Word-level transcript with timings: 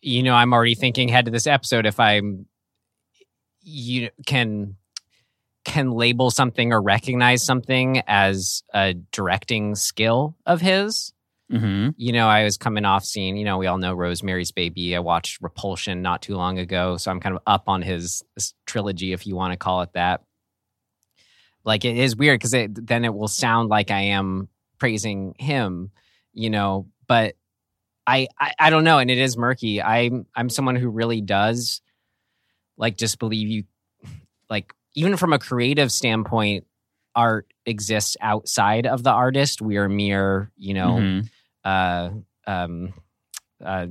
you 0.00 0.22
know, 0.22 0.34
I'm 0.34 0.52
already 0.52 0.74
thinking 0.74 1.10
ahead 1.10 1.26
to 1.26 1.30
this 1.30 1.46
episode 1.46 1.86
if 1.86 2.00
I'm 2.00 2.46
you 3.62 4.08
can 4.26 4.76
can 5.64 5.90
label 5.90 6.30
something 6.30 6.72
or 6.72 6.80
recognize 6.80 7.44
something 7.44 8.02
as 8.06 8.62
a 8.72 8.94
directing 9.12 9.74
skill 9.74 10.36
of 10.46 10.60
his. 10.60 11.12
Mm-hmm. 11.52 11.90
You 11.96 12.12
know, 12.12 12.28
I 12.28 12.44
was 12.44 12.56
coming 12.56 12.84
off 12.84 13.04
seeing, 13.04 13.36
you 13.36 13.44
know, 13.44 13.58
we 13.58 13.66
all 13.66 13.78
know 13.78 13.92
Rosemary's 13.92 14.52
Baby. 14.52 14.94
I 14.94 15.00
watched 15.00 15.42
Repulsion 15.42 16.00
not 16.00 16.22
too 16.22 16.36
long 16.36 16.58
ago. 16.58 16.96
So 16.96 17.10
I'm 17.10 17.20
kind 17.20 17.34
of 17.34 17.42
up 17.46 17.64
on 17.66 17.82
his, 17.82 18.22
his 18.36 18.54
trilogy, 18.66 19.12
if 19.12 19.26
you 19.26 19.34
want 19.34 19.52
to 19.52 19.56
call 19.56 19.82
it 19.82 19.92
that. 19.94 20.22
Like 21.64 21.84
it 21.84 21.96
is 21.96 22.16
weird 22.16 22.38
because 22.40 22.54
it, 22.54 22.86
then 22.86 23.04
it 23.04 23.14
will 23.14 23.28
sound 23.28 23.68
like 23.68 23.90
I 23.90 24.00
am 24.02 24.48
praising 24.78 25.34
him, 25.38 25.90
you 26.32 26.50
know, 26.50 26.86
but 27.06 27.34
I, 28.06 28.28
I, 28.38 28.52
I 28.58 28.70
don't 28.70 28.84
know. 28.84 28.98
And 28.98 29.10
it 29.10 29.18
is 29.18 29.36
murky. 29.36 29.82
I'm, 29.82 30.26
I'm 30.34 30.48
someone 30.48 30.76
who 30.76 30.88
really 30.88 31.20
does 31.20 31.82
like 32.76 32.96
just 32.96 33.18
believe 33.18 33.48
you, 33.48 33.64
like, 34.48 34.72
even 34.94 35.16
from 35.16 35.32
a 35.32 35.38
creative 35.38 35.92
standpoint, 35.92 36.66
art 37.14 37.46
exists 37.66 38.16
outside 38.20 38.86
of 38.86 39.02
the 39.02 39.10
artist. 39.10 39.60
We 39.60 39.76
are 39.76 39.88
mere, 39.88 40.50
you 40.56 40.74
know, 40.74 40.94
Mhm. 40.96 41.28
uh, 41.64 42.10
um, 42.46 42.94
uh, 43.64 43.86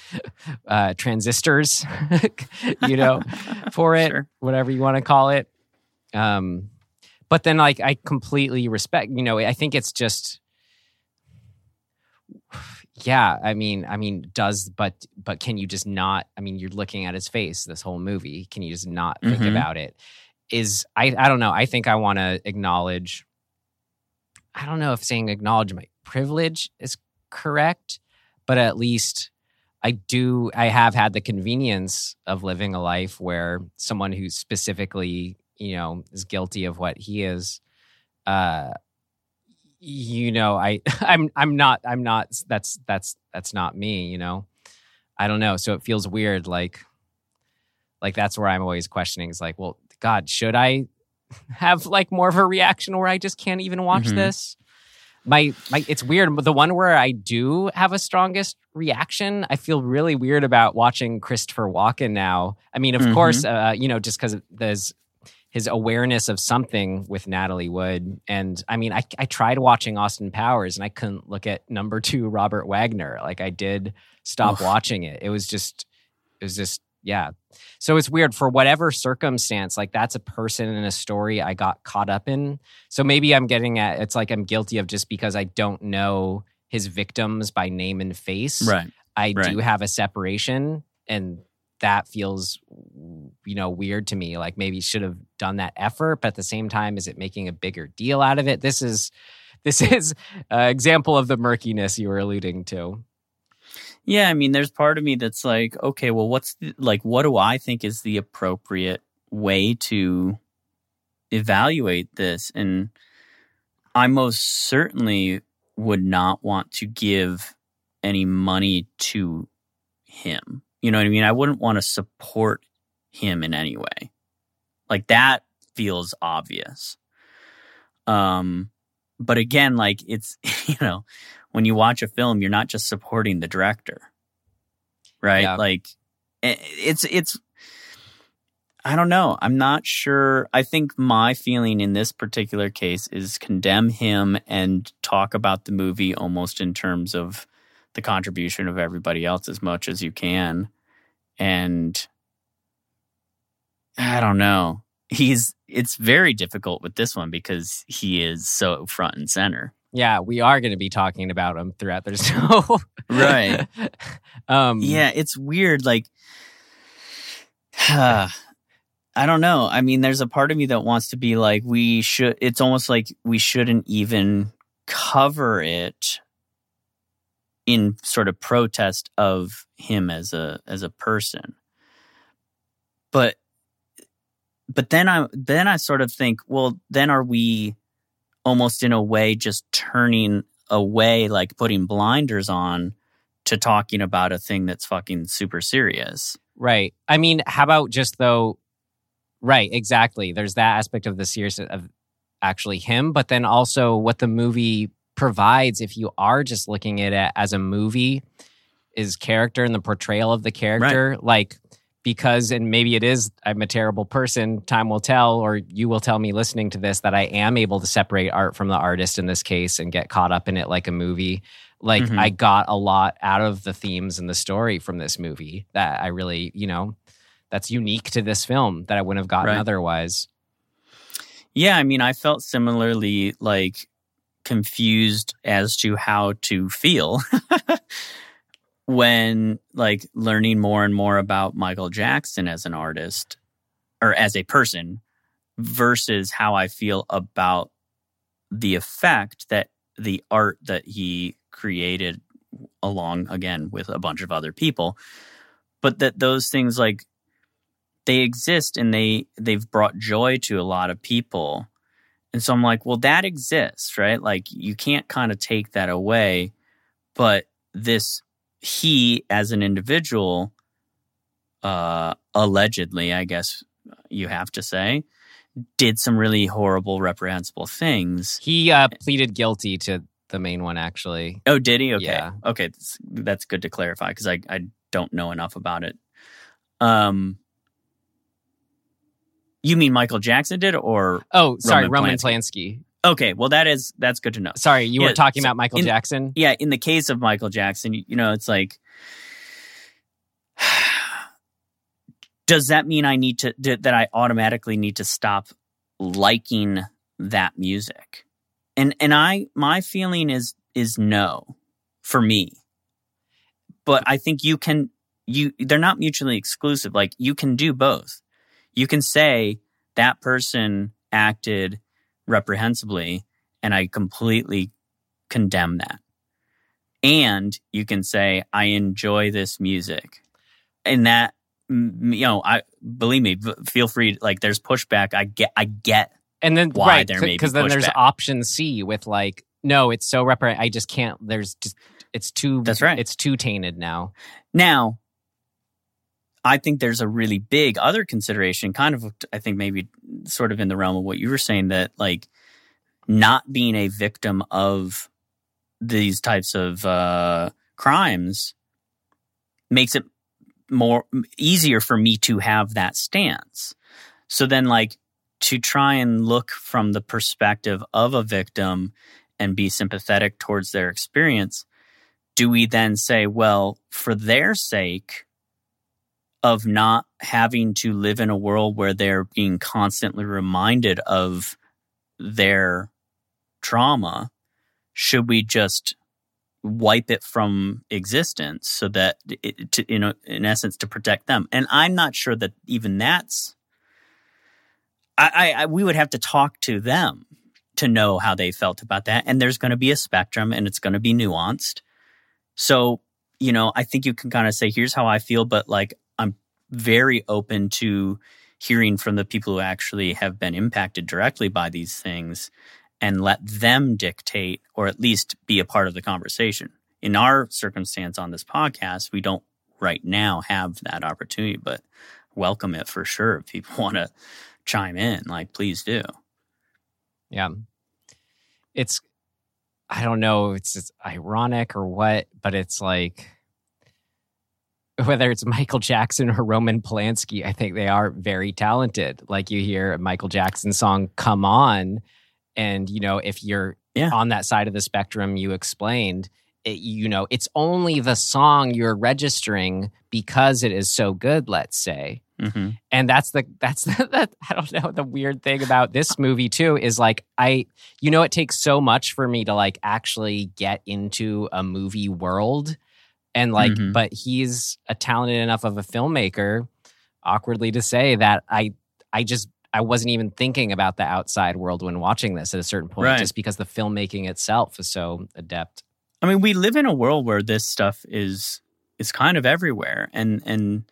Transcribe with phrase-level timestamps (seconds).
[0.66, 1.84] uh, transistors,
[2.80, 3.22] you know,
[3.72, 4.28] for it, Sure.
[4.40, 5.48] whatever you want to call it.
[6.14, 6.70] Um,
[7.28, 9.10] but then, like, I completely respect.
[9.14, 10.40] You know, I think it's just,
[13.04, 13.36] yeah.
[13.42, 16.26] I mean, I mean, does but but can you just not?
[16.36, 18.46] I mean, you're looking at his face this whole movie.
[18.50, 19.50] Can you just not think Mhm.
[19.50, 19.96] about it?
[20.50, 21.52] Is I I don't know.
[21.52, 23.24] I think I want to acknowledge.
[24.54, 26.96] I don't know if saying acknowledge my privilege is
[27.30, 28.00] correct,
[28.46, 29.30] but at least
[29.82, 30.50] I do.
[30.54, 36.04] I have had the convenience of living a life where someone who specifically, you know,
[36.12, 37.60] is guilty of what he is,
[38.26, 38.70] uh,
[39.80, 42.28] you know, I, I'm, I'm not, I'm not.
[42.46, 44.06] That's that's that's not me.
[44.08, 44.46] You know,
[45.16, 45.56] I don't know.
[45.56, 46.46] So it feels weird.
[46.46, 46.80] Like,
[48.02, 49.30] like that's where I'm always questioning.
[49.30, 50.86] Is like, well, God, should I
[51.50, 54.14] have like more of a reaction where I just can't even watch Mhm.
[54.14, 54.56] this?
[55.24, 56.34] My, my, it's weird.
[56.42, 61.20] The one where I do have a strongest reaction, I feel really weird about watching
[61.20, 62.56] Christopher Walken now.
[62.72, 63.12] I mean, of Mhm.
[63.14, 64.94] course, uh, you know, just because there's
[65.50, 68.20] his awareness of something with Natalie Wood.
[68.28, 72.00] And I mean, I, I tried watching Austin Powers and I couldn't look at number
[72.00, 73.18] two, Robert Wagner.
[73.22, 74.60] Like I did stop Oof.
[74.60, 75.20] watching it.
[75.22, 75.86] It was just,
[76.40, 77.30] it was just, yeah.
[77.78, 81.82] So it's weird for whatever circumstance, like that's a person in a story I got
[81.82, 82.58] caught up in.
[82.90, 86.44] So maybe I'm getting at, it's like I'm guilty of just because I don't know
[86.68, 88.60] his victims by name and face.
[88.68, 88.90] Right.
[89.16, 89.50] I Right.
[89.50, 91.38] do have a separation and
[91.80, 92.58] that feels
[93.44, 96.42] you know weird to me like maybe should have done that effort but at the
[96.42, 99.10] same time is it making a bigger deal out of it this is
[99.64, 100.14] this is
[100.50, 103.02] an example of the murkiness you were alluding to
[104.04, 107.22] Yeah, I mean, there's part of me that's like, okay, well, what's the, like, what
[107.22, 110.38] do I think is the appropriate way to
[111.30, 112.50] evaluate this?
[112.54, 112.90] And
[113.94, 115.42] I most certainly
[115.76, 117.54] would not want to give
[118.02, 119.48] any money to
[120.04, 120.62] him.
[120.82, 121.24] You know what I mean?
[121.24, 122.64] I wouldn't want to support
[123.10, 124.10] him in any way.
[124.88, 125.44] Like that
[125.74, 126.96] feels obvious.
[128.06, 128.70] Um,
[129.18, 131.04] but again, like it's, you know,
[131.50, 134.00] when you watch a film, you're not just supporting the director,
[135.22, 135.42] right?
[135.42, 135.56] Yeah.
[135.56, 135.88] Like
[136.42, 137.38] it's, it's,
[138.84, 139.36] I don't know.
[139.42, 140.48] I'm not sure.
[140.54, 145.72] I think my feeling in this particular case is condemn him and talk about the
[145.72, 147.46] movie almost in terms of
[147.94, 150.68] the contribution of everybody else as much as you can.
[151.38, 152.06] And
[153.96, 154.82] I don't know.
[155.08, 159.72] He's, it's very difficult with this one because he is so front and center.
[159.92, 162.78] yeah we are going to be talking about him throughout the show
[163.08, 163.66] Right.
[164.48, 165.84] um Yeah, it's weird.
[165.86, 166.06] Like,
[167.88, 169.66] I don't know.
[169.70, 172.60] I mean, there's a part of me that wants to be like, we should, it's
[172.60, 174.52] almost like we shouldn't even
[174.86, 176.20] cover it
[177.68, 181.54] in sort of protest of him as a as a person
[183.12, 183.36] but
[184.68, 187.74] but then i then i sort of think well then are we
[188.44, 192.94] almost in a way just turning away like putting blinders on
[193.44, 196.92] to talking about a thing that's fucking super serious Right.
[197.06, 198.58] I mean, how about just though?
[199.40, 199.70] Right.
[199.72, 200.32] Exactly.
[200.32, 201.88] There's that aspect of the seriousness of
[202.42, 205.80] actually him, but then also what the movie provides.
[205.80, 208.22] If you are just looking at it as a movie,
[208.96, 211.16] is character and the portrayal of the character.
[211.20, 211.56] Like
[212.04, 214.62] because, and maybe it is I'm a terrible person.
[214.62, 217.80] Time will tell, or you will tell me listening to this that I am able
[217.80, 220.68] to separate art from the artist in this case and get caught up in it
[220.68, 221.42] like a movie
[221.80, 222.18] like Mhm.
[222.18, 226.00] I got a lot out of the themes and the story from this movie that
[226.02, 226.96] I really, you know,
[227.50, 229.58] that's unique to this film that I wouldn't have gotten Right.
[229.60, 230.26] otherwise.
[231.54, 233.86] Yeah, I mean, I felt similarly like
[234.48, 237.20] confused as to how to feel
[238.86, 243.36] when like learning more and more about Michael Jackson as an artist
[244.00, 245.02] or as a person
[245.58, 247.70] versus how I feel about
[248.50, 252.22] the effect that the art that he created
[252.82, 254.96] along again with a bunch of other people
[255.82, 257.04] but that those things like
[258.06, 261.66] they exist and they they've brought joy to a lot of people
[262.32, 264.22] and so i'm like well that exists right?
[264.22, 266.52] Like you can't kind of take that away
[267.14, 267.44] but
[267.74, 268.22] this
[268.60, 270.52] he as an individual
[271.62, 273.62] uh allegedly i guess
[274.10, 275.04] you have to say
[275.76, 278.38] did some really horrible reprehensible things.
[278.38, 281.42] He uh, pleaded guilty to the main one, actually.
[281.46, 281.94] oh did he?
[281.94, 282.04] Okay.
[282.04, 282.32] Yeah.
[282.44, 284.60] okay that's, that's good to clarify because I, I
[284.92, 285.96] don't know enough about it.
[286.80, 287.38] Um
[289.62, 292.78] you mean michael jackson did or Oh, sorry, Roman Roman Polanski.
[292.78, 292.80] Polanski.
[293.04, 295.56] okay well that is that's good to know Sorry, you Yeah, were talking so about
[295.56, 296.32] Michael in- Jackson.
[296.36, 298.78] yeah, in the case of Michael Jackson, you know, it's like,
[302.46, 305.48] does that mean I need to that I automatically need to stop
[305.98, 306.80] liking
[307.18, 308.24] that music?
[308.76, 311.56] And and I my feeling is is no
[312.02, 312.52] for me.
[313.84, 314.90] But I think you can
[315.26, 316.94] you they're not mutually exclusive.
[316.94, 318.20] Like you can do both.
[318.78, 319.58] You can say
[319.96, 321.80] that person acted
[322.28, 323.24] reprehensibly
[323.60, 324.70] and I completely
[325.28, 325.98] condemn that.
[327.02, 330.22] And you can say, I enjoy this music.
[330.84, 331.34] And that,
[331.68, 332.62] you know, I
[332.96, 334.16] believe me, feel free.
[334.20, 335.12] Like there's pushback.
[335.12, 336.12] I get, I get.
[336.40, 340.24] And then why right, there because then there's option C with like, no, it's so
[340.24, 341.18] repre I just can't.
[341.26, 341.76] There's just
[342.12, 342.62] it's too.
[342.62, 342.96] That's right.
[342.96, 344.12] It's too tainted now.
[344.54, 345.00] Now,
[346.44, 349.88] I think there's a really big other consideration, kind of, I think maybe
[350.24, 352.28] sort of in the realm of what you were saying that like
[353.06, 355.08] not being a victim of
[355.80, 358.54] these types of uh, crimes
[359.70, 360.04] makes it
[360.70, 361.04] more
[361.36, 363.74] easier for me to have that stance.
[364.28, 364.98] So then, like,
[365.40, 368.92] to try and look from the perspective of a victim
[369.38, 371.64] and be sympathetic towards their experience,
[372.34, 375.24] do we then say, well, for their sake
[376.42, 381.56] of not having to live in a world where they're being constantly reminded of
[382.18, 382.90] their
[383.60, 384.30] trauma,
[384.92, 385.96] should we just
[386.62, 391.48] wipe it from existence so that it, to, in, a, in essence to protect them?
[391.52, 393.54] And i'm not sure that even that's
[395.20, 397.26] I, we would have to talk to them
[397.76, 399.24] to know how they felt about that.
[399.26, 401.80] And there's going to be a spectrum and it's going to be nuanced.
[402.54, 403.00] So
[403.40, 405.94] you know i think you can kind of say here's how i feel but like
[406.70, 408.18] very open to
[408.58, 412.50] hearing from the people who actually have been impacted directly by these things
[413.00, 416.70] and let them dictate or at least be a part of the conversation.
[417.00, 419.44] In our circumstance on this podcast, we don't
[419.80, 421.80] right now have that opportunity, but
[422.34, 423.36] welcome it for sure.
[423.36, 424.08] If people want to
[424.64, 426.02] chime in, like, please do.
[427.30, 427.50] Yeah.
[428.74, 429.00] It's
[429.90, 433.30] I don't know, it's just ironic or what, but it's like
[435.04, 439.22] whether it's Michael Jackson or Roman Polanski, I think they are very talented.
[439.28, 442.00] Like you hear a Michael Jackson song come on
[442.56, 444.10] and you know if you're Yeah.
[444.12, 446.28] on that side of the spectrum you explained
[446.64, 451.78] it, you know it's only the song you're registering because it is so good let's
[451.78, 455.92] say hmm and that's the that's the, that i don't know the weird thing about
[455.92, 457.64] this movie too is like i
[458.00, 462.08] you know it takes so much for me to like actually get into a movie
[462.08, 462.76] world
[463.34, 463.92] and like Mhm.
[463.92, 466.66] but he's a talented enough of a filmmaker
[467.22, 468.72] awkwardly to say that i
[469.12, 472.62] i just i wasn't even thinking about the outside world when watching this at a
[472.64, 473.18] certain point Right.
[473.18, 475.82] just because the filmmaking itself is so adept
[476.20, 478.60] I mean, we live in a world where this stuff is
[478.98, 480.82] is kind of everywhere, and and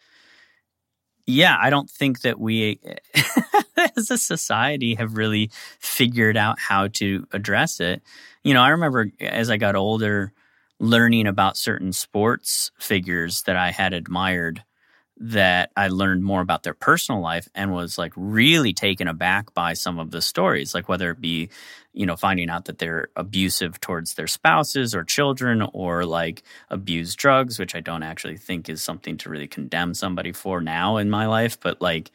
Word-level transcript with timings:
yeah, 1.26 1.56
I 1.60 1.70
don't 1.70 1.90
think 1.90 2.20
that 2.20 2.38
we 2.38 2.78
as 3.96 4.10
a 4.10 4.18
society 4.18 4.94
have 4.94 5.16
really 5.16 5.50
figured 5.80 6.36
out 6.36 6.60
how 6.60 6.86
to 6.88 7.26
address 7.32 7.80
it. 7.80 8.02
You 8.44 8.54
know, 8.54 8.62
I 8.62 8.68
remember 8.68 9.10
as 9.20 9.50
I 9.50 9.56
got 9.56 9.74
older, 9.74 10.32
learning 10.78 11.26
about 11.26 11.56
certain 11.56 11.92
sports 11.92 12.70
figures 12.78 13.42
that 13.42 13.56
I 13.56 13.70
had 13.70 13.92
admired. 13.92 14.64
That 15.18 15.70
I 15.74 15.88
learned 15.88 16.24
more 16.24 16.42
about 16.42 16.62
their 16.62 16.74
personal 16.74 17.22
life 17.22 17.48
and 17.54 17.72
was 17.72 17.96
like 17.96 18.12
really 18.16 18.74
taken 18.74 19.08
aback 19.08 19.54
by 19.54 19.72
some 19.72 19.98
of 19.98 20.10
the 20.10 20.20
stories, 20.20 20.74
like 20.74 20.90
whether 20.90 21.10
it 21.10 21.22
be 21.22 21.48
you 21.96 22.04
know, 22.04 22.14
finding 22.14 22.50
out 22.50 22.66
that 22.66 22.76
they're 22.76 23.08
abusive 23.16 23.80
towards 23.80 24.14
their 24.14 24.26
spouses 24.26 24.94
or 24.94 25.02
children 25.02 25.66
or 25.72 26.04
like 26.04 26.42
abuse 26.68 27.14
drugs, 27.14 27.58
which 27.58 27.74
I 27.74 27.80
don't 27.80 28.02
actually 28.02 28.36
think 28.36 28.68
is 28.68 28.82
something 28.82 29.16
to 29.18 29.30
really 29.30 29.48
condemn 29.48 29.94
somebody 29.94 30.32
for 30.32 30.60
now 30.60 30.98
in 30.98 31.08
my 31.08 31.26
life, 31.26 31.58
but 31.58 31.80
like, 31.80 32.10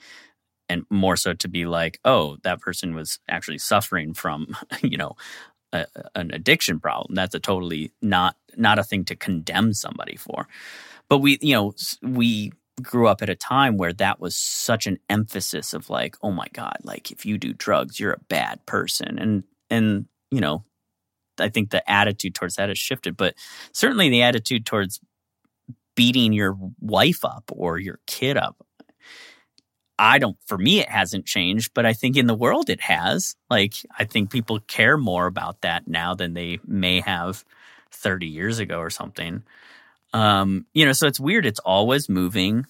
and 0.70 0.86
more 0.92 1.18
so 1.18 1.34
to 1.34 1.48
be 1.48 1.66
like, 1.66 2.00
oh, 2.06 2.38
that 2.44 2.62
person 2.62 2.94
was 2.94 3.20
actually 3.28 3.58
suffering 3.58 4.14
from, 4.14 4.56
you 4.84 4.98
know, 4.98 5.16
a, 5.74 5.86
an 6.16 6.32
addiction 6.34 6.80
problem. 6.80 7.16
That's 7.16 7.36
a 7.36 7.40
totally 7.40 7.92
not 8.02 8.36
not 8.58 8.80
a 8.80 8.84
thing 8.84 9.06
to 9.06 9.16
condemn 9.16 9.74
somebody 9.74 10.16
for. 10.16 10.48
But 11.10 11.20
we, 11.20 11.38
you 11.42 11.56
know, 11.56 11.74
we 12.02 12.52
grew 12.82 13.08
up 13.08 13.22
at 13.22 13.30
a 13.30 13.36
time 13.36 13.78
where 13.78 13.94
that 13.94 14.20
was 14.20 14.36
such 14.36 14.88
an 14.88 14.98
emphasis 15.10 15.74
of 15.74 15.90
like, 15.90 16.18
oh 16.22 16.32
my 16.32 16.48
god, 16.54 16.78
like 16.84 17.12
if 17.12 17.26
you 17.26 17.38
do 17.38 17.54
drugs, 17.54 18.00
you're 18.00 18.14
a 18.14 18.26
bad 18.30 18.66
person, 18.66 19.18
and 19.20 19.44
and 19.70 20.06
you 20.30 20.42
know 20.42 20.64
I 21.40 21.50
think 21.50 21.72
the 21.72 21.90
attitude 21.90 22.36
towards 22.36 22.56
that 22.56 22.70
has 22.70 22.78
shifted, 22.78 23.18
but 23.18 23.36
certainly 23.74 24.10
the 24.10 24.22
attitude 24.22 24.66
towards 24.66 25.00
beating 25.96 26.34
your 26.34 26.58
wife 26.80 27.26
up 27.26 27.50
or 27.52 27.78
your 27.78 28.00
kid 28.08 28.38
up. 28.38 28.66
I 30.02 30.18
don't, 30.18 30.36
for 30.48 30.58
me, 30.58 30.80
it 30.80 30.90
hasn't 30.90 31.28
changed, 31.28 31.76
but 31.76 31.86
I 31.86 31.94
think 31.94 32.18
in 32.18 32.26
the 32.26 32.34
world 32.34 32.72
it 32.72 32.82
has. 32.82 33.36
Like, 33.52 33.76
I 34.00 34.06
think 34.06 34.32
people 34.32 34.60
care 34.62 34.98
more 34.98 35.28
about 35.28 35.62
that 35.62 35.88
now 35.88 36.16
than 36.16 36.34
they 36.34 36.60
may 36.66 37.02
have 37.02 37.46
30 37.92 38.26
years 38.26 38.58
ago 38.58 38.80
or 38.80 38.90
something. 38.90 39.44
Um, 40.12 40.66
you 40.74 40.88
know, 40.88 40.94
so 40.94 41.06
it's 41.06 41.20
weird. 41.20 41.46
It's 41.46 41.60
always 41.60 42.10
moving. 42.10 42.66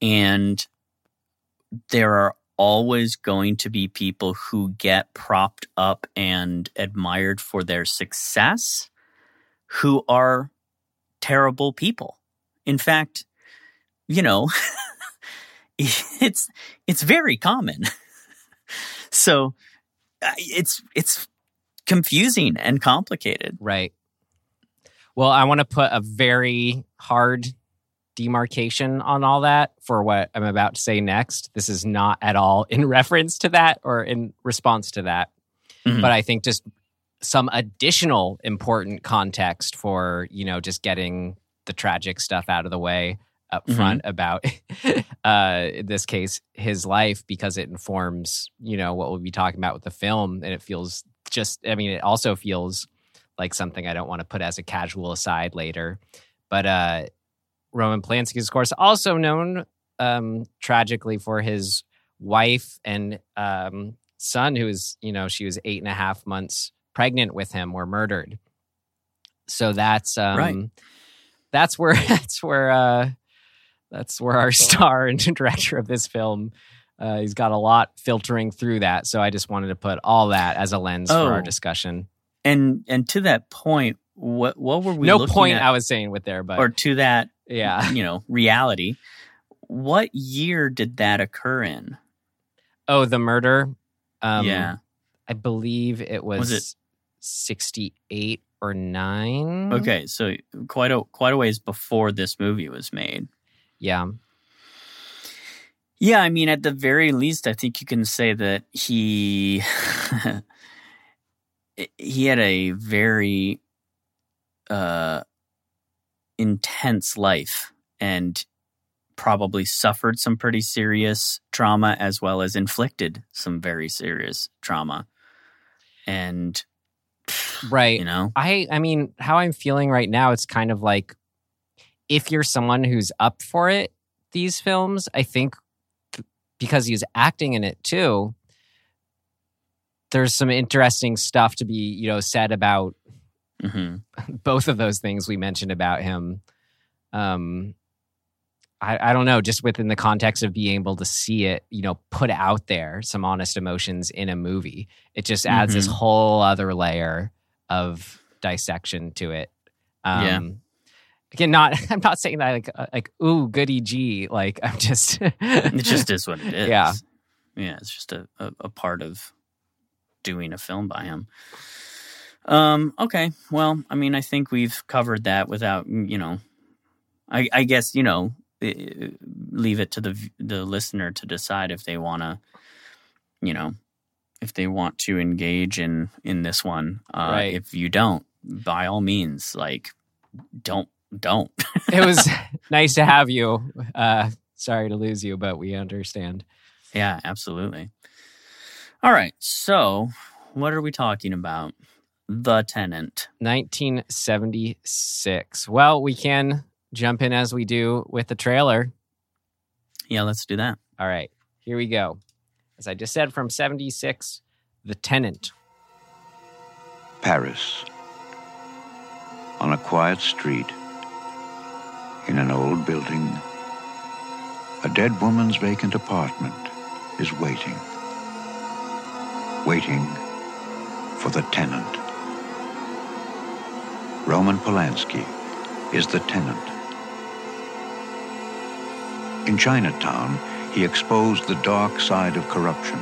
And 0.00 0.66
there 1.90 2.14
are 2.14 2.36
always 2.56 3.16
going 3.16 3.56
to 3.56 3.68
be 3.68 3.86
people 3.86 4.32
who 4.32 4.70
get 4.70 5.12
propped 5.12 5.66
up 5.76 6.06
and 6.16 6.70
admired 6.74 7.38
for 7.38 7.62
their 7.62 7.84
success 7.84 8.88
who 9.66 10.04
are 10.08 10.50
terrible 11.20 11.74
people. 11.74 12.16
In 12.64 12.78
fact, 12.78 13.26
you 14.08 14.22
know, 14.22 14.48
it's 15.78 16.48
it's 16.86 17.02
very 17.02 17.36
common. 17.36 17.82
so 19.10 19.54
uh, 20.20 20.32
it's 20.36 20.82
it's 20.94 21.28
confusing 21.86 22.56
and 22.56 22.80
complicated. 22.80 23.58
Right. 23.60 23.92
Well, 25.14 25.30
I 25.30 25.44
want 25.44 25.58
to 25.58 25.64
put 25.64 25.90
a 25.92 26.00
very 26.00 26.84
hard 26.98 27.46
demarcation 28.14 29.00
on 29.00 29.24
all 29.24 29.42
that 29.42 29.72
for 29.82 30.02
what 30.02 30.30
I'm 30.34 30.44
about 30.44 30.74
to 30.74 30.80
say 30.80 31.00
next. 31.00 31.50
This 31.54 31.68
is 31.68 31.84
not 31.84 32.18
at 32.22 32.36
all 32.36 32.64
in 32.68 32.86
reference 32.86 33.38
to 33.38 33.50
that 33.50 33.80
or 33.82 34.02
in 34.02 34.32
response 34.42 34.92
to 34.92 35.02
that. 35.02 35.30
Mhm. 35.86 36.00
But 36.00 36.12
I 36.12 36.22
think 36.22 36.44
just 36.44 36.62
some 37.20 37.48
additional 37.52 38.38
important 38.42 39.02
context 39.02 39.76
for, 39.76 40.26
you 40.30 40.44
know, 40.44 40.60
just 40.60 40.82
getting 40.82 41.36
the 41.66 41.72
tragic 41.72 42.20
stuff 42.20 42.48
out 42.48 42.64
of 42.64 42.70
the 42.70 42.78
way 42.78 43.18
up 43.52 43.70
front 43.70 44.00
about 44.04 44.44
uh 45.24 45.68
in 45.74 45.86
this 45.86 46.06
case 46.06 46.40
his 46.54 46.84
life 46.86 47.24
because 47.26 47.58
it 47.58 47.68
informs, 47.68 48.48
you 48.60 48.76
know, 48.76 48.94
what 48.94 49.10
we'll 49.10 49.18
be 49.20 49.30
talking 49.30 49.60
about 49.60 49.74
with 49.74 49.84
the 49.84 49.90
film 49.90 50.42
and 50.42 50.52
it 50.52 50.62
feels 50.62 51.04
just 51.30 51.60
I 51.66 51.74
mean 51.76 51.90
it 51.90 52.02
also 52.02 52.34
feels 52.34 52.88
like 53.38 53.54
something 53.54 53.86
I 53.86 53.94
don't 53.94 54.08
want 54.08 54.20
to 54.20 54.26
put 54.26 54.42
as 54.42 54.58
a 54.58 54.62
casual 54.62 55.12
aside 55.12 55.54
later. 55.54 56.00
But 56.50 56.66
uh 56.66 57.06
Roman 57.72 58.02
Polanski 58.02 58.36
is, 58.36 58.48
of 58.48 58.52
course, 58.52 58.72
also 58.76 59.16
known 59.16 59.64
um, 59.98 60.44
tragically 60.60 61.16
for 61.18 61.40
his 61.40 61.84
wife 62.20 62.78
and 62.84 63.18
um, 63.36 63.94
son, 64.18 64.56
who 64.56 64.68
is, 64.68 64.96
you 65.00 65.10
know, 65.12 65.28
she 65.28 65.46
was 65.46 65.58
eight 65.64 65.80
and 65.80 65.88
a 65.88 65.94
half 65.94 66.26
months 66.26 66.72
pregnant 66.94 67.34
with 67.34 67.50
him, 67.52 67.72
were 67.72 67.86
murdered. 67.86 68.38
So 69.48 69.72
that's 69.72 70.18
um, 70.18 70.36
Right. 70.36 70.70
that's 71.50 71.78
where 71.78 71.94
that's 72.08 72.42
where 72.42 72.70
uh, 72.70 73.10
that's 73.92 74.20
where 74.20 74.36
our 74.36 74.50
star 74.66 75.06
and 75.06 75.18
director 75.36 75.78
of 75.78 75.86
this 75.86 76.08
film. 76.08 76.50
Uh, 76.98 77.18
he's 77.20 77.34
got 77.34 77.52
a 77.52 77.56
lot 77.56 77.90
filtering 77.98 78.50
through 78.50 78.80
that, 78.80 79.06
so 79.06 79.20
I 79.20 79.30
just 79.30 79.48
wanted 79.48 79.68
to 79.68 79.76
put 79.76 79.98
all 80.02 80.28
that 80.28 80.56
as 80.56 80.72
a 80.72 80.78
lens 80.78 81.10
for 81.10 81.16
our 81.16 81.38
Oh. 81.38 81.42
discussion. 81.42 82.08
And 82.44 82.84
and 82.88 83.08
to 83.10 83.20
that 83.22 83.50
point, 83.50 83.98
what 84.14 84.56
what 84.58 84.82
were 84.82 84.92
we 84.94 85.06
no 85.06 85.24
point 85.26 85.54
at, 85.56 85.62
I 85.62 85.70
was 85.70 85.86
saying 85.86 86.10
with 86.10 86.24
there, 86.24 86.42
but 86.42 86.58
or 86.58 86.68
to 86.70 86.96
that 86.96 87.28
yeah. 87.46 87.90
you 87.92 88.02
know 88.02 88.24
reality? 88.28 88.96
What 89.68 90.10
year 90.14 90.68
did 90.70 90.96
that 90.98 91.20
occur 91.20 91.62
in? 91.62 91.96
Oh, 92.88 93.04
the 93.04 93.18
murder. 93.18 93.74
Um, 94.20 94.46
yeah. 94.46 94.76
I 95.28 95.32
believe 95.34 96.02
it 96.02 96.22
was, 96.22 96.40
Was 96.40 96.52
it- 96.52 96.74
68 97.20 98.42
or 98.60 98.74
9. 98.74 99.72
Okay, 99.72 100.06
so 100.06 100.34
quite 100.68 100.92
a 100.92 101.02
quite 101.12 101.32
a 101.32 101.36
ways 101.36 101.58
before 101.58 102.12
this 102.12 102.38
movie 102.38 102.68
was 102.68 102.92
made. 102.92 103.28
Yeah. 103.82 104.06
Yeah, 105.98 106.20
I 106.20 106.30
mean, 106.30 106.48
at 106.48 106.62
the 106.62 106.70
very 106.70 107.10
least, 107.10 107.48
I 107.48 107.52
think 107.52 107.80
you 107.80 107.86
can 107.86 108.04
say 108.04 108.32
that 108.32 108.62
he 108.72 109.62
he 111.98 112.26
had 112.26 112.38
a 112.38 112.70
very 112.70 113.60
uh, 114.70 115.22
intense 116.38 117.16
life 117.16 117.72
and 118.00 118.44
probably 119.16 119.64
suffered 119.64 120.18
some 120.18 120.36
pretty 120.36 120.60
serious 120.60 121.40
trauma 121.50 121.96
as 121.98 122.22
well 122.22 122.40
as 122.40 122.54
inflicted 122.54 123.24
some 123.32 123.60
very 123.60 123.88
serious 123.88 124.48
trauma. 124.60 125.06
And 126.06 126.64
Right. 127.68 127.98
you 127.98 128.04
know, 128.04 128.30
I 128.36 128.68
I 128.70 128.78
mean, 128.78 129.12
how 129.18 129.38
I'm 129.38 129.52
feeling 129.52 129.90
right 129.90 130.08
now, 130.08 130.30
it's 130.30 130.46
kind 130.46 130.70
of 130.70 130.82
like 130.82 131.16
if 132.12 132.30
you're 132.30 132.42
someone 132.42 132.84
who's 132.84 133.10
up 133.18 133.40
for 133.40 133.70
it, 133.70 133.90
these 134.32 134.60
films, 134.60 135.08
I 135.14 135.22
think 135.22 135.54
because 136.58 136.84
he's 136.84 137.02
acting 137.14 137.54
in 137.54 137.64
it 137.64 137.82
too, 137.82 138.34
there's 140.10 140.34
some 140.34 140.50
interesting 140.50 141.16
stuff 141.16 141.56
to 141.56 141.64
be, 141.64 141.74
you 141.74 142.08
know, 142.08 142.20
said 142.20 142.52
about 142.52 142.94
hmm 143.62 143.96
both 144.44 144.68
of 144.68 144.76
those 144.76 144.98
things 144.98 145.26
we 145.26 145.38
mentioned 145.38 145.72
about 145.72 146.02
him. 146.02 146.42
Um, 147.14 147.74
I, 148.82 149.10
I 149.10 149.12
don't 149.14 149.24
know, 149.24 149.40
just 149.40 149.62
within 149.62 149.88
the 149.88 149.96
context 149.96 150.42
of 150.42 150.52
being 150.52 150.74
able 150.74 150.96
to 150.96 151.06
see 151.06 151.46
it, 151.46 151.64
you 151.70 151.80
know, 151.80 151.98
put 152.10 152.28
out 152.28 152.66
there 152.66 153.00
some 153.00 153.24
honest 153.24 153.56
emotions 153.56 154.10
in 154.10 154.28
a 154.28 154.36
movie, 154.36 154.86
it 155.14 155.24
just 155.24 155.46
adds 155.46 155.72
this 155.72 155.86
whole 155.86 156.42
other 156.42 156.74
layer 156.74 157.32
of 157.70 158.20
dissection 158.42 159.12
to 159.12 159.30
it. 159.30 159.50
Um, 160.04 160.22
Yeah. 160.22 160.40
Again, 161.32 161.50
not 161.50 161.74
I'm 161.90 162.00
not 162.00 162.18
saying 162.18 162.38
that 162.38 162.52
like 162.52 162.70
uh, 162.74 162.86
like 162.92 163.10
ooh 163.22 163.48
goody 163.48 163.80
gee 163.80 164.28
like 164.28 164.60
I'm 164.62 164.78
just 164.78 165.18
it 165.20 165.74
just 165.84 166.10
is 166.10 166.26
what 166.26 166.40
it 166.40 166.54
is. 166.54 166.68
Yeah. 166.68 166.92
yeah, 167.56 167.76
it's 167.76 167.90
just 167.94 168.12
a, 168.12 168.28
a, 168.38 168.52
a 168.60 168.68
part 168.68 169.02
of 169.02 169.32
doing 170.22 170.52
a 170.52 170.58
film 170.58 170.88
by 170.88 171.04
him. 171.04 171.26
Um. 172.44 172.92
Okay. 172.98 173.30
Well, 173.50 173.82
I 173.88 173.94
mean, 173.94 174.14
I 174.14 174.20
think 174.20 174.50
we've 174.50 174.82
covered 174.88 175.24
that 175.24 175.48
without, 175.48 175.86
you 175.86 176.18
know, 176.18 176.38
I, 177.30 177.48
I 177.52 177.64
guess 177.64 177.94
you 177.94 178.02
know, 178.02 178.34
leave 178.60 179.80
it 179.80 179.92
to 179.92 180.00
the 180.00 180.30
the 180.38 180.64
listener 180.64 181.12
to 181.12 181.26
decide 181.26 181.70
if 181.70 181.84
they 181.84 181.96
want 181.96 182.22
to, 182.22 182.40
you 183.42 183.54
know, 183.54 183.74
if 184.40 184.52
they 184.54 184.66
want 184.66 184.98
to 184.98 185.20
engage 185.20 185.78
in 185.78 186.10
in 186.24 186.42
this 186.42 186.64
one. 186.64 187.00
Uh, 187.14 187.28
Right. 187.30 187.54
If 187.54 187.74
you 187.74 187.88
don't, 187.88 188.26
by 188.42 188.86
all 188.86 189.00
means, 189.00 189.54
like, 189.54 189.90
don't 190.62 190.88
don't. 191.18 191.50
it 191.92 192.04
was 192.04 192.28
nice 192.70 192.94
to 192.94 193.04
have 193.04 193.30
you. 193.30 193.62
Uh, 193.94 194.30
sorry 194.54 194.88
to 194.88 194.96
lose 194.96 195.24
you, 195.24 195.36
but 195.36 195.58
we 195.58 195.74
understand. 195.74 196.44
Yeah, 196.94 197.20
absolutely. 197.24 197.90
All 199.02 199.12
right. 199.12 199.34
So, 199.38 200.08
what 200.54 200.72
are 200.72 200.82
we 200.82 200.92
talking 200.92 201.32
about? 201.32 201.72
The 202.28 202.62
Tenant. 202.62 203.28
1976. 203.40 205.68
Well, 205.68 206.02
we 206.02 206.14
can 206.14 206.64
jump 206.94 207.22
in 207.22 207.32
as 207.32 207.52
we 207.54 207.64
do 207.64 208.04
with 208.08 208.28
the 208.28 208.34
trailer. 208.34 208.92
Yeah, 210.08 210.22
let's 210.22 210.46
do 210.46 210.56
that. 210.56 210.78
All 210.98 211.06
right, 211.08 211.30
here 211.60 211.76
we 211.76 211.86
go. 211.86 212.18
As 212.78 212.86
I 212.86 212.94
just 212.94 213.12
said, 213.12 213.32
from 213.32 213.50
76, 213.50 214.40
The 214.84 214.94
Tenant. 214.94 215.52
Paris. 217.22 217.84
On 219.60 219.72
a 219.72 219.78
quiet 219.78 220.20
street, 220.20 220.66
in 222.28 222.38
an 222.38 222.50
old 222.50 222.86
building, 222.86 223.28
a 224.84 224.88
dead 224.88 225.20
woman's 225.20 225.56
vacant 225.56 225.94
apartment 225.94 226.54
is 227.18 227.32
waiting. 227.32 227.74
Waiting 229.66 230.04
for 231.18 231.30
the 231.30 231.42
tenant. 231.50 231.96
Roman 234.26 234.58
Polanski 234.58 235.24
is 235.92 236.06
the 236.06 236.20
tenant. 236.20 236.58
In 239.48 239.58
Chinatown, 239.58 240.38
he 240.72 240.84
exposed 240.84 241.46
the 241.46 241.60
dark 241.62 242.00
side 242.00 242.36
of 242.36 242.48
corruption. 242.48 242.98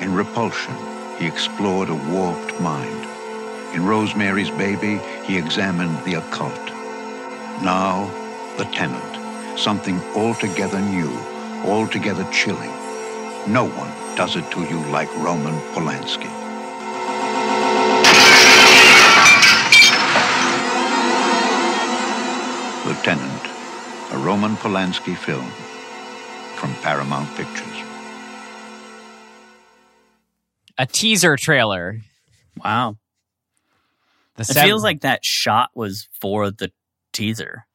In 0.00 0.14
Repulsion, 0.14 0.76
he 1.18 1.26
explored 1.26 1.88
a 1.88 1.94
warped 1.94 2.60
mind. 2.60 3.06
In 3.74 3.86
Rosemary's 3.86 4.50
Baby, 4.50 4.98
he 5.24 5.38
examined 5.38 6.04
the 6.04 6.14
occult. 6.14 6.64
Now, 7.62 8.10
the 8.56 8.64
tenant, 8.64 9.58
something 9.58 9.98
altogether 10.14 10.80
new, 10.80 11.10
altogether 11.64 12.24
chilling. 12.32 12.70
No 13.46 13.64
one 13.64 13.90
does 14.16 14.36
it 14.36 14.48
to 14.52 14.60
you 14.62 14.78
like 14.90 15.14
Roman 15.16 15.54
Polanski. 15.72 16.30
The 22.84 22.92
Tenant, 23.02 23.42
a 24.12 24.18
Roman 24.18 24.56
Polanski 24.56 25.16
film 25.16 25.46
from 26.56 26.74
Paramount 26.82 27.34
Pictures. 27.34 27.78
A 30.76 30.84
teaser 30.84 31.36
trailer. 31.36 32.00
Wow. 32.62 32.98
The 34.36 34.42
It 34.42 34.46
seven- 34.48 34.64
feels 34.68 34.82
like 34.84 35.00
that 35.00 35.24
shot 35.24 35.70
was 35.74 36.08
for 36.20 36.50
the 36.50 36.70
teaser. 37.14 37.66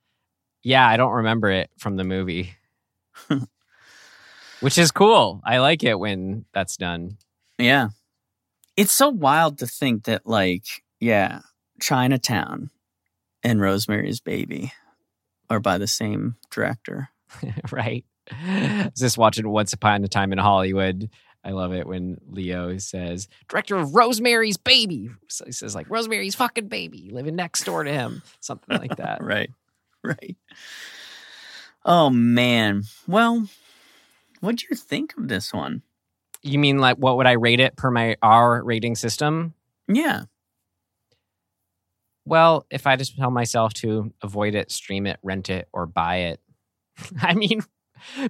Yeah, 0.64 0.88
I 0.88 0.98
don't 0.98 1.14
remember 1.14 1.50
it 1.50 1.70
from 1.78 1.96
the 1.96 2.04
movie, 2.04 2.54
which 4.60 4.78
is 4.78 4.92
cool. 4.92 5.42
I 5.46 5.60
like 5.60 5.84
it 5.84 5.98
when 6.00 6.46
that's 6.54 6.78
done. 6.78 7.18
Yeah. 7.58 7.90
It's 8.76 8.94
so 8.94 9.10
wild 9.10 9.60
to 9.60 9.68
think 9.68 10.06
that, 10.06 10.26
like, 10.26 10.66
yeah, 11.00 11.42
Chinatown 11.82 12.70
and 13.44 13.62
Rosemary's 13.62 14.22
Baby 14.22 14.72
are 15.50 15.60
by 15.60 15.78
the 15.78 15.88
same 15.88 16.36
director. 16.50 17.10
right? 17.72 18.06
I 18.32 18.90
was 18.92 19.00
just 19.00 19.18
watching 19.18 19.50
Once 19.50 19.74
Upon 19.74 20.04
a 20.04 20.08
Time 20.08 20.32
in 20.32 20.38
Hollywood. 20.38 21.10
I 21.44 21.52
love 21.52 21.74
it 21.74 21.88
when 21.88 22.20
Leo 22.30 22.78
says, 22.78 23.28
director 23.48 23.78
of 23.78 23.96
Rosemary's 23.96 24.58
Baby. 24.58 25.10
So 25.30 25.46
he 25.46 25.52
says, 25.52 25.74
like, 25.74 25.90
Rosemary's 25.90 26.36
fucking 26.36 26.68
baby 26.68 27.10
living 27.12 27.36
next 27.36 27.64
door 27.64 27.84
to 27.84 27.92
him. 27.92 28.22
Something 28.40 28.78
like 28.78 28.98
that. 28.98 29.24
Right. 29.30 29.50
Right. 30.04 30.38
Oh, 31.86 32.10
man. 32.10 32.84
Well, 33.08 33.48
what'd 34.40 34.64
you 34.64 34.76
think 34.76 35.14
of 35.18 35.28
this 35.28 35.54
one? 35.54 35.82
You 36.42 36.58
mean 36.60 36.78
like 36.78 36.98
what 36.98 37.18
would 37.18 37.28
I 37.28 37.34
rate 37.34 37.60
it 37.60 37.76
per 37.76 37.92
my 37.92 38.16
R 38.22 38.64
rating 38.64 38.96
system? 38.96 39.54
Yeah. 39.88 40.24
Well, 42.26 42.66
if 42.70 42.86
I 42.88 42.96
just 42.96 43.18
tell 43.18 43.32
myself 43.32 43.74
to 43.76 44.14
avoid 44.22 44.56
it, 44.56 44.72
stream 44.72 45.06
it, 45.08 45.20
rent 45.24 45.50
it, 45.50 45.68
or 45.74 45.86
buy 45.86 46.18
it, 46.18 46.40
I 47.22 47.34
mean, 47.34 47.62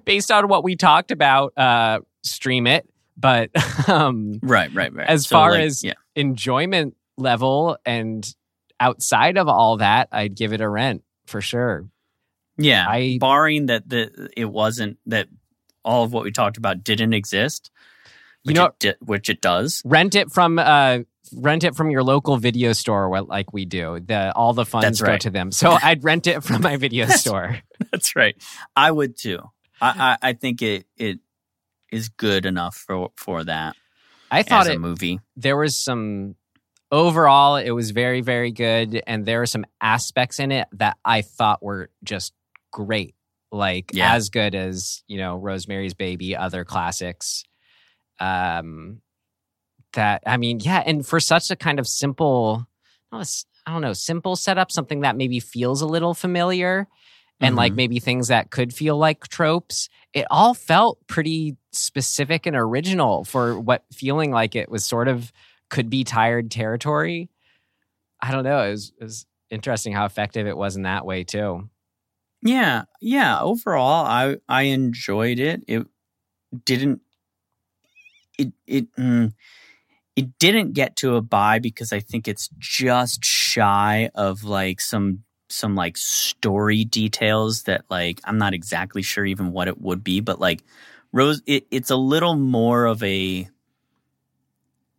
based 0.06 0.32
on 0.32 0.48
what 0.48 0.64
we 0.64 0.76
talked 0.76 1.12
about, 1.12 1.58
uh, 1.58 2.00
stream 2.24 2.66
it. 2.66 2.88
But 3.18 3.50
um, 3.90 4.40
Right, 4.42 4.74
right, 4.74 4.94
right. 4.94 5.08
As 5.08 5.28
So, 5.28 5.36
far 5.36 5.52
like, 5.52 5.64
as- 5.64 5.84
yeah. 5.84 5.94
enjoyment 6.16 6.96
level 7.18 7.78
and 7.86 8.28
outside 8.80 9.38
of 9.38 9.48
all 9.50 9.78
that, 9.78 10.08
I'd 10.12 10.36
give 10.36 10.54
it 10.54 10.62
a 10.62 10.70
rent 10.70 11.04
for 11.30 11.42
sure. 11.42 11.88
Yeah. 12.58 12.86
I- 12.88 13.18
barring 13.20 13.68
that 13.68 13.88
the 13.88 14.30
it 14.36 14.46
wasn't 14.46 14.98
that 15.06 15.28
all 15.86 16.04
of 16.04 16.12
what 16.12 16.24
we 16.26 16.32
talked 16.32 16.58
about 16.58 16.84
didn't 16.84 17.13
exist. 17.13 17.72
You 18.44 18.50
Which 18.50 18.56
know- 18.58 18.65
it 18.65 18.80
di- 18.80 18.96
which 19.00 19.30
it 19.30 19.42
does. 19.42 19.82
Rent 19.86 20.15
it 20.15 20.32
from 20.32 20.60
uh, 20.60 21.00
rent 21.36 21.63
it 21.63 21.76
from 21.76 21.89
your 21.92 22.04
local 22.04 22.38
video 22.38 22.74
store, 22.74 23.22
like 23.22 23.54
we 23.54 23.65
do. 23.65 24.00
The 24.00 24.34
all 24.36 24.54
the 24.54 24.65
funds 24.65 25.02
go 25.02 25.18
to 25.18 25.30
them. 25.30 25.52
So 25.52 25.72
I'd 25.84 26.04
rent 26.04 26.28
it 26.28 26.44
from 26.44 26.62
my 26.62 26.76
video 26.78 27.06
That's- 27.06 27.22
store. 27.22 27.60
That's 27.92 28.15
right. 28.15 28.36
I 28.76 28.92
would 28.92 29.18
too. 29.18 29.39
I, 29.82 30.18
I, 30.22 30.30
I 30.30 30.34
think 30.34 30.62
it 30.62 30.86
it 30.98 31.20
is 31.92 32.10
good 32.10 32.46
enough 32.46 32.76
for 32.76 33.12
for 33.15 33.44
that 33.46 33.76
I 34.32 34.44
thought 34.44 34.68
it 34.68 34.80
movie. 34.80 35.20
there 35.38 35.58
was 35.58 35.76
some 35.76 36.36
overall 36.91 37.56
it 37.56 37.69
was 37.71 37.91
very 37.91 38.21
very 38.21 38.52
good 38.52 39.02
and 39.06 39.25
there 39.25 39.39
were 39.39 39.45
some 39.45 39.65
aspects 39.82 40.39
in 40.39 40.52
it 40.52 40.67
that 40.71 40.97
i 41.06 41.21
thought 41.21 41.62
were 41.62 41.89
just 42.04 42.34
great 42.71 43.13
like 43.52 43.91
Yeah. 43.93 44.13
as 44.15 44.30
good 44.30 44.56
as 44.56 45.04
you 45.08 45.17
know 45.17 45.36
rosemary's 45.38 45.93
baby 45.93 46.36
other 46.36 46.65
classics 46.65 47.43
um 48.19 49.02
that 49.93 50.23
i 50.25 50.38
mean 50.38 50.60
yeah 50.62 50.84
and 50.86 51.06
for 51.06 51.19
such 51.19 51.49
a 51.52 51.56
kind 51.56 51.80
of 51.80 51.88
simple 51.88 52.65
not 53.12 53.19
a 53.19 53.21
s- 53.21 53.45
i 53.65 53.71
don't 53.71 53.82
know 53.82 53.93
simple 53.93 54.36
setup 54.36 54.71
something 54.71 55.02
that 55.02 55.15
maybe 55.15 55.39
feels 55.39 55.82
a 55.82 55.88
little 55.88 56.13
familiar 56.13 56.88
and 57.41 57.56
like 57.56 57.71
Mhm. 57.73 57.78
maybe 57.78 57.99
things 57.99 58.28
that 58.28 58.52
could 58.52 58.73
feel 58.73 58.97
like 58.97 59.28
tropes 59.28 59.89
it 60.13 60.25
all 60.30 60.54
felt 60.54 60.99
pretty 61.08 61.56
specific 61.71 62.45
and 62.45 62.56
original 62.56 63.23
for 63.23 63.60
what 63.60 63.84
feeling 63.93 64.32
like 64.32 64.56
it 64.56 64.69
was 64.69 64.86
sort 64.86 65.08
of 65.08 65.32
could 65.70 65.90
be 65.90 66.04
tired 66.04 66.52
territory 66.52 67.30
i 68.22 68.32
don't 68.32 68.44
know 68.44 68.64
it 68.64 68.72
was, 68.72 68.94
it 69.00 69.04
was 69.04 69.26
interesting 69.50 69.94
how 69.94 70.06
effective 70.06 70.48
it 70.48 70.58
was 70.58 70.76
in 70.76 70.84
that 70.84 71.06
way 71.06 71.24
too 71.24 71.70
Yeah, 72.42 72.84
yeah. 73.02 73.42
Overall, 73.42 74.06
I 74.06 74.38
I 74.48 74.64
enjoyed 74.64 75.40
it. 75.40 75.64
It 75.68 75.88
didn't. 76.66 77.02
It 78.38 78.54
it 78.68 78.96
mm, 78.96 79.34
it 80.16 80.40
didn't 80.40 80.74
get 80.74 80.96
to 80.98 81.16
a 81.16 81.22
buy 81.22 81.60
because 81.60 81.94
I 81.94 82.00
think 82.00 82.28
it's 82.28 82.50
just 82.60 83.26
shy 83.26 84.10
of 84.16 84.44
like 84.44 84.82
some 84.82 85.24
some 85.50 85.76
like 85.76 85.98
story 85.98 86.86
details 86.86 87.64
that 87.64 87.86
like 87.90 88.22
I'm 88.26 88.38
not 88.38 88.54
exactly 88.54 89.02
sure 89.02 89.26
even 89.26 89.52
what 89.52 89.68
it 89.68 89.82
would 89.82 90.04
be, 90.04 90.22
but 90.22 90.40
like 90.40 90.64
Rose, 91.14 91.42
it, 91.48 91.68
it's 91.72 91.90
a 91.92 91.96
little 91.98 92.36
more 92.36 92.86
of 92.86 93.04
a 93.04 93.50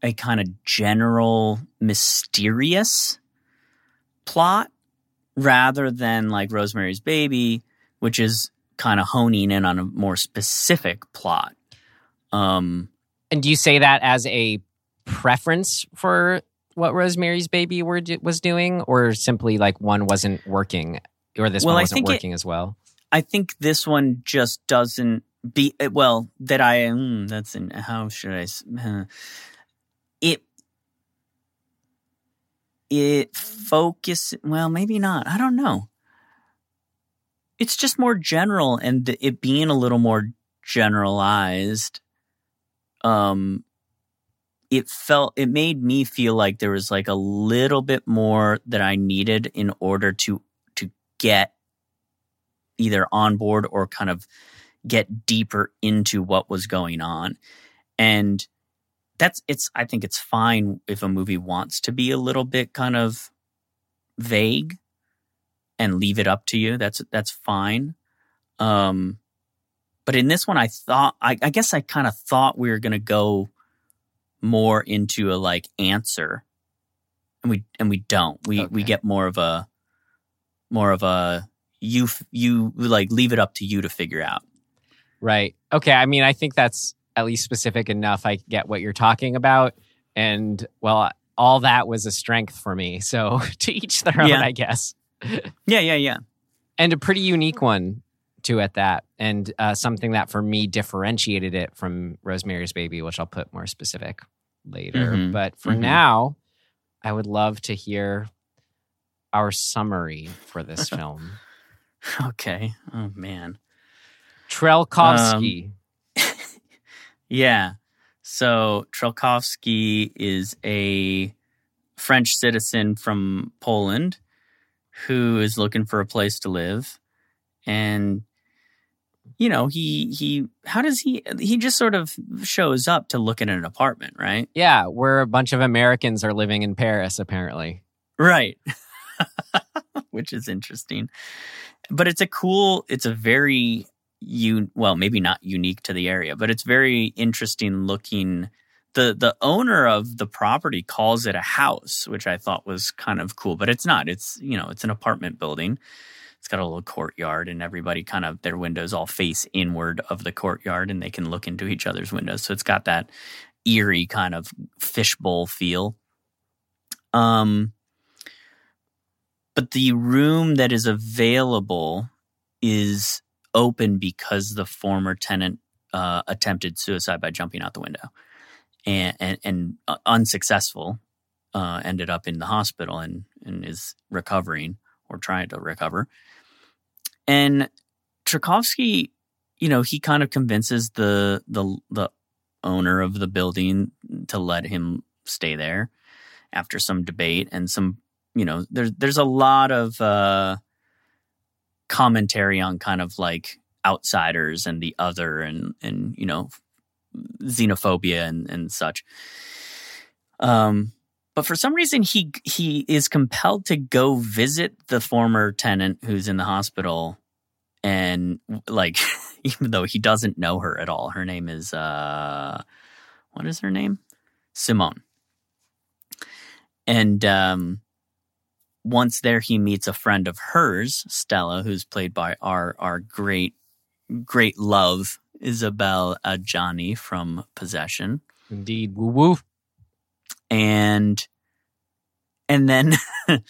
a 0.03 0.13
kind 0.13 0.41
of 0.41 0.65
general 0.65 1.59
mysterious 1.81 3.19
plot 4.25 4.71
rather 5.37 5.91
than 5.91 6.29
like 6.29 6.53
Rosemary's 6.53 7.01
Baby, 7.01 7.63
which 7.99 8.19
is 8.19 8.51
kind 8.77 8.99
of 9.01 9.07
honing 9.09 9.51
in 9.51 9.65
on 9.65 9.79
a 9.79 9.85
more 9.85 10.17
specific 10.17 11.03
plot. 11.13 11.55
Um, 12.33 12.89
and 13.31 13.43
do 13.43 13.51
you 13.51 13.57
say 13.57 13.81
that 13.81 14.03
as 14.03 14.27
a 14.27 14.61
preference 15.05 15.85
for 15.95 16.43
what 16.75 16.95
rosemary's 16.95 17.49
baby 17.49 17.83
were, 17.83 18.01
was 18.23 18.41
doing 18.41 18.81
or 18.83 19.13
simply 19.13 19.59
like 19.59 19.81
one 19.81 20.07
wasn't 20.07 20.47
working 20.47 21.01
or 21.37 21.51
this 21.51 21.65
Well, 21.65 21.75
one 21.75 21.83
wasn't 21.83 21.97
think 21.97 22.09
it- 22.09 22.13
working 22.13 22.33
as 22.33 22.45
well 22.45 22.77
I 23.13 23.23
think 23.23 23.57
this 23.59 23.89
one 23.89 24.23
just 24.25 24.65
doesn't 24.69 25.25
be 25.53 25.75
well 25.91 26.29
that 26.39 26.61
I 26.61 26.77
mm, 26.91 27.29
that's 27.29 27.57
in 27.57 27.71
how 27.71 28.09
should 28.09 28.31
I 28.33 28.43
s- 28.43 28.63
uh, 28.81 29.05
it 30.21 30.45
it 32.91 33.35
focus 33.37 34.35
well 34.43 34.69
maybe 34.69 34.99
not 34.99 35.27
I 35.27 35.39
don't 35.39 35.57
know 35.57 35.89
it's 37.59 37.77
just 37.77 37.99
more 37.99 38.15
general 38.15 38.77
and 38.77 39.09
it 39.21 39.41
being 39.41 39.71
a 39.71 39.79
little 39.79 39.99
more 39.99 40.31
generalized 40.63 42.01
um 43.05 43.65
it 44.71 44.89
felt 44.89 45.33
it 45.37 45.49
made 45.49 45.83
me 45.83 46.05
feel 46.05 46.35
like 46.35 46.59
there 46.59 46.71
was 46.71 46.91
like 46.91 47.09
a 47.09 47.15
little 47.15 47.83
bit 47.83 48.07
more 48.07 48.59
that 48.67 48.81
I 48.81 48.97
needed 48.97 49.51
in 49.53 49.73
order 49.81 50.13
to 50.13 50.43
to 50.77 50.91
get 51.19 51.55
either 52.79 53.07
on 53.13 53.37
board 53.37 53.67
or 53.71 53.87
kind 53.87 54.11
of 54.11 54.27
get 54.87 55.27
deeper 55.27 55.73
into 55.83 56.23
what 56.23 56.49
was 56.49 56.67
going 56.67 57.01
on. 57.01 57.37
And 57.99 58.47
that's 59.21 59.43
it's 59.47 59.71
I 59.75 59.85
think 59.85 60.03
it's 60.03 60.19
fine 60.19 60.81
if 60.89 61.03
a 61.03 61.09
movie 61.09 61.37
wants 61.37 61.81
to 61.83 61.93
be 61.93 62.11
a 62.11 62.17
little 62.17 62.45
bit 62.45 62.73
kind 62.73 62.97
of 62.97 63.31
vague 64.19 64.79
and 65.79 66.01
leave 66.01 66.19
it 66.19 66.27
up 66.27 66.47
to 66.47 66.59
you. 66.59 66.79
That's 66.79 67.03
that's 67.13 67.31
fine. 67.31 67.95
Um 68.59 69.19
but 70.07 70.17
in 70.17 70.27
this 70.27 70.47
one 70.47 70.57
I 70.57 70.69
thought 70.69 71.17
I, 71.21 71.37
I 71.43 71.51
guess 71.51 71.75
I 71.75 71.83
kind 71.83 72.07
of 72.07 72.17
thought 72.17 72.59
we 72.59 72.71
were 72.71 72.79
gonna 72.79 72.99
go 72.99 73.51
more 74.41 74.81
into 74.81 75.33
a 75.33 75.37
like 75.37 75.69
answer. 75.79 76.45
And 77.43 77.51
we 77.51 77.65
and 77.79 77.91
we 77.91 77.99
don't. 77.99 78.41
We 78.47 78.67
we 78.67 78.83
get 78.83 79.05
more 79.05 79.27
of 79.27 79.37
a 79.37 79.69
more 80.71 80.93
of 80.93 81.03
a 81.03 81.47
you 81.79 82.09
you 82.31 82.73
like 82.75 83.13
leave 83.13 83.35
it 83.35 83.39
up 83.39 83.55
to 83.57 83.67
you 83.67 83.83
to 83.83 83.91
figure 83.91 84.23
out. 84.23 84.43
Right. 85.21 85.57
Okay. 85.71 85.93
I 85.93 86.07
mean, 86.07 86.23
I 86.23 86.33
think 86.33 86.55
that's 86.55 86.95
at 87.17 87.25
least 87.25 87.45
specific 87.45 87.89
enough. 87.89 88.25
I 88.27 88.37
get 88.49 88.69
what 88.69 88.81
you're 88.81 88.93
talking 88.93 89.37
about. 89.37 89.75
And 90.17 90.65
well, 90.81 91.11
all 91.39 91.61
that 91.61 91.87
was 91.89 92.07
a 92.07 92.11
strength 92.11 92.57
for 92.59 92.75
me. 92.75 93.01
So 93.01 93.41
to 93.61 93.73
each 93.73 94.03
their 94.05 94.21
own, 94.21 94.29
Yeah. 94.29 94.41
I 94.43 94.53
guess. 94.53 94.95
Yeah, 95.67 95.81
yeah, 95.81 95.95
yeah. 95.97 96.17
And 96.79 96.93
a 96.95 96.97
pretty 96.99 97.21
unique 97.21 97.61
one, 97.61 98.03
too, 98.43 98.59
at 98.61 98.75
that. 98.75 99.05
And 99.19 99.53
uh, 99.59 99.75
something 99.75 100.13
that 100.13 100.31
for 100.31 100.41
me 100.41 100.67
differentiated 100.67 101.55
it 101.55 101.77
from 101.77 102.17
Rosemary's 102.23 102.73
Baby, 102.73 103.03
which 103.03 103.21
I'll 103.21 103.27
put 103.27 103.53
more 103.53 103.67
specific 103.67 104.23
later. 104.67 105.13
Mhm. 105.13 105.33
But 105.33 105.57
for 105.59 105.73
Mhm. 105.73 105.79
now, 105.81 106.37
I 107.03 107.13
would 107.13 107.27
love 107.27 107.61
to 107.63 107.75
hear 107.75 108.29
our 109.33 109.51
summary 109.53 110.29
for 110.47 110.63
this 110.63 110.89
film. 110.89 111.33
Okay. 112.29 112.73
Oh 112.95 113.11
man. 113.15 113.59
Trelkovsky. 114.49 115.71
Yeah. 117.31 117.75
So 118.23 118.87
Trelkovsky 118.93 120.13
is 120.15 120.57
a 120.65 121.35
French 121.97 122.35
citizen 122.35 122.97
from 122.97 123.53
Poland 123.61 124.19
who 125.07 125.41
is 125.41 125.57
looking 125.57 125.87
for 125.87 126.01
a 126.01 126.07
place 126.07 126.39
to 126.41 126.49
live. 126.49 126.99
And 127.67 128.23
you 129.39 129.49
know, 129.49 129.69
he 129.69 130.11
he 130.11 130.47
how 130.67 130.83
does 130.83 131.01
he 131.01 131.23
he 131.39 131.57
just 131.57 131.79
sort 131.79 131.95
of 131.95 132.15
shows 132.43 132.87
up 132.89 133.09
to 133.09 133.19
look 133.19 133.41
at 133.41 133.49
an 133.49 133.65
apartment, 133.65 134.15
right? 134.19 134.49
yeah, 134.55 134.87
where 134.87 135.21
a 135.21 135.27
bunch 135.27 135.53
of 135.53 135.61
Americans 135.61 136.25
are 136.25 136.35
living 136.35 136.63
in 136.63 136.75
Paris, 136.75 137.19
apparently. 137.19 137.83
Right. 138.19 138.59
Which 140.11 140.33
is 140.33 140.49
interesting. 140.49 141.09
But 141.91 142.07
it's 142.07 142.21
a 142.21 142.27
cool, 142.27 142.85
it's 142.89 143.07
a 143.07 143.15
very 143.15 143.87
you 144.21 144.71
well, 144.75 144.97
maybe 144.97 145.21
not 145.21 145.43
unique 145.43 145.83
to 145.83 145.93
the 145.93 146.09
area, 146.09 146.37
but 146.37 146.51
it's 146.51 146.63
very 146.63 147.07
interesting 147.17 147.87
looking 147.87 148.51
the 148.95 149.15
the 149.17 149.37
owner 149.41 149.87
of 149.87 150.17
the 150.17 150.27
property 150.27 150.83
calls 150.83 151.27
it 151.27 151.35
a 151.35 151.41
house, 151.41 152.07
which 152.09 152.27
I 152.27 152.37
thought 152.37 152.67
was 152.67 152.91
kind 152.91 153.21
of 153.21 153.37
cool, 153.37 153.57
but 153.57 153.69
it's 153.69 153.87
not. 153.87 154.09
It's 154.09 154.39
you 154.43 154.57
know 154.57 154.69
it's 154.69 154.85
an 154.85 154.91
apartment 154.91 155.39
building. 155.39 155.79
It's 156.39 156.49
got 156.49 156.61
a 156.61 156.65
little 156.65 156.83
courtyard, 156.83 157.49
and 157.49 157.63
everybody 157.63 158.03
kind 158.03 158.25
of 158.25 158.43
their 158.43 158.57
windows 158.57 158.93
all 158.93 159.07
face 159.07 159.47
inward 159.53 160.01
of 160.11 160.25
the 160.25 160.33
courtyard, 160.33 160.91
and 160.91 161.03
they 161.03 161.11
can 161.11 161.31
look 161.31 161.47
into 161.47 161.67
each 161.67 161.87
other's 161.87 162.13
windows. 162.13 162.43
So 162.43 162.53
it's 162.53 162.63
got 162.63 162.87
that 162.87 163.11
eerie 163.65 164.07
kind 164.07 164.35
of 164.35 164.49
fishbowl 164.79 165.47
feel. 165.47 165.97
Um, 167.13 167.73
but 169.55 169.73
the 169.73 169.93
room 169.93 170.57
that 170.57 170.73
is 170.73 170.87
available 170.87 172.09
is 172.63 173.23
open 173.55 173.99
because 173.99 174.55
the 174.55 174.67
former 174.67 175.15
tenant 175.15 175.59
uh, 175.93 176.23
attempted 176.27 176.79
suicide 176.79 177.21
by 177.21 177.31
jumping 177.31 177.63
out 177.63 177.75
the 177.75 177.81
window 177.81 178.09
and 178.87 179.17
and, 179.21 179.39
and 179.45 179.75
uh, 179.89 179.97
unsuccessful. 180.07 180.99
Uh, 181.53 181.81
ended 181.85 182.09
up 182.09 182.29
in 182.29 182.39
the 182.39 182.47
hospital 182.47 183.01
and 183.01 183.25
and 183.45 183.65
is 183.65 183.97
recovering 184.09 184.77
or 185.09 185.19
trying 185.19 185.49
to 185.49 185.59
recover. 185.59 186.07
And 187.27 187.69
Trelkovsky, 188.25 189.11
you 189.59 189.69
know, 189.69 189.83
he 189.83 189.99
kind 189.99 190.23
of 190.23 190.31
convinces 190.31 190.91
the 190.91 191.43
the 191.49 191.77
the 191.91 192.11
owner 192.63 193.01
of 193.01 193.19
the 193.19 193.27
building 193.27 193.91
to 194.29 194.39
let 194.39 194.67
him 194.67 195.03
stay 195.25 195.57
there 195.57 195.91
after 196.53 196.79
some 196.79 197.05
debate 197.05 197.49
and 197.53 197.71
some 197.71 197.99
you 198.35 198.45
know 198.45 198.65
there's 198.71 198.93
there's 198.93 199.19
a 199.19 199.25
lot 199.25 199.71
of 199.71 200.01
uh 200.01 200.57
commentary 201.91 202.61
on 202.61 202.79
kind 202.79 203.03
of 203.03 203.19
like 203.19 203.59
outsiders 203.85 204.65
and 204.65 204.81
the 204.81 204.95
other 204.99 205.41
and 205.41 205.75
and 205.83 206.15
you 206.17 206.25
know 206.25 206.49
xenophobia 207.43 208.27
and 208.27 208.49
and 208.49 208.73
such. 208.73 209.05
Um 210.39 210.93
but 211.35 211.45
for 211.45 211.57
some 211.57 211.75
reason 211.75 212.03
he 212.03 212.31
he 212.45 212.85
is 212.89 213.09
compelled 213.09 213.67
to 213.67 213.77
go 213.77 214.15
visit 214.17 214.75
the 214.87 215.01
former 215.01 215.53
tenant 215.53 215.99
who's 216.05 216.29
in 216.29 216.37
the 216.37 216.45
hospital 216.45 217.19
and 217.83 218.39
like 218.69 218.99
even 219.45 219.71
though 219.71 219.85
he 219.85 219.99
doesn't 219.99 220.39
know 220.39 220.61
her 220.61 220.79
at 220.79 220.89
all 220.89 221.11
her 221.11 221.25
name 221.25 221.49
is 221.49 221.75
uh 221.75 222.63
what 223.33 223.47
is 223.47 223.61
her 223.61 223.71
name? 223.71 223.99
Simone. 224.55 225.03
And 226.87 227.25
um 227.25 227.81
once 228.85 229.21
there 229.21 229.41
he 229.41 229.59
meets 229.59 229.87
a 229.87 229.93
friend 229.93 230.27
of 230.27 230.39
hers 230.53 231.05
stella 231.09 231.63
who's 231.63 231.85
played 231.85 232.15
by 232.15 232.35
our 232.41 232.75
our 232.79 232.99
great 233.01 233.55
great 234.25 234.59
love 234.59 235.19
isabelle 235.41 236.17
adjani 236.25 236.97
from 236.97 237.45
possession 237.55 238.21
Indeed. 238.51 238.97
Woo 238.97 239.07
woo. 239.07 239.39
and 240.51 241.27
and 242.49 242.69
then 242.69 242.95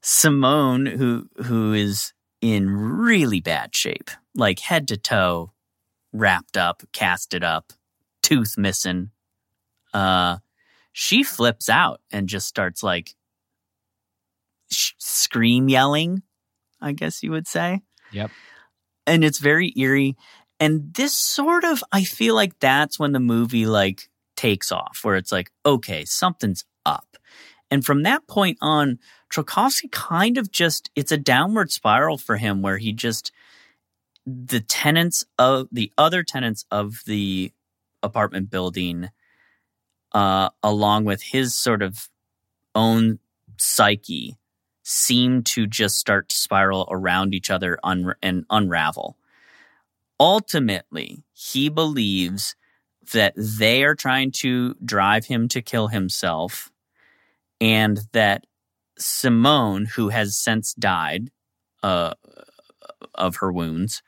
Simone, 0.00 0.86
who 0.86 1.28
who 1.44 1.72
is 1.72 2.12
in 2.40 2.68
really 2.68 3.40
bad 3.40 3.74
shape, 3.74 4.10
like 4.34 4.58
head 4.58 4.88
to 4.88 4.96
toe, 4.96 5.52
wrapped 6.12 6.56
up, 6.56 6.82
casted 6.92 7.44
up, 7.44 7.72
tooth 8.22 8.58
missing. 8.58 9.10
Uh, 9.94 10.38
she 10.92 11.22
flips 11.22 11.68
out 11.68 12.00
and 12.10 12.28
just 12.28 12.48
starts 12.48 12.82
like 12.82 13.14
sh- 14.70 14.92
scream 14.98 15.68
yelling. 15.68 16.22
I 16.80 16.92
guess 16.92 17.22
you 17.22 17.30
would 17.30 17.46
say. 17.46 17.80
Yep. 18.12 18.30
And 19.06 19.24
it's 19.24 19.38
very 19.38 19.72
eerie. 19.76 20.16
And 20.60 20.92
this 20.94 21.14
sort 21.14 21.64
of, 21.64 21.82
I 21.92 22.04
feel 22.04 22.34
like 22.34 22.58
that's 22.58 22.98
when 22.98 23.12
the 23.12 23.20
movie 23.20 23.66
like 23.66 24.10
takes 24.36 24.70
off, 24.70 25.00
where 25.02 25.16
it's 25.16 25.32
like, 25.32 25.50
okay, 25.64 26.04
something's 26.04 26.64
up. 26.84 27.16
And 27.70 27.84
from 27.84 28.02
that 28.02 28.26
point 28.28 28.58
on, 28.60 28.98
Trelkovsky 29.32 29.90
kind 29.90 30.38
of 30.38 30.52
just, 30.52 30.90
it's 30.94 31.10
a 31.10 31.16
downward 31.16 31.72
spiral 31.72 32.18
for 32.18 32.36
him 32.36 32.62
where 32.62 32.78
he 32.78 32.92
just, 32.92 33.32
the 34.26 34.60
tenants 34.60 35.24
of, 35.38 35.68
the 35.72 35.90
other 35.98 36.22
tenants 36.22 36.66
of 36.70 37.00
the 37.06 37.52
apartment 38.02 38.50
building, 38.50 39.08
uh, 40.12 40.50
along 40.62 41.04
with 41.04 41.22
his 41.22 41.54
sort 41.54 41.82
of 41.82 42.08
own 42.74 43.18
psyche, 43.56 44.36
seem 44.84 45.42
to 45.42 45.66
just 45.66 45.98
start 45.98 46.28
to 46.28 46.36
spiral 46.36 46.86
around 46.90 47.34
each 47.34 47.50
other 47.50 47.78
un- 47.82 48.14
and 48.22 48.44
unravel. 48.50 49.16
Ultimately, 50.20 51.24
he 51.32 51.68
believes 51.68 52.54
that 53.12 53.34
they 53.36 53.82
are 53.82 53.94
trying 53.94 54.30
to 54.30 54.74
drive 54.84 55.26
him 55.26 55.48
to 55.48 55.60
kill 55.60 55.88
himself 55.88 56.70
and 57.60 58.00
that 58.12 58.46
Simone, 58.98 59.86
who 59.86 60.10
has 60.10 60.36
since 60.36 60.74
died 60.74 61.30
uh, 61.82 62.14
of 63.14 63.36
her 63.36 63.52
wounds, 63.52 64.02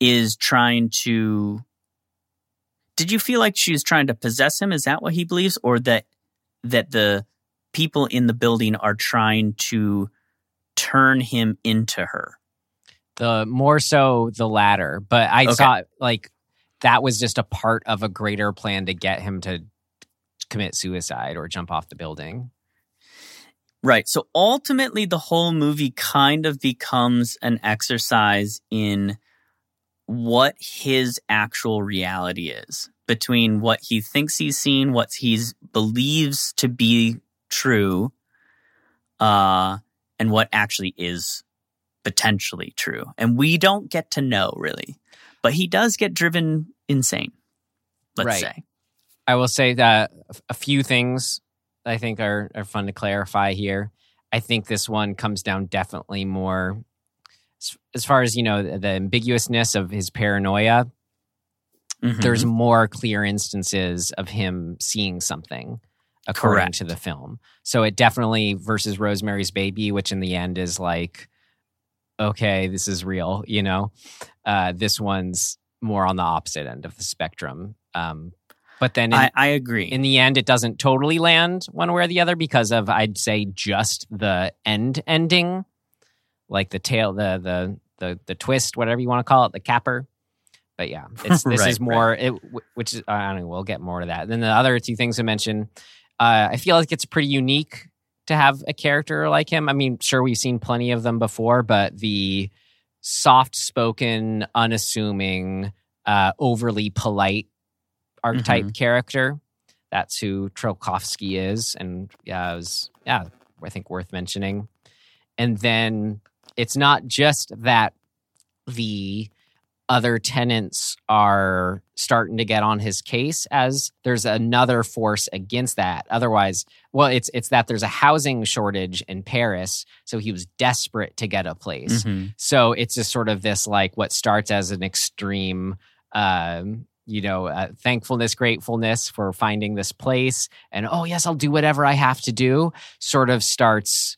is 0.00 0.36
trying 0.36 0.90
to. 0.90 1.60
Did 2.96 3.12
you 3.12 3.18
feel 3.18 3.38
like 3.38 3.56
she 3.56 3.72
was 3.72 3.84
trying 3.84 4.08
to 4.08 4.14
possess 4.14 4.60
him? 4.60 4.72
Is 4.72 4.84
that 4.84 5.00
what 5.00 5.14
he 5.14 5.24
believes, 5.24 5.58
or 5.62 5.78
that 5.80 6.06
that 6.64 6.90
the 6.90 7.24
people 7.72 8.06
in 8.06 8.26
the 8.26 8.34
building 8.34 8.76
are 8.76 8.94
trying 8.94 9.54
to 9.54 10.10
turn 10.76 11.20
him 11.20 11.58
into 11.64 12.04
her? 12.04 12.34
The 13.16 13.46
more 13.46 13.80
so 13.80 14.30
the 14.36 14.48
latter, 14.48 15.00
but 15.00 15.28
I 15.30 15.46
Okay. 15.46 15.54
thought 15.54 15.84
like 16.00 16.30
that 16.82 17.02
was 17.02 17.18
just 17.18 17.38
a 17.38 17.42
part 17.42 17.82
of 17.86 18.02
a 18.02 18.08
greater 18.08 18.52
plan 18.52 18.86
to 18.86 18.94
get 18.94 19.20
him 19.20 19.40
to 19.42 19.64
commit 20.50 20.74
suicide 20.74 21.36
or 21.36 21.48
jump 21.48 21.70
off 21.70 21.88
the 21.88 21.96
building. 21.96 22.50
Right. 23.82 24.08
So 24.08 24.26
ultimately, 24.34 25.04
the 25.04 25.18
whole 25.18 25.52
movie 25.52 25.92
kind 25.92 26.46
of 26.46 26.60
becomes 26.60 27.36
an 27.42 27.60
exercise 27.62 28.60
in 28.70 29.18
what 30.06 30.54
his 30.58 31.20
actual 31.28 31.82
reality 31.82 32.50
is 32.50 32.90
between 33.06 33.60
what 33.60 33.80
he 33.82 34.00
thinks 34.00 34.38
he's 34.38 34.58
seen, 34.58 34.92
what 34.92 35.12
he 35.14 35.40
believes 35.72 36.52
to 36.54 36.68
be 36.68 37.18
true, 37.48 38.12
uh, 39.20 39.78
and 40.18 40.30
what 40.30 40.48
actually 40.52 40.94
is 40.96 41.42
potentially 42.04 42.72
true. 42.76 43.04
And 43.18 43.36
we 43.36 43.58
don't 43.58 43.90
get 43.90 44.10
to 44.12 44.20
know 44.22 44.52
really, 44.56 44.98
but 45.42 45.52
he 45.52 45.66
does 45.66 45.96
get 45.96 46.14
driven 46.14 46.68
insane. 46.88 47.32
Let's 48.16 48.26
Right. 48.26 48.40
say. 48.40 48.62
I 49.26 49.34
will 49.34 49.48
say 49.48 49.74
that 49.74 50.10
a 50.48 50.54
few 50.54 50.82
things 50.82 51.40
I 51.84 51.98
think 51.98 52.18
are, 52.20 52.50
are 52.54 52.64
fun 52.64 52.86
to 52.86 52.92
clarify 52.92 53.52
here. 53.52 53.92
I 54.32 54.40
think 54.40 54.66
this 54.66 54.88
one 54.88 55.14
comes 55.14 55.42
down 55.42 55.66
definitely 55.66 56.24
more 56.24 56.82
as, 57.94 58.04
far 58.04 58.22
as 58.22 58.36
you 58.36 58.42
know 58.42 58.62
the, 58.62 58.78
the 58.78 58.88
ambiguousness 58.88 59.74
of 59.74 59.90
his 59.90 60.10
paranoia. 60.10 60.86
Mhm. 62.02 62.20
There's 62.22 62.44
more 62.44 62.88
clear 62.88 63.24
instances 63.24 64.12
of 64.12 64.28
him 64.28 64.76
seeing 64.80 65.20
something 65.20 65.80
according 66.28 66.66
Correct. 66.66 66.78
to 66.78 66.84
the 66.84 66.94
film. 66.96 67.40
So 67.64 67.82
it 67.82 67.96
definitely 67.96 68.54
versus 68.54 69.00
Rosemary's 69.00 69.50
Baby, 69.50 69.90
which 69.90 70.12
in 70.12 70.20
the 70.20 70.36
end 70.36 70.58
is 70.58 70.78
like, 70.78 71.28
okay, 72.20 72.68
this 72.68 72.86
is 72.86 73.04
real. 73.04 73.42
You 73.46 73.62
know, 73.64 73.92
uh, 74.44 74.72
this 74.76 75.00
one's 75.00 75.58
more 75.80 76.06
on 76.06 76.16
the 76.16 76.22
opposite 76.22 76.66
end 76.66 76.84
of 76.84 76.96
the 76.96 77.02
spectrum. 77.02 77.74
Um, 77.94 78.32
but 78.78 78.94
then 78.94 79.12
in, 79.12 79.18
I, 79.18 79.30
I 79.34 79.46
agree. 79.48 79.84
in 79.86 80.02
the 80.02 80.18
end, 80.18 80.36
it 80.36 80.46
doesn't 80.46 80.78
totally 80.78 81.18
land 81.18 81.66
one 81.72 81.92
way 81.92 82.04
or 82.04 82.06
the 82.06 82.20
other 82.20 82.36
because 82.36 82.70
of 82.70 82.88
I'd 82.88 83.18
say 83.18 83.44
just 83.46 84.06
the 84.10 84.52
end 84.64 85.02
ending, 85.06 85.64
like 86.48 86.70
the 86.70 86.78
tail, 86.78 87.12
the 87.12 87.40
the 87.42 87.78
the 87.98 88.20
the 88.26 88.34
twist, 88.36 88.76
whatever 88.76 89.00
you 89.00 89.08
want 89.08 89.20
to 89.20 89.28
call 89.28 89.46
it, 89.46 89.52
the 89.52 89.60
capper. 89.60 90.06
But 90.76 90.90
yeah, 90.90 91.06
it's 91.24 91.42
this 91.44 91.60
Right, 91.60 91.70
is 91.70 91.80
more 91.80 92.14
it, 92.14 92.30
which 92.74 92.92
is 92.92 93.02
I 93.08 93.32
don't 93.32 93.40
know. 93.40 93.48
We'll 93.48 93.64
get 93.64 93.80
more 93.80 94.00
to 94.00 94.06
that. 94.06 94.28
Then 94.28 94.40
the 94.40 94.46
other 94.46 94.78
two 94.78 94.94
things 94.94 95.18
I 95.18 95.24
mentioned, 95.24 95.66
uh, 96.20 96.48
I 96.52 96.56
feel 96.56 96.76
like 96.76 96.92
it's 96.92 97.04
pretty 97.04 97.28
unique 97.28 97.88
to 98.26 98.36
have 98.36 98.62
a 98.66 98.72
character 98.72 99.28
like 99.28 99.48
him. 99.48 99.68
I 99.68 99.72
mean, 99.72 99.98
sure 100.00 100.22
we've 100.22 100.36
seen 100.36 100.58
plenty 100.58 100.92
of 100.92 101.02
them 101.02 101.18
before, 101.18 101.62
but 101.62 101.96
the 101.98 102.50
soft 103.00 103.56
spoken, 103.56 104.46
unassuming, 104.54 105.72
uh, 106.04 106.32
overly 106.38 106.90
polite 106.90 107.46
archetype 108.22 108.74
character. 108.74 109.38
That's 109.90 110.18
who 110.18 110.50
Trelkovsky 110.50 111.38
is, 111.38 111.74
and 111.78 112.10
yeah, 112.24 112.52
it 112.52 112.56
was 112.56 112.90
yeah, 113.06 113.24
I 113.62 113.70
think 113.70 113.88
worth 113.88 114.12
mentioning. 114.12 114.68
And 115.38 115.56
then 115.58 116.20
it's 116.56 116.76
not 116.76 117.06
just 117.06 117.52
that 117.62 117.94
the 118.66 119.30
other 119.88 120.18
tenants 120.18 120.96
are 121.08 121.82
starting 121.96 122.36
to 122.36 122.44
get 122.44 122.62
on 122.62 122.78
his 122.78 123.00
case 123.00 123.46
as 123.50 123.90
there's 124.04 124.24
another 124.26 124.82
force 124.82 125.28
against 125.32 125.76
that 125.76 126.06
otherwise 126.10 126.64
well 126.92 127.06
it's 127.08 127.30
it's 127.32 127.48
that 127.48 127.66
there's 127.66 127.82
a 127.82 127.86
housing 127.88 128.44
shortage 128.44 129.02
in 129.08 129.22
Paris 129.22 129.84
so 130.04 130.18
he 130.18 130.30
was 130.30 130.46
desperate 130.58 131.16
to 131.16 131.26
get 131.26 131.46
a 131.46 131.54
place 131.54 132.04
Mhm. 132.04 132.34
so 132.36 132.72
it's 132.72 132.94
just 132.94 133.10
sort 133.10 133.28
of 133.28 133.40
this 133.42 133.66
like 133.66 133.96
what 133.96 134.12
starts 134.12 134.50
as 134.50 134.70
an 134.70 134.82
extreme 134.82 135.76
um, 136.12 136.86
you 137.10 137.22
know, 137.22 137.46
uh, 137.46 137.68
thankfulness, 137.82 138.34
gratefulness 138.34 139.08
for 139.08 139.32
finding 139.32 139.74
this 139.74 139.92
place, 139.92 140.50
and 140.70 140.86
oh 140.90 141.04
yes, 141.04 141.26
I'll 141.26 141.34
do 141.34 141.50
whatever 141.50 141.86
I 141.86 141.92
have 141.94 142.20
to 142.22 142.32
do. 142.32 142.72
Sort 142.98 143.30
of 143.30 143.42
starts 143.42 144.16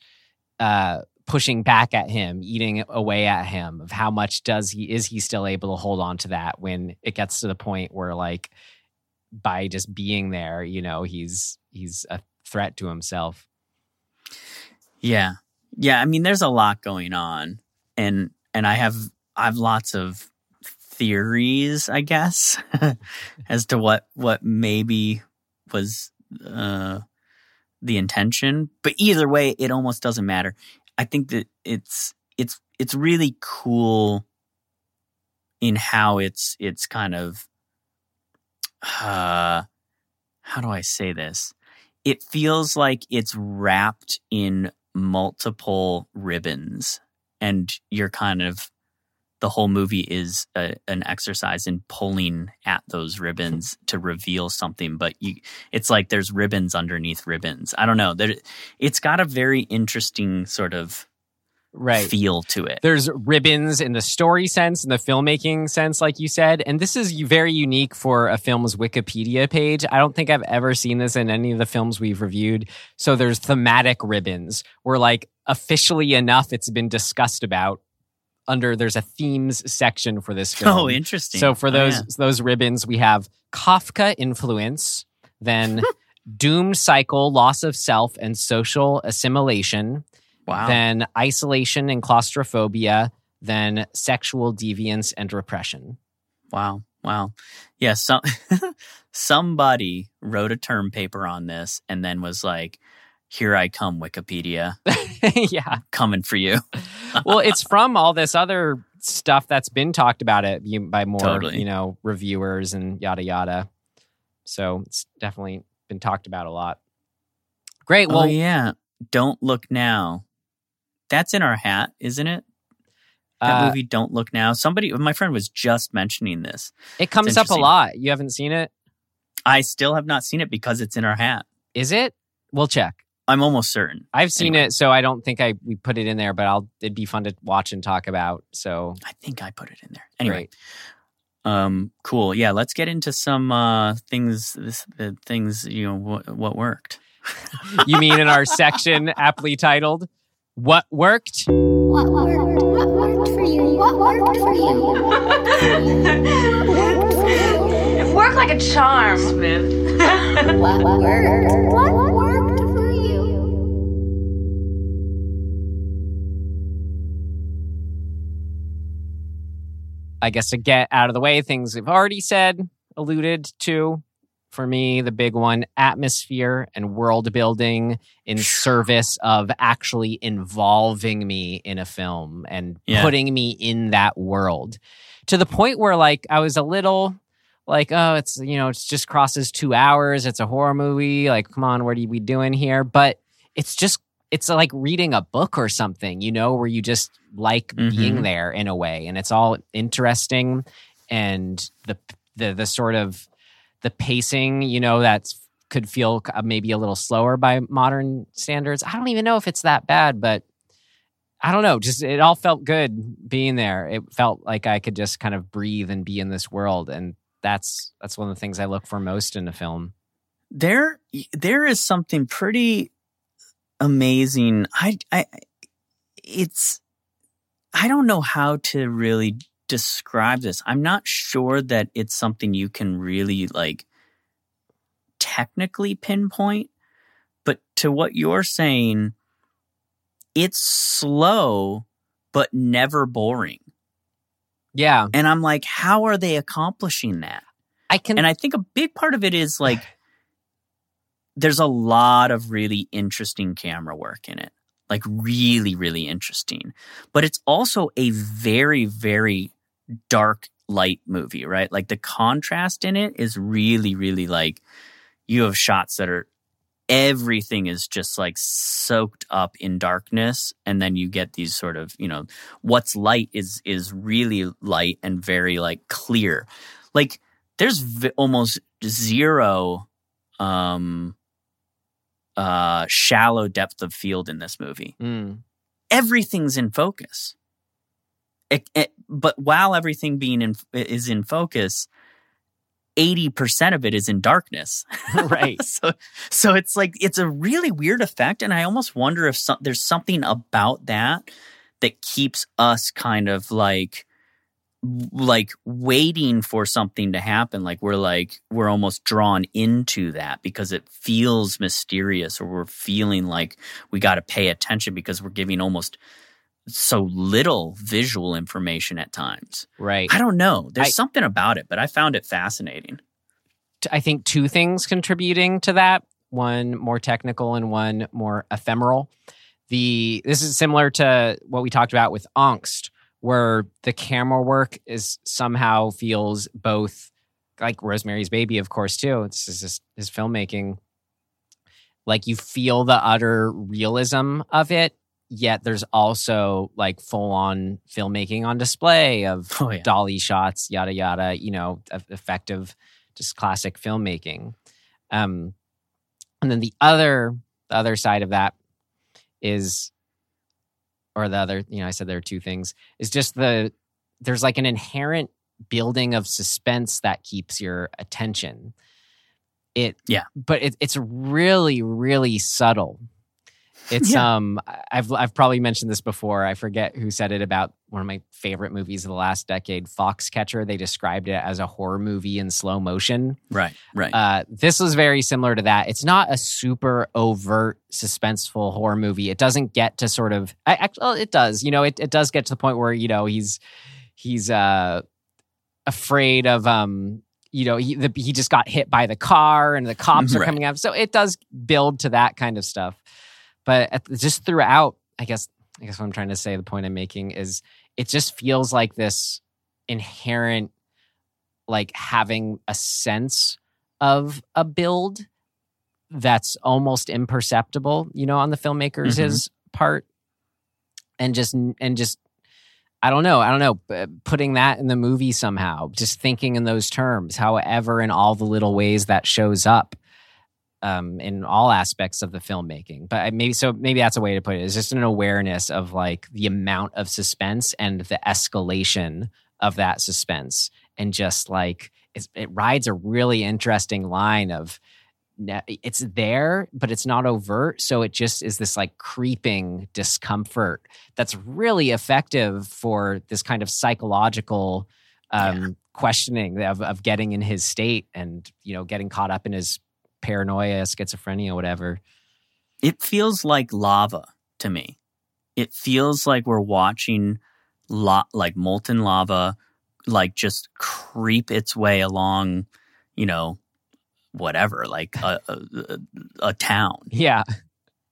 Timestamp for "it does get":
392.00-392.46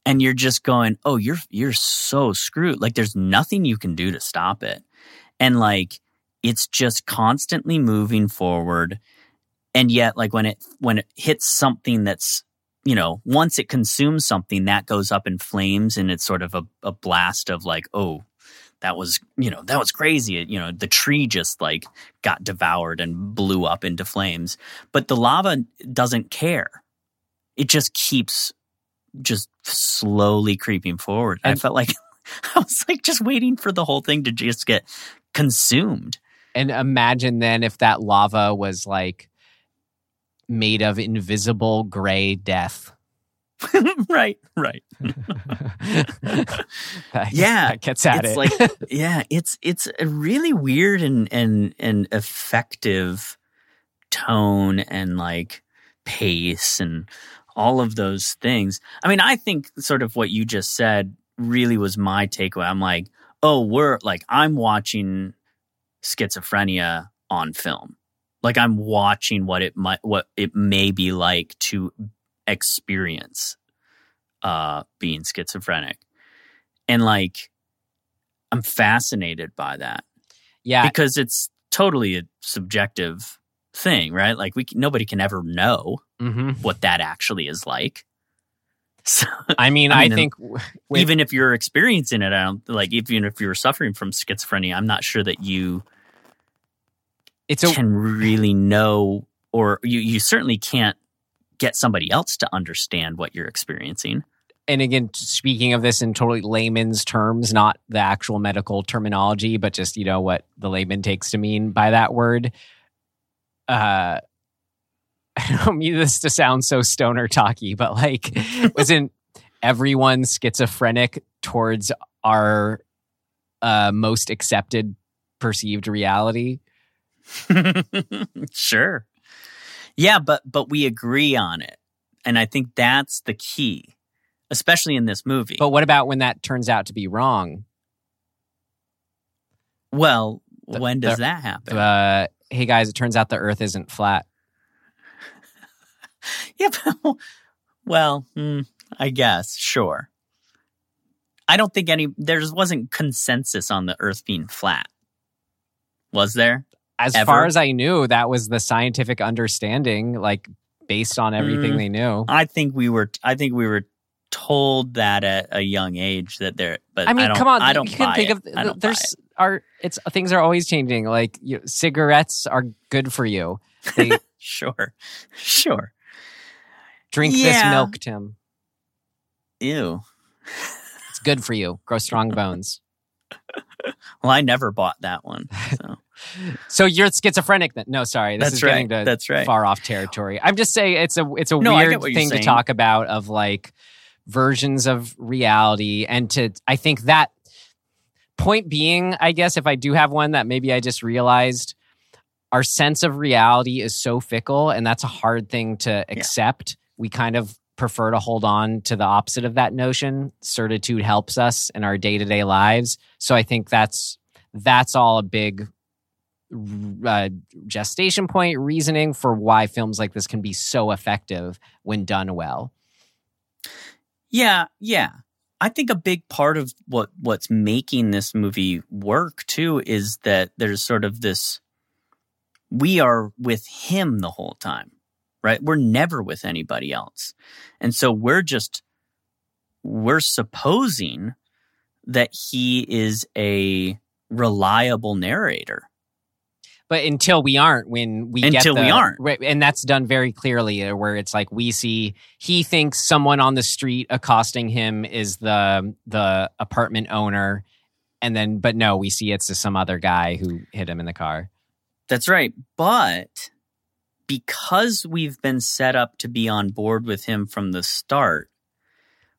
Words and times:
And 0.05 0.23
you're 0.23 0.35
just 0.35 0.63
going, 0.63 0.99
"Oh, 1.05 1.17
you're 1.17 1.39
you're 1.51 1.73
so 1.73 2.33
screwed. 2.33 2.81
Like 2.81 2.95
there's 2.95 3.17
nothing 3.17 3.65
you 3.65 3.77
can 3.77 3.95
do 3.95 4.11
to 4.13 4.21
stop 4.21 4.63
it." 4.63 4.83
And 5.39 5.59
like 5.59 6.01
it's 6.43 6.67
just 6.67 7.07
constantly 7.07 7.79
moving 7.79 8.29
forward. 8.29 9.01
And 9.79 9.93
yet 9.93 10.17
like 10.17 10.35
when 10.35 10.45
it 10.45 10.65
when 10.81 10.99
it 10.99 11.07
hits 11.15 11.49
something 11.49 12.03
that's 12.03 12.43
you 12.85 12.95
know, 12.95 13.21
once 13.25 13.59
it 13.59 13.69
consumes 13.69 14.25
something, 14.25 14.65
that 14.65 14.87
goes 14.87 15.13
up 15.13 15.27
in 15.27 15.37
flames 15.39 15.99
and 15.99 16.11
it's 16.11 16.25
sort 16.25 16.43
of 16.43 16.55
a, 16.55 16.63
a 16.83 16.91
blast 16.91 17.51
of 17.51 17.67
like, 17.67 17.87
oh, 17.93 18.25
that 18.81 18.97
was, 18.97 19.21
you 19.37 19.51
know, 19.51 19.63
that 19.65 19.79
was 19.79 19.93
crazy. 19.93 20.45
You 20.49 20.59
know, 20.59 20.73
the 20.73 20.87
tree 20.87 21.27
just 21.27 21.61
like 21.61 21.85
got 22.23 22.43
devoured 22.43 23.01
and 23.01 23.35
blew 23.35 23.65
up 23.67 23.85
into 23.85 24.05
flames. 24.07 24.57
But 24.91 25.07
the 25.07 25.17
lava 25.17 25.59
doesn't 25.93 26.31
care. 26.31 26.71
It 27.57 27.69
just 27.69 27.93
keeps 27.93 28.53
just 29.21 29.51
slowly 29.65 30.57
creeping 30.57 30.97
forward. 30.97 31.41
I 31.45 31.57
felt 31.57 31.75
like 31.75 31.93
I 32.55 32.61
was 32.61 32.85
like 32.89 33.03
just 33.03 33.21
waiting 33.21 33.57
for 33.57 33.71
the 33.71 33.85
whole 33.85 34.01
thing 34.01 34.25
to 34.25 34.33
just 34.33 34.65
get 34.65 34.85
consumed. 35.35 36.19
and 36.55 36.71
imagine 36.71 37.41
then 37.41 37.63
if 37.63 37.79
that 37.79 38.01
lava 38.01 38.55
was 38.55 38.87
like 38.87 39.29
made 40.49 40.83
of 40.83 40.99
invisible 40.99 41.85
gray 41.85 42.35
death. 42.35 42.93
Right, 44.09 44.39
right. 44.57 44.83
That- 47.13 47.29
Yeah, 47.33 47.69
that 47.71 47.81
gets 47.81 48.07
at 48.07 48.25
it's 48.25 48.33
it. 48.35 48.37
like 48.37 48.53
yeah 48.91 49.23
it's 49.31 49.59
it's 49.63 49.89
a 49.99 50.07
really 50.07 50.53
weird 50.53 51.03
and 51.03 51.29
and 51.33 51.75
and 51.79 52.09
effective 52.13 53.37
tone 54.11 54.81
and 54.81 55.17
like 55.19 55.63
pace 56.05 56.81
and 56.81 57.09
all 57.57 57.81
of 57.81 57.97
those 57.97 58.35
things. 58.41 58.81
I 59.05 59.09
mean 59.09 59.21
i 59.21 59.35
think 59.37 59.71
sort 59.79 60.03
of 60.03 60.15
what 60.17 60.31
you 60.31 60.45
just 60.45 60.75
said 60.77 61.17
really 61.37 61.77
was 61.77 61.99
my 61.99 62.27
takeaway. 62.27 62.67
I'm 62.69 62.81
like 62.81 63.09
oh 63.43 63.61
we're 63.65 63.99
like 64.03 64.25
i'm 64.29 64.55
watching 64.57 65.35
schizophrenia 66.03 67.09
on 67.31 67.53
film 67.53 67.97
like 68.43 68.59
i'm 68.59 68.77
watching 68.77 69.47
what 69.47 69.63
it 69.63 69.77
might 69.77 69.99
what 70.03 70.27
it 70.37 70.55
may 70.55 70.91
be 70.91 71.13
like 71.13 71.57
to 71.59 71.93
experience 72.47 73.57
uh 74.43 74.83
being 74.99 75.23
schizophrenic. 75.25 75.99
And 76.87 77.05
like 77.05 77.51
i'm 78.53 78.63
fascinated 78.63 79.55
by 79.57 79.77
that. 79.77 80.05
Yeah. 80.65 80.87
Because 80.89 81.17
it's 81.17 81.51
totally 81.71 82.17
a 82.17 82.23
subjective 82.41 83.39
thing 83.75 84.13
right? 84.13 84.37
Like 84.37 84.57
we 84.57 84.65
nobody 84.75 85.05
can 85.05 85.21
ever 85.21 85.43
know 85.43 85.99
hmm 86.21 86.51
what 86.63 86.81
that 86.83 87.01
actually 87.01 87.49
is 87.49 87.67
like. 87.67 88.05
So 89.05 89.27
I 89.59 89.71
mean, 89.71 89.91
I 89.91 90.03
I, 90.03 90.09
think 90.11 90.35
even 90.95 91.19
if 91.19 91.33
you're 91.33 91.55
experiencing 91.55 92.21
it 92.21 92.35
i 92.35 92.45
don't 92.45 92.69
like 92.69 92.93
even 92.93 93.25
if 93.25 93.41
you're 93.41 93.55
suffering 93.55 93.95
from 93.95 94.11
schizophrenia 94.11 94.75
i'm 94.75 94.87
not 94.87 95.03
sure 95.03 95.25
that 95.25 95.43
you 95.43 95.83
it's 97.49 97.65
a 97.65 97.73
can 97.73 97.93
really 97.93 98.55
know 98.55 99.27
or 99.53 99.81
you, 99.83 100.01
you 100.01 100.21
certainly 100.21 100.59
can't 100.59 100.97
get 101.59 101.75
somebody 101.75 102.11
else 102.11 102.37
to 102.37 102.49
understand 102.55 103.19
what 103.19 103.35
you're 103.35 103.47
experiencing 103.47 104.23
and 104.69 104.83
again, 104.83 105.09
speaking 105.15 105.73
of 105.73 105.81
this 105.81 106.03
in 106.03 106.13
totally 106.13 106.43
layman's 106.43 107.03
terms, 107.03 107.55
not 107.55 107.79
the 107.89 107.99
actual 107.99 108.39
medical 108.39 108.83
terminology, 108.83 109.57
but 109.57 109.73
just 109.73 109.97
you 109.97 110.05
know 110.05 110.21
what 110.21 110.45
the 110.59 110.69
layman 110.69 111.01
takes 111.01 111.31
to 111.31 111.39
mean 111.39 111.71
by 111.71 111.91
that 111.91 112.13
word. 112.13 112.53
Uh, 113.67 114.21
I 115.37 115.63
don't 115.65 115.79
mean 115.79 115.97
this 115.97 116.21
to 116.21 116.31
sound 116.31 116.65
so 116.65 116.83
stoner 116.83 117.29
talky, 117.29 117.75
but 117.75 117.95
like, 117.95 118.31
wasn't 118.77 119.11
everyone 119.63 120.25
schizophrenic 120.25 121.25
towards 121.41 121.91
our 122.23 122.81
uh, 123.63 123.91
most 123.93 124.29
accepted 124.29 124.95
perceived 125.39 125.89
reality? 125.89 126.61
sure. 128.53 129.07
Yeah, 129.97 130.19
but 130.19 130.43
but 130.45 130.69
we 130.71 130.87
agree 130.87 131.37
on 131.37 131.61
it. 131.63 131.77
And 132.25 132.39
I 132.39 132.47
think 132.47 132.69
that's 132.75 133.21
the 133.23 133.35
key, 133.35 133.97
especially 134.51 134.97
in 134.97 135.07
this 135.07 135.25
movie. 135.27 135.57
But 135.59 135.71
what 135.71 135.83
about 135.83 136.07
when 136.07 136.19
that 136.19 136.43
turns 136.43 136.69
out 136.69 136.87
to 136.87 136.93
be 136.93 137.07
wrong? 137.07 137.65
well, 139.93 140.43
The- 140.67 140.81
when 140.81 141.01
does 141.01 141.17
the- 141.17 141.23
that 141.23 141.43
happen? 141.43 141.77
Uh, 141.77 142.27
hey 142.51 142.67
guys, 142.67 142.89
it 142.89 142.93
turns 142.95 143.17
out 143.17 143.29
the 143.31 143.37
Earth 143.39 143.61
isn't 143.63 143.91
flat. 143.91 144.27
yeah, 146.59 146.69
but, 147.03 147.17
well, 147.87 148.27
hmm, 148.35 148.61
I 148.99 149.09
guess, 149.11 149.57
sure. 149.57 150.11
I 151.51 151.57
don't 151.57 151.73
think 151.73 151.89
any 151.89 152.09
there 152.19 152.43
wasn't 152.53 152.91
consensus 152.91 153.71
on 153.71 153.87
the 153.87 153.97
earth 154.01 154.27
being 154.27 154.47
flat. 154.49 154.87
Was 156.13 156.35
there? 156.35 156.67
As 156.99 157.15
Ever? 157.15 157.27
far 157.27 157.47
as 157.47 157.57
I 157.57 157.73
knew, 157.73 158.07
that 158.09 158.29
was 158.29 158.49
the 158.49 158.59
scientific 158.61 159.21
understanding, 159.21 160.15
like 160.21 160.49
based 160.89 161.19
on 161.19 161.33
everything 161.35 161.73
Mm. 161.73 161.77
they 161.79 161.89
knew. 161.89 162.25
I 162.29 162.45
think 162.47 162.75
we 162.75 162.89
were 162.89 163.11
I 163.23 163.35
think 163.35 163.55
we 163.55 163.67
were 163.67 163.83
told 164.31 164.95
that 164.95 165.25
at 165.25 165.49
a 165.53 165.61
young 165.63 165.97
age 165.97 166.37
that 166.39 166.57
there 166.57 166.79
but 166.95 167.09
I 167.09 167.13
mean, 167.15 167.29
don't, 167.29 167.37
come 167.37 167.49
on, 167.49 167.63
I 167.63 167.73
don't 167.73 167.91
you 167.91 167.97
can 167.97 168.15
think 168.15 168.31
it. 168.31 168.33
of 168.37 168.43
I 168.57 168.73
there's 168.77 169.15
buy 169.39 169.45
are 169.45 169.63
it's 169.83 169.99
things 170.11 170.33
are 170.33 170.41
always 170.41 170.67
changing. 170.67 171.05
Like 171.07 171.39
you, 171.41 171.61
cigarettes 171.67 172.47
are 172.47 172.65
good 172.91 173.13
for 173.13 173.25
you. 173.25 173.61
They. 173.97 174.11
Sure. 174.41 174.95
Sure. 175.37 175.93
drink 177.11 177.35
this 177.35 177.61
milk, 177.65 177.99
Tim. 177.99 178.37
Ew. 179.61 180.01
It's 181.11 181.19
good 181.25 181.45
for 181.45 181.55
you. 181.55 181.81
Grow 181.87 181.99
strong 181.99 182.31
bones. 182.31 182.81
Well, 184.23 184.33
I 184.33 184.41
never 184.43 184.71
bought 184.73 184.97
that 185.01 185.25
one. 185.25 185.49
So 185.77 185.97
So 186.69 186.85
you're 186.85 187.11
schizophrenic 187.11 187.75
then? 187.75 187.85
No, 187.89 188.05
sorry. 188.05 188.37
This 188.37 188.47
That's 188.47 188.55
is 188.55 188.63
getting 188.63 188.89
right. 188.89 189.01
to 189.01 189.05
That's 189.05 189.29
right. 189.31 189.47
far 189.47 189.65
off 189.65 189.83
territory. 189.83 190.41
I'm 190.43 190.57
just 190.57 190.73
saying 190.73 190.97
it's 190.97 191.17
a 191.17 191.27
it's 191.37 191.53
a 191.53 191.59
No, 191.59 191.77
weird 191.77 192.03
thing 192.03 192.31
to 192.31 192.41
talk 192.41 192.69
about 192.69 193.07
of 193.09 193.29
like 193.29 193.73
versions 194.27 194.87
of 194.87 195.15
reality 195.19 196.05
and 196.09 196.31
to 196.33 196.51
I 196.67 196.77
think 196.77 197.03
that 197.03 197.31
point 198.37 198.69
being, 198.69 199.17
I 199.21 199.33
guess 199.33 199.57
if 199.57 199.67
I 199.67 199.75
do 199.75 199.95
have 199.95 200.11
one 200.11 200.33
that 200.33 200.47
maybe 200.47 200.73
I 200.73 200.81
just 200.81 201.03
realized 201.03 201.75
our 202.53 202.63
sense 202.63 203.03
of 203.03 203.17
reality 203.19 203.81
is 203.81 203.95
so 203.95 204.21
fickle 204.21 204.71
and 204.71 204.87
that's 204.87 205.05
a 205.05 205.09
hard 205.09 205.49
thing 205.49 205.77
to 205.79 206.05
accept. 206.09 206.77
We 206.97 207.09
kind 207.09 207.37
of 207.37 207.55
prefer 207.77 208.11
to 208.11 208.19
hold 208.19 208.45
on 208.45 208.81
to 208.83 208.97
the 208.97 209.05
opposite 209.05 209.45
of 209.45 209.55
that 209.55 209.73
notion. 209.73 210.33
Certitude 210.41 211.03
helps 211.03 211.39
us 211.39 211.71
in 211.75 211.85
our 211.85 211.97
day-to-day 211.97 212.45
lives. 212.45 212.99
So 213.19 213.35
I 213.35 213.43
think 213.43 213.71
that's 213.71 214.19
that's 214.55 214.97
all 214.97 215.19
a 215.19 215.23
big 215.23 215.69
uh, 217.05 217.29
gestation 217.67 218.27
point 218.29 218.59
reasoning 218.59 219.13
for 219.13 219.35
why 219.35 219.67
films 219.67 219.99
like 219.99 220.13
this 220.13 220.27
can 220.27 220.41
be 220.41 220.53
so 220.53 220.91
effective 220.91 221.59
when 221.83 222.05
done 222.05 222.35
well. 222.35 222.73
Yeah, 224.31 224.67
yeah. 224.81 225.11
I 225.61 225.69
think 225.69 225.91
a 225.91 225.97
big 225.97 226.29
part 226.29 226.57
of 226.57 226.73
what 226.87 227.11
what's 227.21 227.51
making 227.51 228.11
this 228.11 228.35
movie 228.35 228.83
work 228.91 229.45
too 229.47 229.83
is 229.85 230.19
that 230.23 230.51
there's 230.57 230.83
sort 230.83 231.05
of 231.05 231.21
this 231.21 231.61
we 232.71 233.01
are 233.01 233.33
with 233.39 233.67
him 233.67 234.21
the 234.21 234.31
whole 234.31 234.57
time. 234.61 234.93
Right? 235.43 235.63
We're 235.63 235.77
never 235.77 236.23
with 236.23 236.45
anybody 236.45 236.93
else. 236.93 237.33
And 237.81 237.95
so 237.95 238.11
we're 238.11 238.43
just 238.43 238.83
we're 239.83 240.21
supposing 240.21 241.35
that 242.07 242.31
he 242.33 242.81
is 242.89 243.27
a 243.37 243.99
reliable 244.31 245.15
narrator. 245.15 245.88
But 246.89 247.05
until 247.05 247.43
we 247.43 247.59
aren't, 247.59 247.89
when 247.89 248.33
we 248.33 248.41
get 248.41 248.55
Until 248.55 248.77
we 248.77 248.91
aren't. 248.91 249.21
right, 249.21 249.39
and 249.43 249.61
that's 249.61 249.83
done 249.83 250.07
very 250.07 250.33
clearly, 250.33 250.83
uh, 250.85 250.97
where 250.97 251.17
it's 251.17 251.35
like 251.35 251.53
we 251.53 251.71
see 251.71 252.15
he 252.39 252.63
thinks 252.63 253.07
someone 253.07 253.41
on 253.41 253.55
the 253.55 253.63
street 253.63 254.07
accosting 254.09 254.71
him 254.71 255.05
is 255.05 255.37
the 255.37 255.95
the 256.07 256.51
apartment 256.59 257.09
owner, 257.11 257.65
and 258.23 258.35
then 258.35 258.59
but 258.59 258.75
no, 258.75 258.97
we 258.97 259.11
see 259.11 259.33
it's 259.33 259.49
just 259.49 259.61
some 259.61 259.77
other 259.77 259.99
guy 259.99 260.37
who 260.37 260.61
hit 260.73 260.89
him 260.89 260.99
in 260.99 261.07
the 261.07 261.13
car. 261.13 261.51
That's 262.09 262.29
right. 262.29 262.55
But 262.79 263.51
because 264.27 265.05
we've 265.07 265.41
been 265.43 265.61
set 265.61 265.95
up 265.95 266.17
to 266.19 266.29
be 266.29 266.49
on 266.49 266.71
board 266.71 267.05
with 267.05 267.27
him 267.27 267.47
from 267.47 267.73
the 267.73 267.83
start, 267.83 268.51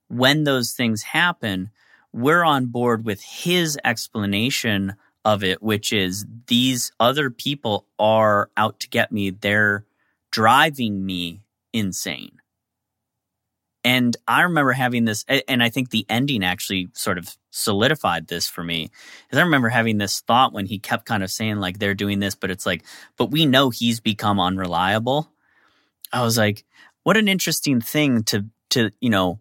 when 0.08 0.44
those 0.44 0.74
things 0.74 1.02
happen, 1.02 1.72
we're 2.12 2.44
on 2.44 2.68
board 2.68 3.06
with 3.06 3.22
his 3.24 3.78
explanation 3.84 4.96
of 5.34 5.44
it, 5.44 5.62
which 5.62 5.94
is 5.94 6.26
these 6.48 6.92
other 7.00 7.30
people 7.30 7.86
are 8.00 8.50
out 8.58 8.80
to 8.80 8.90
get 8.90 9.12
me. 9.12 9.30
They're 9.30 9.86
driving 10.32 11.06
me 11.06 11.42
insane. 11.72 12.40
And 13.84 14.18
I 14.28 14.42
remember 14.42 14.74
having 14.74 15.06
this, 15.06 15.24
and 15.48 15.64
I 15.64 15.70
think 15.70 15.90
the 15.90 16.06
ending 16.10 16.44
actually 16.44 16.90
sort 16.94 17.18
of 17.18 17.38
solidified 17.52 18.28
this 18.28 18.48
for 18.48 18.64
me. 18.64 18.90
Is 19.32 19.38
I 19.38 19.44
remember 19.44 19.70
having 19.70 19.98
this 19.98 20.20
thought 20.20 20.52
when 20.52 20.66
he 20.66 20.80
kept 20.80 21.06
kind 21.06 21.24
of 21.24 21.32
saying 21.32 21.58
like 21.58 21.80
they're 21.80 21.94
doing 21.94 22.20
this, 22.20 22.36
but 22.36 22.52
it's 22.52 22.66
like, 22.66 22.84
but 23.18 23.32
we 23.32 23.46
know 23.46 23.70
he's 23.70 24.00
become 24.00 24.40
unreliable. 24.40 25.32
I 26.12 26.24
was 26.24 26.38
like, 26.38 26.66
what 27.04 27.18
an 27.18 27.28
interesting 27.28 27.80
thing 27.82 28.24
to 28.24 28.46
to 28.72 28.92
you 29.00 29.10
know. 29.10 29.40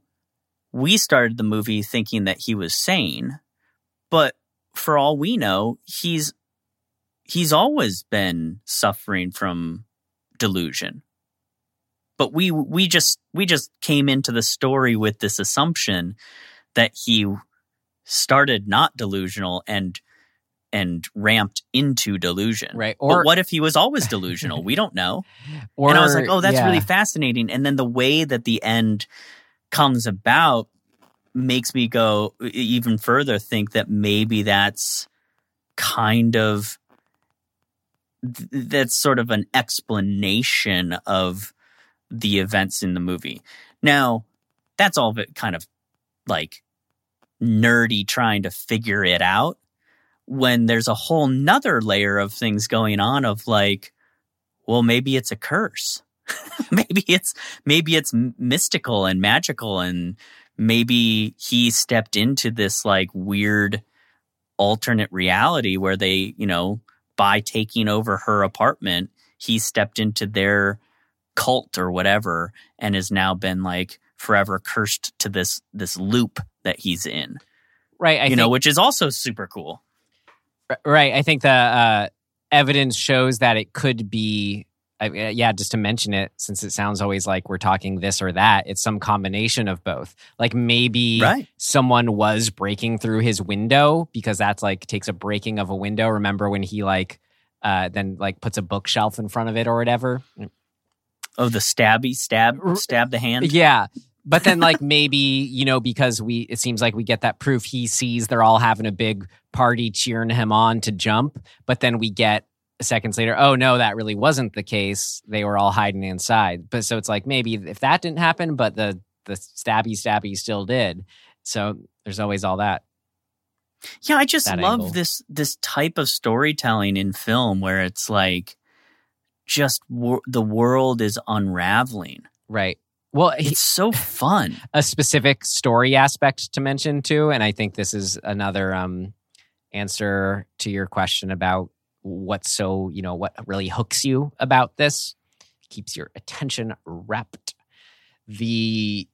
We 0.70 0.99
started 0.99 1.39
the 1.39 1.45
movie 1.45 1.82
thinking 1.82 2.24
that 2.24 2.41
he 2.41 2.55
was 2.55 2.74
sane, 2.74 3.41
but 4.11 4.36
for 4.79 4.97
all 4.97 5.18
we 5.18 5.37
know, 5.37 5.79
he's 5.85 6.33
he's 7.24 7.53
always 7.53 8.05
been 8.05 8.61
suffering 8.64 9.31
from 9.31 9.85
delusion 10.39 11.03
but 12.18 12.33
we 12.33 12.51
we 12.51 12.87
just 12.87 13.18
we 13.33 13.47
just 13.47 13.70
came 13.81 14.09
into 14.09 14.33
the 14.33 14.43
story 14.43 14.97
with 14.97 15.20
this 15.20 15.39
assumption 15.39 16.16
that 16.74 16.93
he 16.95 17.24
started 18.05 18.68
not 18.68 18.95
delusional 18.97 19.62
and 19.66 19.99
and 20.70 21.07
ramped 21.14 21.62
into 21.72 22.18
delusion. 22.18 22.76
Right. 22.76 22.97
But 23.01 23.07
Or 23.07 23.24
what 23.24 23.39
if 23.39 23.49
he 23.49 23.61
was 23.61 23.74
always 23.74 24.07
delusional? 24.07 24.62
we 24.62 24.74
don't 24.74 24.95
know. 24.95 25.22
or 25.76 25.89
and 25.89 25.99
I 25.99 26.03
was 26.03 26.14
like, 26.14 26.29
oh, 26.29 26.43
that's 26.43 26.57
yeah. 26.57 26.66
really 26.66 26.81
fascinating. 26.81 27.51
And 27.51 27.64
then 27.64 27.76
the 27.76 27.87
way 27.87 28.24
that 28.24 28.45
the 28.45 28.62
end 28.62 29.07
comes 29.70 30.07
about 30.07 30.68
makes 31.35 31.74
me 31.74 31.89
go 31.89 32.35
even 32.41 32.99
further 32.99 33.39
think 33.39 33.72
that 33.72 33.89
maybe 33.89 34.43
that's 34.43 35.09
kind 35.76 36.37
of 36.37 36.79
that's 38.22 38.97
sort 38.97 39.18
of 39.18 39.31
an 39.31 39.47
explanation 39.55 40.95
of 41.07 41.53
the 42.11 42.41
events 42.41 42.83
in 42.83 42.95
the 42.95 43.01
movie. 43.01 43.41
Now, 43.83 44.24
that's 44.76 44.99
all 44.99 45.11
of 45.11 45.18
it 45.18 45.35
kind 45.35 45.55
of 45.55 45.66
like 46.26 46.62
nerdy 47.43 48.07
trying 48.07 48.43
to 48.43 48.51
figure 48.51 49.05
it 49.05 49.22
out 49.22 49.59
when 50.26 50.66
there's 50.66 50.89
a 50.89 50.95
whole 50.95 51.26
nother 51.26 51.81
layer 51.81 52.18
of 52.18 52.33
things 52.33 52.66
going 52.68 53.01
on 53.01 53.24
of 53.24 53.47
like, 53.47 53.93
well, 54.66 54.83
maybe 54.83 55.16
it's 55.16 55.33
a 55.33 55.37
curse. 55.37 56.03
maybe 56.70 57.05
it's 57.09 57.33
maybe 57.64 57.97
it's 57.97 58.12
mystical 58.12 59.07
and 59.07 59.20
magical 59.20 59.81
and 59.81 60.16
maybe 60.59 61.35
he 61.39 61.71
stepped 61.71 62.17
into 62.17 62.51
this 62.51 62.85
like 62.85 63.09
weird 63.15 63.83
alternate 64.59 65.11
reality 65.13 65.77
where 65.77 65.97
they, 65.97 66.35
you 66.37 66.47
know, 66.47 66.81
by 67.17 67.41
taking 67.41 67.89
over 67.89 68.19
her 68.19 68.43
apartment, 68.43 69.11
he 69.39 69.59
stepped 69.59 69.99
into 69.99 70.27
their 70.27 70.79
cult 71.37 71.79
or 71.79 71.91
whatever 71.91 72.53
and 72.79 72.97
has 72.97 73.11
now 73.11 73.35
been 73.35 73.63
like 73.63 74.01
forever 74.17 74.59
cursed 74.59 75.17
to 75.21 75.29
this 75.29 75.63
this 75.73 75.97
loop 75.97 76.41
that 76.65 76.81
he's 76.81 77.07
in. 77.07 77.39
right. 77.99 78.21
I 78.21 78.25
you 78.25 78.31
think, 78.31 78.39
know, 78.39 78.49
which 78.49 78.67
is 78.67 78.79
also 78.79 79.11
super 79.11 79.47
cool. 79.47 79.83
Right. 80.85 81.15
I 81.15 81.23
think 81.23 81.43
the 81.43 81.49
uh, 81.49 82.09
evidence 82.51 82.97
shows 82.97 83.39
that 83.39 83.57
it 83.57 83.73
could 83.73 84.11
be, 84.11 84.67
uh, 85.01 85.07
yeah, 85.12 85.53
just 85.53 85.70
to 85.72 85.76
mention 85.76 86.12
it, 86.14 86.32
since 86.36 86.62
it 86.62 86.70
sounds 86.72 87.01
always 87.01 87.26
like 87.26 87.49
we're 87.49 87.59
talking 87.59 88.01
this 88.01 88.20
or 88.20 88.32
that, 88.32 88.64
it's 88.66 88.82
some 88.82 88.99
combination 88.99 89.68
of 89.68 89.82
both. 89.84 90.14
Like 90.38 90.55
maybe 90.55 91.20
Right. 91.22 91.49
someone 91.57 92.16
was 92.16 92.51
breaking 92.51 92.99
through 92.99 93.20
his 93.20 93.40
window 93.40 94.09
because 94.12 94.38
that's 94.38 94.62
like 94.62 94.86
takes 94.86 95.09
a 95.09 95.12
breaking 95.12 95.59
of 95.59 95.70
a 95.70 95.76
window. 95.76 96.09
Remember 96.09 96.51
when 96.51 96.62
he 96.62 96.82
like, 96.84 97.20
uh, 97.62 97.88
then 97.88 98.16
like 98.18 98.40
puts 98.40 98.59
a 98.59 98.62
bookshelf 98.62 99.18
in 99.18 99.28
front 99.28 99.49
of 99.49 99.57
it 99.57 99.66
or 99.66 99.76
whatever? 99.76 100.22
Oh, 101.36 101.49
the 101.49 101.61
stabby 101.61 102.14
stab 102.14 102.59
stab 102.76 103.11
the 103.11 103.18
hand. 103.18 103.53
Yeah. 103.53 103.86
But 104.24 104.44
then, 104.44 104.61
like, 104.61 104.82
maybe, 104.82 105.16
you 105.16 105.64
know, 105.64 105.80
because 105.80 106.20
we, 106.20 106.40
it 106.40 106.59
seems 106.59 106.82
like 106.82 106.94
we 106.94 107.03
get 107.03 107.22
that 107.22 107.38
proof 107.38 107.64
he 107.64 107.86
sees 107.86 108.26
they're 108.26 108.42
all 108.42 108.59
having 108.59 108.84
a 108.84 108.92
big 108.92 109.26
party 109.53 109.90
cheering 109.90 110.28
him 110.28 110.53
on 110.53 110.82
to 110.82 110.92
jump. 110.92 111.42
But 111.64 111.80
then 111.80 111.99
we 111.99 112.11
get 112.11 112.46
seconds 112.81 113.18
later, 113.18 113.37
oh 113.39 113.55
no, 113.55 113.79
that 113.79 113.97
really 113.97 114.14
wasn't 114.14 114.55
the 114.55 114.62
case. 114.62 115.22
They 115.26 115.45
were 115.45 115.59
all 115.59 115.72
hiding 115.72 116.05
inside. 116.05 116.70
But 116.70 116.85
so 116.85 116.97
it's 116.97 117.09
like 117.09 117.26
maybe 117.26 117.55
if 117.55 117.81
that 117.81 118.03
didn't 118.03 118.18
happen, 118.18 118.57
but 118.57 118.76
the 118.76 119.01
the 119.24 119.35
stabby 119.35 119.93
stabby 119.93 120.37
still 120.37 120.64
did. 120.64 121.05
So 121.43 121.79
there's 122.05 122.20
always 122.20 122.45
all 122.45 122.59
that. 122.59 122.83
Yeah, 124.03 124.16
I 124.16 124.24
just 124.24 124.49
love 124.49 124.59
angle. 124.59 124.91
this 124.91 125.22
this 125.29 125.57
type 125.57 125.99
of 125.99 126.09
storytelling 126.09 126.97
in 126.97 127.12
film 127.12 127.61
where 127.61 127.83
it's 127.83 128.11
like 128.11 128.57
just 129.47 129.83
wor- 129.89 130.22
the 130.26 130.43
world 130.43 131.01
is 131.01 131.18
unraveling. 131.26 132.22
Right. 132.49 132.79
Well, 133.12 133.31
he- 133.39 133.49
It's 133.49 133.61
so 133.61 133.93
fun. 133.93 134.57
a 134.74 134.83
specific 134.83 135.45
story 135.45 135.97
aspect 135.97 136.53
to 136.55 136.61
mention 136.61 137.03
too, 137.03 137.31
and 137.31 137.43
I 137.43 137.53
think 137.53 137.74
this 137.74 137.95
is 137.95 138.18
another 138.22 138.74
um, 138.74 139.14
answer 139.72 140.47
to 140.59 140.70
your 140.70 140.87
question 140.87 141.31
about 141.31 141.70
what's 142.09 142.51
so 142.51 142.91
you 142.91 143.03
know 143.03 143.15
what 143.15 143.35
really 143.47 143.69
hooks 143.69 144.05
you 144.05 144.33
about 144.39 144.77
this, 144.77 145.15
keeps 145.71 145.97
your 145.97 146.11
attention 146.15 146.75
wrapped. 146.85 147.55
The 148.27 149.09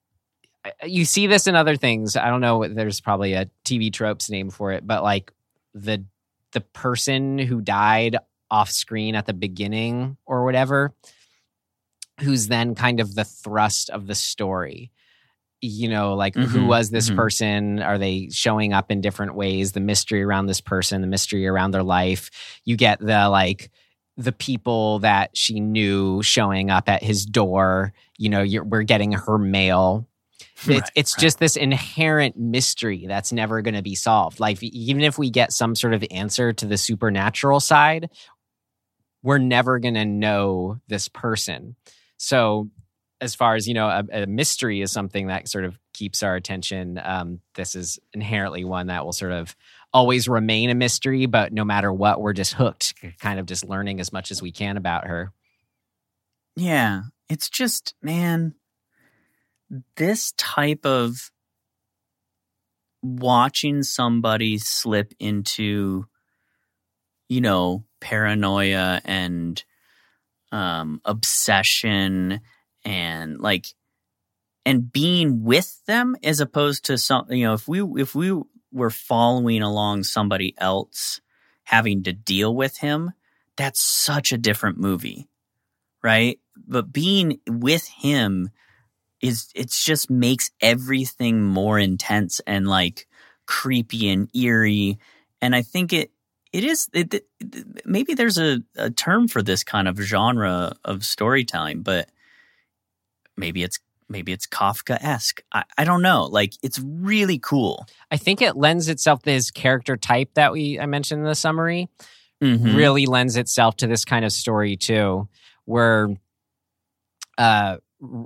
you 0.85 1.05
see 1.05 1.27
this 1.27 1.47
in 1.47 1.55
other 1.55 1.77
things. 1.77 2.17
I 2.17 2.29
don't 2.29 2.41
know. 2.41 2.67
There's 2.67 3.01
probably 3.01 3.35
a 3.35 3.51
TV 3.65 3.93
tropes 3.93 4.31
name 4.31 4.51
for 4.51 4.73
it, 4.73 4.87
but 4.87 5.03
like 5.03 5.33
the 5.75 6.05
the 6.53 6.61
person 6.61 7.39
who 7.39 7.61
died 7.61 8.17
off 8.51 8.71
screen 8.71 9.15
at 9.15 9.27
the 9.27 9.35
beginning 9.35 10.17
or 10.25 10.45
whatever, 10.45 10.95
who's 12.21 12.49
then 12.49 12.75
kind 12.75 13.01
of 13.01 13.15
the 13.15 13.25
thrust 13.25 13.91
of 13.91 14.07
the 14.07 14.15
story. 14.15 14.93
You 15.67 15.89
know, 15.89 16.15
like 16.15 16.35
who 16.35 16.47
Mhm, 16.47 16.67
was 16.67 16.91
this 16.91 17.11
mhm. 17.11 17.17
person? 17.17 17.81
Are 17.81 17.99
they 17.99 18.29
showing 18.31 18.73
up 18.73 18.91
in 18.91 19.01
different 19.01 19.35
ways? 19.35 19.73
The 19.73 19.81
mystery 19.81 20.23
around 20.23 20.47
this 20.47 20.61
person, 20.61 21.01
the 21.01 21.07
mystery 21.07 21.47
around 21.47 21.71
their 21.73 21.83
life. 21.83 22.31
You 22.65 22.77
get 22.77 22.99
the 23.01 23.29
like 23.29 23.71
the 24.17 24.33
people 24.33 25.01
that 25.01 25.37
she 25.37 25.59
knew 25.61 26.23
showing 26.23 26.71
up 26.71 26.89
at 26.89 27.03
his 27.03 27.27
door. 27.27 27.93
You 28.17 28.29
know, 28.29 28.43
you're, 28.43 28.65
we're 28.65 28.83
getting 28.85 29.13
her 29.13 29.39
mail. 29.39 30.07
It's, 30.57 30.69
Right, 30.69 30.91
it's 30.95 31.17
right. 31.17 31.21
just 31.23 31.39
this 31.41 31.57
inherent 31.57 32.37
mystery 32.39 33.07
that's 33.09 33.33
never 33.33 33.61
going 33.61 33.75
to 33.75 33.83
be 33.83 33.95
solved. 33.97 34.39
Like, 34.41 34.63
even 34.63 35.03
if 35.03 35.19
we 35.19 35.29
get 35.29 35.53
some 35.53 35.75
sort 35.75 35.95
of 35.95 36.05
answer 36.13 36.53
to 36.53 36.67
the 36.67 36.79
supernatural 36.79 37.59
side, 37.61 38.09
we're 39.23 39.39
never 39.39 39.79
going 39.79 39.95
to 39.95 40.05
know 40.05 40.79
this 40.87 41.09
person. 41.09 41.75
So, 42.19 42.71
as 43.25 43.35
far 43.35 43.55
as 43.55 43.67
you 43.67 43.75
know, 43.75 43.89
a, 43.89 44.05
a 44.23 44.27
mystery 44.27 44.83
is 44.83 44.93
something 44.93 45.29
that 45.29 45.49
sort 45.49 45.65
of 45.65 45.79
keeps 45.93 46.23
our 46.23 46.37
attention. 46.37 47.01
Um, 47.03 47.41
this 47.55 47.75
is 47.75 47.99
inherently 48.13 48.65
one 48.65 48.89
that 48.89 49.05
will 49.05 49.13
sort 49.13 49.33
of 49.33 49.57
always 49.93 50.29
remain 50.29 50.71
a 50.71 50.75
mystery, 50.75 51.27
but 51.27 51.53
no 51.53 51.65
matter 51.65 51.93
what, 51.93 52.21
we're 52.21 52.33
just 52.35 52.53
hooked, 52.53 52.95
kind 53.21 53.41
of 53.41 53.47
just 53.47 53.65
learning 53.67 54.01
as 54.01 54.13
much 54.13 54.31
as 54.31 54.43
we 54.43 54.53
can 54.53 54.77
about 54.77 55.07
her. 55.07 55.33
Yeah, 56.57 57.03
it's 57.29 57.49
just 57.49 57.95
man, 58.03 58.55
this 59.97 60.33
type 60.37 60.85
of 60.85 61.31
watching 63.03 63.83
somebody 63.83 64.59
slip 64.59 65.13
into, 65.19 66.07
you 67.29 67.41
know, 67.41 67.85
paranoia 68.01 69.01
and 69.05 69.63
um, 70.53 71.01
obsession 71.05 72.41
and 72.85 73.41
like 73.41 73.67
and 74.67 74.93
being 74.93 75.45
with 75.45 75.85
them 75.87 76.17
as 76.23 76.41
opposed 76.41 76.85
to 76.87 76.99
some 76.99 77.27
you 77.31 77.45
know 77.47 77.55
if 77.55 77.69
we 77.69 77.83
if 78.01 78.15
we 78.15 78.33
were 78.73 78.91
following 78.91 79.63
along 79.63 80.03
somebody 80.05 80.55
else 80.59 81.21
having 81.65 82.03
to 82.03 82.13
deal 82.13 82.55
with 82.55 82.79
him 82.79 83.13
that's 83.57 83.81
such 83.81 84.33
a 84.33 84.39
different 84.39 84.79
movie 84.79 85.29
right? 86.03 86.39
But 86.67 86.93
being 86.93 87.41
with 87.49 87.87
him 87.89 88.51
is 89.21 89.49
it's 89.55 89.85
just 89.85 90.11
makes 90.11 90.51
everything 90.61 91.43
more 91.43 91.79
intense 91.79 92.41
and 92.47 92.67
like 92.69 93.07
creepy 93.47 94.09
and 94.09 94.31
eerie. 94.35 94.99
And 95.41 95.55
i 95.55 95.63
think 95.63 95.93
it 95.93 96.11
it 96.53 96.65
is 96.65 96.89
it, 96.93 97.15
it- 97.15 97.27
maybe 97.85 98.15
there's 98.15 98.39
a, 98.39 98.61
a 98.77 98.91
term 98.91 99.29
for 99.29 99.43
this 99.43 99.65
kind 99.65 99.87
of 99.89 99.99
genre 99.99 100.75
of 100.85 101.05
storytelling 101.05 101.83
but 101.83 102.09
maybe 103.37 103.63
it's 103.63 103.79
maybe 104.09 104.33
it's 104.33 104.47
kafka-esque 104.47 105.43
I, 105.53 105.65
I 105.79 105.85
don't 105.85 106.03
know 106.03 106.25
like 106.27 106.53
it's 106.63 106.79
really 106.79 107.39
cool 107.39 107.87
I 108.11 108.17
think 108.19 108.43
it 108.43 108.55
lends 108.57 108.89
itself 108.89 109.23
to 109.23 109.31
his 109.31 109.51
character 109.51 109.97
type 109.97 110.31
that 110.35 110.53
we 110.53 110.79
I 110.79 110.87
mentioned 110.87 111.21
in 111.23 111.27
the 111.27 111.35
summary. 111.35 111.89
Mhm. 112.43 112.77
really 112.77 113.07
lends 113.07 113.37
itself 113.37 113.77
to 113.77 113.87
this 113.87 114.05
kind 114.05 114.25
of 114.25 114.33
story 114.33 114.77
too, 114.77 115.29
where 115.65 116.09
uh 117.39 117.77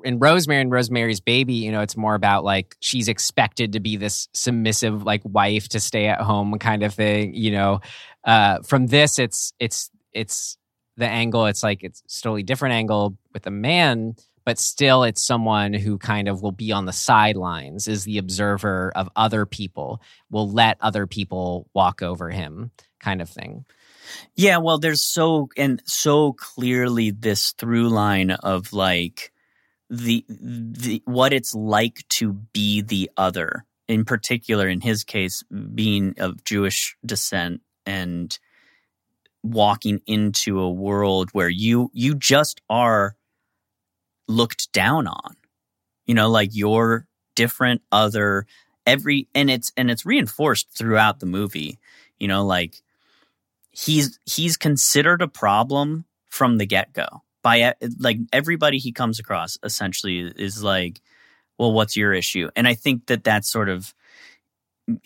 in 0.03 0.19
Rosemary 0.19 0.61
and 0.63 0.73
Rosemary's 0.73 1.21
Baby, 1.21 1.55
you 1.55 1.71
know, 1.71 1.83
it's 1.83 1.97
more 1.97 2.15
about 2.17 2.43
like 2.43 2.75
she's 2.81 3.07
expected 3.07 3.75
to 3.75 3.81
be 3.81 3.97
this 3.97 4.29
submissive 4.33 5.05
like 5.05 5.21
wife 5.25 5.69
to 5.69 5.79
stay 5.79 6.07
at 6.07 6.21
home 6.21 6.59
kind 6.59 6.83
of 6.83 6.95
thing, 6.95 7.35
you 7.35 7.53
know. 7.53 7.81
Uh 8.25 8.59
from 8.63 8.89
this 8.89 9.19
it's 9.21 9.53
it's 9.61 9.91
it's 10.13 10.57
the 10.97 11.07
angle 11.07 11.47
it's 11.47 11.63
like 11.63 11.85
it's 11.85 12.03
totally 12.21 12.43
different 12.43 12.75
angle 12.75 13.17
with 13.33 13.47
a 13.47 13.53
man 13.53 14.17
but 14.49 14.59
still 14.59 15.05
it's 15.05 15.27
someone 15.27 15.75
who 15.75 15.99
kind 15.99 16.29
of 16.29 16.43
will 16.43 16.53
be 16.53 16.73
on 16.73 16.87
the 16.87 16.95
sidelines 16.95 17.89
is 17.89 18.05
the 18.05 18.19
observer 18.19 18.93
of 18.97 19.11
other 19.17 19.47
people 19.47 20.03
will 20.31 20.51
let 20.51 20.79
other 20.81 21.07
people 21.07 21.69
walk 21.75 22.03
over 22.03 22.31
him 22.31 22.73
kind 23.01 23.23
of 23.23 23.31
thing 23.31 23.67
Yeah, 24.37 24.59
well, 24.59 24.79
there's 24.79 25.05
so 25.05 25.51
and 25.59 25.83
so 25.87 26.33
clearly 26.35 27.11
this 27.11 27.53
through 27.53 27.91
line 27.91 28.33
of 28.33 28.73
like 28.73 29.33
the 29.91 30.25
the 30.29 31.03
what 31.07 31.35
it's 31.35 31.55
like 31.55 32.07
to 32.11 32.33
be 32.33 32.83
the 32.83 33.11
other. 33.19 33.67
In 33.89 34.07
particular, 34.07 34.69
in 34.69 34.81
his 34.83 35.05
case, 35.05 35.45
being 35.75 36.15
of 36.19 36.45
Jewish 36.45 36.97
descent 37.07 37.63
and 37.87 38.39
walking 39.43 40.01
into 40.07 40.61
a 40.61 40.71
world 40.71 41.31
where 41.33 41.51
you 41.51 41.91
you 41.95 42.15
just 42.15 42.63
are 42.71 43.17
looked 44.29 44.73
down 44.73 45.07
on. 45.07 45.37
You 46.07 46.15
know, 46.15 46.31
like 46.31 46.51
you're 46.53 47.07
different, 47.35 47.83
other, 47.93 48.47
every 48.87 49.29
and 49.35 49.51
it's 49.51 49.73
and 49.77 49.91
it's 49.91 50.07
reinforced 50.07 50.69
throughout 50.77 51.21
the 51.21 51.27
movie. 51.27 51.79
You 52.19 52.29
know, 52.29 52.45
like 52.45 52.83
he's 53.71 54.19
he's 54.25 54.57
considered 54.57 55.23
a 55.23 55.29
problem 55.29 56.05
from 56.29 56.59
the 56.59 56.67
get-go 56.67 57.07
by 57.43 57.71
e- 57.71 57.89
like 57.99 58.19
everybody 58.33 58.79
he 58.79 58.93
comes 58.93 59.19
across 59.19 59.57
essentially 59.63 60.33
is 60.37 60.63
like 60.63 61.01
well 61.59 61.73
what's 61.73 61.97
your 61.97 62.13
issue 62.13 62.49
and 62.57 62.67
i 62.67 62.75
think 62.75 63.07
that 63.07 63.25
that's 63.25 63.51
sort 63.51 63.69
of 63.69 63.95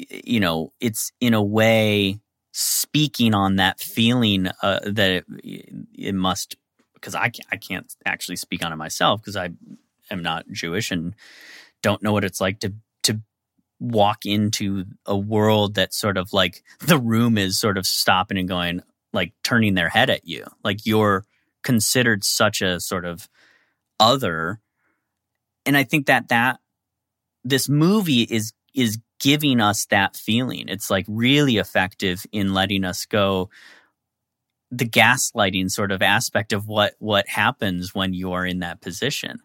you 0.08 0.40
know 0.40 0.72
it's 0.80 1.12
in 1.20 1.34
a 1.34 1.42
way 1.42 2.18
speaking 2.52 3.34
on 3.34 3.56
that 3.56 3.80
feeling 3.80 4.48
uh, 4.62 4.80
that 4.84 5.24
it, 5.42 5.74
it 5.94 6.14
must 6.14 6.56
because 7.02 7.14
I 7.16 7.28
can't, 7.28 7.48
I 7.50 7.56
can't 7.56 7.92
actually 8.06 8.36
speak 8.36 8.64
on 8.64 8.72
it 8.72 8.76
myself 8.76 9.20
because 9.20 9.36
I 9.36 9.50
am 10.10 10.22
not 10.22 10.48
Jewish 10.50 10.90
and 10.92 11.14
don't 11.82 12.02
know 12.02 12.12
what 12.12 12.24
it's 12.24 12.40
like 12.40 12.60
to 12.60 12.74
to 13.02 13.20
walk 13.80 14.24
into 14.24 14.84
a 15.04 15.16
world 15.16 15.74
that 15.74 15.92
sort 15.92 16.16
of 16.16 16.32
like 16.32 16.62
the 16.80 16.98
room 16.98 17.36
is 17.36 17.58
sort 17.58 17.76
of 17.76 17.86
stopping 17.86 18.38
and 18.38 18.48
going 18.48 18.82
like 19.12 19.32
turning 19.42 19.74
their 19.74 19.88
head 19.88 20.08
at 20.08 20.26
you. 20.26 20.46
Like 20.64 20.86
you're 20.86 21.26
considered 21.62 22.24
such 22.24 22.62
a 22.62 22.80
sort 22.80 23.04
of 23.04 23.28
other. 24.00 24.60
And 25.66 25.76
i 25.76 25.84
think 25.84 26.06
that 26.06 26.28
that 26.28 26.60
this 27.44 27.68
movie 27.68 28.22
is 28.22 28.52
is 28.74 28.98
giving 29.20 29.60
us 29.60 29.86
that 29.86 30.16
feeling. 30.16 30.68
It's 30.68 30.90
like 30.90 31.04
really 31.08 31.58
effective 31.58 32.26
in 32.32 32.54
letting 32.54 32.84
us 32.84 33.06
go 33.06 33.50
the 34.72 34.88
gaslighting 34.88 35.70
sort 35.70 35.92
of 35.92 36.02
aspect 36.02 36.52
of 36.52 36.66
what 36.66 36.94
what 36.98 37.28
happens 37.28 37.94
when 37.94 38.14
you 38.14 38.32
are 38.32 38.46
in 38.46 38.60
that 38.60 38.80
position. 38.80 39.38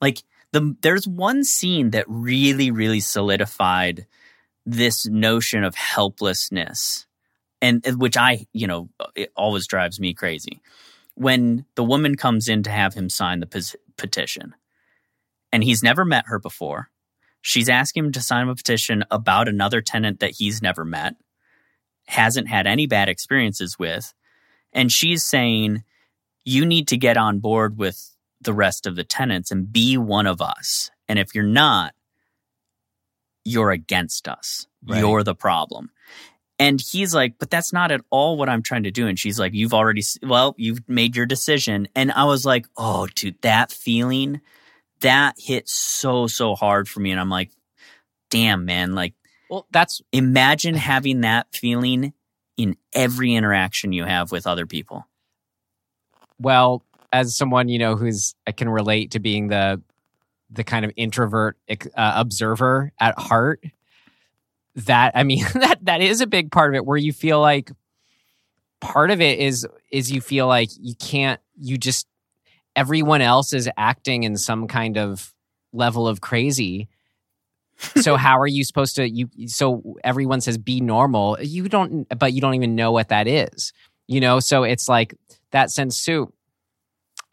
Like 0.00 0.22
the 0.52 0.76
there's 0.82 1.08
one 1.08 1.42
scene 1.42 1.90
that 1.90 2.04
really 2.06 2.70
really 2.70 3.00
solidified 3.00 4.06
this 4.66 5.06
notion 5.06 5.64
of 5.64 5.74
helplessness 5.74 7.06
and 7.62 7.82
which 7.98 8.16
i 8.16 8.44
you 8.52 8.66
know 8.66 8.88
it 9.14 9.32
always 9.34 9.66
drives 9.66 9.98
me 9.98 10.12
crazy. 10.12 10.60
When 11.14 11.64
the 11.76 11.84
woman 11.84 12.16
comes 12.16 12.46
in 12.46 12.62
to 12.64 12.70
have 12.70 12.92
him 12.92 13.08
sign 13.08 13.40
the 13.40 13.76
petition 13.96 14.54
and 15.50 15.64
he's 15.64 15.82
never 15.82 16.04
met 16.04 16.26
her 16.26 16.38
before 16.38 16.90
she's 17.40 17.70
asking 17.70 18.04
him 18.06 18.12
to 18.12 18.20
sign 18.20 18.46
a 18.48 18.54
petition 18.54 19.04
about 19.10 19.48
another 19.48 19.80
tenant 19.80 20.20
that 20.20 20.32
he's 20.32 20.60
never 20.60 20.84
met 20.84 21.14
hasn't 22.08 22.48
had 22.48 22.66
any 22.66 22.86
bad 22.86 23.08
experiences 23.08 23.78
with 23.78 24.12
and 24.76 24.92
she's 24.92 25.24
saying 25.24 25.82
you 26.44 26.64
need 26.64 26.86
to 26.88 26.96
get 26.96 27.16
on 27.16 27.40
board 27.40 27.78
with 27.78 28.14
the 28.42 28.52
rest 28.52 28.86
of 28.86 28.94
the 28.94 29.02
tenants 29.02 29.50
and 29.50 29.72
be 29.72 29.96
one 29.96 30.26
of 30.26 30.40
us. 30.40 30.92
And 31.08 31.18
if 31.18 31.34
you're 31.34 31.42
not, 31.42 31.94
you're 33.44 33.70
against 33.70 34.28
us. 34.28 34.66
Right. 34.86 35.00
You're 35.00 35.24
the 35.24 35.34
problem. 35.34 35.90
And 36.58 36.80
he's 36.80 37.14
like, 37.14 37.34
but 37.38 37.50
that's 37.50 37.72
not 37.72 37.90
at 37.90 38.02
all 38.10 38.36
what 38.36 38.48
I'm 38.48 38.62
trying 38.62 38.84
to 38.84 38.90
do. 38.90 39.06
And 39.06 39.18
she's 39.18 39.40
like, 39.40 39.54
you've 39.54 39.74
already, 39.74 40.02
well, 40.22 40.54
you've 40.58 40.86
made 40.88 41.16
your 41.16 41.26
decision. 41.26 41.88
And 41.94 42.12
I 42.12 42.24
was 42.24 42.44
like, 42.46 42.66
oh, 42.76 43.06
dude, 43.14 43.40
that 43.42 43.72
feeling, 43.72 44.40
that 45.00 45.36
hit 45.38 45.68
so, 45.68 46.26
so 46.26 46.54
hard 46.54 46.88
for 46.88 47.00
me. 47.00 47.10
And 47.10 47.20
I'm 47.20 47.30
like, 47.30 47.50
damn, 48.30 48.64
man, 48.64 48.94
like, 48.94 49.14
Well, 49.50 49.66
that's 49.70 50.00
imagine 50.12 50.74
having 50.74 51.22
that 51.22 51.48
feeling 51.52 52.12
in 52.56 52.76
every 52.94 53.34
interaction 53.34 53.92
you 53.92 54.04
have 54.04 54.32
with 54.32 54.46
other 54.46 54.66
people. 54.66 55.06
well 56.38 56.82
as 57.12 57.36
someone 57.36 57.68
you 57.68 57.78
know 57.78 57.96
who's 57.96 58.34
I 58.46 58.52
can 58.52 58.68
relate 58.68 59.12
to 59.12 59.20
being 59.20 59.48
the 59.48 59.80
the 60.50 60.64
kind 60.64 60.84
of 60.84 60.92
introvert 60.96 61.56
uh, 61.68 62.12
observer 62.16 62.92
at 63.00 63.18
heart. 63.18 63.62
That 64.76 65.12
I 65.14 65.22
mean 65.24 65.44
that 65.54 65.78
that 65.82 66.00
is 66.00 66.20
a 66.20 66.26
big 66.26 66.50
part 66.50 66.74
of 66.74 66.76
it 66.76 66.84
where 66.84 66.96
you 66.96 67.12
feel 67.12 67.40
like 67.40 67.70
part 68.80 69.10
of 69.10 69.20
it 69.20 69.38
is 69.38 69.66
is 69.90 70.12
you 70.12 70.20
feel 70.20 70.46
like 70.46 70.70
you 70.78 70.94
can't 70.94 71.40
you 71.58 71.78
just 71.78 72.06
everyone 72.74 73.22
else 73.22 73.52
is 73.52 73.68
acting 73.76 74.24
in 74.24 74.36
some 74.36 74.66
kind 74.66 74.98
of 74.98 75.32
level 75.72 76.06
of 76.06 76.20
crazy 76.20 76.88
so 77.96 78.16
how 78.16 78.38
are 78.38 78.46
you 78.46 78.64
supposed 78.64 78.96
to 78.96 79.08
you 79.08 79.28
so 79.46 79.96
everyone 80.04 80.40
says 80.40 80.58
be 80.58 80.80
normal. 80.80 81.36
You 81.40 81.68
don't 81.68 82.06
but 82.18 82.32
you 82.32 82.40
don't 82.40 82.54
even 82.54 82.74
know 82.74 82.92
what 82.92 83.08
that 83.08 83.26
is 83.26 83.72
you 84.06 84.20
know? 84.20 84.40
So 84.40 84.62
it's 84.62 84.88
like 84.88 85.14
that 85.50 85.70
sense 85.70 85.96
soup 85.96 86.32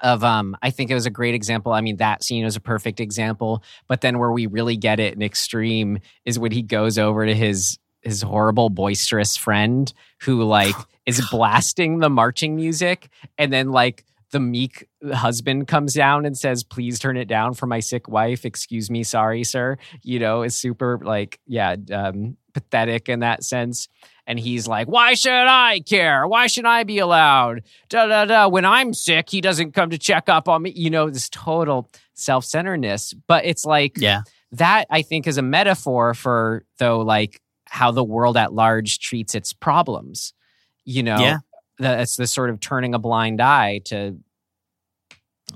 of 0.02 0.24
um 0.24 0.58
i 0.62 0.70
think 0.70 0.91
it 0.91 0.96
was 0.96 1.06
a 1.06 1.12
great 1.12 1.34
example. 1.34 1.72
I 1.72 1.82
mean 1.82 1.98
that 1.98 2.24
scene 2.24 2.44
was 2.44 2.56
a 2.56 2.62
perfect 2.62 3.00
example. 3.00 3.64
But 3.88 4.02
then 4.02 4.20
where 4.20 4.32
we 4.32 4.48
really 4.48 4.76
get 4.76 5.00
it 5.00 5.14
in 5.14 5.22
extreme 5.22 6.00
is 6.26 6.38
when 6.38 6.52
he 6.52 6.62
goes 6.62 6.98
over 6.98 7.26
to 7.26 7.34
his 7.34 7.80
his 8.02 8.22
horrible 8.22 8.70
boisterous 8.70 9.38
friend 9.38 9.94
who 10.22 10.44
like 10.44 10.76
is 11.06 11.26
blasting 11.32 12.00
the 12.00 12.10
marching 12.10 12.56
music 12.56 13.10
and 13.38 13.52
then 13.54 13.72
like 13.72 14.04
the 14.34 14.40
meek 14.40 14.88
husband 15.14 15.68
comes 15.68 15.94
down 15.94 16.26
and 16.26 16.36
says 16.38 16.64
please 16.64 17.00
turn 17.00 17.16
it 17.18 17.28
down 17.30 17.54
for 17.54 17.68
my 17.68 17.80
sick 17.80 18.10
wife. 18.10 18.44
Excuse 18.46 18.90
me 18.90 19.04
sorry 19.04 19.44
sir. 19.44 19.78
You 20.02 20.20
know 20.20 20.42
is 20.44 20.56
super 20.56 21.00
like 21.02 21.40
yeah 21.48 21.76
um 21.94 22.36
pathetic 22.54 23.08
in 23.10 23.20
that 23.22 23.44
sense. 23.44 23.88
And 24.26 24.40
he's 24.40 24.68
like 24.68 24.88
why 24.88 25.14
should 25.14 25.32
i 25.32 25.80
care? 25.82 26.28
Why 26.28 26.48
should 26.48 26.66
i 26.66 26.84
be 26.84 26.98
allowed? 26.98 27.62
Da 27.90 28.08
da 28.08 28.26
da. 28.26 28.48
When 28.48 28.66
i'm 28.66 28.94
sick 28.94 29.30
he 29.30 29.40
doesn't 29.40 29.74
come 29.74 29.92
to 29.92 29.98
check 30.00 30.28
up 30.30 30.50
on 30.50 30.64
me. 30.64 30.72
You 30.76 30.90
know 30.90 31.10
this 31.12 31.30
total 31.30 31.90
self-centeredness. 32.16 33.14
But 33.28 33.46
it's 33.46 33.66
like 33.66 33.98
Yeah. 33.98 34.22
that 34.54 34.88
i 34.90 35.02
think 35.04 35.28
is 35.28 35.38
a 35.38 35.42
metaphor 35.44 36.14
for 36.16 36.66
though 36.80 37.00
like 37.02 37.40
how 37.66 37.92
the 37.92 38.04
world 38.04 38.36
at 38.38 38.52
large 38.54 38.98
treats 39.00 39.36
its 39.36 39.54
problems 39.54 40.34
you 40.86 41.02
know? 41.04 41.18
Yeah. 41.18 41.38
That's 41.84 42.16
the 42.16 42.28
sort 42.28 42.50
of 42.50 42.60
turning 42.60 42.94
a 42.94 43.00
blind 43.00 43.42
eye 43.42 43.80
to 43.86 44.18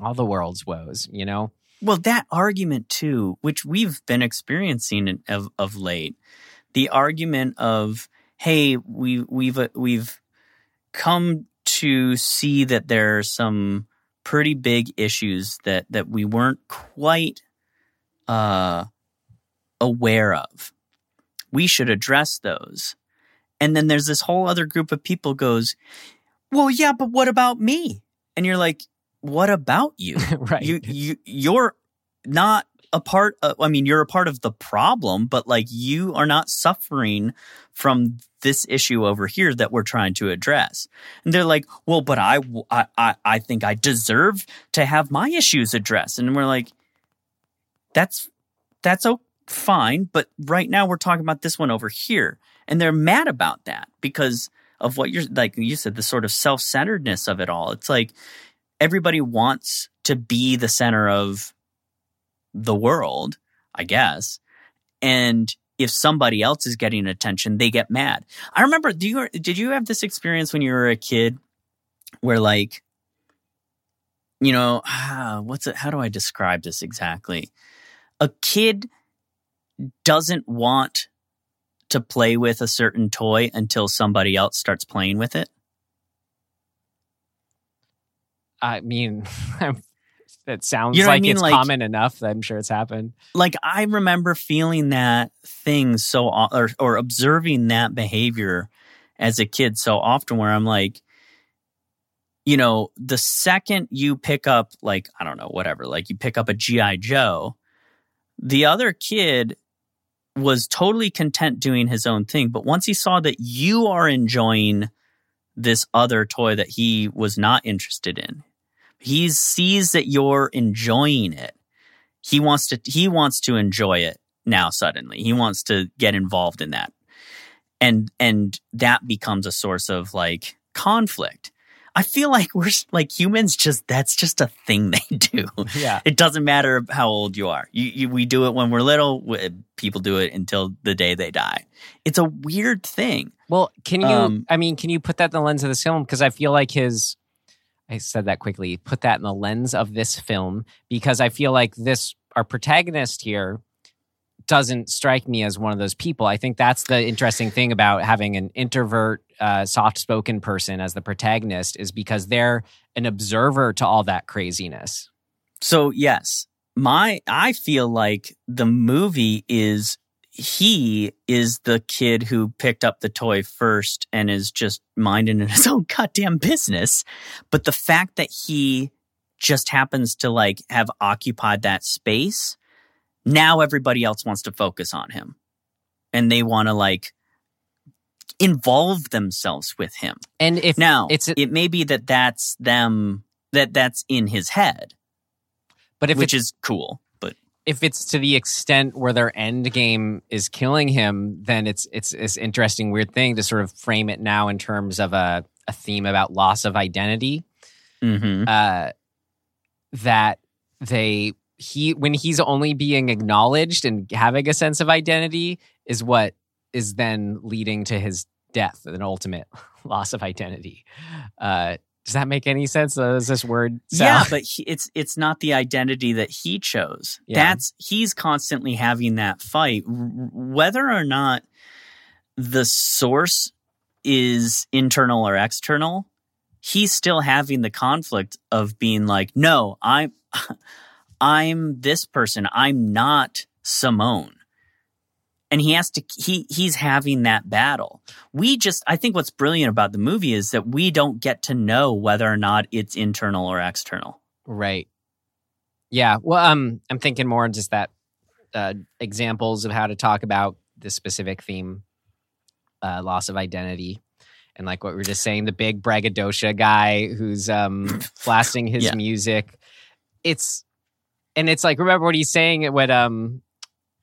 all 0.01 0.13
the 0.13 0.25
world's 0.25 0.65
woes 0.65 1.07
you 1.11 1.25
know 1.25 1.51
Well, 1.81 1.97
that 1.97 2.25
argument 2.31 2.89
too, 2.89 3.37
which 3.41 3.63
we've 3.63 4.01
been 4.07 4.21
experiencing 4.21 5.21
of 5.27 5.49
of 5.59 5.75
late, 5.75 6.15
the 6.73 6.89
argument 6.89 7.53
of 7.57 8.09
hey, 8.37 8.77
we 8.77 9.23
we've 9.27 9.57
uh, 9.57 9.69
we've 9.75 10.19
come 10.91 11.45
to 11.65 12.15
see 12.15 12.63
that 12.65 12.87
there 12.87 13.19
are 13.19 13.23
some 13.23 13.85
pretty 14.23 14.55
big 14.55 14.91
issues 14.97 15.59
that 15.65 15.85
that 15.89 16.09
we 16.09 16.25
weren't 16.25 16.59
quite 16.67 17.41
uh 18.27 18.85
aware 19.79 20.33
of. 20.33 20.73
We 21.51 21.67
should 21.67 21.89
address 21.89 22.39
those. 22.39 22.95
And 23.59 23.75
then 23.75 23.87
there's 23.87 24.07
this 24.07 24.21
whole 24.21 24.47
other 24.47 24.65
group 24.65 24.91
of 24.91 25.03
people 25.03 25.33
goes, 25.33 25.75
"Well, 26.51 26.69
yeah, 26.69 26.93
but 26.93 27.11
what 27.11 27.27
about 27.27 27.59
me?" 27.59 28.01
And 28.35 28.45
you're 28.45 28.57
like, 28.57 28.83
"What 29.21 29.49
about 29.49 29.93
you?" 29.97 30.17
right 30.37 30.63
you 30.63 30.79
you 30.83 31.17
you're 31.25 31.75
not 32.25 32.67
a 32.93 33.01
part 33.01 33.35
of, 33.41 33.55
I 33.59 33.67
mean 33.67 33.85
you're 33.85 34.01
a 34.01 34.05
part 34.05 34.27
of 34.27 34.41
the 34.41 34.51
problem 34.51 35.27
but 35.27 35.47
like 35.47 35.67
you 35.69 36.13
are 36.13 36.25
not 36.25 36.49
suffering 36.49 37.33
from 37.73 38.17
this 38.41 38.65
issue 38.69 39.05
over 39.05 39.27
here 39.27 39.53
that 39.53 39.71
we're 39.71 39.83
trying 39.83 40.13
to 40.15 40.29
address 40.29 40.87
and 41.25 41.33
they're 41.33 41.43
like 41.43 41.65
well 41.85 42.01
but 42.01 42.17
I 42.17 42.39
I 42.71 42.85
I, 42.97 43.15
I 43.25 43.39
think 43.39 43.63
I 43.63 43.73
deserve 43.73 44.45
to 44.71 44.85
have 44.85 45.11
my 45.11 45.29
issues 45.29 45.73
addressed 45.73 46.17
and 46.17 46.35
we're 46.35 46.45
like 46.45 46.69
that's 47.93 48.29
that's 48.83 49.05
o- 49.05 49.21
fine 49.47 50.09
but 50.11 50.29
right 50.45 50.69
now 50.69 50.85
we're 50.85 50.97
talking 50.97 51.21
about 51.25 51.41
this 51.41 51.59
one 51.59 51.71
over 51.71 51.89
here 51.89 52.39
and 52.67 52.79
they're 52.79 52.91
mad 52.91 53.27
about 53.27 53.63
that 53.65 53.89
because 54.01 54.49
of 54.79 54.97
what 54.97 55.09
you're 55.09 55.23
like 55.31 55.55
you 55.57 55.75
said 55.75 55.95
the 55.95 56.03
sort 56.03 56.25
of 56.25 56.31
self-centeredness 56.31 57.27
of 57.27 57.39
it 57.39 57.49
all 57.49 57.71
it's 57.71 57.89
like 57.89 58.13
everybody 58.79 59.21
wants 59.21 59.89
to 60.03 60.15
be 60.15 60.55
the 60.55 60.67
center 60.67 61.09
of 61.09 61.53
the 62.53 62.75
world, 62.75 63.37
I 63.73 63.83
guess. 63.83 64.39
And 65.01 65.53
if 65.77 65.91
somebody 65.91 66.41
else 66.41 66.65
is 66.65 66.75
getting 66.75 67.05
attention, 67.07 67.57
they 67.57 67.69
get 67.69 67.91
mad. 67.91 68.25
I 68.53 68.63
remember, 68.63 68.91
do 68.93 69.07
you 69.07 69.29
did 69.29 69.57
you 69.57 69.71
have 69.71 69.85
this 69.85 70.03
experience 70.03 70.53
when 70.53 70.61
you 70.61 70.71
were 70.71 70.89
a 70.89 70.95
kid 70.95 71.37
where 72.21 72.39
like 72.39 72.81
you 74.39 74.51
know, 74.51 74.81
ah, 74.85 75.39
what's 75.43 75.67
it 75.67 75.75
how 75.75 75.89
do 75.89 75.99
I 75.99 76.09
describe 76.09 76.63
this 76.63 76.81
exactly? 76.81 77.49
A 78.19 78.29
kid 78.41 78.89
doesn't 80.03 80.47
want 80.47 81.07
to 81.89 82.01
play 82.01 82.37
with 82.37 82.61
a 82.61 82.67
certain 82.67 83.09
toy 83.09 83.49
until 83.53 83.87
somebody 83.87 84.35
else 84.35 84.57
starts 84.57 84.83
playing 84.85 85.17
with 85.17 85.35
it. 85.35 85.49
i 88.61 88.79
mean 88.81 89.23
it 90.47 90.63
sounds 90.63 90.97
You 90.97 91.03
know 91.03 91.07
what 91.09 91.13
I 91.13 91.15
like 91.15 91.21
mean? 91.21 91.31
it's 91.31 91.41
Like- 91.41 91.53
common 91.53 91.81
enough 91.81 92.19
that 92.19 92.29
i'm 92.31 92.41
sure 92.41 92.57
it's 92.57 92.69
happened 92.69 93.13
like 93.33 93.55
I 93.61 93.83
remember 93.83 94.33
feeling 94.35 94.89
that 94.89 95.31
thing 95.45 95.97
so 95.97 96.29
or 96.29 96.69
or 96.79 96.97
observing 96.97 97.67
that 97.67 97.93
behavior 97.93 98.69
as 99.19 99.39
a 99.39 99.45
kid 99.45 99.77
so 99.77 99.97
often 99.99 100.37
where 100.37 100.49
I'm 100.51 100.65
like 100.65 101.01
you 102.45 102.57
know 102.57 102.89
the 102.97 103.17
second 103.17 103.89
you 103.91 104.15
pick 104.17 104.47
up 104.47 104.71
like 104.81 105.07
I 105.19 105.23
don't 105.23 105.37
know 105.37 105.49
whatever 105.49 105.85
like 105.85 106.09
you 106.09 106.17
pick 106.17 106.37
up 106.37 106.49
a 106.49 106.53
GI 106.53 106.97
Joe 106.97 107.55
the 108.41 108.65
other 108.65 108.93
kid 108.93 109.57
was 110.37 110.67
totally 110.67 111.09
content 111.09 111.59
doing 111.59 111.87
his 111.87 112.05
own 112.05 112.25
thing 112.25 112.49
but 112.49 112.65
once 112.65 112.85
he 112.85 112.93
saw 112.93 113.19
that 113.19 113.35
you 113.39 113.87
are 113.87 114.07
enjoying 114.07 114.89
this 115.55 115.85
other 115.93 116.25
toy 116.25 116.55
that 116.55 116.69
he 116.69 117.09
was 117.13 117.37
not 117.37 117.65
interested 117.65 118.17
in 118.17 118.43
he 118.99 119.29
sees 119.29 119.91
that 119.91 120.07
you're 120.07 120.49
enjoying 120.53 121.33
it. 121.33 121.55
He 122.21 122.39
wants 122.39 122.67
to 122.67 122.79
he 122.83 123.07
wants 123.07 123.39
to 123.41 123.55
enjoy 123.55 123.99
it 123.99 124.17
now 124.45 124.69
suddenly. 124.69 125.21
He 125.21 125.33
wants 125.33 125.63
to 125.63 125.87
get 125.97 126.15
involved 126.15 126.61
in 126.61 126.71
that. 126.71 126.91
And 127.79 128.11
and 128.19 128.59
that 128.73 129.07
becomes 129.07 129.45
a 129.45 129.51
source 129.51 129.89
of 129.89 130.13
like 130.13 130.57
conflict 130.73 131.51
i 131.97 132.03
feel 132.03 132.31
like 132.31 132.55
we're 132.55 132.69
like 132.93 133.11
humans 133.11 133.57
just 133.57 133.85
that's 133.87 134.15
just 134.15 134.39
a 134.39 134.47
thing 134.65 134.91
they 135.09 135.17
do 135.17 135.45
yeah 135.75 135.99
it 136.05 136.15
doesn't 136.15 136.45
matter 136.45 136.83
how 136.89 137.09
old 137.09 137.35
you 137.35 137.49
are 137.49 137.67
you, 137.73 137.83
you 137.83 138.09
we 138.09 138.25
do 138.25 138.45
it 138.45 138.53
when 138.53 138.69
we're 138.69 138.81
little 138.81 139.21
people 139.75 139.99
do 139.99 140.17
it 140.17 140.33
until 140.33 140.73
the 140.83 140.95
day 140.95 141.13
they 141.13 141.31
die 141.31 141.65
it's 142.05 142.17
a 142.17 142.23
weird 142.23 142.83
thing 142.83 143.33
Well, 143.49 143.71
can 143.83 144.01
you? 144.01 144.07
Um, 144.07 144.45
I 144.49 144.57
mean, 144.57 144.75
can 144.75 144.89
you 144.89 144.99
put 144.99 145.17
that 145.17 145.25
in 145.25 145.31
the 145.31 145.41
lens 145.41 145.63
of 145.63 145.69
this 145.69 145.83
film? 145.83 146.03
Because 146.03 146.21
I 146.21 146.29
feel 146.29 146.51
like 146.51 146.71
his. 146.71 147.15
I 147.89 147.99
said 147.99 148.25
that 148.25 148.39
quickly. 148.39 148.77
Put 148.77 149.01
that 149.01 149.17
in 149.17 149.23
the 149.23 149.33
lens 149.33 149.73
of 149.73 149.93
this 149.93 150.19
film 150.19 150.65
because 150.89 151.21
I 151.21 151.29
feel 151.29 151.51
like 151.53 151.75
this 151.75 152.15
our 152.35 152.43
protagonist 152.43 153.21
here 153.21 153.61
doesn't 154.47 154.89
strike 154.89 155.27
me 155.27 155.43
as 155.43 155.59
one 155.59 155.71
of 155.71 155.77
those 155.77 155.93
people. 155.93 156.25
I 156.25 156.37
think 156.37 156.57
that's 156.57 156.83
the 156.83 157.05
interesting 157.05 157.51
thing 157.51 157.71
about 157.71 158.03
having 158.03 158.35
an 158.37 158.49
introvert, 158.55 159.23
uh, 159.39 159.65
soft-spoken 159.65 160.41
person 160.41 160.79
as 160.79 160.93
the 160.93 161.01
protagonist 161.01 161.77
is 161.77 161.91
because 161.91 162.27
they're 162.27 162.63
an 162.95 163.05
observer 163.05 163.73
to 163.73 163.85
all 163.85 164.03
that 164.03 164.27
craziness. 164.27 165.09
So 165.61 165.91
yes, 165.91 166.47
my 166.75 167.21
I 167.27 167.53
feel 167.53 167.89
like 167.89 168.35
the 168.47 168.65
movie 168.65 169.43
is 169.47 169.97
he 170.37 171.11
is 171.27 171.59
the 171.63 171.79
kid 171.87 172.23
who 172.23 172.49
picked 172.59 172.83
up 172.83 172.99
the 172.99 173.09
toy 173.09 173.41
first 173.41 174.07
and 174.13 174.29
is 174.29 174.51
just 174.51 174.81
minding 174.95 175.39
his 175.47 175.67
own 175.67 175.85
goddamn 175.95 176.37
business. 176.37 177.03
But 177.51 177.63
the 177.63 177.71
fact 177.71 178.15
that 178.17 178.29
he 178.45 178.91
just 179.39 179.69
happens 179.69 180.15
to 180.15 180.29
like 180.29 180.61
have 180.69 180.89
occupied 181.01 181.63
that 181.63 181.83
space, 181.83 182.57
now 183.27 183.59
everybody 183.61 184.03
else 184.03 184.25
wants 184.25 184.41
to 184.43 184.51
focus 184.51 184.93
on 184.93 185.09
him. 185.11 185.35
And 186.13 186.31
they 186.31 186.41
want 186.41 186.67
to 186.67 186.73
like 186.73 187.13
involve 188.39 189.09
themselves 189.09 189.75
with 189.77 189.95
him. 189.95 190.15
And 190.39 190.57
if 190.59 190.77
Now, 190.77 191.07
it's 191.09 191.27
it 191.27 191.51
may 191.51 191.67
be 191.67 191.83
that 191.85 192.07
that's 192.07 192.55
them 192.59 193.23
that 193.51 193.73
that's 193.73 194.05
in 194.07 194.27
his 194.27 194.49
head 194.49 194.93
but 195.99 196.09
if 196.09 196.17
which 196.17 196.33
is 196.33 196.53
cool. 196.61 197.01
But 197.19 197.35
if 197.65 197.83
it's 197.83 198.05
to 198.05 198.19
the 198.19 198.35
extent 198.35 198.95
where 198.95 199.13
their 199.13 199.37
end 199.37 199.71
game 199.71 200.21
is 200.29 200.49
killing 200.49 200.87
him, 200.87 201.43
then 201.43 201.67
it's 201.67 201.87
it's 201.91 202.11
this 202.11 202.37
interesting 202.37 202.91
weird 202.91 203.11
thing 203.11 203.35
to 203.35 203.43
sort 203.43 203.61
of 203.61 203.71
frame 203.73 204.09
it 204.09 204.19
now 204.19 204.47
in 204.47 204.57
terms 204.57 204.99
of 204.99 205.13
a 205.13 205.45
a 205.67 205.73
theme 205.73 206.05
about 206.05 206.33
loss 206.33 206.65
of 206.65 206.75
identity. 206.75 207.43
hmm 208.01 208.43
Uh, 208.47 208.91
that 209.93 210.39
they 210.81 211.33
he 211.57 211.93
when 211.93 212.13
he's 212.13 212.39
only 212.39 212.73
being 212.73 213.09
acknowledged 213.09 213.85
and 213.85 214.09
having 214.11 214.47
a 214.47 214.53
sense 214.53 214.79
of 214.79 214.89
identity 214.89 215.59
is 215.85 216.03
what 216.03 216.35
is 216.73 216.95
then 216.95 217.39
leading 217.41 217.83
to 217.85 217.99
his 217.99 218.25
death, 218.53 218.85
an 218.85 219.01
ultimate 219.01 219.47
loss 219.83 220.13
of 220.13 220.23
identity. 220.23 220.85
Uh, 221.39 221.77
does 222.05 222.13
that 222.13 222.27
make 222.27 222.47
any 222.47 222.67
sense? 222.67 222.95
Does 222.95 223.27
this 223.27 223.43
word 223.43 223.81
Yeah, 223.91 224.23
but 224.29 224.41
he, 224.41 224.63
it's 224.63 224.89
it's 224.95 225.17
not 225.17 225.41
the 225.41 225.53
identity 225.53 226.13
that 226.13 226.29
he 226.29 226.57
chose. 226.57 227.19
Yeah. 227.27 227.43
That's 227.43 227.73
he's 227.77 228.13
constantly 228.13 228.75
having 228.75 229.15
that 229.15 229.41
fight, 229.41 229.83
whether 229.85 230.89
or 230.89 231.03
not 231.03 231.43
the 232.37 232.63
source 232.63 233.51
is 234.05 234.67
internal 234.71 235.27
or 235.27 235.35
external. 235.35 236.07
He's 236.61 236.93
still 236.93 237.19
having 237.19 237.61
the 237.61 237.69
conflict 237.69 238.37
of 238.51 238.79
being 238.79 239.05
like, 239.05 239.31
no, 239.35 239.77
I'm 239.81 240.13
I'm 241.19 241.79
this 241.81 242.05
person. 242.05 242.47
I'm 242.51 242.93
not 242.93 243.45
Simone. 243.63 244.33
And 245.49 245.61
he 245.61 245.73
has 245.73 245.89
to 245.91 246.03
he 246.17 246.45
he's 246.49 246.75
having 246.75 247.23
that 247.23 247.49
battle. 247.49 248.01
We 248.33 248.57
just 248.57 248.83
I 248.85 248.97
think 248.97 249.15
what's 249.15 249.29
brilliant 249.29 249.69
about 249.69 249.93
the 249.93 249.97
movie 249.97 250.33
is 250.33 250.51
that 250.51 250.67
we 250.67 250.91
don't 250.91 251.21
get 251.21 251.43
to 251.43 251.53
know 251.53 251.93
whether 251.93 252.27
or 252.31 252.35
not 252.37 252.65
it's 252.71 252.95
internal 252.97 253.47
or 253.47 253.61
external. 253.61 254.21
Right. 254.45 254.89
Yeah. 255.89 256.17
Well, 256.21 256.45
um, 256.45 256.81
I'm 256.89 256.99
thinking 256.99 257.27
more 257.27 257.47
just 257.47 257.71
that 257.71 257.91
uh, 258.53 258.73
examples 258.99 259.63
of 259.63 259.71
how 259.71 259.87
to 259.87 259.95
talk 259.95 260.23
about 260.23 260.57
this 260.77 260.95
specific 260.95 261.41
theme, 261.41 261.83
uh, 262.81 263.01
loss 263.01 263.29
of 263.29 263.37
identity, 263.37 264.01
and 264.57 264.67
like 264.67 264.83
what 264.83 264.91
we 264.93 264.97
were 264.97 265.03
just 265.03 265.21
saying, 265.23 265.45
the 265.45 265.53
big 265.53 265.81
braggadocio 265.81 266.51
guy 266.51 267.07
who's 267.07 267.49
um 267.49 268.01
blasting 268.25 268.67
his 268.67 268.83
Yeah. 268.83 268.95
music. 268.95 269.57
It's 270.25 270.65
and 271.37 271.49
it's 271.49 271.63
like 271.63 271.79
remember 271.79 272.05
what 272.05 272.15
he's 272.15 272.29
saying 272.29 272.65
what 272.73 272.91
um 272.91 273.41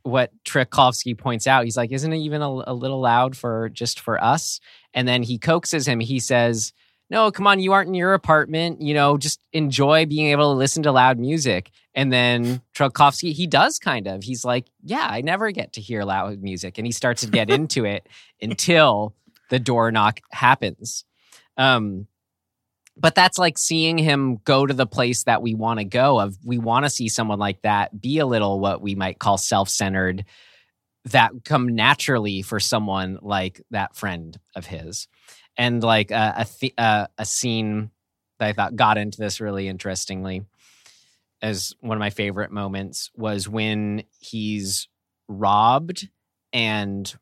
what 0.04 0.30
Trelkovsky 0.44 1.16
points 1.16 1.46
out. 1.46 1.64
He's 1.64 1.76
like, 1.76 1.90
isn't 1.90 2.12
it 2.12 2.18
even 2.18 2.42
a, 2.42 2.48
a 2.48 2.74
little 2.74 3.00
loud 3.00 3.36
for 3.36 3.70
just 3.70 4.00
for 4.00 4.22
us? 4.22 4.60
And 4.92 5.08
then 5.08 5.22
he 5.22 5.38
coaxes 5.38 5.88
him. 5.88 5.98
He 5.98 6.20
says, 6.20 6.72
no, 7.10 7.30
come 7.30 7.46
on, 7.46 7.58
you 7.58 7.72
aren't 7.72 7.88
in 7.88 7.94
your 7.94 8.14
apartment. 8.14 8.82
You 8.82 8.94
know, 8.94 9.16
just 9.16 9.40
enjoy 9.52 10.06
being 10.06 10.26
able 10.26 10.52
to 10.52 10.58
listen 10.58 10.82
to 10.84 10.92
loud 10.92 11.18
music. 11.18 11.70
And 11.94 12.12
then 12.12 12.60
Trelkovsky, 12.74 13.32
he 13.32 13.46
does 13.46 13.78
kind 13.78 14.06
of. 14.06 14.22
He's 14.22 14.44
like, 14.44 14.66
yeah, 14.82 15.06
I 15.08 15.22
never 15.22 15.50
get 15.52 15.72
to 15.74 15.80
hear 15.80 16.04
loud 16.04 16.42
music. 16.42 16.76
And 16.76 16.86
he 16.86 16.92
starts 16.92 17.22
to 17.22 17.28
get 17.28 17.50
into 17.50 17.84
it 17.84 18.06
until 18.42 19.14
the 19.48 19.58
door 19.58 19.90
knock 19.90 20.20
happens. 20.32 21.04
Um, 21.56 22.08
but 22.96 23.14
that's 23.14 23.38
like 23.38 23.58
seeing 23.58 23.98
him 23.98 24.38
go 24.44 24.64
to 24.66 24.74
the 24.74 24.86
place 24.86 25.24
that 25.24 25.42
we 25.42 25.54
want 25.54 25.78
to 25.80 25.84
go 25.84 26.20
of 26.20 26.36
we 26.44 26.58
want 26.58 26.84
to 26.84 26.90
see 26.90 27.08
someone 27.08 27.38
like 27.38 27.60
that 27.62 28.00
be 28.00 28.18
a 28.18 28.26
little 28.26 28.60
what 28.60 28.80
we 28.80 28.94
might 28.94 29.18
call 29.18 29.36
self-centered 29.36 30.24
that 31.06 31.32
come 31.44 31.74
naturally 31.74 32.40
for 32.42 32.58
someone 32.60 33.18
like 33.20 33.60
that 33.70 33.94
friend 33.96 34.38
of 34.56 34.64
his 34.66 35.08
and 35.56 35.82
like 35.82 36.10
a 36.10 36.34
a, 36.38 36.44
th- 36.44 36.74
uh, 36.78 37.06
a 37.18 37.24
scene 37.24 37.90
that 38.38 38.48
I 38.48 38.52
thought 38.52 38.76
got 38.76 38.96
into 38.98 39.18
this 39.18 39.40
really 39.40 39.68
interestingly 39.68 40.44
as 41.42 41.74
one 41.80 41.96
of 41.96 42.00
my 42.00 42.10
favorite 42.10 42.50
moments 42.50 43.10
was 43.14 43.48
when 43.48 44.04
he's 44.20 44.88
robbed 45.28 46.08
and 46.52 47.12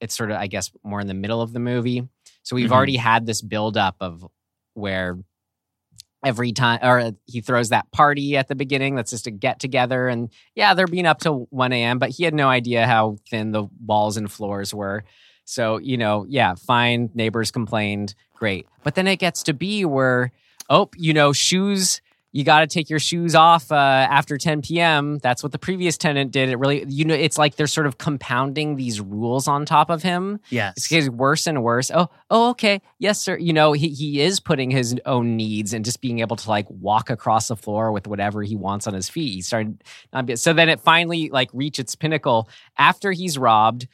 it's 0.00 0.16
sort 0.16 0.30
of 0.30 0.36
I 0.36 0.46
guess 0.46 0.70
more 0.84 1.00
in 1.00 1.06
the 1.06 1.14
middle 1.14 1.40
of 1.40 1.52
the 1.52 1.58
movie. 1.60 2.06
So 2.42 2.54
we've 2.54 2.70
Mhm. 2.70 2.74
already 2.74 2.96
had 2.96 3.24
this 3.26 3.40
build 3.40 3.76
up 3.76 3.96
of 4.00 4.26
where 4.76 5.18
every 6.24 6.52
time 6.52 6.80
or 6.82 7.12
he 7.26 7.40
throws 7.40 7.68
that 7.68 7.90
party 7.92 8.36
at 8.36 8.48
the 8.48 8.54
beginning 8.54 8.94
that's 8.94 9.10
just 9.10 9.26
a 9.26 9.30
get 9.30 9.60
together 9.60 10.08
and 10.08 10.32
yeah 10.54 10.74
they're 10.74 10.86
being 10.86 11.06
up 11.06 11.20
till 11.20 11.46
1 11.50 11.72
a.m 11.72 11.98
but 11.98 12.10
he 12.10 12.24
had 12.24 12.34
no 12.34 12.48
idea 12.48 12.86
how 12.86 13.16
thin 13.30 13.52
the 13.52 13.64
walls 13.84 14.16
and 14.16 14.30
floors 14.30 14.74
were. 14.74 15.04
So 15.44 15.78
you 15.78 15.96
know 15.96 16.26
yeah 16.28 16.54
fine 16.54 17.10
neighbors 17.14 17.50
complained 17.50 18.14
great. 18.34 18.66
But 18.82 18.94
then 18.94 19.06
it 19.06 19.18
gets 19.18 19.44
to 19.44 19.52
be 19.52 19.84
where 19.84 20.32
oh 20.68 20.90
you 20.96 21.14
know 21.14 21.32
shoes 21.32 22.00
you 22.36 22.44
got 22.44 22.60
to 22.60 22.66
take 22.66 22.90
your 22.90 22.98
shoes 22.98 23.34
off 23.34 23.72
uh, 23.72 23.74
after 23.74 24.36
10 24.36 24.60
p.m. 24.60 25.16
That's 25.20 25.42
what 25.42 25.52
the 25.52 25.58
previous 25.58 25.96
tenant 25.96 26.32
did. 26.32 26.50
It 26.50 26.58
really, 26.58 26.84
you 26.86 27.06
know, 27.06 27.14
it's 27.14 27.38
like 27.38 27.56
they're 27.56 27.66
sort 27.66 27.86
of 27.86 27.96
compounding 27.96 28.76
these 28.76 29.00
rules 29.00 29.48
on 29.48 29.64
top 29.64 29.88
of 29.88 30.02
him. 30.02 30.40
Yes. 30.50 30.74
It's 30.76 30.86
getting 30.86 31.16
worse 31.16 31.46
and 31.46 31.62
worse. 31.62 31.90
Oh, 31.90 32.10
oh, 32.28 32.50
okay, 32.50 32.82
yes, 32.98 33.18
sir. 33.22 33.38
You 33.38 33.54
know, 33.54 33.72
he 33.72 33.88
he 33.88 34.20
is 34.20 34.38
putting 34.38 34.70
his 34.70 34.94
own 35.06 35.34
needs 35.34 35.72
and 35.72 35.82
just 35.82 36.02
being 36.02 36.18
able 36.18 36.36
to 36.36 36.50
like 36.50 36.66
walk 36.68 37.08
across 37.08 37.48
the 37.48 37.56
floor 37.56 37.90
with 37.90 38.06
whatever 38.06 38.42
he 38.42 38.54
wants 38.54 38.86
on 38.86 38.92
his 38.92 39.08
feet. 39.08 39.32
He 39.32 39.40
started 39.40 39.82
not 40.12 40.26
be, 40.26 40.36
so 40.36 40.52
then 40.52 40.68
it 40.68 40.80
finally 40.80 41.30
like 41.30 41.48
reached 41.54 41.78
its 41.78 41.94
pinnacle 41.94 42.50
after 42.76 43.12
he's 43.12 43.38
robbed. 43.38 43.88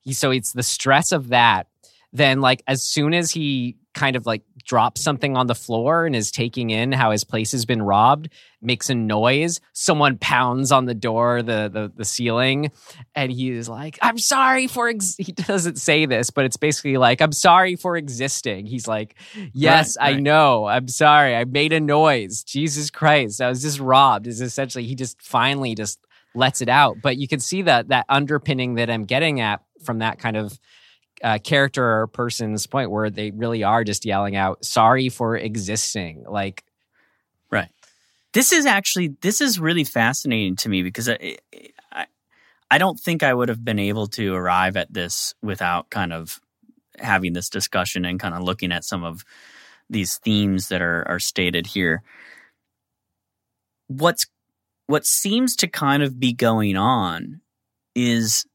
He 0.00 0.14
so 0.14 0.30
it's 0.30 0.52
the 0.52 0.62
stress 0.62 1.12
of 1.12 1.28
that. 1.28 1.66
Then 2.10 2.40
like 2.40 2.62
as 2.66 2.82
soon 2.82 3.12
as 3.12 3.30
he 3.32 3.76
kind 3.94 4.16
of 4.16 4.26
like 4.26 4.42
drops 4.64 5.02
something 5.02 5.36
on 5.36 5.46
the 5.46 5.54
floor 5.54 6.06
and 6.06 6.14
is 6.14 6.30
taking 6.30 6.70
in 6.70 6.92
how 6.92 7.10
his 7.10 7.24
place 7.24 7.52
has 7.52 7.64
been 7.64 7.82
robbed, 7.82 8.28
makes 8.60 8.88
a 8.90 8.94
noise. 8.94 9.60
Someone 9.72 10.18
pounds 10.18 10.72
on 10.72 10.86
the 10.86 10.94
door, 10.94 11.42
the 11.42 11.68
the, 11.72 11.92
the 11.94 12.04
ceiling, 12.04 12.70
and 13.14 13.30
he 13.30 13.50
is 13.50 13.68
like, 13.68 13.98
"I'm 14.02 14.18
sorry 14.18 14.66
for." 14.66 14.88
Ex-. 14.88 15.16
He 15.22 15.32
doesn't 15.32 15.78
say 15.78 16.06
this, 16.06 16.30
but 16.30 16.44
it's 16.44 16.56
basically 16.56 16.96
like, 16.96 17.20
"I'm 17.20 17.32
sorry 17.32 17.76
for 17.76 17.96
existing." 17.96 18.66
He's 18.66 18.88
like, 18.88 19.14
"Yes, 19.52 19.96
Right, 20.00 20.16
I 20.16 20.20
know. 20.20 20.66
I'm 20.66 20.88
sorry. 20.88 21.36
I 21.36 21.44
made 21.44 21.72
a 21.72 21.80
noise. 21.80 22.42
Jesus 22.42 22.90
Christ, 22.90 23.40
I 23.40 23.48
was 23.48 23.62
just 23.62 23.78
robbed." 23.78 24.26
Is 24.26 24.40
essentially 24.40 24.84
he 24.84 24.94
just 24.94 25.20
finally 25.20 25.74
just 25.74 26.00
lets 26.34 26.62
it 26.62 26.68
out. 26.68 26.96
But 27.02 27.16
you 27.18 27.28
can 27.28 27.40
see 27.40 27.62
that 27.62 27.88
that 27.88 28.06
underpinning 28.08 28.74
that 28.74 28.90
I'm 28.90 29.04
getting 29.04 29.40
at 29.40 29.62
from 29.84 29.98
that 29.98 30.18
kind 30.18 30.36
of 30.36 30.58
uh, 31.22 31.38
character 31.38 32.00
or 32.00 32.06
person's 32.06 32.66
point 32.66 32.90
where 32.90 33.10
they 33.10 33.30
really 33.30 33.62
are 33.62 33.84
just 33.84 34.04
yelling 34.04 34.36
out 34.36 34.64
sorry 34.64 35.08
for 35.08 35.36
existing 35.36 36.24
like 36.28 36.64
right 37.50 37.70
this 38.32 38.52
is 38.52 38.66
actually 38.66 39.08
this 39.20 39.40
is 39.40 39.60
really 39.60 39.84
fascinating 39.84 40.56
to 40.56 40.68
me 40.68 40.82
because 40.82 41.08
I, 41.08 41.36
I 41.92 42.06
I 42.70 42.78
don't 42.78 42.98
think 42.98 43.22
I 43.22 43.34
would 43.34 43.50
have 43.50 43.64
been 43.64 43.78
able 43.78 44.06
to 44.08 44.34
arrive 44.34 44.76
at 44.78 44.92
this 44.92 45.34
without 45.42 45.90
kind 45.90 46.12
of 46.12 46.40
having 46.98 47.34
this 47.34 47.50
discussion 47.50 48.04
and 48.04 48.18
kind 48.18 48.34
of 48.34 48.42
looking 48.42 48.72
at 48.72 48.84
some 48.84 49.04
of 49.04 49.24
these 49.90 50.18
themes 50.18 50.68
that 50.68 50.80
are 50.80 51.06
are 51.06 51.18
stated 51.18 51.66
here. 51.66 52.02
What's 53.88 54.26
what 54.86 55.06
seems 55.06 55.54
to 55.56 55.68
kind 55.68 56.02
of 56.02 56.18
be 56.18 56.32
going 56.32 56.76
on 56.76 57.40
is 57.94 58.46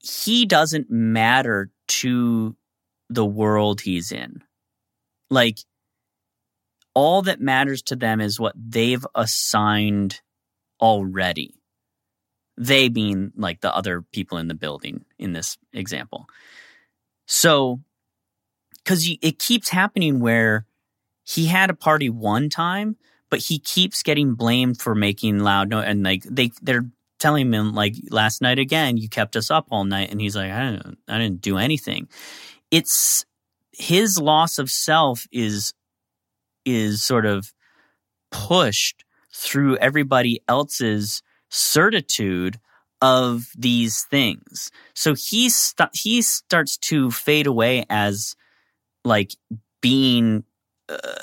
he 0.00 0.46
doesn't 0.46 0.90
matter 0.90 1.70
to 1.88 2.56
the 3.08 3.24
world 3.24 3.80
he's 3.80 4.12
in. 4.12 4.42
Like 5.28 5.58
all 6.94 7.22
that 7.22 7.40
matters 7.40 7.82
to 7.82 7.96
them 7.96 8.20
is 8.20 8.40
what 8.40 8.54
they've 8.56 9.06
assigned 9.14 10.20
already. 10.80 11.54
They 12.56 12.88
being 12.88 13.32
like 13.36 13.60
the 13.60 13.74
other 13.74 14.02
people 14.02 14.38
in 14.38 14.48
the 14.48 14.54
building 14.54 15.04
in 15.18 15.32
this 15.32 15.56
example. 15.72 16.26
So, 17.26 17.80
because 18.82 19.08
it 19.22 19.38
keeps 19.38 19.68
happening 19.68 20.20
where 20.20 20.66
he 21.24 21.46
had 21.46 21.70
a 21.70 21.74
party 21.74 22.10
one 22.10 22.50
time, 22.50 22.96
but 23.30 23.38
he 23.38 23.58
keeps 23.58 24.02
getting 24.02 24.34
blamed 24.34 24.80
for 24.80 24.94
making 24.94 25.38
loud 25.38 25.68
noise, 25.68 25.84
and 25.86 26.02
like 26.02 26.24
they 26.24 26.50
they're 26.60 26.86
telling 27.20 27.52
him 27.52 27.72
like 27.74 27.94
last 28.10 28.42
night 28.42 28.58
again, 28.58 28.96
you 28.96 29.08
kept 29.08 29.36
us 29.36 29.50
up 29.50 29.68
all 29.70 29.84
night, 29.84 30.10
and 30.10 30.20
he's 30.20 30.34
like, 30.34 30.50
I 30.50 30.70
didn't, 30.72 30.98
I 31.06 31.18
didn't 31.18 31.42
do 31.42 31.58
anything. 31.58 32.08
It's 32.70 33.24
his 33.72 34.18
loss 34.18 34.58
of 34.58 34.70
self 34.70 35.26
is 35.30 35.72
is 36.64 37.04
sort 37.04 37.26
of 37.26 37.52
pushed 38.30 39.04
through 39.32 39.76
everybody 39.76 40.42
else's 40.48 41.22
certitude 41.48 42.58
of 43.02 43.46
these 43.56 44.02
things. 44.02 44.70
So 44.94 45.14
he 45.14 45.48
st- 45.48 45.94
he 45.94 46.22
starts 46.22 46.76
to 46.78 47.10
fade 47.10 47.46
away 47.46 47.86
as 47.88 48.36
like 49.04 49.32
being 49.80 50.44
uh, 50.88 51.22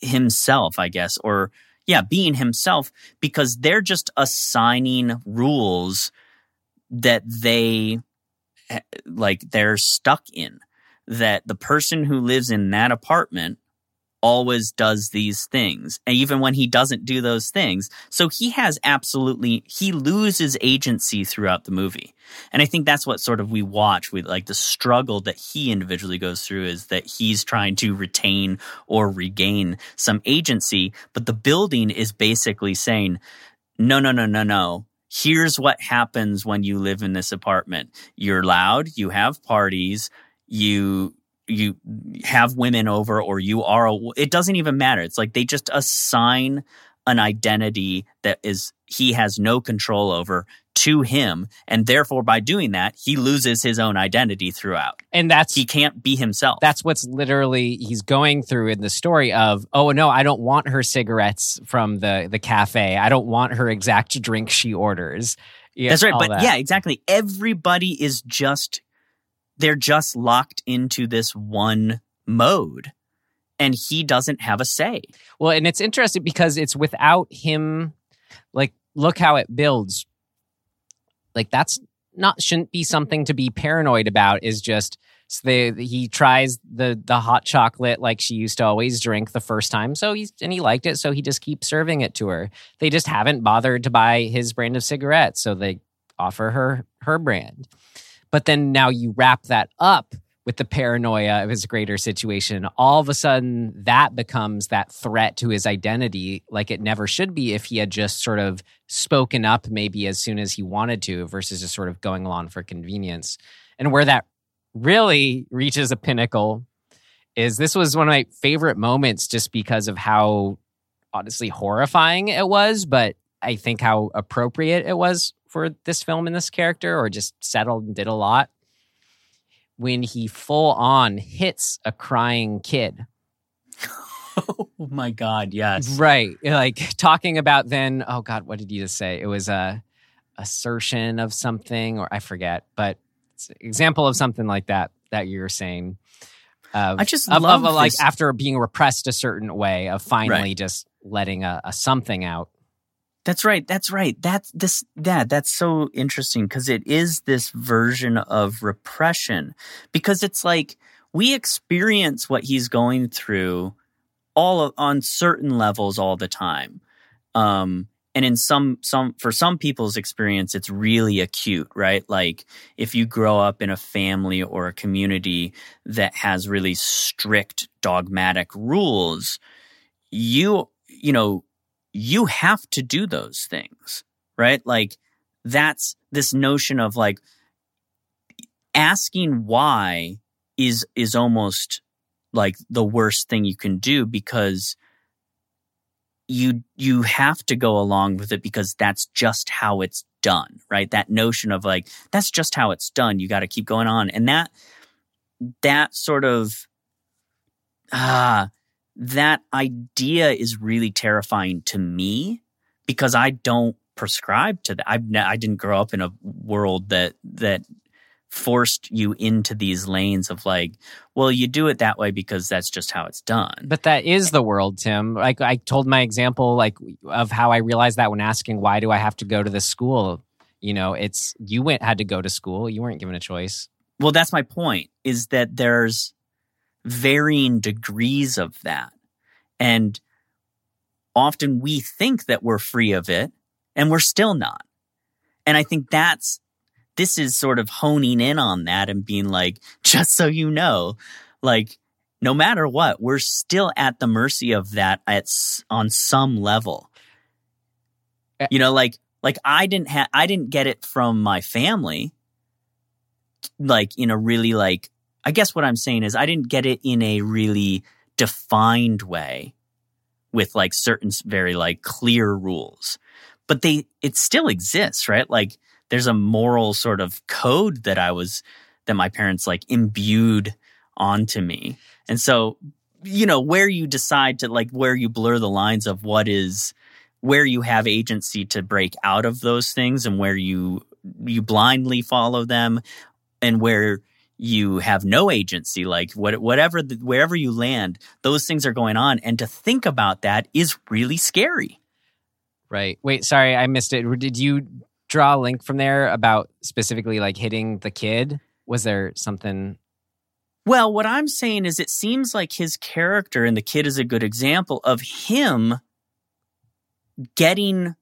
himself, 0.00 0.78
I 0.78 0.88
guess, 0.88 1.16
or 1.24 1.50
yeah, 1.86 2.02
being 2.02 2.34
himself 2.34 2.90
because 3.20 3.56
they're 3.56 3.80
just 3.80 4.10
assigning 4.16 5.20
rules 5.26 6.12
that 6.90 7.22
they 7.26 7.98
eh, 8.70 8.80
like 9.06 9.40
they're 9.50 9.76
stuck 9.76 10.22
in. 10.32 10.60
That 11.06 11.46
the 11.46 11.54
person 11.54 12.04
who 12.04 12.20
lives 12.20 12.50
in 12.50 12.70
that 12.70 12.90
apartment 12.90 13.58
always 14.24 14.72
does 14.72 15.10
these 15.10 15.44
things 15.44 16.00
and 16.06 16.16
even 16.16 16.40
when 16.40 16.54
he 16.54 16.66
doesn't 16.66 17.04
do 17.04 17.20
those 17.20 17.50
things 17.50 17.90
so 18.08 18.30
he 18.30 18.48
has 18.48 18.78
absolutely 18.82 19.62
he 19.66 19.92
loses 19.92 20.56
agency 20.62 21.24
throughout 21.24 21.64
the 21.64 21.70
movie. 21.70 22.14
And 22.50 22.62
i 22.62 22.64
think 22.64 22.86
that's 22.86 23.06
what 23.06 23.20
sort 23.20 23.38
of 23.38 23.50
we 23.50 23.60
watch 23.60 24.12
with 24.12 24.24
like 24.24 24.46
the 24.46 24.54
struggle 24.54 25.20
that 25.20 25.36
he 25.36 25.70
individually 25.70 26.16
goes 26.16 26.40
through 26.46 26.64
is 26.64 26.86
that 26.86 27.06
he's 27.06 27.44
trying 27.44 27.76
to 27.76 27.94
retain 27.94 28.58
or 28.86 29.10
regain 29.10 29.76
some 29.96 30.22
agency 30.24 30.94
but 31.12 31.26
the 31.26 31.34
building 31.34 31.90
is 31.90 32.10
basically 32.12 32.72
saying 32.72 33.18
no 33.78 34.00
no 34.00 34.10
no 34.10 34.24
no 34.24 34.42
no. 34.42 34.86
Here's 35.12 35.60
what 35.60 35.80
happens 35.80 36.46
when 36.46 36.62
you 36.64 36.78
live 36.78 37.02
in 37.02 37.12
this 37.12 37.30
apartment. 37.30 37.90
You're 38.16 38.42
loud 38.42 38.88
you 38.96 39.10
have 39.10 39.42
parties 39.42 40.08
you 40.46 41.14
you 41.46 41.76
have 42.24 42.56
women 42.56 42.88
over 42.88 43.22
or 43.22 43.38
you 43.38 43.62
are 43.64 43.86
a, 43.88 43.96
it 44.16 44.30
doesn't 44.30 44.56
even 44.56 44.76
matter. 44.76 45.02
It's 45.02 45.18
like 45.18 45.32
they 45.32 45.44
just 45.44 45.70
assign 45.72 46.64
an 47.06 47.18
identity 47.18 48.06
that 48.22 48.38
is 48.42 48.72
he 48.86 49.12
has 49.12 49.38
no 49.38 49.60
control 49.60 50.10
over 50.10 50.46
to 50.74 51.02
him. 51.02 51.48
And 51.68 51.86
therefore 51.86 52.22
by 52.22 52.40
doing 52.40 52.72
that 52.72 52.94
he 52.96 53.16
loses 53.16 53.62
his 53.62 53.78
own 53.78 53.96
identity 53.96 54.50
throughout. 54.50 55.02
And 55.12 55.30
that's 55.30 55.54
he 55.54 55.66
can't 55.66 56.02
be 56.02 56.16
himself. 56.16 56.58
That's 56.60 56.82
what's 56.82 57.06
literally 57.06 57.76
he's 57.76 58.02
going 58.02 58.42
through 58.42 58.68
in 58.68 58.80
the 58.80 58.90
story 58.90 59.32
of 59.32 59.66
oh 59.72 59.90
no 59.90 60.08
i 60.08 60.22
don't 60.22 60.40
want 60.40 60.68
her 60.68 60.82
cigarettes 60.82 61.60
from 61.64 61.98
the 62.00 62.28
the 62.30 62.38
cafe. 62.38 62.96
I 62.96 63.08
don't 63.08 63.26
want 63.26 63.54
her 63.54 63.68
exact 63.68 64.20
drink 64.20 64.50
she 64.50 64.74
orders. 64.74 65.36
Yeah, 65.74 65.90
that's 65.90 66.02
right 66.02 66.14
but 66.18 66.28
that. 66.28 66.42
yeah 66.42 66.56
exactly. 66.56 67.02
Everybody 67.06 68.02
is 68.02 68.22
just 68.22 68.80
they're 69.58 69.76
just 69.76 70.16
locked 70.16 70.62
into 70.66 71.06
this 71.06 71.34
one 71.34 72.00
mode 72.26 72.92
and 73.58 73.74
he 73.74 74.02
doesn't 74.02 74.40
have 74.40 74.60
a 74.60 74.64
say. 74.64 75.02
Well 75.38 75.50
and 75.50 75.66
it's 75.66 75.80
interesting 75.80 76.22
because 76.22 76.56
it's 76.56 76.76
without 76.76 77.28
him 77.30 77.92
like 78.52 78.72
look 78.94 79.18
how 79.18 79.36
it 79.36 79.54
builds. 79.54 80.06
Like 81.34 81.50
that's 81.50 81.78
not 82.16 82.40
shouldn't 82.40 82.72
be 82.72 82.84
something 82.84 83.24
to 83.24 83.34
be 83.34 83.50
paranoid 83.50 84.06
about 84.06 84.44
is 84.44 84.60
just 84.60 84.98
so 85.26 85.40
they, 85.44 85.72
he 85.72 86.08
tries 86.08 86.58
the 86.70 87.00
the 87.02 87.18
hot 87.18 87.44
chocolate 87.44 88.00
like 88.00 88.20
she 88.20 88.34
used 88.34 88.58
to 88.58 88.64
always 88.64 89.00
drink 89.00 89.32
the 89.32 89.40
first 89.40 89.72
time 89.72 89.94
so 89.94 90.12
he's 90.12 90.32
and 90.40 90.52
he 90.52 90.60
liked 90.60 90.86
it 90.86 90.96
so 90.96 91.12
he 91.12 91.22
just 91.22 91.40
keeps 91.40 91.66
serving 91.66 92.02
it 92.02 92.14
to 92.14 92.28
her. 92.28 92.50
They 92.78 92.90
just 92.90 93.06
haven't 93.06 93.42
bothered 93.42 93.84
to 93.84 93.90
buy 93.90 94.22
his 94.22 94.52
brand 94.52 94.76
of 94.76 94.84
cigarettes 94.84 95.42
so 95.42 95.54
they 95.54 95.80
offer 96.18 96.50
her 96.50 96.86
her 97.02 97.18
brand 97.18 97.68
but 98.34 98.46
then 98.46 98.72
now 98.72 98.88
you 98.88 99.14
wrap 99.16 99.44
that 99.44 99.70
up 99.78 100.12
with 100.44 100.56
the 100.56 100.64
paranoia 100.64 101.44
of 101.44 101.50
his 101.50 101.66
greater 101.66 101.96
situation 101.96 102.66
all 102.76 102.98
of 102.98 103.08
a 103.08 103.14
sudden 103.14 103.72
that 103.84 104.16
becomes 104.16 104.66
that 104.66 104.90
threat 104.90 105.36
to 105.36 105.50
his 105.50 105.66
identity 105.66 106.42
like 106.50 106.72
it 106.72 106.80
never 106.80 107.06
should 107.06 107.32
be 107.32 107.54
if 107.54 107.66
he 107.66 107.78
had 107.78 107.90
just 107.90 108.24
sort 108.24 108.40
of 108.40 108.60
spoken 108.88 109.44
up 109.44 109.68
maybe 109.68 110.08
as 110.08 110.18
soon 110.18 110.40
as 110.40 110.52
he 110.52 110.64
wanted 110.64 111.00
to 111.00 111.28
versus 111.28 111.60
just 111.60 111.76
sort 111.76 111.88
of 111.88 112.00
going 112.00 112.26
along 112.26 112.48
for 112.48 112.64
convenience. 112.64 113.38
And 113.78 113.92
where 113.92 114.04
that 114.04 114.24
really 114.74 115.46
reaches 115.52 115.92
a 115.92 115.96
pinnacle 115.96 116.66
is 117.36 117.56
this 117.56 117.76
was 117.76 117.96
one 117.96 118.08
of 118.08 118.12
my 118.12 118.26
favorite 118.42 118.76
moments 118.76 119.28
just 119.28 119.52
because 119.52 119.86
of 119.86 119.96
how 119.96 120.58
honestly 121.12 121.50
horrifying 121.50 122.26
it 122.26 122.48
was 122.48 122.84
but 122.84 123.14
i 123.40 123.54
think 123.54 123.80
how 123.80 124.10
appropriate 124.12 124.84
it 124.84 124.98
was 124.98 125.32
for 125.54 125.70
this 125.84 126.02
film 126.02 126.26
and 126.26 126.34
this 126.34 126.50
character 126.50 126.98
or 126.98 127.08
just 127.08 127.32
settled 127.38 127.84
and 127.84 127.94
did 127.94 128.08
a 128.08 128.12
lot 128.12 128.50
when 129.76 130.02
he 130.02 130.26
full 130.26 130.72
on 130.72 131.16
hits 131.16 131.78
a 131.84 131.92
crying 131.92 132.58
kid. 132.58 133.06
Oh 134.36 134.68
my 134.90 135.12
god 135.12 135.54
yes. 135.54 135.96
Right 135.96 136.36
like 136.42 136.96
talking 136.96 137.38
about 137.38 137.68
then 137.68 138.04
oh 138.08 138.20
god 138.20 138.48
what 138.48 138.58
did 138.58 138.72
you 138.72 138.80
just 138.82 138.96
say? 138.96 139.20
It 139.20 139.26
was 139.26 139.48
a 139.48 139.80
assertion 140.36 141.20
of 141.20 141.32
something 141.32 142.00
or 142.00 142.08
i 142.12 142.18
forget 142.18 142.66
but 142.74 142.98
it's 143.34 143.50
an 143.50 143.56
example 143.60 144.08
of 144.08 144.16
something 144.16 144.48
like 144.48 144.66
that 144.66 144.90
that 145.12 145.28
you're 145.28 145.48
saying 145.48 145.96
of, 146.74 146.98
I 146.98 147.04
just 147.04 147.30
of, 147.30 147.40
love 147.40 147.64
of, 147.64 147.72
like 147.72 147.92
after 148.00 148.32
being 148.32 148.58
repressed 148.58 149.06
a 149.06 149.12
certain 149.12 149.54
way 149.54 149.88
of 149.88 150.02
finally 150.02 150.40
Right. 150.40 150.56
just 150.56 150.88
letting 151.04 151.44
a, 151.44 151.60
a 151.62 151.72
something 151.72 152.24
out 152.24 152.48
That's 153.24 153.44
right. 153.44 153.66
That's 153.66 153.90
right. 153.90 154.20
That's 154.20 154.50
this. 154.52 154.84
Yeah, 155.02 155.24
that's 155.24 155.50
so 155.50 155.88
interesting 155.94 156.44
because 156.44 156.68
it 156.68 156.86
is 156.86 157.20
this 157.22 157.50
version 157.50 158.18
of 158.18 158.62
repression. 158.62 159.54
Because 159.92 160.22
it's 160.22 160.44
like 160.44 160.76
we 161.12 161.34
experience 161.34 162.28
what 162.28 162.44
he's 162.44 162.68
going 162.68 163.08
through 163.08 163.74
all 164.34 164.60
of, 164.60 164.74
on 164.76 165.00
certain 165.00 165.56
levels 165.56 165.98
all 165.98 166.16
the 166.16 166.28
time. 166.28 166.80
Um, 167.34 167.88
and 168.14 168.24
in 168.24 168.36
some 168.36 168.78
some 168.80 169.14
for 169.18 169.32
some 169.32 169.58
people's 169.58 169.96
experience, 169.96 170.54
it's 170.54 170.70
really 170.70 171.20
acute, 171.20 171.68
right? 171.74 172.04
Like 172.08 172.44
if 172.76 172.94
you 172.94 173.06
grow 173.06 173.40
up 173.40 173.60
in 173.60 173.70
a 173.70 173.76
family 173.76 174.42
or 174.42 174.68
a 174.68 174.72
community 174.72 175.52
that 175.86 176.14
has 176.14 176.48
really 176.48 176.74
strict 176.74 177.68
dogmatic 177.80 178.54
rules, 178.54 179.38
you 180.10 180.68
you 180.88 181.12
know 181.12 181.42
you 181.94 182.26
have 182.26 182.68
to 182.70 182.82
do 182.82 183.06
those 183.06 183.46
things, 183.48 184.02
right? 184.36 184.60
Like 184.66 184.98
that's 185.44 185.96
this 186.10 186.34
notion 186.34 186.80
of 186.80 186.96
like 186.96 187.20
asking 188.74 189.46
why 189.46 190.16
is 190.56 190.84
is 190.96 191.14
almost 191.14 191.80
like 192.32 192.56
the 192.68 192.84
worst 192.84 193.28
thing 193.28 193.44
you 193.44 193.56
can 193.56 193.78
do 193.78 194.04
because 194.04 194.76
you 196.26 196.64
you 196.74 197.02
have 197.02 197.38
to 197.46 197.54
go 197.54 197.78
along 197.78 198.16
with 198.16 198.32
it 198.32 198.42
because 198.42 198.74
that's 198.74 199.06
just 199.14 199.48
how 199.48 199.80
it's 199.80 200.04
done, 200.20 200.60
right? 200.68 200.90
That 200.90 201.10
notion 201.10 201.52
of 201.52 201.64
like 201.64 201.86
that's 202.10 202.30
just 202.30 202.56
how 202.56 202.72
it's 202.72 202.90
done. 202.90 203.20
You 203.20 203.28
got 203.28 203.40
to 203.40 203.46
keep 203.46 203.66
going 203.66 203.86
on, 203.86 204.10
and 204.10 204.28
that 204.28 204.50
that 205.62 205.94
sort 205.94 206.24
of 206.24 206.66
ah 207.92 208.50
that 208.96 209.40
idea 209.52 210.30
is 210.30 210.60
really 210.60 210.90
terrifying 210.90 211.62
to 211.62 211.78
me 211.78 212.42
because 212.86 213.14
I 213.14 213.30
don't 213.30 213.76
prescribe 213.96 214.62
to 214.64 214.74
that. 214.76 214.88
I've 214.88 215.08
ne- 215.08 215.20
I 215.20 215.36
didn't 215.36 215.56
grow 215.56 215.80
up 215.80 215.94
in 215.94 216.00
a 216.00 216.10
world 216.22 216.90
that 216.90 217.14
that 217.24 217.62
forced 218.30 218.90
you 218.90 219.14
into 219.18 219.54
these 219.54 219.86
lanes 219.86 220.28
of 220.28 220.44
like, 220.44 220.72
well, 221.14 221.30
you 221.30 221.46
do 221.46 221.68
it 221.68 221.78
that 221.78 221.98
way 221.98 222.10
because 222.10 222.48
that's 222.48 222.68
just 222.68 222.90
how 222.90 223.06
it's 223.06 223.20
done. 223.20 223.54
But 223.64 223.84
that 223.84 224.04
is 224.04 224.32
the 224.32 224.42
world, 224.42 224.78
Tim. 224.78 225.14
Like 225.14 225.40
I 225.40 225.56
told 225.56 225.86
my 225.86 226.00
example, 226.00 226.56
like 226.56 226.76
of 227.06 227.30
how 227.30 227.52
I 227.52 227.58
realized 227.58 227.96
that 227.96 228.10
when 228.10 228.20
asking 228.20 228.60
why 228.60 228.80
do 228.80 228.90
I 228.90 228.96
have 228.96 229.16
to 229.16 229.24
go 229.24 229.42
to 229.42 229.50
this 229.50 229.64
school. 229.64 230.22
You 230.60 230.74
know, 230.74 230.94
it's 230.94 231.34
you 231.38 231.62
went 231.62 231.82
had 231.82 231.98
to 231.98 232.04
go 232.04 232.20
to 232.20 232.28
school. 232.28 232.68
You 232.68 232.82
weren't 232.82 232.98
given 232.98 233.14
a 233.14 233.20
choice. 233.20 233.68
Well, 234.00 234.12
that's 234.12 234.32
my 234.32 234.42
point 234.42 234.90
is 235.04 235.28
that 235.28 235.56
there's 235.56 236.12
varying 236.84 237.60
degrees 237.60 238.38
of 238.38 238.60
that. 238.62 238.92
And 239.60 239.98
often 241.14 241.60
we 241.60 241.80
think 241.80 242.26
that 242.26 242.42
we're 242.42 242.58
free 242.58 242.92
of 242.92 243.08
it 243.08 243.32
and 243.76 243.90
we're 243.90 244.00
still 244.00 244.34
not. 244.34 244.62
And 245.46 245.56
I 245.56 245.62
think 245.62 245.90
that's 245.90 246.40
this 246.96 247.18
is 247.18 247.36
sort 247.36 247.58
of 247.58 247.68
honing 247.68 248.20
in 248.20 248.38
on 248.38 248.64
that 248.64 248.88
and 248.88 249.04
being 249.04 249.28
like, 249.28 249.60
just 249.82 250.16
so 250.16 250.26
you 250.26 250.50
know, 250.50 250.96
like 251.42 251.78
no 252.22 252.34
matter 252.34 252.66
what, 252.66 253.02
we're 253.02 253.18
still 253.18 253.72
at 253.76 253.98
the 253.98 254.06
mercy 254.06 254.52
of 254.52 254.72
that 254.72 255.00
at 255.06 255.24
s- 255.24 255.64
on 255.70 255.90
some 255.90 256.36
level. 256.36 256.90
Uh, 258.40 258.46
You 258.50 258.58
know, 258.58 258.72
like 258.72 258.98
like 259.22 259.38
I 259.44 259.66
didn't 259.66 259.88
have 259.88 260.08
I 260.12 260.26
didn't 260.26 260.50
get 260.50 260.66
it 260.66 260.84
from 260.84 261.22
my 261.22 261.40
family 261.40 262.12
like 263.58 263.96
in 263.98 264.10
a 264.10 264.16
really 264.16 264.54
like 264.54 264.90
I 265.24 265.30
guess 265.30 265.54
what 265.54 265.64
I'm 265.64 265.76
saying 265.76 266.02
is 266.02 266.14
I 266.14 266.26
didn't 266.26 266.48
get 266.48 266.66
it 266.66 266.80
in 266.82 267.02
a 267.02 267.22
really 267.22 267.82
defined 268.16 269.02
way 269.02 269.54
with 270.32 270.54
like 270.54 270.74
certain 270.74 271.10
very 271.24 271.54
like 271.54 271.82
clear 271.82 272.32
rules. 272.32 272.98
But 273.46 273.62
they 273.62 273.86
it 274.02 274.16
still 274.16 274.48
exists, 274.48 275.08
right? 275.08 275.28
Like 275.28 275.56
there's 275.88 276.06
a 276.06 276.14
moral 276.14 276.74
sort 276.74 277.00
of 277.00 277.26
code 277.26 277.84
that 277.84 277.98
I 277.98 278.12
was 278.12 278.42
that 278.86 278.94
my 278.94 279.08
parents 279.08 279.46
like 279.46 279.64
imbued 279.68 280.54
onto 280.96 281.40
me. 281.40 281.78
And 282.08 282.20
so, 282.20 282.58
you 283.02 283.26
know, 283.26 283.40
where 283.40 283.68
you 283.68 283.86
decide 283.86 284.40
to 284.40 284.48
like 284.48 284.70
where 284.70 284.94
you 284.94 285.08
blur 285.08 285.38
the 285.38 285.48
lines 285.48 285.86
of 285.86 286.04
what 286.04 286.28
is 286.28 286.74
where 287.20 287.44
you 287.44 287.62
have 287.62 287.86
agency 287.86 288.44
to 288.44 288.62
break 288.62 288.94
out 289.02 289.24
of 289.24 289.40
those 289.40 289.72
things 289.72 290.04
and 290.04 290.18
where 290.18 290.36
you 290.36 290.82
you 291.24 291.42
blindly 291.42 292.02
follow 292.02 292.44
them 292.44 292.80
and 293.40 293.60
where 293.60 294.00
you 294.36 294.78
have 294.78 295.04
no 295.04 295.30
agency 295.30 295.84
like 295.84 296.12
what, 296.12 296.36
whatever 296.38 296.82
the, 296.82 296.96
wherever 296.96 297.36
you 297.36 297.52
land 297.52 297.98
those 298.22 298.46
things 298.46 298.66
are 298.66 298.72
going 298.72 298.96
on 298.96 299.18
and 299.20 299.38
to 299.38 299.46
think 299.46 299.86
about 299.86 300.22
that 300.22 300.48
is 300.52 300.76
really 300.90 301.16
scary 301.16 301.80
Right. 302.74 302.98
Wait, 303.04 303.24
sorry, 303.24 303.54
I 303.54 303.68
missed 303.68 303.92
it. 303.92 304.02
Did 304.18 304.36
you 304.36 304.66
draw 305.08 305.36
a 305.36 305.38
link 305.38 305.62
from 305.62 305.76
there 305.76 306.08
about 306.08 306.50
specifically 306.60 307.20
like 307.20 307.36
hitting 307.36 307.78
the 307.78 307.90
kid? 307.92 308.40
Was 308.66 308.82
there 308.82 309.12
something 309.14 309.78
Well, 310.66 310.92
what 310.92 311.06
I'm 311.06 311.28
saying 311.28 311.66
is 311.66 311.78
it 311.78 311.88
seems 311.88 312.34
like 312.34 312.52
his 312.52 312.76
character 312.76 313.44
and 313.44 313.56
the 313.56 313.62
kid 313.62 313.86
is 313.86 313.98
a 313.98 314.04
good 314.04 314.24
example 314.24 314.80
of 314.82 315.02
him 315.02 315.78
getting 317.36 317.94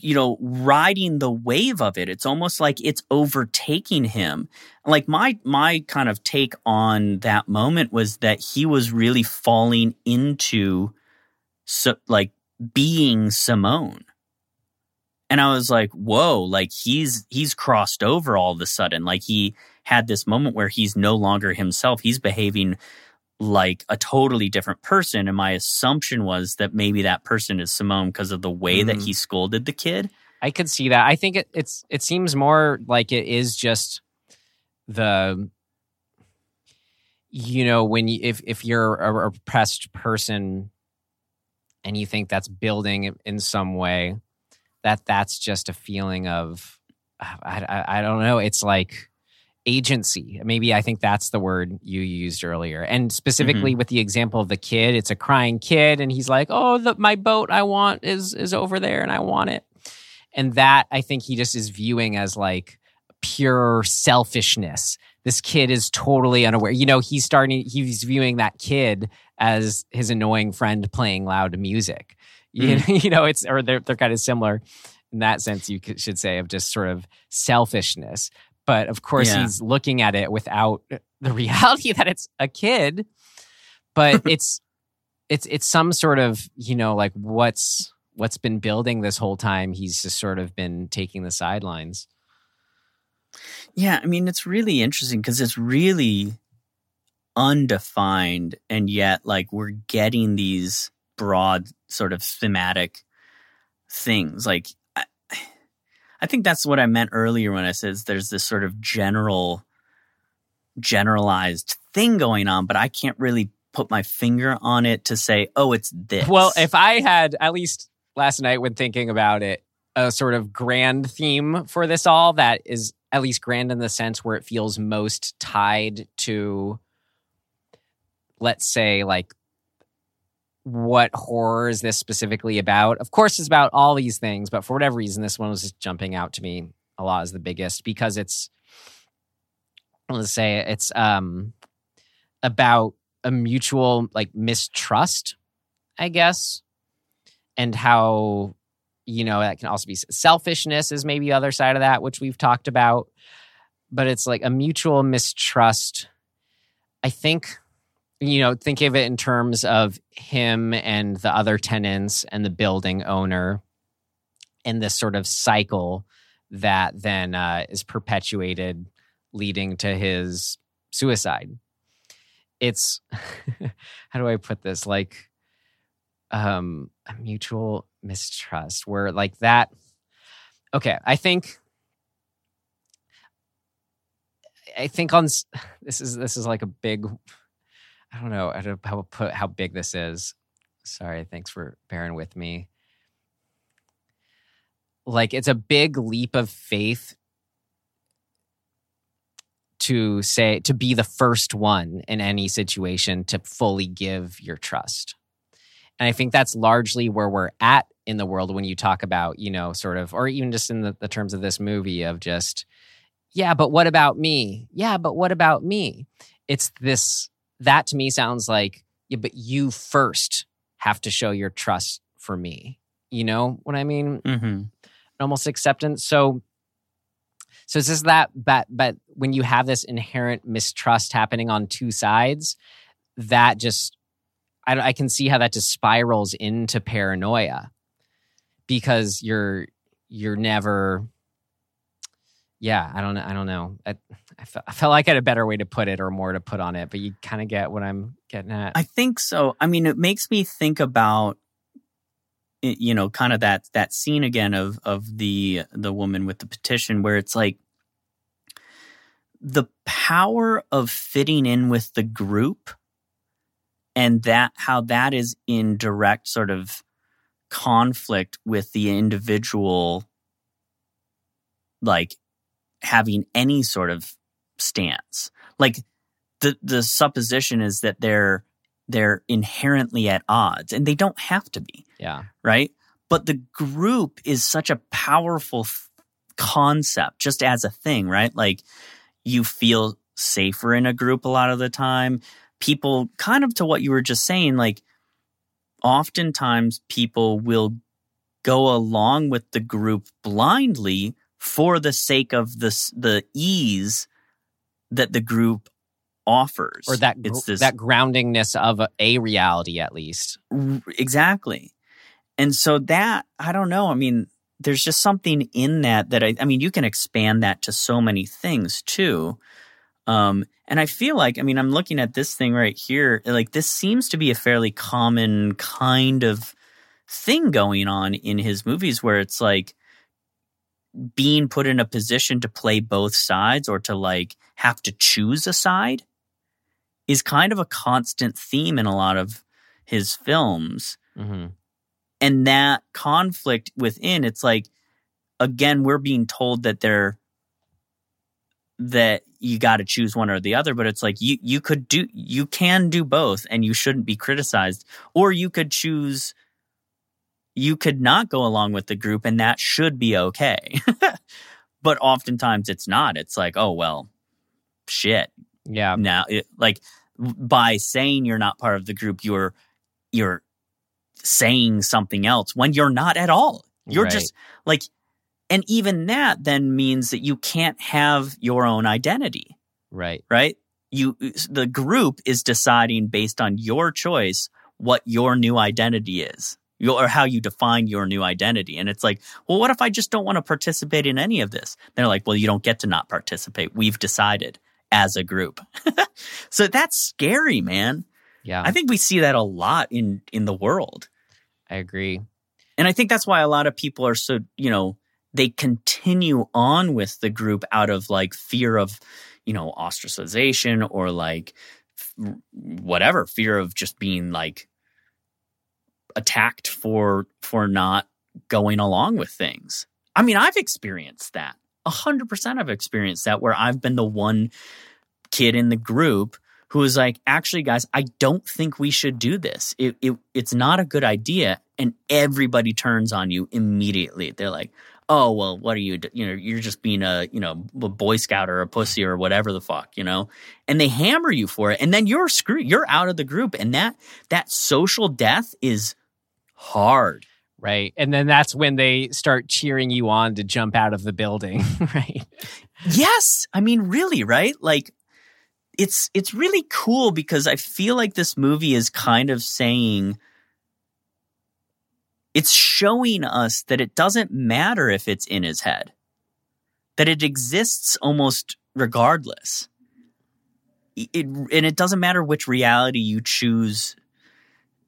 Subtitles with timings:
[0.00, 2.08] you know riding the wave of it.
[2.08, 4.48] It's almost like it's overtaking him.
[4.86, 9.94] Like my my kind of take on that moment was that he was really falling
[10.04, 10.92] into
[11.64, 12.32] so like
[12.72, 14.04] being simone.
[15.30, 19.04] And i was like whoa like he's he's crossed over all of a sudden.
[19.04, 22.00] Like he had this moment where he's no longer himself.
[22.00, 22.76] He's behaving
[23.44, 25.28] like a totally different person.
[25.28, 28.86] And my assumption was that maybe that person is Simone because of the way mm.
[28.86, 30.10] that he scolded the kid.
[30.42, 31.06] I could see that.
[31.06, 34.02] I think it, it's it seems more like it is just
[34.88, 35.48] the
[37.30, 40.70] you know when you if if you're a repressed person
[41.82, 44.16] and you think that's building in some way
[44.82, 46.78] that that's just a feeling of
[47.18, 49.10] I, I, I don't know it's like
[49.66, 50.40] agency.
[50.44, 52.82] Maybe I think that's the word you used earlier.
[52.82, 53.78] And specifically mm-hmm.
[53.78, 56.94] with the example of the kid, it's a crying kid and he's like, "Oh, the,
[56.98, 59.64] my boat I want is is over there and I want it."
[60.34, 62.78] And that I think he just is viewing as like
[63.22, 64.98] pure selfishness.
[65.24, 66.72] This kid is totally unaware.
[66.72, 69.08] You know, he's starting he's viewing that kid
[69.38, 72.16] as his annoying friend playing loud music.
[72.56, 72.90] Mm-hmm.
[72.90, 74.60] You, you know, it's or they're they're kind of similar
[75.12, 78.30] in that sense you should say of just sort of selfishness
[78.66, 79.42] but of course, yeah.
[79.42, 80.82] he's looking at it without
[81.20, 83.06] the reality that it's a kid.
[83.94, 84.60] But it's
[85.28, 89.72] it's it's some sort of you know like what's what's been building this whole time.
[89.72, 92.06] He's just sort of been taking the sidelines.
[93.74, 96.32] Yeah, I mean it's really interesting because it's really
[97.36, 102.98] undefined, and yet like we're getting these broad sort of thematic
[103.90, 104.46] things.
[104.46, 104.68] Like
[106.24, 109.62] I think that's what I meant earlier when I said there's this sort of general,
[110.80, 115.48] generalized thing going on, but I can't really put my finger on it to say,
[115.54, 116.26] oh, it's this.
[116.26, 119.62] Well, if I had, at least last night when thinking about it,
[119.96, 123.90] a sort of grand theme for this all that is at least grand in the
[123.90, 126.80] sense where it feels most tied to,
[128.40, 129.34] let's say, like
[130.64, 132.98] what horror is this specifically about?
[132.98, 135.78] Of course, it's about all these things, but for whatever reason, this one was just
[135.78, 138.50] jumping out to me a lot as the biggest because it's,
[140.08, 141.52] let's say, it's um
[142.42, 145.36] about a mutual like mistrust,
[145.98, 146.62] I guess,
[147.56, 148.54] and how
[149.06, 152.20] you know that can also be selfishness is maybe the other side of that, which
[152.20, 153.08] we've talked about,
[153.92, 156.08] but it's like a mutual mistrust.
[157.02, 157.58] I think
[158.20, 162.50] you know, think of it in terms of him and the other tenants and the
[162.50, 163.62] building owner
[164.64, 166.06] and this sort of cycle
[166.50, 168.86] that then uh, is perpetuated,
[169.32, 170.58] leading to his
[170.90, 171.50] suicide.
[172.60, 173.00] It's,
[174.08, 174.86] how do I put this?
[174.86, 175.28] Like,
[176.30, 179.70] um, a mutual mistrust where, like, that.
[180.72, 181.58] Okay, I think
[184.76, 185.24] I think on
[185.82, 187.06] this is this is like a big
[188.14, 190.34] I don't know how to put how big this is.
[190.84, 192.68] Sorry, thanks for bearing with me.
[195.06, 197.16] Like it's a big leap of faith
[199.80, 205.16] to say to be the first one in any situation to fully give your trust.
[205.98, 209.38] And I think that's largely where we're at in the world when you talk about,
[209.38, 212.20] you know, sort of, or even just in the, the terms of this movie of
[212.20, 212.66] just,
[213.32, 214.68] yeah, but what about me?
[214.72, 216.06] Yeah, but what about me?
[216.48, 217.28] It's this
[217.60, 220.46] that to me sounds like, yeah, but you first
[220.78, 222.78] have to show your trust for me.
[223.10, 224.20] You know what I mean?
[224.22, 224.62] Mm-hmm.
[225.20, 226.04] Almost acceptance.
[226.04, 226.42] So,
[227.66, 231.90] so it's just that, but, but when you have this inherent mistrust happening on two
[231.90, 232.56] sides,
[233.16, 233.96] that just,
[234.66, 237.70] I, I can see how that just spirals into paranoia
[238.66, 239.68] because you're,
[240.08, 241.06] you're never,
[242.60, 243.76] yeah, I don't, I don't know.
[243.86, 243.94] I,
[244.38, 246.32] I, felt, I felt like I had a better way to put it or more
[246.32, 248.72] to put on it, but you kind of get what I'm getting at.
[248.74, 249.56] I think so.
[249.60, 251.38] I mean, it makes me think about
[252.64, 256.46] you know kind of that that scene again of of the the woman with the
[256.46, 257.58] petition where it's like
[259.40, 262.70] the power of fitting in with the group
[263.94, 266.82] and that how that is in direct sort of
[267.50, 270.04] conflict with the individual
[271.82, 272.16] like
[272.82, 274.16] having any sort of
[274.64, 275.30] stance.
[275.58, 275.76] Like
[276.40, 278.44] the the supposition is that they're
[278.88, 281.86] they're inherently at odds and they don't have to be.
[281.98, 282.24] Yeah.
[282.42, 282.70] Right?
[283.08, 285.66] But the group is such a powerful
[286.36, 288.34] concept just as a thing, right?
[288.34, 288.62] Like
[289.24, 292.20] you feel safer in a group a lot of the time.
[292.60, 294.82] People, kind of to what you were just saying, like
[295.82, 297.74] oftentimes people will
[298.42, 304.06] go along with the group blindly for the sake of this the ease
[304.96, 305.68] that the group
[306.26, 306.86] offers.
[306.88, 310.38] Or that it's this that groundingness of a, a reality at least.
[310.98, 311.72] Exactly.
[312.38, 314.26] And so that i don't know i mean
[314.58, 318.00] there's just something in that that i i mean you can expand that to so
[318.00, 319.38] many things too.
[320.06, 323.52] Um and i feel like i mean i'm looking at this thing right here like
[323.52, 326.54] this seems to be a fairly common kind of
[327.08, 329.74] thing going on in his movies where it's like
[331.14, 335.46] being put in a position to play both sides or to like have to choose
[335.46, 336.02] a side
[337.08, 339.44] is kind of a constant theme in a lot of
[339.84, 340.96] his films.
[341.16, 341.46] Hmm
[342.24, 344.66] and that conflict within it's like
[345.40, 347.18] again we're being told that they're
[348.78, 351.86] that you got to choose one or the other but it's like you you could
[351.86, 354.86] do you can do both and you shouldn't be criticized.
[355.12, 356.34] Or you could choose
[357.54, 360.58] you could not go along with the group and that should be okay.
[361.82, 363.18] But oftentimes it's not.
[363.18, 364.08] It's like oh well
[364.88, 365.30] shit.
[365.68, 365.96] Yeah.
[365.98, 366.80] now it, like
[367.18, 369.52] by saying you're not part of the group you're
[370.10, 370.42] you're
[371.22, 373.64] saying something else when you're not at all.
[373.86, 374.12] You're Right.
[374.12, 374.32] just
[374.64, 374.82] like
[375.50, 379.58] and even that then means that you can't have your own identity.
[379.90, 380.24] Right.
[380.30, 380.56] right?
[380.90, 384.48] You uh, the group is deciding based on your choice
[384.78, 388.76] what your new identity is or how you define your new identity.
[388.78, 391.50] And it's like well what if i just don't want to participate in any of
[391.50, 391.76] this?
[391.94, 393.74] They're like well you don't get to not participate.
[393.74, 394.58] We've decided
[394.92, 395.60] as a group.
[396.50, 398.04] So that's scary man.
[398.44, 398.62] Yeah.
[398.64, 401.08] i think we see that a lot in in the world.
[401.68, 402.20] I agree.
[402.78, 404.96] and I think that's why a lot of people are so, you know,
[405.32, 409.00] they continue on with the group out of like fear of,
[409.44, 411.54] you know, ostracization or like
[412.52, 414.68] whatever, fear of just being like
[416.16, 418.06] attacked for for not
[418.48, 419.86] going along with things.
[420.16, 421.56] I mean, I've experienced that.
[421.86, 424.50] A hundred percent I've experienced that where I've been the one
[425.30, 426.36] kid in the group
[426.68, 429.74] who was like, actually, guys, I don't think we should do this.
[429.78, 431.60] It, it it's not a good idea.
[431.78, 434.30] And everybody turns on you immediately.
[434.30, 434.70] They're like,
[435.08, 435.98] oh well, what are you?
[436.12, 439.16] You know, you're just being a you know a boy scout or a pussy or
[439.16, 440.28] whatever the fuck, you know.
[440.66, 442.68] And they hammer you for it, and then you're screwed.
[442.68, 443.96] You're out of the group, and that
[444.30, 445.94] that social death is
[446.64, 447.26] hard.
[447.60, 447.94] Right.
[447.96, 451.62] And then that's when they start cheering you on to jump out of the building.
[451.94, 452.24] right.
[452.90, 454.54] Yes, I mean really, right?
[454.60, 454.92] Like
[455.78, 460.18] it's it's really cool because I feel like this movie is kind of saying
[462.34, 465.92] it's showing us that it doesn't matter if it's in his head.
[466.96, 469.68] That it exists almost regardless.
[470.96, 473.96] It, and it doesn't matter which reality you choose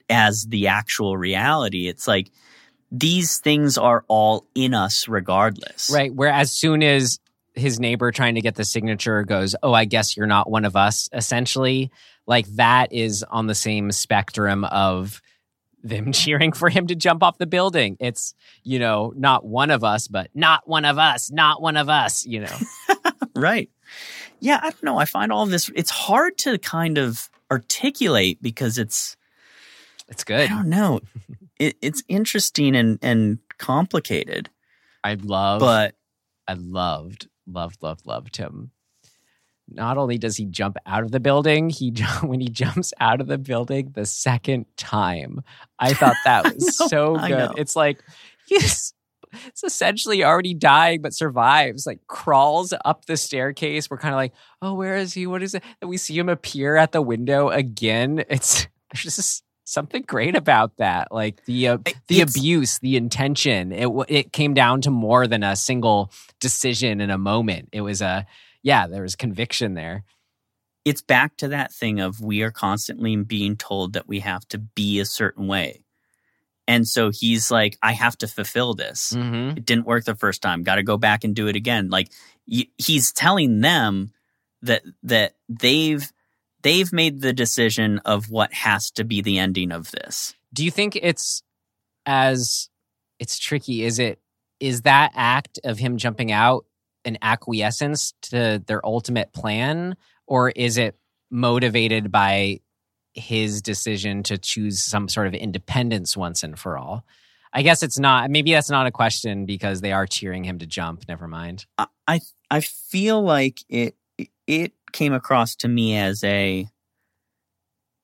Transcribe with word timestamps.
as 0.08 0.46
the 0.46 0.68
actual 0.68 1.16
reality. 1.16 1.88
It's 1.88 2.06
like 2.06 2.30
these 2.90 3.38
things 3.38 3.78
are 3.78 4.04
all 4.08 4.46
in 4.54 4.74
us 4.74 5.08
regardless. 5.08 5.90
Right. 5.92 6.14
Where 6.14 6.30
as 6.30 6.52
soon 6.52 6.82
as 6.82 7.18
his 7.54 7.80
neighbor 7.80 8.12
trying 8.12 8.34
to 8.36 8.40
get 8.40 8.54
the 8.54 8.64
signature 8.64 9.22
goes, 9.24 9.56
Oh, 9.62 9.72
I 9.72 9.84
guess 9.84 10.16
you're 10.16 10.26
not 10.26 10.50
one 10.50 10.64
of 10.64 10.76
us, 10.76 11.08
essentially, 11.12 11.90
like 12.26 12.46
that 12.56 12.92
is 12.92 13.24
on 13.24 13.46
the 13.46 13.54
same 13.54 13.92
spectrum 13.92 14.64
of 14.64 15.20
them 15.82 16.12
cheering 16.12 16.52
for 16.52 16.68
him 16.68 16.86
to 16.88 16.94
jump 16.94 17.22
off 17.22 17.38
the 17.38 17.46
building. 17.46 17.96
It's, 17.98 18.34
you 18.62 18.78
know, 18.78 19.12
not 19.16 19.44
one 19.44 19.70
of 19.70 19.84
us, 19.84 20.08
but 20.08 20.30
not 20.34 20.68
one 20.68 20.84
of 20.84 20.98
us, 20.98 21.30
not 21.30 21.62
one 21.62 21.76
of 21.76 21.88
us, 21.88 22.26
you 22.26 22.40
know. 22.40 22.56
Right. 23.36 23.70
Yeah, 24.40 24.58
I 24.62 24.70
don't 24.70 24.82
know. 24.82 24.98
I 24.98 25.04
find 25.04 25.30
all 25.30 25.46
this 25.46 25.70
it's 25.74 25.90
hard 25.90 26.38
to 26.38 26.58
kind 26.58 26.98
of 26.98 27.28
articulate 27.50 28.42
because 28.42 28.78
it's 28.78 29.16
It's 30.08 30.24
good. 30.24 30.50
I 30.50 30.54
don't 30.54 30.68
know. 30.68 31.00
It, 31.58 31.76
it's 31.82 32.02
interesting 32.08 32.76
and 32.76 32.98
and 33.02 33.38
complicated, 33.58 34.50
I 35.02 35.14
love 35.14 35.60
but 35.60 35.94
I 36.46 36.54
loved, 36.54 37.28
loved, 37.46 37.82
loved, 37.82 38.06
loved 38.06 38.36
him. 38.36 38.70
Not 39.68 39.98
only 39.98 40.16
does 40.16 40.36
he 40.36 40.46
jump 40.46 40.76
out 40.86 41.02
of 41.02 41.10
the 41.10 41.18
building, 41.18 41.70
he 41.70 41.90
when 42.22 42.40
he 42.40 42.48
jumps 42.48 42.92
out 43.00 43.20
of 43.20 43.26
the 43.26 43.38
building 43.38 43.92
the 43.94 44.06
second 44.06 44.66
time, 44.76 45.42
I 45.78 45.94
thought 45.94 46.16
that 46.24 46.44
was 46.54 46.80
know, 46.80 46.86
so 46.86 47.16
good. 47.16 47.52
It's 47.56 47.74
like 47.74 48.02
he's 48.46 48.92
it's 49.44 49.64
essentially 49.64 50.24
already 50.24 50.54
dying 50.54 51.02
but 51.02 51.12
survives. 51.14 51.86
Like 51.86 52.06
crawls 52.06 52.72
up 52.84 53.06
the 53.06 53.16
staircase. 53.16 53.90
We're 53.90 53.98
kind 53.98 54.14
of 54.14 54.18
like, 54.18 54.32
oh, 54.62 54.74
where 54.74 54.96
is 54.96 55.14
he? 55.14 55.26
What 55.26 55.42
is 55.42 55.54
it? 55.54 55.62
And 55.80 55.90
we 55.90 55.96
see 55.96 56.16
him 56.16 56.28
appear 56.28 56.76
at 56.76 56.92
the 56.92 57.02
window 57.02 57.48
again. 57.48 58.24
It's 58.28 58.68
there's 58.92 59.02
just 59.02 59.42
something 59.66 60.02
great 60.06 60.34
about 60.36 60.76
that. 60.78 61.12
Like 61.12 61.44
the 61.44 61.68
uh, 61.68 61.78
the 62.08 62.20
It's- 62.22 62.36
abuse, 62.36 62.78
the 62.78 62.96
intention. 62.96 63.72
It 63.72 63.88
it 64.08 64.32
came 64.32 64.54
down 64.54 64.80
to 64.82 64.90
more 64.90 65.26
than 65.26 65.42
a 65.42 65.56
single 65.56 66.10
decision 66.40 67.00
in 67.02 67.10
a 67.10 67.18
moment. 67.18 67.68
It 67.72 67.82
was 67.82 68.00
a 68.00 68.26
yeah, 68.62 68.86
there 68.86 69.02
was 69.02 69.14
conviction 69.16 69.74
there. 69.74 70.04
it's 70.84 71.02
back 71.02 71.36
to 71.36 71.48
that 71.48 71.72
thing 71.72 71.98
of 72.00 72.20
we 72.20 72.42
are 72.42 72.52
constantly 72.52 73.16
being 73.16 73.56
told 73.56 73.92
that 73.94 74.06
we 74.06 74.20
have 74.20 74.46
to 74.48 74.56
be 74.58 75.00
a 75.00 75.04
certain 75.04 75.48
way. 75.48 75.82
And 76.68 76.86
so 76.86 77.10
he's 77.10 77.50
like, 77.50 77.76
I 77.82 77.92
have 77.92 78.16
to 78.18 78.26
fulfill 78.28 78.74
this. 78.74 79.12
Mm-hmm. 79.12 79.58
It 79.58 79.64
didn't 79.64 79.86
work 79.86 80.04
the 80.04 80.14
first 80.16 80.42
time. 80.42 80.62
Got 80.64 80.76
to 80.76 80.82
go 80.84 80.96
back 80.96 81.24
and 81.24 81.34
do 81.34 81.48
it 81.48 81.56
again. 81.56 81.90
Like 81.90 82.08
he's 82.78 83.12
telling 83.12 83.60
them 83.60 84.12
that 84.62 84.82
that 85.02 85.34
they've 85.48 86.10
they've 86.66 86.92
made 86.92 87.20
the 87.20 87.32
decision 87.32 88.00
of 88.04 88.28
what 88.28 88.52
has 88.52 88.90
to 88.90 89.04
be 89.04 89.22
the 89.22 89.38
ending 89.38 89.70
of 89.70 89.92
this. 89.92 90.34
Do 90.52 90.64
you 90.64 90.72
think 90.72 90.96
it's 90.96 91.44
as 92.04 92.68
it's 93.20 93.38
tricky? 93.38 93.84
Is 93.84 94.00
it 94.00 94.18
is 94.58 94.82
that 94.82 95.12
act 95.14 95.60
of 95.62 95.78
him 95.78 95.96
jumping 95.96 96.32
out 96.32 96.64
an 97.04 97.18
acquiescence 97.22 98.14
to 98.22 98.60
their 98.66 98.84
ultimate 98.84 99.32
plan, 99.32 99.94
or 100.26 100.50
is 100.50 100.76
it 100.76 100.98
motivated 101.30 102.10
by 102.10 102.58
his 103.14 103.62
decision 103.62 104.24
to 104.24 104.36
choose 104.36 104.82
some 104.82 105.08
sort 105.08 105.28
of 105.28 105.34
independence 105.34 106.16
once 106.16 106.42
and 106.42 106.58
for 106.58 106.76
all? 106.76 107.04
I 107.52 107.62
guess 107.62 107.84
it's 107.84 107.98
not. 107.98 108.28
Maybe 108.28 108.52
that's 108.52 108.70
not 108.70 108.88
a 108.88 108.90
question 108.90 109.46
because 109.46 109.82
they 109.82 109.92
are 109.92 110.06
cheering 110.06 110.42
him 110.42 110.58
to 110.58 110.66
jump. 110.66 111.04
Never 111.06 111.28
mind. 111.28 111.64
I 111.78 112.20
I, 112.50 112.60
feel 112.60 113.22
like 113.22 113.60
it 113.68 113.94
it 114.48 114.72
came 114.96 115.12
across 115.12 115.54
to 115.56 115.68
me 115.68 115.96
as 115.96 116.24
a 116.24 116.66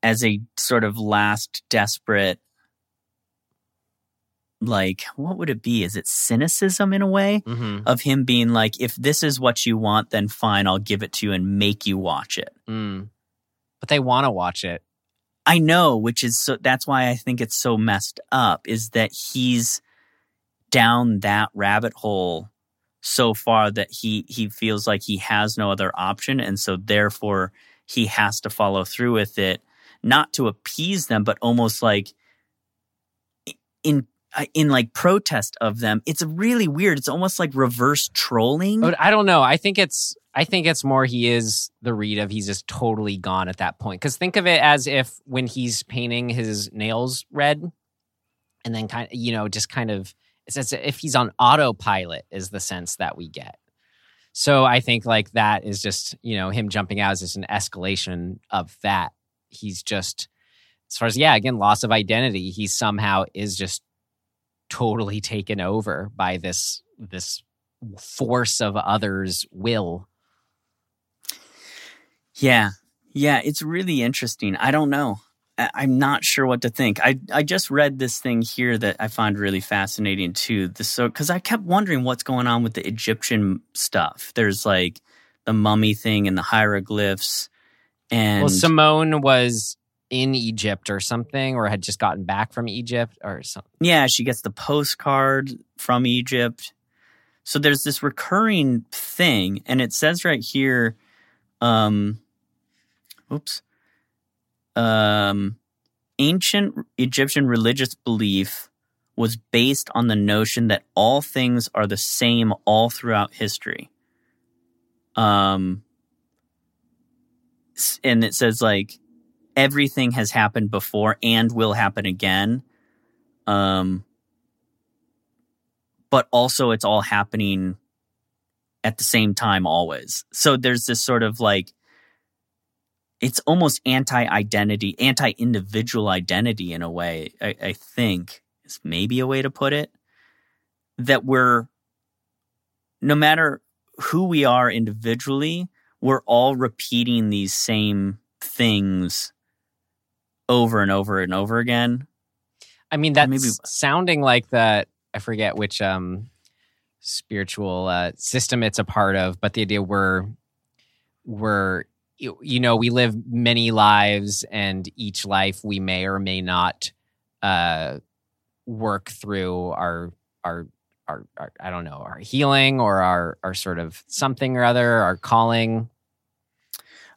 as 0.02 0.22
a 0.24 0.40
sort 0.58 0.84
of 0.84 0.98
last 0.98 1.62
desperate 1.70 2.38
like 4.60 5.02
what 5.16 5.36
would 5.38 5.50
it 5.50 5.62
be 5.62 5.82
is 5.82 5.96
it 5.96 6.06
cynicism 6.06 6.92
in 6.92 7.02
a 7.02 7.06
way 7.06 7.42
hmm 7.44 7.78
of 7.86 8.02
him 8.02 8.24
being 8.24 8.50
like 8.50 8.80
if 8.80 8.94
this 8.96 9.22
is 9.22 9.40
what 9.40 9.66
you 9.66 9.76
want 9.76 10.10
then 10.10 10.28
fine 10.28 10.66
i'll 10.68 10.78
give 10.78 11.02
it 11.02 11.12
to 11.12 11.26
you 11.26 11.32
and 11.32 11.58
make 11.58 11.86
you 11.86 11.98
watch 11.98 12.38
it 12.38 12.50
Mm. 12.68 13.08
But 13.80 13.88
they 13.88 13.98
want 13.98 14.24
to 14.24 14.30
watch 14.30 14.62
it. 14.64 14.82
i 15.46 15.58
know 15.58 15.96
which 15.96 16.22
is 16.22 16.38
so 16.38 16.56
that's 16.60 16.86
why 16.86 17.08
i 17.08 17.16
think 17.16 17.40
it's 17.40 17.56
so 17.56 17.76
messed 17.76 18.20
up 18.30 18.68
is 18.68 18.90
that 18.90 19.10
he's 19.12 19.80
down 20.70 21.20
that 21.20 21.48
rabbit 21.54 21.92
hole 21.96 22.48
so 23.02 23.34
far 23.34 23.70
that 23.70 23.90
he 23.90 24.24
he 24.28 24.48
feels 24.48 24.86
like 24.86 25.02
he 25.02 25.18
has 25.18 25.58
no 25.58 25.70
other 25.70 25.90
option 25.94 26.40
and 26.40 26.58
so 26.58 26.76
therefore 26.76 27.52
he 27.84 28.06
has 28.06 28.40
to 28.40 28.48
follow 28.48 28.84
through 28.84 29.12
with 29.12 29.38
it 29.38 29.60
not 30.02 30.32
to 30.32 30.48
appease 30.48 31.08
them 31.08 31.24
but 31.24 31.36
almost 31.42 31.82
like 31.82 32.14
in 33.82 34.06
uh, 34.34 34.46
in 34.54 34.68
like 34.68 34.94
protest 34.94 35.56
of 35.60 35.80
them 35.80 36.00
it's 36.06 36.22
really 36.22 36.68
weird 36.68 36.96
it's 36.96 37.08
almost 37.08 37.38
like 37.38 37.50
reverse 37.54 38.08
trolling 38.14 38.80
But 38.80 38.98
I 38.98 39.10
don't 39.10 39.26
know. 39.26 39.42
I 39.42 39.56
think 39.58 39.78
it's 39.78 40.16
I 40.34 40.44
think 40.44 40.66
it's 40.66 40.84
more 40.84 41.04
he 41.04 41.28
is 41.28 41.70
the 41.82 41.92
read 41.92 42.18
of 42.18 42.30
he's 42.30 42.46
just 42.46 42.66
totally 42.66 43.18
gone 43.18 43.48
at 43.48 43.58
that 43.58 43.78
point. 43.78 44.00
Because 44.00 44.16
think 44.16 44.36
of 44.36 44.46
it 44.46 44.62
as 44.62 44.86
if 44.86 45.20
when 45.24 45.46
he's 45.46 45.82
painting 45.82 46.30
his 46.30 46.70
nails 46.72 47.26
red, 47.30 47.70
and 48.64 48.74
then 48.74 48.88
kind 48.88 49.08
of 49.12 49.14
you 49.14 49.32
know 49.32 49.48
just 49.48 49.68
kind 49.68 49.90
of 49.90 50.14
it's 50.46 50.56
as 50.56 50.72
if 50.72 50.98
he's 50.98 51.14
on 51.14 51.32
autopilot 51.38 52.24
is 52.30 52.50
the 52.50 52.60
sense 52.60 52.96
that 52.96 53.16
we 53.16 53.28
get. 53.28 53.58
So 54.32 54.64
I 54.64 54.80
think 54.80 55.04
like 55.04 55.30
that 55.32 55.64
is 55.64 55.82
just 55.82 56.16
you 56.22 56.36
know 56.36 56.50
him 56.50 56.68
jumping 56.68 57.00
out 57.00 57.12
is 57.12 57.20
just 57.20 57.36
an 57.36 57.46
escalation 57.50 58.38
of 58.50 58.76
that. 58.82 59.12
He's 59.48 59.82
just 59.82 60.28
as 60.90 60.96
far 60.96 61.06
as 61.06 61.16
yeah 61.16 61.34
again 61.34 61.58
loss 61.58 61.84
of 61.84 61.92
identity. 61.92 62.50
He 62.50 62.66
somehow 62.66 63.24
is 63.34 63.56
just 63.56 63.82
totally 64.70 65.20
taken 65.20 65.60
over 65.60 66.10
by 66.14 66.38
this 66.38 66.82
this 66.98 67.42
force 67.98 68.60
of 68.60 68.76
others' 68.76 69.44
will. 69.50 70.08
Yeah. 72.34 72.70
Yeah, 73.14 73.40
it's 73.44 73.60
really 73.60 74.00
interesting. 74.02 74.56
I 74.56 74.70
don't 74.70 74.88
know. 74.88 75.18
I'm 75.58 75.98
not 75.98 76.24
sure 76.24 76.46
what 76.46 76.62
to 76.62 76.70
think. 76.70 77.00
I 77.00 77.18
I 77.30 77.42
just 77.42 77.70
read 77.70 77.98
this 77.98 78.18
thing 78.20 78.42
here 78.42 78.78
that 78.78 78.96
I 78.98 79.08
find 79.08 79.38
really 79.38 79.60
fascinating 79.60 80.32
too. 80.32 80.68
The 80.68 80.84
so 80.84 81.08
because 81.08 81.30
I 81.30 81.38
kept 81.38 81.62
wondering 81.62 82.04
what's 82.04 82.22
going 82.22 82.46
on 82.46 82.62
with 82.62 82.74
the 82.74 82.86
Egyptian 82.86 83.60
stuff. 83.74 84.32
There's 84.34 84.64
like 84.64 85.00
the 85.44 85.52
mummy 85.52 85.94
thing 85.94 86.26
and 86.26 86.38
the 86.38 86.42
hieroglyphs, 86.42 87.50
and 88.10 88.42
well, 88.42 88.48
Simone 88.48 89.20
was 89.20 89.76
in 90.08 90.34
Egypt 90.34 90.88
or 90.90 91.00
something, 91.00 91.54
or 91.54 91.68
had 91.68 91.82
just 91.82 91.98
gotten 91.98 92.24
back 92.24 92.52
from 92.52 92.68
Egypt 92.68 93.18
or 93.22 93.42
something. 93.42 93.72
yeah, 93.80 94.06
she 94.06 94.24
gets 94.24 94.42
the 94.42 94.50
postcard 94.50 95.52
from 95.76 96.06
Egypt. 96.06 96.72
So 97.44 97.58
there's 97.58 97.82
this 97.82 98.02
recurring 98.02 98.84
thing, 98.92 99.62
and 99.66 99.80
it 99.80 99.92
says 99.92 100.24
right 100.24 100.42
here, 100.42 100.96
um, 101.60 102.20
oops, 103.32 103.62
um, 104.76 105.56
ancient 106.18 106.74
Egyptian 106.98 107.46
religious 107.46 107.94
belief 107.94 108.68
was 109.16 109.36
based 109.36 109.90
on 109.94 110.06
the 110.06 110.16
notion 110.16 110.68
that 110.68 110.84
all 110.94 111.20
things 111.20 111.68
are 111.74 111.86
the 111.86 111.96
same 111.96 112.52
all 112.64 112.88
throughout 112.88 113.34
history. 113.34 113.90
Um, 115.16 115.84
and 118.02 118.24
it 118.24 118.34
says 118.34 118.62
like 118.62 118.98
everything 119.56 120.12
has 120.12 120.30
happened 120.30 120.70
before 120.70 121.18
and 121.22 121.52
will 121.52 121.74
happen 121.74 122.06
again. 122.06 122.62
Um, 123.46 124.04
but 126.10 126.28
also 126.30 126.70
it's 126.70 126.84
all 126.84 127.02
happening 127.02 127.76
at 128.84 128.98
the 128.98 129.04
same 129.04 129.34
time 129.34 129.66
always. 129.66 130.24
So 130.32 130.56
there's 130.56 130.86
this 130.86 131.00
sort 131.00 131.22
of 131.22 131.40
like 131.40 131.72
it's 133.22 133.38
almost 133.46 133.80
anti-identity, 133.86 134.98
anti-individual 134.98 136.08
identity 136.08 136.72
in 136.72 136.82
a 136.82 136.90
way. 136.90 137.32
I, 137.40 137.54
I 137.62 137.72
think 137.72 138.42
is 138.64 138.80
maybe 138.84 139.20
a 139.20 139.26
way 139.26 139.40
to 139.40 139.50
put 139.50 139.72
it. 139.72 139.90
That 140.98 141.24
we're 141.24 141.68
no 143.00 143.14
matter 143.14 143.62
who 143.98 144.24
we 144.26 144.44
are 144.44 144.70
individually, 144.70 145.68
we're 146.00 146.22
all 146.26 146.56
repeating 146.56 147.30
these 147.30 147.54
same 147.54 148.18
things 148.40 149.32
over 150.48 150.82
and 150.82 150.90
over 150.90 151.20
and 151.20 151.32
over 151.32 151.58
again. 151.58 152.06
I 152.90 152.96
mean, 152.96 153.14
that's 153.14 153.30
maybe- 153.30 153.54
sounding 153.64 154.20
like 154.20 154.48
that. 154.50 154.88
I 155.14 155.18
forget 155.20 155.56
which 155.56 155.80
um, 155.80 156.30
spiritual 157.00 157.86
uh, 157.86 158.12
system 158.16 158.62
it's 158.62 158.78
a 158.78 158.84
part 158.84 159.16
of, 159.16 159.40
but 159.40 159.52
the 159.52 159.62
idea 159.62 159.82
we're 159.82 160.26
we're 161.24 161.84
you 162.40 162.60
know 162.60 162.76
we 162.76 162.90
live 162.90 163.14
many 163.26 163.70
lives, 163.70 164.44
and 164.50 164.88
each 164.96 165.26
life 165.26 165.60
we 165.64 165.80
may 165.80 166.06
or 166.06 166.18
may 166.18 166.40
not 166.40 166.92
uh, 167.42 167.98
work 168.66 169.10
through 169.10 169.70
our 169.70 170.12
our. 170.44 170.66
Our, 171.08 171.26
our, 171.36 171.52
I 171.58 171.70
don't 171.70 171.84
know, 171.84 171.96
our 172.06 172.18
healing 172.18 172.80
or 172.80 173.02
our, 173.02 173.36
our 173.42 173.54
sort 173.54 173.80
of 173.80 174.02
something 174.06 174.56
or 174.56 174.62
other, 174.62 174.88
our 174.88 175.16
calling. 175.16 175.90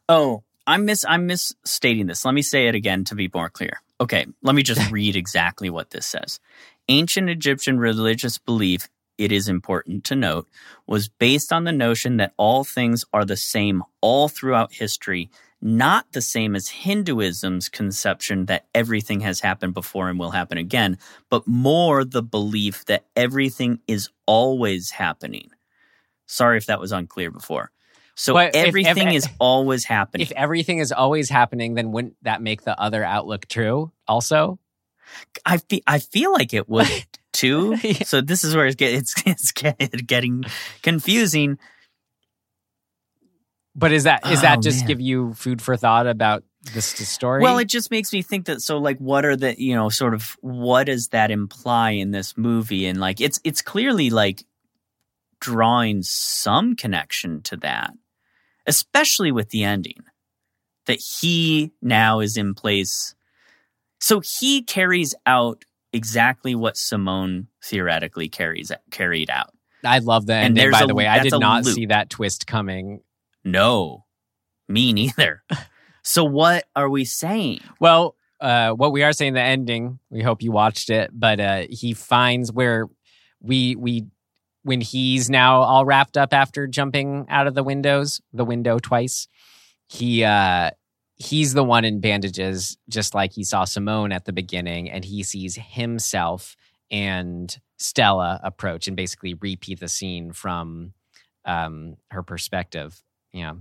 Oh, 0.08 0.42
I'm 0.66 0.84
mis 0.84 1.04
I'm 1.08 1.26
misstating 1.26 2.06
this. 2.06 2.24
Let 2.24 2.34
me 2.34 2.42
say 2.42 2.66
it 2.66 2.74
again 2.74 3.04
to 3.04 3.14
be 3.14 3.30
more 3.32 3.48
clear. 3.48 3.80
Okay, 4.00 4.26
let 4.42 4.54
me 4.54 4.62
just 4.62 4.90
read 4.90 5.16
exactly 5.16 5.70
what 5.70 5.90
this 5.90 6.06
says. 6.06 6.40
Ancient 6.88 7.30
Egyptian 7.30 7.78
religious 7.78 8.38
belief, 8.38 8.88
it 9.18 9.32
is 9.32 9.48
important 9.48 10.04
to 10.04 10.14
note, 10.16 10.48
was 10.86 11.08
based 11.08 11.52
on 11.52 11.64
the 11.64 11.72
notion 11.72 12.16
that 12.18 12.32
all 12.36 12.64
things 12.64 13.04
are 13.12 13.24
the 13.24 13.36
same 13.36 13.82
all 14.00 14.28
throughout 14.28 14.72
history, 14.74 15.30
not 15.62 16.12
the 16.12 16.20
same 16.20 16.54
as 16.54 16.68
Hinduism's 16.68 17.68
conception 17.68 18.46
that 18.46 18.66
everything 18.74 19.20
has 19.20 19.40
happened 19.40 19.74
before 19.74 20.08
and 20.08 20.18
will 20.18 20.30
happen 20.30 20.58
again, 20.58 20.98
but 21.30 21.46
more 21.46 22.04
the 22.04 22.22
belief 22.22 22.84
that 22.86 23.06
everything 23.16 23.80
is 23.86 24.10
always 24.26 24.90
happening. 24.90 25.50
Sorry 26.26 26.58
if 26.58 26.66
that 26.66 26.80
was 26.80 26.92
unclear 26.92 27.30
before. 27.30 27.70
So 28.14 28.32
But 28.34 28.48
if- 28.54 28.62
if- 28.62 28.66
everything 28.68 29.08
eh, 29.08 29.14
is 29.14 29.28
always 29.38 29.84
happening. 29.84 30.22
If 30.26 30.32
everything 30.32 30.78
is 30.78 30.90
always 30.92 31.28
happening, 31.28 31.74
then 31.74 31.92
wouldn't 31.92 32.16
that 32.22 32.42
make 32.42 32.62
the 32.62 32.78
other 32.80 33.04
outlook 33.04 33.46
true 33.46 33.92
also? 34.08 34.58
I 35.44 35.58
feel 35.58 35.80
I 35.86 35.98
feel 36.00 36.32
like 36.32 36.52
it 36.52 36.68
would 36.68 36.88
too. 37.36 37.76
Yeah. 37.82 38.02
So 38.04 38.20
this 38.20 38.42
is 38.44 38.56
where 38.56 38.66
it's, 38.66 38.74
get, 38.76 38.94
it's 39.00 39.14
it's 39.26 39.52
get- 39.52 40.06
getting 40.06 40.44
confusing. 40.82 41.58
But 43.74 43.92
is 43.92 44.04
that 44.04 44.26
is 44.26 44.38
Oh, 44.38 44.42
that 44.42 44.62
just 44.62 44.80
man. 44.80 44.88
give 44.88 45.00
you 45.00 45.34
food 45.34 45.60
for 45.60 45.76
thought 45.76 46.06
about 46.06 46.42
this, 46.72 46.94
this 46.94 47.08
story? 47.10 47.42
Well, 47.42 47.58
it 47.58 47.68
just 47.68 47.90
makes 47.90 48.10
me 48.12 48.22
think 48.22 48.46
that. 48.46 48.62
So, 48.62 48.78
like, 48.78 48.98
what 48.98 49.24
are 49.26 49.36
the 49.36 49.54
you 49.60 49.74
know 49.74 49.90
sort 49.90 50.14
of 50.14 50.36
what 50.40 50.84
does 50.84 51.08
that 51.08 51.30
imply 51.30 51.90
in 51.90 52.10
this 52.10 52.36
movie? 52.38 52.86
And 52.86 52.98
like, 52.98 53.20
it's 53.20 53.38
it's 53.44 53.60
clearly 53.60 54.08
like 54.08 54.44
drawing 55.40 56.02
some 56.02 56.74
connection 56.74 57.42
to 57.42 57.56
that, 57.58 57.90
especially 58.66 59.30
with 59.30 59.50
the 59.50 59.64
ending 59.64 59.98
that 60.86 60.98
he 61.20 61.72
now 61.82 62.20
is 62.20 62.38
in 62.38 62.54
place. 62.54 63.14
So 64.00 64.20
he 64.20 64.62
carries 64.62 65.14
out 65.26 65.64
exactly 65.96 66.54
what 66.54 66.76
Simone 66.76 67.48
theoretically 67.64 68.28
carries 68.28 68.70
carried 68.90 69.30
out. 69.30 69.50
I 69.84 69.98
love 69.98 70.26
the 70.26 70.34
and 70.34 70.58
ending. 70.58 70.70
By 70.70 70.82
a- 70.82 70.86
the 70.86 70.94
way, 70.94 71.06
I 71.06 71.22
did 71.22 71.32
not 71.32 71.64
loop. 71.64 71.74
see 71.74 71.86
that 71.86 72.10
twist 72.10 72.46
coming. 72.46 73.00
No, 73.44 74.04
me 74.68 74.92
neither. 74.92 75.42
so 76.02 76.24
what 76.24 76.64
are 76.74 76.88
we 76.88 77.04
saying? 77.04 77.60
Well, 77.80 78.16
uh, 78.40 78.72
what 78.72 78.92
we 78.92 79.02
are 79.02 79.12
saying 79.12 79.34
the 79.34 79.40
ending. 79.40 79.98
We 80.10 80.22
hope 80.22 80.42
you 80.42 80.52
watched 80.52 80.90
it, 80.90 81.10
but 81.12 81.40
uh, 81.40 81.64
he 81.70 81.94
finds 81.94 82.52
where 82.52 82.86
we 83.40 83.76
we 83.76 84.06
when 84.62 84.80
he's 84.80 85.30
now 85.30 85.62
all 85.62 85.84
wrapped 85.84 86.16
up 86.16 86.34
after 86.34 86.66
jumping 86.66 87.26
out 87.28 87.46
of 87.46 87.54
the 87.54 87.62
windows, 87.62 88.20
the 88.32 88.44
window 88.44 88.78
twice. 88.78 89.28
He 89.88 90.24
uh, 90.24 90.70
he's 91.16 91.54
the 91.54 91.64
one 91.64 91.84
in 91.84 92.00
bandages, 92.00 92.76
just 92.88 93.14
like 93.14 93.32
he 93.32 93.44
saw 93.44 93.64
Simone 93.64 94.12
at 94.12 94.24
the 94.24 94.32
beginning, 94.32 94.90
and 94.90 95.04
he 95.04 95.22
sees 95.22 95.56
himself 95.56 96.56
and 96.90 97.58
Stella 97.78 98.40
approach 98.42 98.86
and 98.86 98.96
basically 98.96 99.34
repeat 99.34 99.80
the 99.80 99.88
scene 99.88 100.32
from 100.32 100.92
um, 101.44 101.96
her 102.10 102.22
perspective. 102.22 103.02
Yeah. 103.32 103.54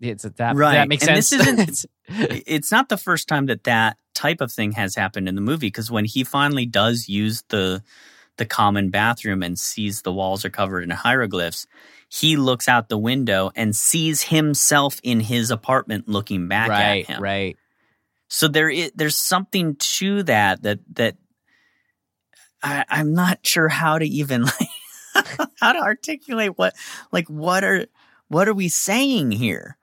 It's 0.00 0.22
that 0.24 0.56
Right. 0.56 0.74
that 0.74 0.88
makes 0.88 1.06
And 1.06 1.16
this 1.16 1.28
sense. 1.28 1.42
isn't- 1.48 1.60
It's- 2.08 2.42
it's 2.46 2.72
not 2.72 2.88
the 2.88 2.96
first 2.96 3.28
time 3.28 3.46
that 3.46 3.64
that 3.64 3.96
type 4.14 4.40
of 4.40 4.50
thing 4.52 4.72
has 4.72 4.94
happened 4.96 5.28
in 5.28 5.34
the 5.34 5.40
movie 5.40 5.66
because 5.68 5.90
when 5.90 6.04
he 6.04 6.24
finally 6.24 6.66
does 6.66 7.08
use 7.08 7.42
the 7.48 7.82
the 8.36 8.46
common 8.46 8.88
bathroom 8.88 9.42
and 9.42 9.58
sees 9.58 10.00
the 10.02 10.12
walls 10.12 10.44
are 10.46 10.50
covered 10.50 10.82
in 10.82 10.88
hieroglyphs, 10.90 11.66
he 12.12 12.36
looks 12.36 12.68
out 12.68 12.88
the 12.88 12.98
window 12.98 13.52
and 13.54 13.74
sees 13.74 14.20
himself 14.22 14.98
in 15.04 15.20
his 15.20 15.52
apartment 15.52 16.08
looking 16.08 16.48
back 16.48 16.68
right, 16.68 17.04
at 17.08 17.14
him. 17.16 17.22
right. 17.22 17.56
So 18.28 18.48
there 18.48 18.68
is 18.68 18.90
there's 18.96 19.16
something 19.16 19.76
to 19.76 20.24
that 20.24 20.62
that 20.64 20.80
that 20.96 21.16
I, 22.62 22.84
I'm 22.88 23.14
not 23.14 23.38
sure 23.46 23.68
how 23.68 23.98
to 23.98 24.04
even 24.04 24.42
like 24.42 25.48
how 25.60 25.72
to 25.72 25.78
articulate 25.78 26.58
what 26.58 26.74
like 27.12 27.28
what 27.28 27.62
are 27.64 27.86
what 28.28 28.48
are 28.48 28.54
we 28.54 28.68
saying 28.68 29.30
here 29.30 29.76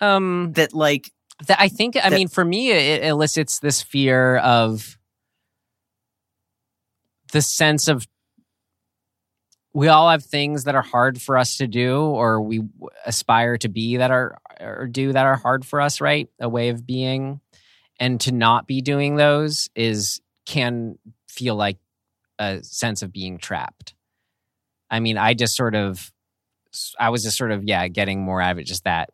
Um, 0.00 0.52
that 0.54 0.72
like 0.74 1.12
That 1.48 1.60
I 1.60 1.68
think, 1.68 1.96
I 1.96 2.10
that- 2.10 2.12
mean, 2.16 2.28
for 2.28 2.44
me, 2.44 2.70
it 2.70 3.02
elicits 3.04 3.58
this 3.58 3.82
fear 3.82 4.36
of 4.38 4.96
the 7.32 7.42
sense 7.42 7.88
of 7.88 8.06
we 9.74 9.88
all 9.88 10.10
have 10.10 10.24
things 10.24 10.64
that 10.64 10.74
are 10.74 10.82
hard 10.82 11.20
for 11.20 11.38
us 11.38 11.56
to 11.56 11.66
do 11.66 12.00
or 12.00 12.42
we 12.42 12.62
aspire 13.06 13.56
to 13.58 13.68
be 13.68 13.96
that 13.96 14.10
are 14.10 14.38
or 14.60 14.86
do 14.86 15.12
that 15.12 15.26
are 15.26 15.36
hard 15.36 15.64
for 15.64 15.80
us 15.80 16.00
right? 16.00 16.28
A 16.40 16.48
way 16.48 16.68
of 16.68 16.86
being. 16.86 17.40
And 17.98 18.20
to 18.22 18.32
not 18.32 18.66
be 18.66 18.80
doing 18.80 19.16
those 19.16 19.70
is 19.74 20.20
can 20.44 20.98
feel 21.28 21.54
like 21.54 21.78
a 22.38 22.62
sense 22.62 23.02
of 23.02 23.12
being 23.12 23.38
trapped. 23.38 23.94
I 24.90 25.00
mean 25.00 25.16
i 25.16 25.32
just 25.32 25.56
sort 25.56 25.74
of 25.74 26.12
i 26.98 27.08
was 27.08 27.22
just 27.22 27.38
sort 27.38 27.50
of 27.50 27.64
yeah 27.64 27.88
getting 27.88 28.20
more 28.20 28.42
out 28.42 28.52
of 28.52 28.58
it 28.58 28.66
just 28.66 28.84
that 28.84 29.10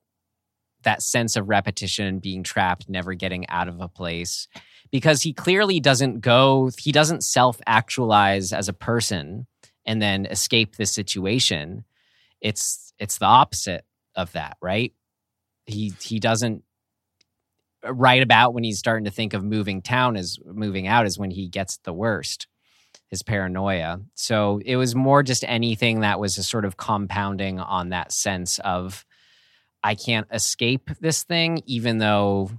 that 0.83 1.03
sense 1.03 1.37
of 1.37 1.49
repetition 1.49 2.19
being 2.19 2.43
trapped 2.43 2.89
never 2.89 3.15
getting 3.15 3.49
out 3.49 3.69
of 3.69 3.81
a 3.81 3.89
place. 3.89 4.49
Because 4.91 5.23
he 5.23 5.35
clearly 5.35 5.81
doesn't 5.81 6.21
go 6.21 6.71
he 6.79 6.93
doesn't 6.93 7.23
self 7.23 7.61
actualize 7.67 8.53
as 8.53 8.69
a 8.69 8.73
person 8.73 9.47
and 9.87 10.01
then 10.01 10.27
escape 10.27 10.77
this 10.77 10.93
situation 10.93 11.85
it's 12.41 12.93
it's 12.99 13.19
the 13.19 13.27
opposite 13.27 13.85
of 14.15 14.33
that 14.33 14.57
right? 14.61 14.93
He 15.67 15.93
he 16.01 16.19
doesn't 16.19 16.63
write 17.85 18.23
about 18.23 18.55
when 18.55 18.65
he's 18.65 18.79
starting 18.79 19.05
to 19.05 19.11
think 19.11 19.35
of 19.35 19.45
moving 19.45 19.83
town 19.83 20.17
is 20.17 20.39
moving 20.45 20.87
out 20.87 21.07
is 21.07 21.19
when 21.19 21.31
he 21.31 21.49
gets 21.49 21.79
the 21.79 21.93
worst 21.93 22.47
his 23.09 23.23
paranoia. 23.23 24.01
So 24.15 24.61
it 24.65 24.77
was 24.77 24.95
more 24.95 25.23
just 25.23 25.45
anything 25.47 26.01
that 26.01 26.21
was 26.21 26.37
a 26.37 26.43
sort 26.43 26.65
of 26.65 26.77
compounding 26.77 27.59
on 27.59 27.91
that 27.91 28.13
sense 28.13 28.59
of 28.59 29.05
I 29.83 29.95
can't 29.95 30.27
escape 30.33 30.91
this 31.01 31.23
thing, 31.23 31.63
even 31.65 31.99
though 31.99 32.51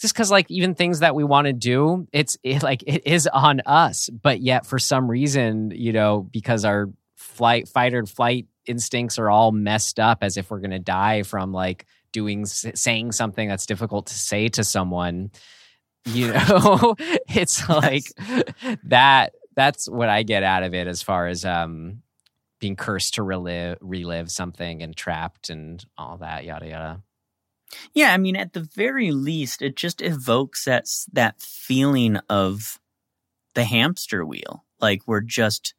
just 0.00 0.14
because 0.14 0.30
like 0.30 0.50
even 0.50 0.74
things 0.74 1.00
that 1.00 1.14
we 1.14 1.24
want 1.24 1.46
to 1.46 1.52
do, 1.52 2.06
it's 2.12 2.36
it, 2.42 2.62
like 2.62 2.82
it 2.86 3.06
is 3.06 3.26
on 3.26 3.60
us, 3.66 4.08
but 4.10 4.40
yet 4.40 4.66
for 4.66 4.78
some 4.78 5.10
reason, 5.10 5.72
you 5.74 5.92
know, 5.92 6.28
because 6.30 6.64
our 6.64 6.90
flight, 7.16 7.68
fight 7.68 7.94
or 7.94 8.04
flight 8.06 8.46
instincts 8.66 9.18
are 9.18 9.30
all 9.30 9.52
messed 9.52 10.00
up, 10.00 10.18
as 10.22 10.36
if 10.36 10.50
we're 10.50 10.60
gonna 10.60 10.78
die 10.78 11.22
from 11.22 11.52
like 11.52 11.86
doing 12.12 12.46
saying 12.46 13.12
something 13.12 13.48
that's 13.48 13.66
difficult 13.66 14.06
to 14.06 14.14
say 14.14 14.48
to 14.48 14.64
someone. 14.64 15.30
You 16.04 16.32
know, 16.32 16.94
it's 17.28 17.68
like 17.68 18.04
that. 18.84 19.34
That's 19.56 19.88
what 19.88 20.08
I 20.08 20.24
get 20.24 20.42
out 20.42 20.64
of 20.64 20.74
it 20.74 20.88
as 20.88 21.02
far 21.02 21.28
as 21.28 21.44
um 21.44 22.02
being 22.60 22.76
cursed 22.76 23.14
to 23.14 23.22
relive 23.22 23.78
relive 23.80 24.30
something 24.30 24.82
and 24.82 24.96
trapped 24.96 25.50
and 25.50 25.84
all 25.98 26.16
that 26.18 26.44
yada 26.44 26.66
yada 26.66 27.02
Yeah, 27.94 28.12
I 28.12 28.18
mean, 28.18 28.36
at 28.36 28.52
the 28.52 28.60
very 28.74 29.10
least, 29.10 29.62
it 29.62 29.76
just 29.76 30.02
evokes 30.02 30.64
that 30.64 30.86
that 31.12 31.40
feeling 31.40 32.16
of 32.28 32.78
the 33.54 33.64
hamster 33.64 34.24
wheel. 34.24 34.64
Like 34.80 35.02
we're 35.06 35.20
just 35.20 35.74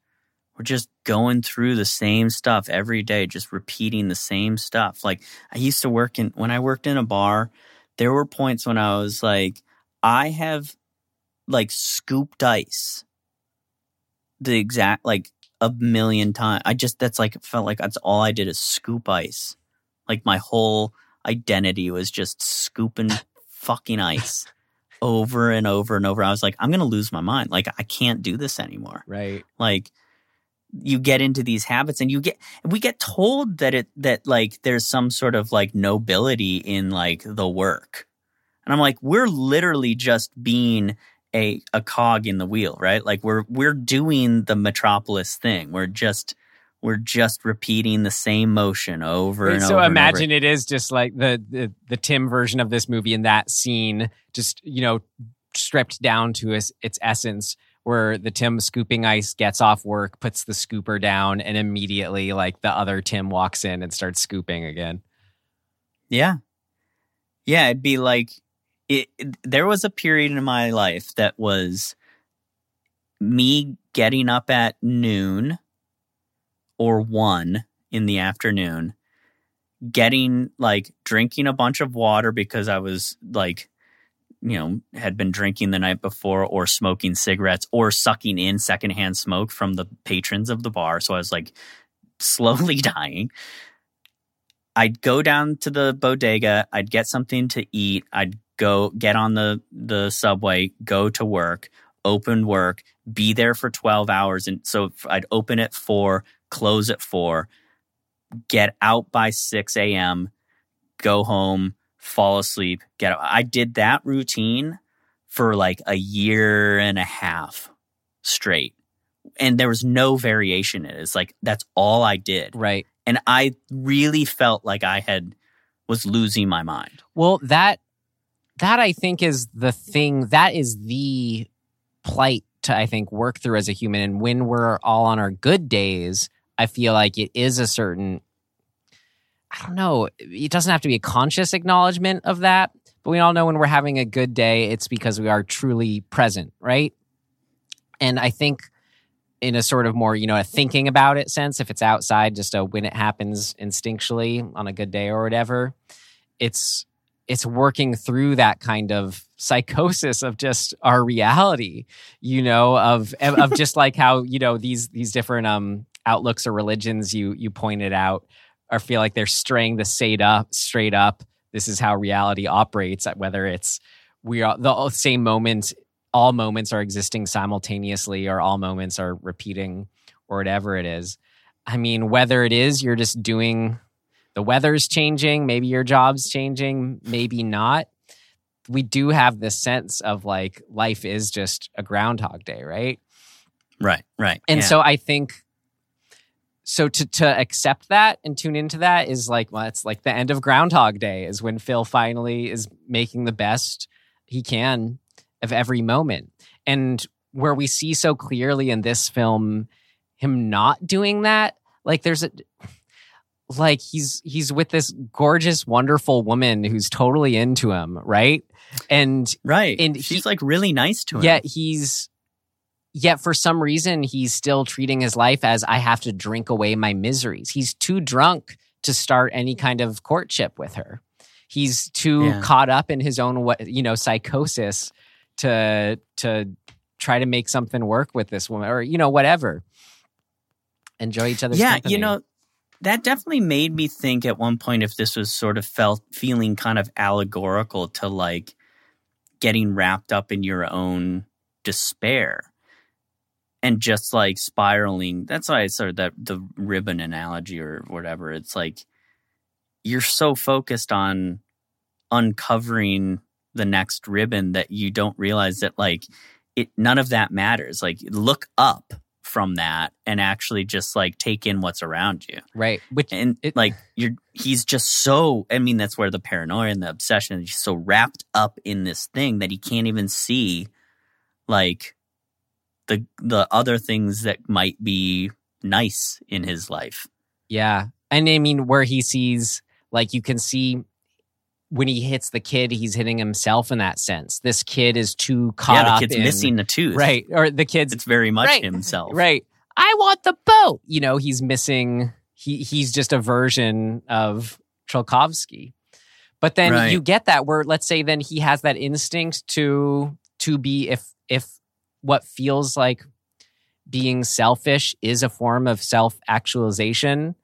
we're 0.58 0.64
just 0.64 0.90
going 1.04 1.42
through 1.42 1.76
the 1.76 1.86
same 1.86 2.30
stuff 2.30 2.70
every 2.70 3.04
day, 3.04 3.28
just 3.28 3.52
repeating 3.52 4.08
the 4.08 4.16
same 4.16 4.58
stuff. 4.58 5.04
Like 5.04 5.22
I 5.52 5.58
used 5.58 5.82
to 5.84 5.90
work 5.90 6.20
in 6.20 6.32
when 6.36 6.52
I 6.52 6.60
worked 6.60 6.88
in 6.88 6.98
a 6.98 7.04
bar, 7.04 7.52
there 7.98 8.14
were 8.14 8.26
points 8.26 8.66
when 8.66 8.78
I 8.78 8.98
was 8.98 9.24
like, 9.24 9.62
I 10.04 10.30
have 10.30 10.76
like 11.48 11.72
scooped 11.72 12.44
ice 12.44 13.06
the 14.40 14.58
exact 14.58 15.06
like 15.06 15.30
a 15.62 15.72
million 15.78 16.34
times. 16.34 16.62
I 16.66 16.74
just 16.74 17.00
that's 17.00 17.20
like 17.20 17.36
it 17.36 17.44
felt 17.46 17.66
like 17.66 17.78
that's 17.78 17.98
all 17.98 18.22
I 18.22 18.32
did 18.32 18.48
is 18.48 18.60
scoop 18.60 19.08
ice. 19.10 19.56
Like 20.08 20.26
my 20.26 20.38
whole 20.38 20.94
identity 21.26 21.92
was 21.92 22.12
just 22.12 22.42
scooping 22.42 23.10
fucking 23.50 24.00
ice 24.00 24.46
over 25.02 25.52
and 25.52 25.68
over 25.68 25.96
and 25.96 26.06
over. 26.06 26.24
I 26.24 26.32
was 26.32 26.44
like, 26.44 26.56
I'm 26.60 26.72
gonna 26.72 26.86
lose 26.86 27.12
my 27.12 27.22
mind. 27.22 27.52
Like 27.52 27.68
I 27.78 27.84
can't 27.84 28.22
do 28.22 28.38
this 28.38 28.60
anymore. 28.60 29.04
right 29.08 29.44
Like 29.60 29.92
you 30.82 31.00
get 31.00 31.22
into 31.22 31.44
these 31.44 31.64
habits 31.64 32.02
and 32.02 32.12
you 32.12 32.20
get 32.20 32.38
we 32.64 32.80
get 32.80 33.00
told 33.00 33.60
that 33.60 33.74
it 33.74 33.88
that 33.98 34.26
like 34.28 34.62
there's 34.64 34.86
some 34.86 35.10
sort 35.10 35.36
of 35.36 35.52
like 35.52 35.74
nobility 35.74 36.58
in 36.58 36.90
like 36.90 37.24
the 37.26 37.48
work. 37.48 38.08
And 38.66 38.74
I'm 38.74 38.80
like, 38.80 38.98
we're 39.02 39.28
literally 39.28 39.96
just 39.96 40.32
being 40.42 40.98
a 41.34 41.62
a 41.74 41.82
cog 41.82 42.28
in 42.28 42.38
the 42.38 42.46
wheel, 42.46 42.78
right? 42.80 43.06
Like 43.06 43.24
we're 43.24 43.44
we're 43.48 43.74
doing 43.74 44.44
the 44.44 44.56
metropolis 44.56 45.36
thing. 45.38 45.72
We're 45.72 45.88
just 45.88 46.36
we're 46.86 46.96
just 46.98 47.44
repeating 47.44 48.04
the 48.04 48.12
same 48.12 48.54
motion 48.54 49.02
over 49.04 49.50
and 49.50 49.62
so 49.62 49.76
over. 49.76 49.84
So 49.84 49.86
imagine 49.88 50.32
it 50.32 50.44
is 50.44 50.66
just 50.66 50.92
like 50.92 51.18
the, 51.18 51.44
the 51.50 51.74
the 51.90 51.98
tim 51.98 52.30
version 52.30 52.60
of 52.60 52.70
this 52.70 52.88
movie 52.88 53.14
in 53.14 53.24
that 53.24 53.50
scene 53.50 54.10
just 54.34 54.62
you 54.64 54.82
know 54.82 55.02
stripped 55.56 56.02
down 56.02 56.32
to 56.34 56.52
its, 56.54 56.72
its 56.82 57.00
essence 57.02 57.58
where 57.84 58.18
the 58.18 58.32
tim 58.32 58.60
scooping 58.60 59.06
ice 59.06 59.34
gets 59.34 59.62
off 59.62 59.84
work 59.86 60.20
puts 60.20 60.44
the 60.44 60.54
scooper 60.54 61.02
down 61.02 61.42
and 61.42 61.58
immediately 61.58 62.34
like 62.34 62.62
the 62.62 62.70
other 62.70 63.02
tim 63.02 63.30
walks 63.30 63.66
in 63.66 63.82
and 63.84 63.92
starts 63.94 64.20
scooping 64.22 64.64
again 64.66 65.02
Yeah. 66.10 66.36
Yeah, 67.48 67.68
it'd 67.70 67.82
be 67.84 67.98
like 67.98 68.30
it, 68.90 69.08
it- 69.18 69.38
there 69.44 69.66
was 69.66 69.84
a 69.84 69.90
period 69.90 70.32
in 70.32 70.44
my 70.44 70.72
life 70.72 71.14
that 71.16 71.34
was 71.38 71.96
me 73.20 73.78
getting 73.94 74.30
up 74.30 74.50
at 74.50 74.76
noon 74.82 75.58
or 76.78 77.02
1 77.02 77.64
in 77.92 78.06
the 78.06 78.20
afternoon, 78.20 78.94
getting 79.92 80.50
like 80.58 80.92
drinking 81.04 81.48
a 81.48 81.54
bunch 81.54 81.82
of 81.82 81.96
water 81.96 82.32
because 82.32 82.68
I 82.68 82.80
was 82.80 83.18
like 83.32 83.70
you 84.46 84.60
know, 84.60 84.80
had 84.94 85.18
been 85.18 85.32
drinking 85.32 85.72
the 85.72 85.80
night 85.80 86.02
before 86.02 86.46
or 86.46 86.68
smoking 86.68 87.16
cigarettes 87.16 87.66
or 87.72 87.90
sucking 87.90 88.38
in 88.38 88.60
secondhand 88.60 89.18
smoke 89.18 89.50
from 89.50 89.74
the 89.74 89.88
patrons 90.04 90.52
of 90.52 90.62
the 90.62 90.70
bar. 90.70 91.00
So 91.00 91.16
I 91.16 91.18
was 91.18 91.32
like 91.32 91.52
slowly 92.20 92.76
dying. 92.76 93.32
I'd 94.76 95.02
go 95.02 95.22
down 95.24 95.58
to 95.62 95.72
the 95.72 95.96
bodega, 95.98 96.68
I'd 96.72 96.92
get 96.92 97.08
something 97.08 97.48
to 97.50 97.66
eat, 97.72 98.04
I'd 98.14 98.38
go 98.58 98.92
get 98.92 99.16
on 99.16 99.34
the 99.34 99.62
the 99.72 100.10
subway, 100.10 100.72
go 100.84 101.10
to 101.10 101.26
work, 101.26 101.70
open 102.04 102.46
work, 102.46 102.84
be 103.12 103.34
there 103.34 103.54
for 103.54 103.70
12 103.70 104.10
hours 104.10 104.48
and 104.48 104.62
so 104.64 104.92
I'd 105.08 105.26
open 105.32 105.60
at 105.60 105.74
4, 105.74 106.24
close 106.50 106.90
at 106.90 107.02
4, 107.02 107.48
get 108.48 108.76
out 108.82 109.12
by 109.12 109.30
6 109.30 109.78
a.m., 109.78 110.30
go 111.02 111.24
home, 111.24 111.76
fall 111.98 112.40
asleep, 112.40 112.82
get 112.98 113.12
out. 113.12 113.20
I 113.22 113.44
did 113.44 113.76
that 113.76 114.02
routine 114.04 114.80
for 115.28 115.56
like 115.56 115.82
a 115.86 115.96
year 115.96 116.80
and 116.80 116.98
a 116.98 117.04
half 117.04 117.70
straight. 118.22 118.74
And 119.38 119.58
there 119.58 119.70
was 119.70 119.84
no 119.84 120.16
variation 120.16 120.86
in 120.86 120.92
it. 120.92 121.00
It's 121.00 121.16
like 121.16 121.36
that's 121.42 121.66
all 121.76 122.04
I 122.04 122.18
did 122.18 122.56
right 122.56 122.86
and 123.06 123.20
I 123.28 123.56
really 123.72 124.26
felt 124.26 124.66
like 124.66 124.84
I 124.84 125.00
had 125.00 125.36
was 125.88 126.06
losing 126.06 126.50
my 126.50 126.64
mind. 126.64 127.04
Well, 127.14 127.40
that 127.44 127.80
that 128.58 128.80
I 128.80 128.94
think 128.94 129.22
is 129.22 129.48
the 129.54 129.72
thing 129.72 130.28
that 130.28 130.54
is 130.54 130.80
the 130.86 131.48
plight 132.04 132.44
to 132.66 132.78
I 132.78 132.86
think 132.86 133.12
work 133.12 133.40
through 133.40 133.58
as 133.58 133.70
a 133.70 133.74
human. 133.74 134.02
And 134.02 134.22
when 134.22 134.46
we're 134.46 134.78
all 134.84 135.06
on 135.06 135.20
our 135.20 135.32
good 135.32 135.70
days, 135.70 136.30
I 136.58 136.68
feel 136.68 136.94
like 136.94 137.18
it 137.18 137.32
is 137.34 137.60
a 137.60 137.68
certain 137.68 138.22
I 139.52 139.66
don't 139.66 139.76
know, 139.76 140.10
it 140.20 140.52
doesn't 140.52 140.72
have 140.72 140.82
to 140.82 140.88
be 140.88 140.96
a 140.96 141.00
conscious 141.00 141.54
acknowledgement 141.54 142.26
of 142.26 142.40
that, 142.40 142.72
but 143.04 143.12
we 143.12 143.20
all 143.20 143.32
know 143.32 143.46
when 143.46 143.58
we're 143.58 143.68
having 143.68 144.00
a 144.00 144.06
good 144.06 144.34
day, 144.34 144.66
it's 144.66 144.88
because 144.88 145.22
we 145.22 145.30
are 145.30 145.44
truly 145.44 146.02
present, 146.02 146.52
right? 146.60 146.94
And 148.02 148.20
I 148.20 148.32
think 148.32 148.64
in 149.40 149.56
a 149.56 149.64
sort 149.64 149.86
of 149.86 149.96
more, 149.96 150.16
you 150.16 150.28
know, 150.28 150.38
a 150.38 150.44
thinking 150.44 150.88
about 150.88 151.18
it 151.18 151.30
sense, 151.30 151.60
if 151.60 151.70
it's 151.70 151.82
outside, 151.82 152.36
just 152.36 152.54
a 152.56 152.66
when 152.66 152.84
it 152.84 152.94
happens 152.94 153.54
instinctually 153.54 154.52
on 154.56 154.68
a 154.68 154.74
good 154.74 154.92
day 154.92 155.10
or 155.10 155.24
whatever, 155.24 155.74
it's 156.40 156.86
it's 157.28 157.46
working 157.46 157.96
through 157.96 158.36
that 158.36 158.60
kind 158.60 158.92
of 158.92 159.24
psychosis 159.38 160.22
of 160.24 160.38
just 160.38 160.74
our 160.82 161.04
reality, 161.04 161.86
you 162.22 162.42
know, 162.42 162.78
of 162.78 163.14
of 163.22 163.54
just 163.56 163.76
like 163.76 163.96
how, 163.96 164.24
you 164.24 164.40
know, 164.40 164.58
these 164.58 164.90
these 164.90 165.12
different 165.12 165.48
um 165.48 165.86
outlooks 166.06 166.46
or 166.46 166.54
religions 166.54 167.14
you 167.14 167.34
you 167.34 167.50
pointed 167.50 167.94
out 167.94 168.26
or 168.72 168.80
feel 168.80 169.02
like 169.02 169.14
they're 169.14 169.26
straying 169.26 169.78
the 169.78 169.86
straight 169.86 170.22
up 170.22 170.54
straight 170.54 170.94
up. 170.94 171.24
This 171.52 171.68
is 171.68 171.80
how 171.80 171.96
reality 171.96 172.48
operates, 172.48 173.08
whether 173.16 173.46
it's 173.46 173.80
we 174.24 174.42
are 174.42 174.58
the 174.58 174.90
same 174.90 175.24
moment 175.24 175.74
all 176.14 176.32
moments 176.32 176.72
are 176.72 176.82
existing 176.82 177.26
simultaneously 177.26 178.28
or 178.28 178.40
all 178.40 178.58
moments 178.58 179.00
are 179.00 179.16
repeating 179.16 179.88
or 180.30 180.38
whatever 180.38 180.78
it 180.78 180.86
is. 180.86 181.18
I 181.68 181.76
mean, 181.76 182.10
whether 182.10 182.44
it 182.44 182.54
is 182.54 182.82
you're 182.82 182.96
just 182.96 183.22
doing 183.22 183.80
the 184.36 184.44
weather's 184.44 184.88
changing, 184.88 185.46
maybe 185.46 185.68
your 185.68 185.84
job's 185.84 186.30
changing, 186.30 187.00
maybe 187.04 187.42
not. 187.42 187.88
We 188.68 188.84
do 188.84 189.10
have 189.10 189.40
this 189.40 189.60
sense 189.60 190.02
of 190.02 190.26
like 190.26 190.62
life 190.70 191.06
is 191.06 191.32
just 191.32 191.70
a 191.78 191.84
groundhog 191.84 192.44
day, 192.44 192.64
right? 192.64 193.00
Right, 193.82 194.04
right. 194.20 194.42
And 194.48 194.60
yeah. 194.60 194.66
so 194.66 194.82
I 194.82 194.98
think 194.98 195.44
so 196.64 196.90
to 196.90 197.06
to 197.06 197.26
accept 197.26 197.90
that 197.90 198.20
and 198.24 198.38
tune 198.38 198.56
into 198.56 198.80
that 198.80 199.08
is 199.08 199.30
like 199.30 199.52
well 199.52 199.68
it's 199.68 199.86
like 199.86 200.02
the 200.02 200.12
end 200.12 200.32
of 200.32 200.42
groundhog 200.42 200.98
day 201.00 201.26
is 201.26 201.42
when 201.42 201.60
Phil 201.60 201.86
finally 201.86 202.50
is 202.50 202.68
making 202.88 203.26
the 203.26 203.32
best 203.32 203.88
he 204.26 204.42
can 204.42 204.98
of 205.42 205.54
every 205.54 205.82
moment. 205.82 206.32
And 206.66 207.06
where 207.32 207.54
we 207.54 207.68
see 207.68 207.94
so 207.94 208.16
clearly 208.16 208.70
in 208.70 208.82
this 208.82 209.10
film 209.10 209.68
him 210.18 210.50
not 210.50 210.86
doing 210.86 211.22
that, 211.22 211.58
like 211.84 212.02
there's 212.02 212.24
a 212.24 212.32
like 213.50 213.80
he's 213.82 214.22
he's 214.26 214.52
with 214.52 214.70
this 214.70 214.92
gorgeous 215.14 215.68
wonderful 215.68 216.24
woman 216.24 216.64
who's 216.64 216.90
totally 216.90 217.36
into 217.36 217.72
him, 217.72 217.98
right? 218.04 218.44
And 218.90 219.34
right. 219.44 219.80
and 219.80 219.96
she's 220.04 220.24
he- 220.24 220.30
like 220.30 220.42
really 220.42 220.74
nice 220.74 221.04
to 221.06 221.18
him. 221.18 221.24
yet 221.24 221.46
he's 221.46 222.10
yet 222.94 223.20
for 223.22 223.34
some 223.34 223.62
reason 223.62 224.04
he's 224.04 224.34
still 224.34 224.66
treating 224.66 225.02
his 225.02 225.16
life 225.16 225.44
as 225.44 225.64
I 225.64 225.78
have 225.78 226.02
to 226.02 226.14
drink 226.14 226.50
away 226.50 226.76
my 226.76 226.94
miseries. 226.94 227.50
He's 227.50 227.74
too 227.74 228.00
drunk 228.02 228.58
to 228.84 228.94
start 228.94 229.32
any 229.36 229.56
kind 229.56 229.82
of 229.82 230.02
courtship 230.04 230.58
with 230.58 230.76
her. 230.76 231.02
He's 231.48 231.90
too 231.92 232.26
Yeah. 232.26 232.42
caught 232.42 232.70
up 232.70 232.90
in 232.90 233.00
his 233.00 233.20
own 233.20 233.42
what 233.44 233.68
you 233.68 233.84
know 233.84 233.96
psychosis 233.96 234.92
to 235.38 236.00
to 236.18 236.50
try 236.98 237.20
to 237.20 237.26
make 237.26 237.48
something 237.50 237.86
work 237.86 238.10
with 238.16 238.30
this 238.30 238.50
woman 238.50 238.70
or 238.70 238.82
you 238.82 238.98
know 238.98 239.10
whatever. 239.10 239.64
Enjoy 241.00 241.28
each 241.28 241.44
other's 241.44 241.60
yeah, 241.60 241.74
company. 241.74 241.94
you 241.94 242.00
know, 242.00 242.22
that 242.86 243.04
definitely 243.04 243.40
made 243.40 243.76
me 243.76 243.88
think 243.88 244.26
at 244.26 244.38
one 244.38 244.60
point 244.60 244.84
if 244.84 244.96
this 244.96 245.16
was 245.16 245.32
sort 245.32 245.58
of 245.58 245.66
felt 245.66 246.04
feeling 246.12 246.56
kind 246.56 246.78
of 246.78 246.88
allegorical 246.96 247.88
to 247.88 248.08
like 248.08 248.54
getting 249.40 249.74
wrapped 249.74 250.14
up 250.14 250.32
in 250.32 250.44
your 250.44 250.72
own 250.72 251.26
despair 251.64 252.54
and 253.64 253.80
just 253.80 254.14
like 254.14 254.38
spiraling. 254.38 255.26
That's 255.26 255.50
why 255.50 255.62
I 255.62 255.68
sort 255.68 255.90
of 255.90 255.96
that 255.96 256.14
the 256.16 256.48
ribbon 256.58 257.00
analogy 257.00 257.60
or 257.60 257.84
whatever. 257.88 258.32
It's 258.32 258.56
like 258.56 258.86
you're 259.84 260.00
so 260.00 260.36
focused 260.36 260.92
on 260.92 261.40
uncovering 262.12 263.20
the 263.56 263.66
next 263.66 264.08
ribbon 264.08 264.52
that 264.52 264.70
you 264.70 264.92
don't 264.92 265.18
realize 265.18 265.62
that 265.62 265.74
like 265.76 266.04
it 266.56 266.70
none 266.78 267.00
of 267.00 267.10
that 267.10 267.32
matters. 267.32 267.82
Like 267.82 267.98
look 268.12 268.48
up 268.60 268.94
from 269.26 269.56
that 269.56 269.92
and 270.06 270.22
actually 270.22 270.64
just 270.64 270.96
like 270.96 271.18
take 271.18 271.48
in 271.48 271.60
what's 271.60 271.82
around 271.82 272.26
you. 272.30 272.40
right? 272.54 272.80
Which 272.92 273.12
And 273.12 273.38
It- 273.42 273.56
like 273.56 273.74
you're 273.96 274.12
he's 274.34 274.64
just 274.64 274.88
so 275.02 275.48
I 275.50 275.60
mean 275.60 275.78
that's 275.78 275.98
where 275.98 276.12
the 276.12 276.20
paranoia 276.20 276.70
and 276.70 276.84
the 276.84 276.90
obsession 276.90 277.40
he's 277.40 277.58
so 277.58 277.74
wrapped 277.74 278.24
up 278.34 278.60
in 278.64 278.84
this 278.84 279.08
thing 279.08 279.40
that 279.40 279.50
he 279.52 279.58
can't 279.58 279.88
even 279.88 280.08
see 280.08 280.68
like 281.48 281.96
the 282.88 283.06
the 283.22 283.48
other 283.52 283.78
things 283.80 284.22
that 284.24 284.48
might 284.48 284.82
be 284.84 285.32
nice 285.64 286.22
in 286.28 286.44
his 286.44 286.70
life. 286.70 287.08
Yeah. 287.50 287.88
And 288.12 288.30
I 288.30 288.38
mean, 288.38 288.68
where 288.68 288.84
he 288.84 289.02
sees, 289.02 289.64
like, 289.92 290.14
you 290.14 290.22
can 290.22 290.38
see 290.38 290.84
when 291.70 291.88
he 291.88 292.02
hits 292.02 292.30
the 292.30 292.40
kid, 292.40 292.72
he's 292.72 292.94
hitting 292.96 293.18
himself 293.18 293.72
in 293.72 293.80
that 293.80 294.00
sense. 294.00 294.40
This 294.40 294.64
kid 294.64 294.98
is 294.98 295.16
too 295.16 295.52
caught 295.58 295.74
yeah, 295.74 295.84
the 295.84 295.90
up 295.92 296.00
kid's 296.02 296.16
in, 296.16 296.24
missing 296.24 296.56
the 296.56 296.64
tooth. 296.64 296.96
right? 296.96 297.26
Or 297.32 297.50
the 297.50 297.66
kid's 297.66 297.92
It's 297.94 298.04
very 298.04 298.32
much 298.32 298.48
Right. 298.48 298.64
himself. 298.64 299.12
right. 299.14 299.46
I 299.76 299.94
want 299.98 300.24
the 300.24 300.38
boat. 300.46 300.82
You 300.86 301.02
know, 301.02 301.18
he's 301.18 301.42
missing. 301.42 302.14
He 302.34 302.58
he's 302.58 302.92
just 302.94 303.12
a 303.14 303.20
version 303.20 304.04
of 304.08 304.60
Trelkovsky. 304.90 305.74
But 306.40 306.56
then 306.56 306.72
Right. 306.74 306.92
you 306.92 307.02
get 307.02 307.26
that 307.26 307.46
where, 307.46 307.64
let's 307.64 307.88
say, 307.88 308.04
then 308.04 308.20
he 308.20 308.40
has 308.40 308.62
that 308.62 308.78
instinct 308.78 309.46
to 309.50 310.18
to 310.40 310.58
be 310.58 310.90
if 310.90 311.04
if 311.28 311.48
what 312.02 312.24
feels 312.24 312.78
like 312.78 313.04
being 313.90 314.24
selfish 314.24 314.96
is 315.02 315.24
a 315.24 315.30
form 315.30 315.68
of 315.68 315.82
self 315.82 316.16
actualization. 316.28 317.36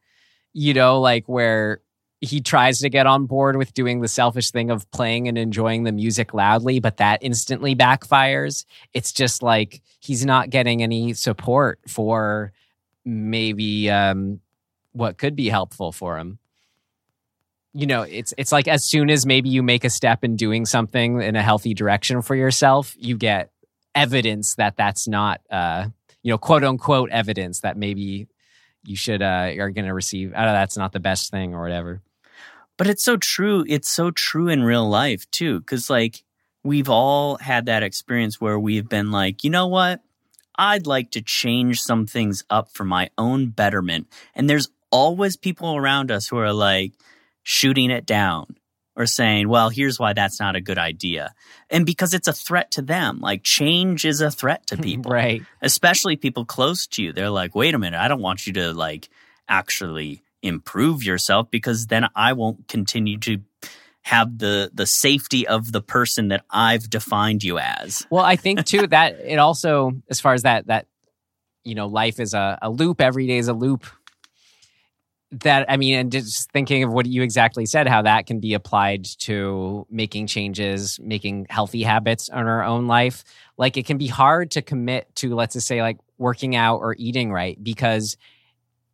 You 0.53 0.73
know, 0.73 0.99
like 0.99 1.27
where 1.27 1.81
he 2.21 2.39
tries 2.39 2.79
to 2.79 2.89
get 2.89 3.07
on 3.07 3.25
board 3.25 3.57
with 3.57 3.73
doing 3.73 3.99
the 3.99 4.07
selfish 4.07 4.51
thing 4.51 4.69
of 4.69 4.89
playing 4.91 5.27
and 5.27 5.39
enjoying 5.39 5.83
the 5.83 5.91
music 5.91 6.35
loudly, 6.35 6.79
but 6.79 6.97
that 6.97 7.23
instantly 7.23 7.75
backfires. 7.75 8.65
It's 8.93 9.11
just 9.11 9.41
like 9.41 9.81
he's 9.99 10.23
not 10.23 10.51
getting 10.51 10.83
any 10.83 11.13
support 11.13 11.79
for 11.87 12.53
maybe 13.03 13.89
um, 13.89 14.39
what 14.91 15.17
could 15.17 15.35
be 15.35 15.49
helpful 15.49 15.91
for 15.91 16.19
him. 16.19 16.37
You 17.73 17.87
know, 17.87 18.03
it's 18.03 18.33
it's 18.37 18.51
like 18.51 18.67
as 18.67 18.83
soon 18.83 19.09
as 19.09 19.25
maybe 19.25 19.49
you 19.49 19.63
make 19.63 19.83
a 19.83 19.89
step 19.89 20.23
in 20.23 20.35
doing 20.35 20.65
something 20.65 21.21
in 21.21 21.35
a 21.35 21.41
healthy 21.41 21.73
direction 21.73 22.21
for 22.21 22.35
yourself, 22.35 22.93
you 22.99 23.17
get 23.17 23.49
evidence 23.95 24.55
that 24.55 24.77
that's 24.77 25.07
not, 25.07 25.41
uh, 25.49 25.87
you 26.21 26.31
know, 26.31 26.37
quote 26.37 26.63
unquote 26.63 27.09
evidence 27.09 27.61
that 27.61 27.77
maybe 27.77 28.27
you 28.83 28.95
should 28.95 29.23
uh, 29.23 29.53
are 29.57 29.71
going 29.71 29.85
to 29.85 29.93
receive. 29.93 30.33
Oh, 30.35 30.41
that's 30.43 30.77
not 30.77 30.91
the 30.91 30.99
best 30.99 31.31
thing 31.31 31.55
or 31.55 31.61
whatever. 31.61 32.01
But 32.77 32.87
it's 32.87 33.03
so 33.03 33.17
true. 33.17 33.63
It's 33.67 33.91
so 33.91 34.11
true 34.11 34.47
in 34.47 34.63
real 34.63 34.87
life 34.89 35.29
too. 35.31 35.61
Cause 35.61 35.89
like 35.89 36.23
we've 36.63 36.89
all 36.89 37.37
had 37.37 37.65
that 37.67 37.83
experience 37.83 38.39
where 38.39 38.59
we've 38.59 38.87
been 38.87 39.11
like, 39.11 39.43
you 39.43 39.49
know 39.49 39.67
what? 39.67 40.01
I'd 40.55 40.87
like 40.87 41.11
to 41.11 41.21
change 41.21 41.81
some 41.81 42.05
things 42.05 42.43
up 42.49 42.71
for 42.73 42.83
my 42.83 43.09
own 43.17 43.49
betterment. 43.49 44.07
And 44.35 44.49
there's 44.49 44.69
always 44.91 45.37
people 45.37 45.75
around 45.75 46.11
us 46.11 46.27
who 46.27 46.37
are 46.37 46.53
like 46.53 46.93
shooting 47.43 47.89
it 47.89 48.05
down 48.05 48.57
or 48.95 49.05
saying, 49.05 49.47
well, 49.47 49.69
here's 49.69 49.99
why 49.99 50.13
that's 50.13 50.39
not 50.39 50.55
a 50.55 50.61
good 50.61 50.77
idea. 50.77 51.33
And 51.69 51.85
because 51.85 52.13
it's 52.13 52.27
a 52.27 52.33
threat 52.33 52.71
to 52.71 52.81
them, 52.81 53.19
like 53.21 53.43
change 53.43 54.05
is 54.05 54.21
a 54.21 54.29
threat 54.29 54.67
to 54.67 54.77
people 54.81 55.11
right? 55.11 55.41
especially 55.61 56.17
people 56.17 56.45
close 56.45 56.87
to 56.87 57.03
you. 57.03 57.13
They're 57.13 57.29
like, 57.29 57.55
wait 57.55 57.73
a 57.73 57.79
minute, 57.79 57.99
I 57.99 58.07
don't 58.07 58.21
want 58.21 58.45
you 58.45 58.53
to 58.53 58.73
like 58.73 59.09
actually 59.47 60.21
improve 60.41 61.03
yourself 61.03 61.51
because 61.51 61.87
then 61.87 62.07
I 62.15 62.33
won't 62.33 62.67
continue 62.67 63.17
to 63.19 63.39
have 64.03 64.39
the 64.39 64.71
the 64.73 64.87
safety 64.87 65.47
of 65.47 65.71
the 65.71 65.81
person 65.81 66.29
that 66.29 66.43
I've 66.49 66.89
defined 66.89 67.43
you 67.43 67.59
as. 67.59 68.05
Well, 68.09 68.25
I 68.25 68.35
think 68.35 68.65
too 68.65 68.87
that 68.87 69.19
it 69.23 69.37
also, 69.37 69.91
as 70.09 70.19
far 70.19 70.33
as 70.33 70.43
that 70.43 70.67
that 70.67 70.87
you 71.63 71.75
know, 71.75 71.87
life 71.87 72.19
is 72.19 72.33
a, 72.33 72.57
a 72.61 72.69
loop. 72.69 73.01
Every 73.01 73.27
day 73.27 73.37
is 73.37 73.47
a 73.47 73.53
loop. 73.53 73.85
That 75.31 75.65
I 75.69 75.77
mean, 75.77 75.95
and 75.95 76.11
just 76.11 76.51
thinking 76.51 76.83
of 76.83 76.91
what 76.91 77.05
you 77.05 77.21
exactly 77.21 77.65
said, 77.65 77.87
how 77.87 78.01
that 78.01 78.25
can 78.25 78.41
be 78.41 78.53
applied 78.53 79.05
to 79.19 79.87
making 79.89 80.27
changes, 80.27 80.99
making 81.01 81.47
healthy 81.49 81.83
habits 81.83 82.27
in 82.27 82.35
our 82.35 82.63
own 82.63 82.87
life. 82.87 83.23
Like 83.57 83.77
it 83.77 83.85
can 83.85 83.97
be 83.97 84.07
hard 84.07 84.51
to 84.51 84.61
commit 84.61 85.15
to, 85.17 85.33
let's 85.33 85.53
just 85.53 85.67
say, 85.67 85.81
like 85.81 85.99
working 86.17 86.55
out 86.55 86.79
or 86.79 86.95
eating 86.97 87.31
right, 87.31 87.61
because, 87.63 88.17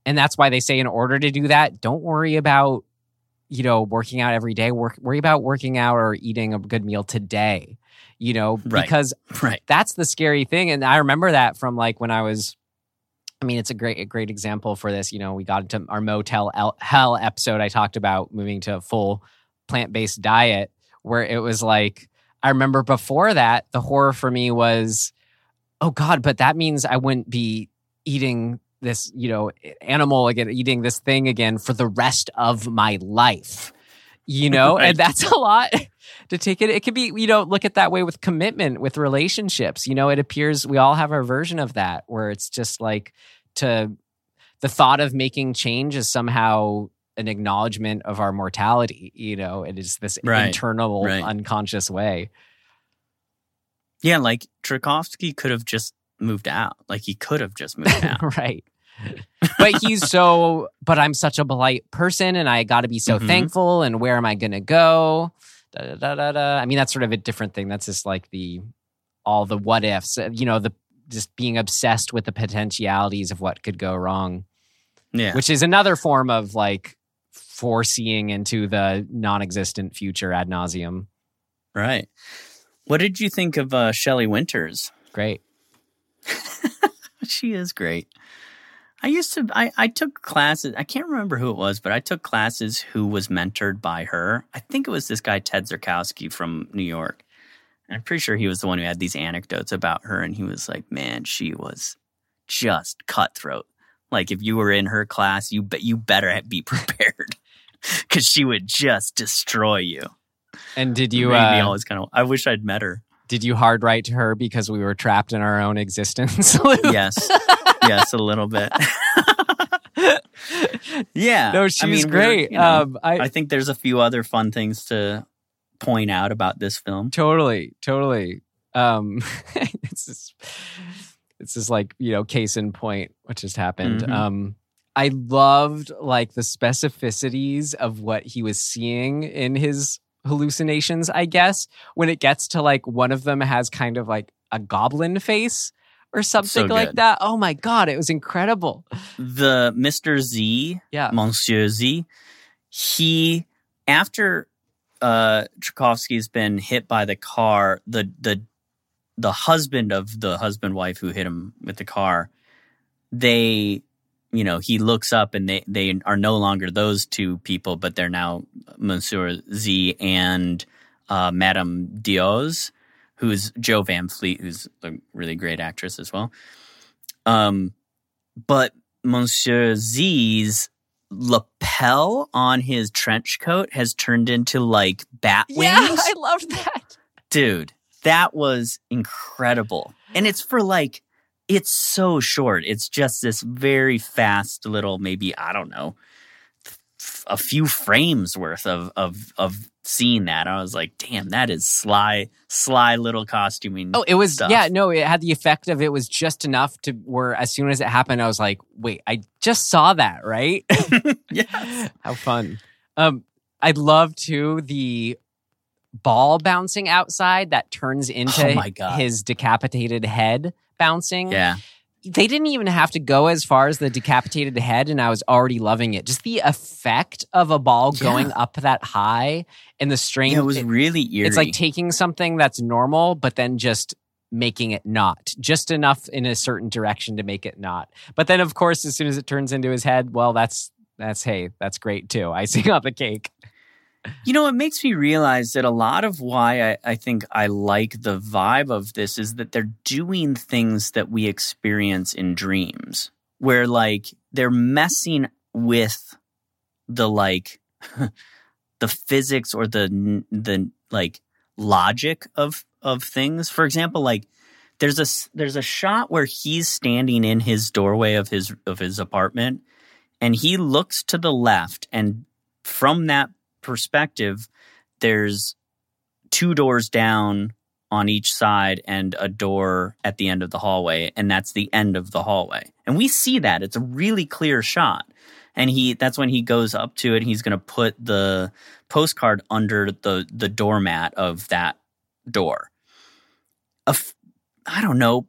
and 0.08 0.18
that's 0.18 0.38
why 0.38 0.50
they 0.50 0.60
say 0.60 0.80
in 0.80 0.88
order 0.88 1.20
to 1.20 1.30
do 1.30 1.48
that, 1.50 1.82
don't 1.82 2.02
worry 2.02 2.36
about, 2.38 2.84
you 3.50 3.62
know, 3.62 3.84
working 3.84 4.22
out 4.22 4.34
every 4.34 4.54
day. 4.56 4.72
Work, 4.72 4.98
worry 5.00 5.20
about 5.20 5.44
working 5.44 5.78
out 5.78 5.96
or 5.98 6.16
eating 6.16 6.54
a 6.56 6.60
good 6.60 6.84
meal 6.84 7.04
today. 7.04 7.78
You 8.20 8.34
know, 8.34 8.60
Right. 8.66 8.82
because 8.84 9.14
Right. 9.44 9.62
that's 9.68 9.94
the 9.94 10.04
scary 10.06 10.44
thing 10.46 10.72
and 10.72 10.84
i 10.84 10.98
remember 10.98 11.30
that 11.32 11.56
from 11.56 11.76
like 11.76 12.00
when 12.00 12.10
i 12.10 12.24
was 12.24 12.58
i 13.42 13.46
mean 13.46 13.60
it's 13.60 13.70
a 13.70 13.76
great 13.76 14.00
a 14.00 14.06
great 14.06 14.32
example 14.32 14.76
for 14.76 14.92
this 14.92 15.14
you 15.14 15.20
know 15.20 15.36
we 15.36 15.44
got 15.44 15.62
into 15.62 15.86
our 15.88 16.02
motel 16.02 16.50
El- 16.56 16.76
hell 16.80 17.16
episode 17.16 17.62
i 17.62 17.68
talked 17.70 17.96
about 17.96 18.34
moving 18.34 18.60
to 18.62 18.78
a 18.78 18.82
full 18.82 19.22
plant-based 19.68 20.20
diet 20.20 20.72
where 21.04 21.24
it 21.24 21.38
was 21.44 21.62
like 21.62 22.10
i 22.42 22.50
remember 22.50 22.82
before 22.82 23.32
that 23.36 23.68
the 23.72 23.82
horror 23.82 24.14
for 24.14 24.32
me 24.32 24.50
was 24.50 25.14
oh 25.82 25.92
god 25.92 26.24
but 26.24 26.38
that 26.38 26.56
means 26.58 26.86
i 26.86 26.98
wouldn't 26.98 27.30
be 27.30 27.70
eating 28.04 28.60
this 28.82 29.12
you 29.16 29.30
know 29.30 29.52
animal 29.82 30.28
again 30.28 30.50
eating 30.50 30.82
this 30.82 31.00
thing 31.00 31.28
again 31.28 31.58
for 31.58 31.74
the 31.74 31.88
rest 31.88 32.30
of 32.36 32.68
my 32.68 32.98
life 33.02 33.74
you 34.26 34.50
know 34.50 34.76
Right. 34.78 34.90
and 34.90 34.98
that's 34.98 35.24
a 35.24 35.36
lot 35.38 35.72
to 36.30 36.38
take 36.38 36.62
it 36.62 36.70
it 36.70 36.84
could 36.84 36.94
be 36.94 37.12
you 37.16 37.28
know 37.28 37.44
look 37.44 37.66
at 37.66 37.74
that 37.76 37.92
way 37.92 38.04
with 38.04 38.22
commitment 38.22 38.80
with 38.80 38.98
relationships 38.98 39.88
you 39.88 39.96
know 39.96 40.10
it 40.10 40.20
appears 40.20 40.66
we 40.68 40.78
all 40.78 40.94
have 40.96 41.12
our 41.12 41.24
version 41.24 41.58
of 41.60 41.74
that 41.74 42.04
where 42.08 42.30
it's 42.30 42.50
just 42.50 42.80
like 42.82 43.14
to 43.56 43.92
the 44.62 44.70
thought 44.70 45.00
of 45.00 45.14
making 45.14 45.54
change 45.54 45.96
is 45.96 46.08
somehow 46.08 46.88
an 47.16 47.28
acknowledgement 47.28 48.04
of 48.04 48.20
our 48.20 48.32
mortality 48.32 49.12
you 49.16 49.36
know 49.36 49.64
it 49.64 49.80
is 49.80 49.98
this 49.98 50.20
Right. 50.24 50.46
internal 50.46 51.04
Right. 51.04 51.24
unconscious 51.24 51.90
way 51.90 52.30
Yeah, 54.04 54.20
like 54.20 54.46
Trelkovsky 54.64 55.36
could 55.36 55.50
have 55.50 55.66
just 55.66 55.94
moved 56.20 56.48
out. 56.48 56.78
Like 56.90 57.02
he 57.02 57.14
could 57.14 57.42
have 57.42 57.54
just 57.56 57.78
moved 57.78 57.92
out. 58.04 58.38
right 58.38 58.64
but 59.60 59.76
he's 59.84 60.10
so 60.10 60.70
but 60.84 60.98
i'm 60.98 61.14
such 61.14 61.38
a 61.38 61.46
polite 61.46 61.84
person 61.92 62.36
and 62.36 62.50
i 62.50 62.64
got 62.64 62.82
to 62.82 62.88
be 62.88 62.98
so 62.98 63.20
Mhm. 63.20 63.28
thankful 63.28 63.84
and 63.84 64.00
where 64.00 64.18
am 64.18 64.26
i 64.26 64.34
going 64.34 64.54
to 64.54 64.60
go 64.60 65.32
da, 65.72 65.84
da, 65.84 65.96
da, 65.96 66.16
da, 66.16 66.32
da. 66.32 66.58
i 66.58 66.66
mean 66.66 66.80
that's 66.80 66.92
sort 66.92 67.04
of 67.04 67.12
a 67.12 67.18
different 67.18 67.54
thing 67.54 67.68
that's 67.68 67.86
just 67.86 68.08
like 68.08 68.28
the 68.32 68.60
all 69.24 69.46
the 69.46 69.56
what 69.58 69.84
ifs, 69.84 70.18
uh, 70.18 70.30
you 70.32 70.46
know, 70.48 70.58
the 70.58 70.72
just 71.10 71.36
being 71.36 71.60
obsessed 71.60 72.12
with 72.12 72.26
the 72.26 72.32
potentialities 72.32 73.30
of 73.30 73.40
what 73.40 73.62
could 73.62 73.78
go 73.78 73.94
wrong, 73.94 74.46
Yeah. 75.14 75.36
which 75.36 75.50
is 75.52 75.62
another 75.62 75.96
form 75.96 76.30
of 76.32 76.56
like 76.56 76.98
foreseeing 77.32 78.30
into 78.30 78.68
the 78.68 79.06
non-existent 79.12 79.96
future 79.96 80.34
ad 80.34 80.50
nauseum. 80.50 81.08
right. 81.76 82.08
What 82.86 83.00
did 83.00 83.20
you 83.20 83.30
think 83.30 83.58
of 83.58 83.74
uh, 83.74 83.92
Shelley 83.92 84.28
Winters? 84.28 84.92
Great. 85.14 85.42
She 87.28 87.54
is 87.54 87.74
great. 87.74 88.08
I 89.04 89.08
used 89.08 89.34
to 89.34 89.48
I, 89.54 89.72
I 89.78 89.88
took 89.88 90.22
classes 90.22 90.74
I 90.78 90.84
can't 90.84 91.08
remember 91.08 91.38
who 91.38 91.52
it 91.52 91.58
was, 91.58 91.80
but 91.80 91.92
I 91.92 92.00
took 92.00 92.24
classes 92.24 92.80
who 92.80 93.06
was 93.06 93.28
mentored 93.28 93.82
by 93.82 94.06
her. 94.06 94.46
I 94.54 94.60
think 94.60 94.88
it 94.88 94.92
was 94.92 95.08
this 95.08 95.22
guy 95.22 95.40
Ted 95.40 95.66
Zerkowski 95.66 96.32
from 96.32 96.68
New 96.74 96.84
York. 96.84 97.24
And 97.88 97.96
I'm 97.96 98.02
pretty 98.02 98.20
sure 98.20 98.36
he 98.36 98.48
was 98.48 98.62
the 98.62 98.68
one 98.68 98.80
who 98.80 98.86
had 98.86 99.00
these 99.00 99.16
anecdotes 99.16 99.72
about 99.72 100.06
her 100.06 100.22
and 100.22 100.36
he 100.36 100.44
was 100.44 100.68
like, 100.68 100.92
Man, 100.92 101.26
she 101.26 101.54
was 101.54 101.96
just 102.48 103.06
cutthroat. 103.06 103.68
Like 104.12 104.32
if 104.32 104.42
you 104.42 104.56
were 104.58 104.72
in 104.72 104.88
her 104.88 105.06
class, 105.06 105.52
you 105.52 105.62
bet 105.62 105.84
you 105.84 105.98
better 105.98 106.42
be 106.48 106.62
prepared. 106.64 107.36
Cause 108.10 108.26
she 108.26 108.44
would 108.44 108.68
just 108.68 109.16
destroy 109.16 109.78
you. 109.78 110.02
And 110.76 110.96
did 110.96 111.14
You 111.14 111.28
you 111.28 111.30
made 111.30 111.52
me 111.52 111.60
uh, 111.60 111.66
always 111.66 111.84
kind 111.84 112.02
of 112.02 112.10
I 112.12 112.24
wish 112.24 112.48
I'd 112.48 112.66
met 112.66 112.82
her. 112.82 113.04
Did 113.28 113.44
you 113.44 113.56
hard 113.56 113.84
write 113.84 114.06
to 114.06 114.14
her 114.14 114.36
because 114.36 114.70
we 114.72 114.80
were 114.80 114.96
trapped 114.96 115.34
in 115.34 115.42
our 115.42 115.62
own 115.62 115.78
existence? 115.78 116.58
Yes. 116.84 117.30
yes, 117.84 118.14
a 118.14 118.18
little 118.18 118.48
bit. 118.48 118.72
yeah. 121.14 121.52
no, 121.52 121.68
she's 121.68 121.84
I 121.84 121.88
mean, 121.88 122.08
great. 122.08 122.52
you 122.52 122.58
know, 122.58 122.82
um, 122.84 123.00
I, 123.04 123.20
I 123.20 123.28
think 123.28 123.50
there's 123.50 123.70
a 123.70 123.76
few 123.76 124.00
other 124.00 124.24
fun 124.24 124.52
things 124.52 124.86
to 124.86 125.26
point 125.80 126.10
out 126.12 126.32
about 126.32 126.60
this 126.60 126.78
film. 126.78 127.12
totally, 127.12 127.74
totally. 127.82 128.42
Um, 128.74 129.22
it's 129.56 130.06
just, 130.06 130.36
it's 131.40 131.54
just 131.54 131.70
like 131.70 131.96
you 132.00 132.12
know, 132.12 132.24
case 132.24 132.58
in 132.58 132.72
point, 132.74 133.14
what 133.24 133.38
just 133.38 133.58
happened. 133.58 134.02
Mhm. 134.02 134.12
Um, 134.12 134.56
I 134.96 135.12
loved 135.14 135.92
like 136.00 136.34
the 136.34 136.42
specificities 136.42 137.74
of 137.76 138.00
what 138.00 138.24
he 138.24 138.42
was 138.42 138.60
seeing 138.60 139.24
in 139.24 139.56
his 139.56 140.00
hallucinations. 140.28 141.10
I 141.10 141.26
guess 141.26 141.68
when 141.96 142.10
it 142.10 142.20
gets 142.20 142.48
to 142.50 142.62
like 142.62 142.86
one 142.86 143.12
of 143.12 143.24
them 143.24 143.42
has 143.42 143.70
kind 143.70 143.98
of 143.98 144.08
like 144.08 144.32
a 144.52 144.60
goblin 144.60 145.20
face 145.20 145.72
or 146.14 146.24
something 146.24 146.68
like 146.68 146.94
that. 146.94 147.18
Oh 147.22 147.38
my 147.38 147.54
god, 147.54 147.90
it 147.90 147.98
was 147.98 148.10
incredible. 148.10 148.86
The 149.18 149.74
Mr. 149.78 150.20
Z, 150.20 150.80
Yeah. 150.92 151.10
Monsieur 151.14 151.68
Z, 151.68 152.06
he 152.70 153.46
after 153.88 154.48
uh 155.02 155.46
Trelkovsky's 155.60 156.28
been 156.28 156.58
hit 156.58 156.88
by 156.88 157.06
the 157.06 157.16
car, 157.16 157.82
the 157.88 158.12
the 158.20 158.42
the 159.18 159.32
husband 159.32 159.92
of 159.92 160.20
the 160.20 160.38
husband 160.38 160.76
wife 160.76 160.98
who 161.00 161.08
hit 161.08 161.26
him 161.26 161.54
with 161.62 161.78
the 161.78 161.86
car, 161.86 162.30
they 163.12 163.82
you 164.38 164.44
know, 164.44 164.60
he 164.60 164.78
looks 164.78 165.12
up 165.12 165.34
and 165.34 165.50
they 165.50 165.64
they 165.68 166.00
are 166.06 166.18
no 166.18 166.38
longer 166.38 166.70
those 166.70 167.06
two 167.06 167.38
people, 167.40 167.76
but 167.76 167.96
they're 167.96 168.10
now 168.10 168.44
Monsieur 168.78 169.42
Z 169.54 169.96
and 170.00 170.66
uh 171.10 171.32
Madame 171.32 171.88
Dioz, 172.02 172.72
who's 173.16 173.52
Jo 173.60 173.82
Van 173.82 174.10
Fleet, 174.10 174.40
who's 174.42 174.68
a 174.84 174.92
really 175.14 175.36
great 175.36 175.60
actress 175.60 176.00
as 176.00 176.14
well. 176.14 176.32
Um 177.26 177.74
but 178.48 178.74
Monsieur 179.04 179.76
Z's 179.76 180.70
lapel 181.10 182.30
on 182.34 182.62
his 182.62 182.92
trench 182.92 183.40
coat 183.40 183.74
has 183.74 183.94
turned 183.94 184.30
into 184.30 184.60
like 184.60 185.06
bat 185.12 185.48
wings. 185.50 185.64
Yeah, 185.64 185.96
I 185.98 186.14
loved 186.16 186.52
that. 186.52 186.98
Dude, 187.30 187.74
that 188.04 188.36
was 188.36 188.80
incredible. 188.90 189.94
And 190.14 190.28
it's 190.28 190.42
for 190.42 190.62
like, 190.62 191.02
it's 191.48 191.70
so 191.72 192.20
short. 192.20 192.64
It's 192.66 192.90
just 192.90 193.22
this 193.22 193.42
very 193.42 193.98
fast 193.98 194.66
little, 194.66 194.98
maybe, 194.98 195.36
I 195.38 195.54
don't 195.54 195.70
know, 195.70 195.96
a 197.28 197.38
few 197.38 197.66
frames 197.68 198.38
worth 198.38 198.66
of, 198.66 198.92
of, 198.96 199.32
of 199.38 199.70
seeing 199.84 200.26
that. 200.26 200.48
I 200.48 200.62
was 200.62 200.74
like, 200.74 200.94
damn, 200.98 201.30
that 201.30 201.50
is 201.50 201.66
sly, 201.66 202.30
sly 202.48 202.96
little 202.98 203.26
costuming. 203.26 203.92
Oh, 203.94 204.04
it 204.08 204.16
was 204.16 204.34
stuff. 204.34 204.52
yeah, 204.52 204.68
no, 204.70 204.90
it 204.90 205.06
had 205.06 205.22
the 205.22 205.32
effect 205.32 205.70
of 205.70 205.82
it 205.82 205.92
was 205.92 206.08
just 206.08 206.44
enough 206.46 206.78
to 206.82 206.92
where 206.92 207.34
as 207.36 207.52
soon 207.52 207.70
as 207.70 207.80
it 207.82 207.88
happened, 207.88 208.22
I 208.22 208.28
was 208.28 208.40
like, 208.40 208.60
wait, 208.78 209.02
I 209.08 209.22
just 209.40 209.70
saw 209.70 209.94
that, 209.94 210.26
right? 210.26 210.66
yeah. 211.32 211.90
How 212.02 212.14
fun. 212.14 212.60
Um, 212.98 213.24
I 213.62 213.72
love 213.72 214.16
too 214.16 214.62
the 214.62 215.18
ball 215.94 216.38
bouncing 216.40 216.90
outside 216.90 217.52
that 217.52 217.72
turns 217.72 218.10
into 218.10 218.52
Oh 218.52 218.54
my 218.54 218.70
God. 218.70 219.00
his 219.00 219.24
decapitated 219.24 220.06
head 220.06 220.54
bouncing. 220.78 221.32
Yeah. 221.32 221.56
They 222.06 222.28
didn't 222.28 222.48
even 222.48 222.68
have 222.68 222.92
to 222.92 223.00
go 223.00 223.28
as 223.28 223.44
far 223.44 223.68
as 223.68 223.80
the 223.80 223.90
decapitated 223.90 224.58
head, 224.58 224.88
and 224.90 225.02
I 225.02 225.10
was 225.10 225.24
already 225.28 225.60
loving 225.60 225.94
it. 225.94 226.06
Just 226.06 226.24
the 226.24 226.40
effect 226.40 227.26
of 227.34 227.52
a 227.52 227.60
ball 227.60 227.92
Yeah. 227.96 228.00
going 228.04 228.32
up 228.34 228.54
that 228.54 228.84
high 228.84 229.46
and 229.80 229.92
the 229.92 229.98
strain. 229.98 230.34
Yeah, 230.34 230.40
it 230.40 230.46
was 230.46 230.58
it- 230.58 230.66
really 230.66 231.02
eerie. 231.14 231.28
it's 231.28 231.36
like 231.38 231.52
taking 231.52 231.92
something 231.92 232.38
that's 232.38 232.62
normal, 232.62 233.16
but 233.16 233.36
then 233.36 233.58
just 233.58 233.94
making 234.32 234.72
it 234.72 234.86
not 234.86 235.34
just 235.40 235.72
enough 235.72 236.08
in 236.10 236.26
a 236.26 236.36
certain 236.36 236.70
direction 236.70 237.18
to 237.18 237.24
make 237.24 237.46
it 237.46 237.60
not. 237.60 237.90
But 238.16 238.28
then, 238.28 238.40
of 238.42 238.54
course, 238.54 238.86
as 238.86 238.96
soon 238.96 239.08
as 239.08 239.18
it 239.18 239.26
turns 239.28 239.52
into 239.52 239.70
his 239.72 239.84
head, 239.84 240.14
well, 240.14 240.34
that's 240.34 240.72
that's 240.98 241.24
hey, 241.24 241.50
that's 241.60 241.78
great 241.78 242.10
too. 242.10 242.32
Icing 242.34 242.70
on 242.72 242.82
the 242.84 242.92
cake. 242.92 243.32
You 244.26 244.34
know, 244.34 244.48
it 244.48 244.54
makes 244.54 244.84
me 244.84 244.94
realize 244.94 245.54
that 245.54 245.66
a 245.66 245.70
lot 245.70 246.04
of 246.04 246.20
why 246.20 246.72
I, 246.72 246.78
I 246.84 246.96
think 246.96 247.26
I 247.32 247.48
like 247.48 248.02
the 248.02 248.20
vibe 248.20 248.70
of 248.70 248.94
this 248.94 249.18
is 249.18 249.36
that 249.36 249.52
they're 249.52 249.72
doing 249.84 250.36
things 250.36 250.92
that 250.92 251.10
we 251.10 251.28
experience 251.28 252.14
in 252.14 252.36
dreams, 252.36 253.12
where 253.40 253.68
like 253.68 254.08
they're 254.32 254.52
messing 254.52 255.28
with 255.54 256.16
the 256.88 257.10
like 257.10 257.60
the 258.80 258.88
physics 258.88 259.54
or 259.54 259.68
the 259.68 260.24
the 260.32 260.72
like 260.92 261.22
logic 261.58 262.28
of 262.36 262.66
of 262.82 263.04
things. 263.04 263.50
For 263.50 263.66
example, 263.66 264.02
like 264.02 264.28
there's 264.80 265.00
a 265.00 265.30
there's 265.36 265.56
a 265.56 265.62
shot 265.62 266.12
where 266.12 266.26
he's 266.26 266.68
standing 266.68 267.24
in 267.24 267.40
his 267.40 267.72
doorway 267.72 268.16
of 268.16 268.30
his 268.30 268.56
of 268.66 268.80
his 268.80 269.00
apartment 269.00 269.62
and 270.22 270.36
he 270.36 270.58
looks 270.58 271.04
to 271.04 271.18
the 271.18 271.32
left 271.32 271.88
and 271.92 272.26
from 272.64 273.08
that 273.08 273.30
perspective 273.68 274.48
there's 275.02 275.56
two 276.32 276.56
doors 276.56 276.90
down 276.90 277.54
on 277.92 278.10
each 278.10 278.34
side 278.34 278.82
and 278.86 279.16
a 279.20 279.28
door 279.28 279.96
at 280.04 280.18
the 280.18 280.28
end 280.28 280.44
of 280.44 280.52
the 280.52 280.60
hallway 280.60 281.12
and 281.16 281.30
that's 281.30 281.54
the 281.54 281.72
end 281.74 281.96
of 281.96 282.12
the 282.12 282.24
hallway. 282.24 282.72
And 282.86 282.98
we 282.98 283.08
see 283.08 283.40
that. 283.40 283.64
It's 283.64 283.76
a 283.76 283.82
really 283.82 284.26
clear 284.26 284.62
shot. 284.62 285.06
And 285.56 285.70
he 285.70 285.94
that's 285.94 286.18
when 286.18 286.30
he 286.30 286.42
goes 286.42 286.76
up 286.76 286.96
to 286.98 287.16
it 287.16 287.24
he's 287.24 287.42
going 287.42 287.58
to 287.58 287.58
put 287.58 287.96
the 288.04 288.52
postcard 288.90 289.42
under 289.50 289.92
the 289.92 290.26
the 290.32 290.50
doormat 290.50 291.14
of 291.16 291.48
that 291.50 291.78
door. 292.30 292.70
I 293.88 294.82
don't 294.82 295.00
know 295.00 295.28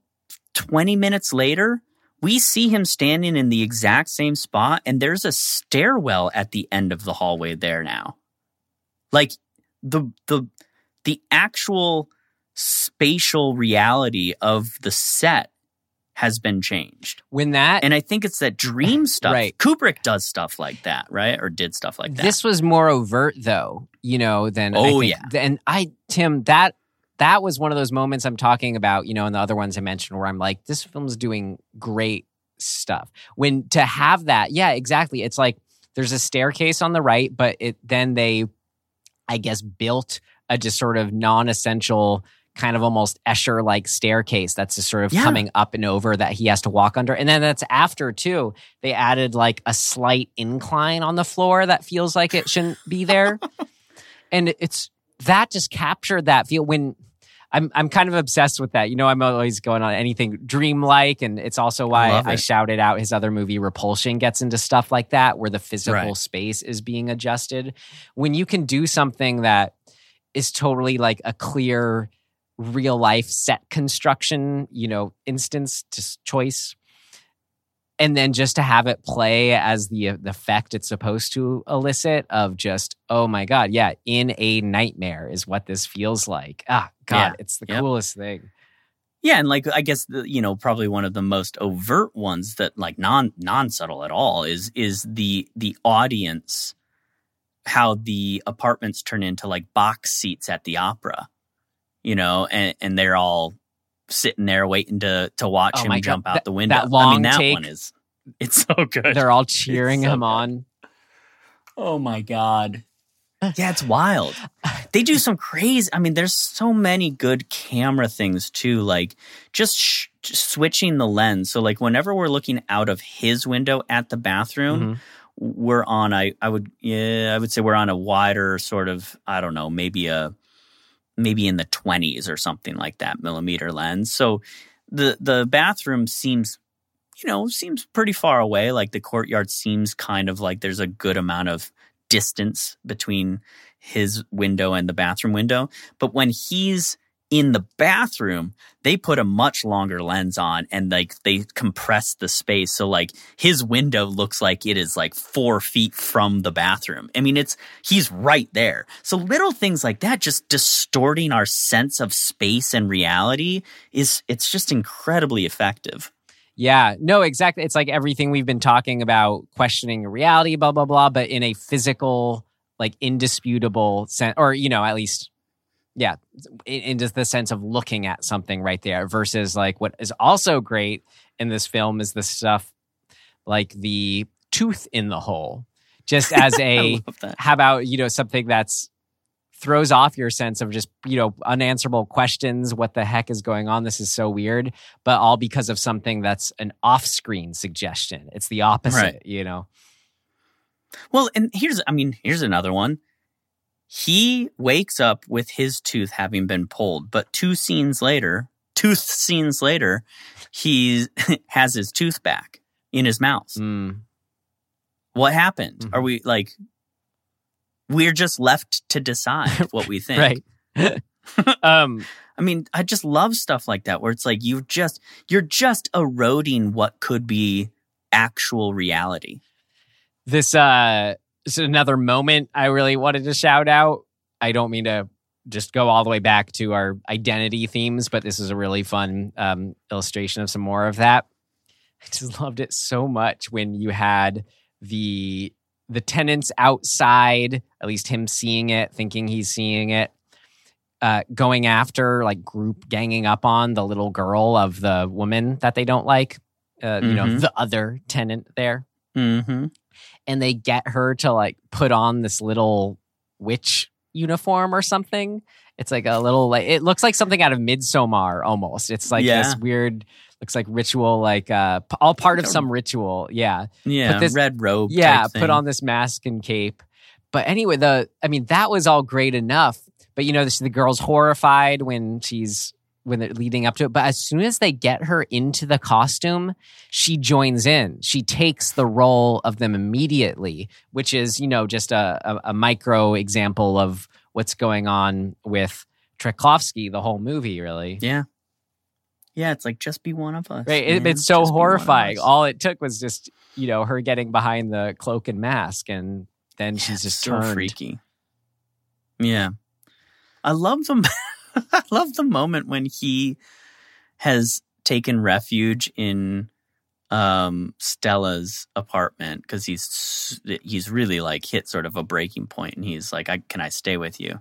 20 0.54 0.96
minutes 0.96 1.32
later 1.32 1.80
we 2.20 2.40
see 2.40 2.68
him 2.68 2.84
standing 2.84 3.36
in 3.36 3.48
the 3.48 3.62
exact 3.62 4.08
same 4.08 4.34
spot 4.34 4.82
and 4.84 5.00
there's 5.00 5.24
a 5.24 5.30
stairwell 5.30 6.32
at 6.34 6.50
the 6.50 6.66
end 6.72 6.92
of 6.92 7.04
the 7.04 7.12
hallway 7.12 7.54
there 7.54 7.84
now 7.84 8.16
like 9.12 9.32
the 9.82 10.10
the 10.26 10.46
the 11.04 11.20
actual 11.30 12.08
spatial 12.54 13.56
reality 13.56 14.34
of 14.40 14.68
the 14.82 14.90
set 14.90 15.50
has 16.16 16.40
been 16.40 16.60
changed 16.60 17.22
When 17.30 17.52
that 17.52 17.84
and 17.84 17.94
i 17.94 18.00
think 18.00 18.24
it's 18.24 18.40
that 18.40 18.56
dream 18.56 19.06
stuff 19.18 19.32
Right. 19.32 19.56
kubrick 19.56 20.02
does 20.02 20.24
stuff 20.24 20.58
like 20.58 20.82
that 20.82 21.06
right 21.10 21.38
or 21.40 21.48
did 21.48 21.74
stuff 21.76 21.98
like 22.00 22.16
that 22.16 22.22
this 22.22 22.42
was 22.42 22.60
more 22.62 22.88
overt 22.88 23.36
though, 23.38 23.86
you 24.02 24.18
know, 24.18 24.50
than 24.50 24.74
I 24.74 24.78
Oh, 24.80 25.00
think- 25.00 25.12
yeah. 25.32 25.40
And 25.40 25.60
I 25.66 25.92
Tim, 26.08 26.42
that 26.44 26.74
that 27.18 27.42
was 27.42 27.58
one 27.60 27.70
of 27.72 27.78
those 27.78 27.92
moments 27.92 28.24
I'm 28.24 28.36
talking 28.36 28.74
about, 28.76 29.06
you 29.06 29.14
know, 29.14 29.26
and 29.26 29.34
the 29.34 29.38
other 29.40 29.54
ones 29.56 29.76
I 29.78 29.80
mentioned 29.80 30.18
where 30.18 30.26
I'm 30.28 30.38
like, 30.38 30.64
this 30.66 30.82
film's 30.84 31.16
doing 31.16 31.58
great 31.78 32.26
stuff. 32.58 33.10
When 33.36 33.68
to 33.70 33.80
have 33.82 34.26
that, 34.26 34.50
yeah, 34.52 34.70
exactly. 34.70 35.22
It's 35.22 35.36
like 35.38 35.56
there's 35.94 36.12
a 36.12 36.18
staircase 36.18 36.80
on 36.82 36.92
the 36.92 37.02
right, 37.02 37.34
but 37.36 37.56
it 37.60 37.76
then 37.84 38.14
they 38.14 38.44
I 39.28 39.38
guess 39.38 39.62
built 39.62 40.20
a 40.48 40.56
just 40.58 40.78
sort 40.78 40.96
of 40.96 41.12
non-essential 41.12 42.24
kind 42.54 42.74
of 42.74 42.82
almost 42.82 43.20
Escher 43.24 43.62
like 43.62 43.86
staircase 43.86 44.54
that's 44.54 44.74
just 44.74 44.88
sort 44.88 45.04
of 45.04 45.12
Yeah. 45.12 45.22
coming 45.22 45.48
up 45.54 45.74
and 45.74 45.84
over 45.84 46.16
that 46.16 46.32
he 46.32 46.46
has 46.46 46.62
to 46.62 46.70
walk 46.70 46.96
under. 46.96 47.14
And 47.14 47.28
then 47.28 47.40
that's 47.40 47.62
after 47.70 48.10
too. 48.10 48.54
They 48.82 48.92
added 48.92 49.34
like 49.36 49.62
a 49.64 49.72
slight 49.72 50.30
incline 50.36 51.02
on 51.04 51.14
the 51.14 51.24
floor 51.24 51.64
that 51.64 51.84
feels 51.84 52.16
like 52.16 52.34
it 52.34 52.48
shouldn't 52.48 52.78
be 52.88 53.04
there. 53.04 53.38
and 54.32 54.54
it's 54.58 54.90
that 55.24 55.50
just 55.50 55.70
captured 55.70 56.24
that 56.24 56.48
feel 56.48 56.64
when 56.64 56.96
I'm 57.50 57.70
I'm 57.74 57.88
kind 57.88 58.08
of 58.08 58.14
obsessed 58.14 58.60
with 58.60 58.72
that. 58.72 58.90
You 58.90 58.96
know, 58.96 59.08
I'm 59.08 59.22
always 59.22 59.60
going 59.60 59.82
on 59.82 59.94
anything 59.94 60.38
dreamlike, 60.44 61.22
and 61.22 61.38
it's 61.38 61.58
also 61.58 61.86
why 61.86 62.10
I, 62.10 62.32
it. 62.34 62.40
shouted 62.40 62.78
out 62.78 62.98
his 62.98 63.12
other 63.12 63.30
movie 63.30 63.58
Repulsion 63.58 64.18
gets 64.18 64.42
into 64.42 64.58
stuff 64.58 64.92
like 64.92 65.10
that, 65.10 65.38
where 65.38 65.50
the 65.50 65.58
physical 65.58 65.94
Right. 65.94 66.16
space 66.16 66.62
is 66.62 66.80
being 66.82 67.08
adjusted. 67.08 67.74
When 68.14 68.34
you 68.34 68.44
can 68.44 68.66
do 68.66 68.86
something 68.86 69.42
that 69.42 69.74
is 70.34 70.52
totally 70.52 70.98
like 70.98 71.22
a 71.24 71.32
clear 71.32 72.10
real 72.58 72.98
life 72.98 73.26
set 73.26 73.68
construction, 73.70 74.68
you 74.70 74.88
know, 74.88 75.14
instance 75.24 75.84
to 75.92 76.18
choice. 76.24 76.74
And 77.98 78.16
then 78.16 78.32
just 78.32 78.56
to 78.56 78.62
have 78.62 78.86
it 78.86 79.04
play 79.04 79.54
as 79.54 79.88
the, 79.88 80.10
the 80.20 80.30
effect 80.30 80.74
it's 80.74 80.88
supposed 80.88 81.32
to 81.34 81.64
elicit 81.68 82.26
of 82.30 82.56
just, 82.56 82.96
oh 83.10 83.26
my 83.28 83.44
God, 83.44 83.72
yeah, 83.72 83.94
in 84.06 84.34
a 84.38 84.60
nightmare 84.60 85.28
is 85.28 85.46
what 85.48 85.66
this 85.66 85.84
feels 85.86 86.28
like. 86.28 86.64
Ah, 86.68 86.90
God, 87.06 87.16
Yeah. 87.16 87.32
it's 87.40 87.58
the 87.58 87.66
Yep. 87.66 87.80
coolest 87.80 88.16
thing. 88.16 88.50
Yeah, 89.22 89.38
and 89.40 89.48
like 89.48 89.66
I 89.74 89.80
guess 89.82 90.04
the, 90.06 90.28
you 90.30 90.40
know 90.40 90.54
probably 90.56 90.86
one 90.88 91.04
of 91.04 91.12
the 91.12 91.22
most 91.22 91.58
overt 91.60 92.14
ones 92.14 92.54
that 92.56 92.78
like 92.78 92.98
non 92.98 93.32
non 93.36 93.68
subtle 93.70 94.04
at 94.04 94.12
all 94.12 94.44
is 94.44 94.70
is 94.76 95.04
the 95.08 95.48
the 95.56 95.76
audience 95.84 96.74
how 97.66 97.96
the 97.96 98.42
apartments 98.46 99.02
turn 99.02 99.22
into 99.22 99.48
like 99.48 99.66
box 99.74 100.12
seats 100.12 100.48
at 100.48 100.64
the 100.64 100.78
opera, 100.78 101.28
you 102.04 102.14
know, 102.16 102.46
and 102.50 102.76
and 102.80 102.98
they're 102.98 103.16
all 103.16 103.57
sitting 104.08 104.46
there 104.46 104.66
waiting 104.66 105.00
to 105.00 105.30
to 105.36 105.48
watch 105.48 105.74
Oh 105.76 105.82
him 105.82 105.88
my 105.88 105.96
God, 106.00 106.02
jump 106.04 106.26
out 106.28 106.44
the 106.44 106.52
window. 106.52 106.74
that 106.76 106.84
I 106.84 106.88
long 106.88 107.12
mean 107.14 107.22
that 107.22 107.36
take- 107.36 107.54
one 107.54 107.64
is 107.64 107.92
it's 108.40 108.62
so 108.66 108.84
good. 108.84 109.14
They're 109.14 109.30
all 109.30 109.44
cheering 109.44 110.02
so 110.02 110.10
him 110.12 110.20
good. 110.20 110.26
on. 110.26 110.64
Oh 111.76 111.98
my 111.98 112.20
god. 112.22 112.84
Yeah, 113.56 113.70
it's 113.70 113.84
wild. 113.84 114.34
They 114.92 115.04
do 115.04 115.14
some 115.16 115.36
crazy. 115.36 115.88
I 115.92 116.00
mean, 116.00 116.14
there's 116.14 116.34
so 116.34 116.72
many 116.74 117.10
good 117.10 117.48
camera 117.48 118.08
things 118.08 118.50
too. 118.50 118.80
Like 118.82 119.14
just, 119.52 119.76
sh- 119.78 120.08
just 120.22 120.50
switching 120.50 120.98
the 120.98 121.06
lens. 121.06 121.52
So 121.52 121.60
like 121.60 121.80
whenever 121.80 122.12
we're 122.12 122.26
looking 122.28 122.64
out 122.68 122.88
of 122.88 123.00
his 123.00 123.46
window 123.46 123.82
at 123.88 124.08
the 124.08 124.16
bathroom, 124.16 124.80
Mhm. 124.80 124.98
we're 125.38 125.84
on. 125.84 126.12
I 126.12 126.32
I 126.42 126.48
would 126.48 126.72
yeah 126.80 127.32
I 127.32 127.38
would 127.38 127.52
say 127.52 127.60
we're 127.60 127.74
on 127.76 127.88
a 127.90 127.96
wider 127.96 128.58
sort 128.58 128.88
of 128.88 129.16
I 129.24 129.40
don't 129.40 129.54
know 129.54 129.70
maybe 129.70 130.08
a 130.08 130.34
maybe 131.18 131.46
in 131.46 131.56
the 131.56 131.64
twenties 131.66 132.28
or 132.28 132.36
something 132.36 132.76
like 132.76 132.98
that 132.98 133.22
millimeter 133.22 133.72
lens. 133.72 134.10
So 134.12 134.40
the 134.90 135.18
the 135.20 135.46
bathroom 135.46 136.06
seems 136.06 136.58
you 137.22 137.28
know 137.28 137.48
seems 137.48 137.84
pretty 137.86 138.12
far 138.12 138.40
away. 138.40 138.72
Like 138.72 138.92
the 138.92 139.00
courtyard 139.00 139.50
seems 139.50 139.94
kind 139.94 140.28
of 140.28 140.40
like 140.40 140.60
there's 140.60 140.80
a 140.80 140.86
good 140.86 141.16
amount 141.16 141.48
of 141.48 141.70
distance 142.08 142.76
between 142.86 143.40
his 143.78 144.24
window 144.30 144.72
and 144.72 144.88
the 144.88 144.94
bathroom 144.94 145.32
window. 145.32 145.68
But 145.98 146.14
when 146.14 146.30
he's 146.30 146.96
in 147.30 147.52
the 147.52 147.66
bathroom, 147.76 148.54
they 148.84 148.96
put 148.96 149.18
a 149.18 149.24
much 149.24 149.64
longer 149.64 150.02
lens 150.02 150.38
on 150.38 150.66
and 150.70 150.90
like 150.90 151.14
they 151.24 151.44
compress 151.54 152.14
the 152.14 152.28
space. 152.28 152.72
So 152.72 152.88
like 152.88 153.12
his 153.36 153.62
window 153.62 154.06
looks 154.06 154.40
like 154.40 154.64
it 154.64 154.76
is 154.76 154.96
like 154.96 155.14
four 155.14 155.60
feet 155.60 155.94
from 155.94 156.40
the 156.40 156.52
bathroom. 156.52 157.10
I 157.14 157.20
mean, 157.20 157.36
it's, 157.36 157.56
he's 157.82 158.10
right 158.10 158.48
there. 158.52 158.86
So 159.02 159.16
little 159.16 159.52
things 159.52 159.84
like 159.84 160.00
that, 160.00 160.20
just 160.20 160.48
distorting 160.48 161.32
our 161.32 161.46
sense 161.46 162.00
of 162.00 162.14
space 162.14 162.72
and 162.72 162.88
reality 162.88 163.62
is, 163.92 164.22
it's 164.26 164.50
just 164.50 164.72
incredibly 164.72 165.44
effective. 165.44 166.10
Yeah, 166.56 166.96
no, 166.98 167.22
exactly. 167.22 167.62
It's 167.62 167.76
like 167.76 167.88
everything 167.88 168.30
we've 168.32 168.44
been 168.44 168.58
talking 168.58 169.00
about, 169.00 169.46
questioning 169.54 170.04
reality, 170.04 170.56
blah 170.56 170.72
blah 170.72 170.86
blah, 170.86 171.08
but 171.08 171.28
in 171.28 171.44
a 171.44 171.54
physical, 171.54 172.44
like 172.80 172.94
indisputable 173.00 174.08
sense, 174.08 174.34
or 174.36 174.52
you 174.52 174.68
know, 174.68 174.82
at 174.82 174.96
least, 174.96 175.30
yeah, 175.98 176.16
in, 176.64 176.80
in 176.82 176.98
just 176.98 177.14
the 177.14 177.24
sense 177.24 177.50
of 177.50 177.62
looking 177.62 178.06
at 178.06 178.24
something 178.24 178.62
right 178.62 178.80
there. 178.82 179.06
Versus 179.06 179.56
like 179.56 179.80
what 179.80 179.94
is 179.98 180.12
also 180.18 180.60
great 180.60 181.04
in 181.38 181.48
this 181.48 181.66
film 181.66 182.00
is 182.00 182.12
the 182.12 182.22
stuff 182.22 182.72
like 183.46 183.70
the 183.74 184.26
tooth 184.50 184.86
in 184.92 185.08
the 185.08 185.20
hole, 185.20 185.66
just 186.06 186.32
as 186.32 186.58
a 186.60 187.02
how 187.38 187.52
about 187.52 187.86
you 187.86 187.98
know 187.98 188.08
something 188.08 188.46
that's 188.46 188.90
throws 189.60 189.90
off 189.90 190.16
your 190.16 190.30
sense 190.30 190.60
of 190.60 190.70
just 190.70 190.88
you 191.04 191.16
know 191.16 191.34
unanswerable 191.44 192.06
questions 192.06 192.72
what 192.72 192.94
the 192.94 193.04
heck 193.04 193.28
is 193.28 193.42
going 193.42 193.68
on 193.68 193.82
this 193.82 193.98
is 193.98 194.08
so 194.08 194.30
weird 194.30 194.72
but 195.02 195.18
all 195.18 195.36
because 195.36 195.68
of 195.68 195.80
something 195.80 196.20
that's 196.20 196.52
an 196.60 196.72
off-screen 196.84 197.52
suggestion 197.52 198.28
it's 198.30 198.46
the 198.46 198.62
opposite 198.62 199.02
Right. 199.02 199.22
you 199.24 199.42
know 199.42 199.66
Well, 201.12 201.28
and 201.34 201.50
here's, 201.52 201.80
I 201.86 201.92
mean, 201.92 202.16
here's 202.22 202.42
another 202.42 202.72
one. 202.72 202.98
He 203.90 204.50
wakes 204.58 205.00
up 205.00 205.24
with 205.28 205.50
his 205.50 205.80
tooth 205.80 206.10
having 206.12 206.46
been 206.46 206.66
pulled, 206.68 207.10
but 207.10 207.32
two 207.32 207.54
scenes 207.54 208.02
later, 208.02 208.48
tooth 208.74 208.98
scenes 209.24 209.62
later, 209.62 210.02
he 210.52 211.06
has 211.48 211.74
his 211.74 211.90
tooth 211.90 212.22
back 212.22 212.60
in 212.92 213.06
his 213.06 213.20
mouth. 213.20 213.48
Mm. 213.58 214.00
What 215.14 215.32
happened? 215.32 215.80
Mhm. 215.80 215.90
Are 215.94 216.02
we 216.02 216.20
like, 216.24 216.52
we're 217.88 218.12
just 218.12 218.38
left 218.38 218.86
to 218.90 219.00
decide 219.00 219.50
what 219.72 219.88
we 219.88 220.00
think. 220.00 220.42
right 220.76 221.02
um 221.62 222.04
I 222.36 222.42
mean, 222.42 222.66
I 222.72 222.84
just 222.84 223.04
love 223.04 223.34
stuff 223.34 223.66
like 223.66 223.84
that 223.84 224.00
where 224.00 224.12
it's 224.12 224.24
like 224.24 224.44
you 224.44 224.62
just, 224.62 225.00
you're 225.28 225.42
just 225.42 225.90
eroding 225.92 226.72
what 226.72 227.00
could 227.00 227.26
be 227.26 227.70
actual 228.12 228.74
reality. 228.74 229.40
this 230.24 230.54
uh 230.54 231.14
is 231.56 231.64
another 231.64 231.96
moment 231.96 232.50
i 232.54 232.66
really 232.66 232.96
wanted 232.96 233.24
to 233.24 233.32
shout 233.32 233.68
out 233.68 234.00
i 234.40 234.52
don't 234.52 234.70
mean 234.70 234.84
to 234.84 235.08
just 235.48 235.72
go 235.72 235.88
all 235.88 236.04
the 236.04 236.10
way 236.10 236.18
back 236.18 236.52
to 236.52 236.74
our 236.74 236.98
identity 237.08 237.66
themes 237.66 238.08
but 238.10 238.22
this 238.22 238.38
is 238.38 238.50
a 238.50 238.56
really 238.56 238.82
fun 238.82 239.32
um, 239.36 239.74
illustration 239.90 240.42
of 240.42 240.50
some 240.50 240.60
more 240.62 240.86
of 240.86 240.96
that 240.96 241.24
i 242.02 242.06
just 242.10 242.38
loved 242.40 242.60
it 242.60 242.72
so 242.72 243.08
much 243.08 243.50
when 243.50 243.74
you 243.74 243.90
had 243.90 244.44
the 244.82 245.52
the 245.88 246.00
tenants 246.02 246.52
outside 246.58 247.62
at 247.80 247.88
least 247.88 248.08
him 248.08 248.26
seeing 248.26 248.68
it 248.70 248.92
thinking 248.92 249.26
he's 249.26 249.48
seeing 249.48 249.90
it 249.90 250.10
uh, 251.00 251.22
going 251.32 251.64
after 251.66 252.24
like 252.24 252.44
group 252.44 252.88
ganging 252.88 253.24
up 253.24 253.44
on 253.44 253.74
the 253.74 253.84
little 253.86 254.10
girl 254.10 254.56
of 254.56 254.80
the 254.80 255.06
woman 255.08 255.56
that 255.60 255.74
they 255.76 255.84
don't 255.84 256.04
like 256.04 256.38
uh, 256.82 257.00
you 257.02 257.14
know 257.14 257.24
Mhm. 257.26 257.40
the 257.40 257.52
other 257.56 258.00
tenant 258.08 258.46
there 258.56 258.84
Mm-hmm. 259.16 259.66
And 260.28 260.40
they 260.40 260.54
get 260.54 260.86
her 260.86 261.16
to 261.16 261.32
like 261.32 261.56
put 261.72 261.90
on 261.90 262.22
this 262.22 262.40
little 262.40 262.98
witch 263.40 263.90
uniform 264.12 264.74
or 264.74 264.82
something. 264.82 265.42
It's 265.76 265.90
like 265.90 266.06
a 266.06 266.18
little 266.20 266.48
like 266.48 266.66
it 266.68 266.82
looks 266.82 267.02
like 267.02 267.14
something 267.16 267.40
out 267.42 267.52
of 267.52 267.58
Midsommar 267.58 268.44
almost. 268.44 268.90
It's 268.90 269.10
like 269.10 269.24
Yeah. 269.24 269.42
this 269.42 269.56
weird 269.56 270.04
looks 270.40 270.54
like 270.54 270.66
ritual 270.68 271.20
like 271.20 271.50
uh 271.50 271.80
all 272.00 272.14
part 272.14 272.38
of 272.38 272.46
some 272.46 272.70
ritual. 272.70 273.28
Yeah. 273.32 273.66
Yeah. 273.84 274.12
put 274.12 274.20
this- 274.20 274.34
red 274.34 274.60
robe. 274.62 274.90
Yeah, 274.92 275.26
put 275.34 275.50
on 275.50 275.64
this 275.64 275.82
mask 275.82 276.26
and 276.26 276.42
cape. 276.42 276.82
But 277.32 277.46
anyway, 277.48 277.76
the 277.76 278.08
I 278.22 278.28
mean 278.28 278.44
that 278.46 278.70
was 278.70 278.86
all 278.86 279.02
great 279.02 279.34
enough. 279.34 279.78
But 280.14 280.24
you 280.24 280.32
know, 280.32 280.44
this, 280.44 280.58
the 280.58 280.68
girl's 280.70 280.98
horrified 280.98 281.82
when 281.82 282.20
she's 282.20 282.74
when 283.08 283.18
they're 283.18 283.30
leading 283.34 283.66
up 283.66 283.76
to 283.76 283.84
it. 283.84 283.92
But 283.92 284.04
as 284.04 284.18
soon 284.18 284.40
as 284.40 284.58
they 284.58 284.70
get 284.72 285.04
her 285.04 285.22
into 285.24 285.66
the 285.66 285.78
costume, 285.78 286.54
she 286.90 287.16
joins 287.16 287.66
in. 287.66 288.00
She 288.02 288.22
takes 288.22 288.72
the 288.72 288.86
role 288.86 289.40
of 289.44 289.56
them 289.56 289.74
immediately, 289.74 290.68
which 290.92 291.12
is 291.14 291.40
you 291.40 291.48
know 291.48 291.66
just 291.66 291.90
a, 291.92 292.20
a, 292.24 292.40
a 292.50 292.52
micro 292.54 293.14
example 293.14 293.78
of 293.78 294.06
what's 294.32 294.54
going 294.54 294.86
on 294.86 295.34
with 295.44 295.84
Trelkovsky 296.18 296.90
the 296.92 297.02
whole 297.02 297.18
movie, 297.18 297.60
really. 297.60 297.98
Yeah. 298.00 298.24
Yeah, 299.34 299.52
it's 299.52 299.64
like 299.64 299.78
just 299.78 300.02
be 300.02 300.12
one 300.12 300.34
of 300.34 300.50
us. 300.50 300.66
Right. 300.66 300.82
It, 300.82 301.06
it's 301.06 301.24
so 301.24 301.42
Just 301.42 301.50
be 301.50 301.52
one 301.52 301.52
of 301.52 301.54
horrifying. 301.54 302.18
All 302.18 302.42
it 302.44 302.58
took 302.58 302.80
was 302.80 302.98
just, 302.98 303.30
you 303.54 303.68
know, 303.68 303.84
her 303.84 304.00
getting 304.00 304.32
behind 304.32 304.72
the 304.72 304.96
cloak 304.98 305.28
and 305.28 305.40
mask 305.40 305.88
and 305.88 306.26
then 306.56 306.74
Yeah, 306.74 306.80
she's 306.80 307.02
just 307.02 307.20
so 307.20 307.40
turned. 307.40 307.52
freaky. 307.54 308.00
Yeah. 309.20 309.50
I 310.42 310.52
love 310.52 310.84
the 310.86 310.94
I 311.72 311.82
love 311.90 312.14
the 312.14 312.22
moment 312.22 312.68
when 312.68 312.86
he 312.86 313.36
has 314.18 314.62
taken 314.84 315.20
refuge 315.20 315.92
in 315.96 316.48
um 317.10 317.74
Stella's 317.78 318.66
apartment 318.76 319.42
because 319.42 319.64
he's 319.64 320.40
he's 320.62 320.90
really 320.90 321.22
like 321.22 321.44
hit 321.46 321.66
sort 321.66 321.86
of 321.86 321.96
a 321.96 322.02
breaking 322.02 322.46
point 322.46 322.74
and 322.76 322.84
he's 322.84 323.12
like 323.12 323.30
I 323.30 323.38
can 323.48 323.60
I 323.60 323.70
stay 323.70 323.96
with 323.96 324.20
you? 324.20 324.40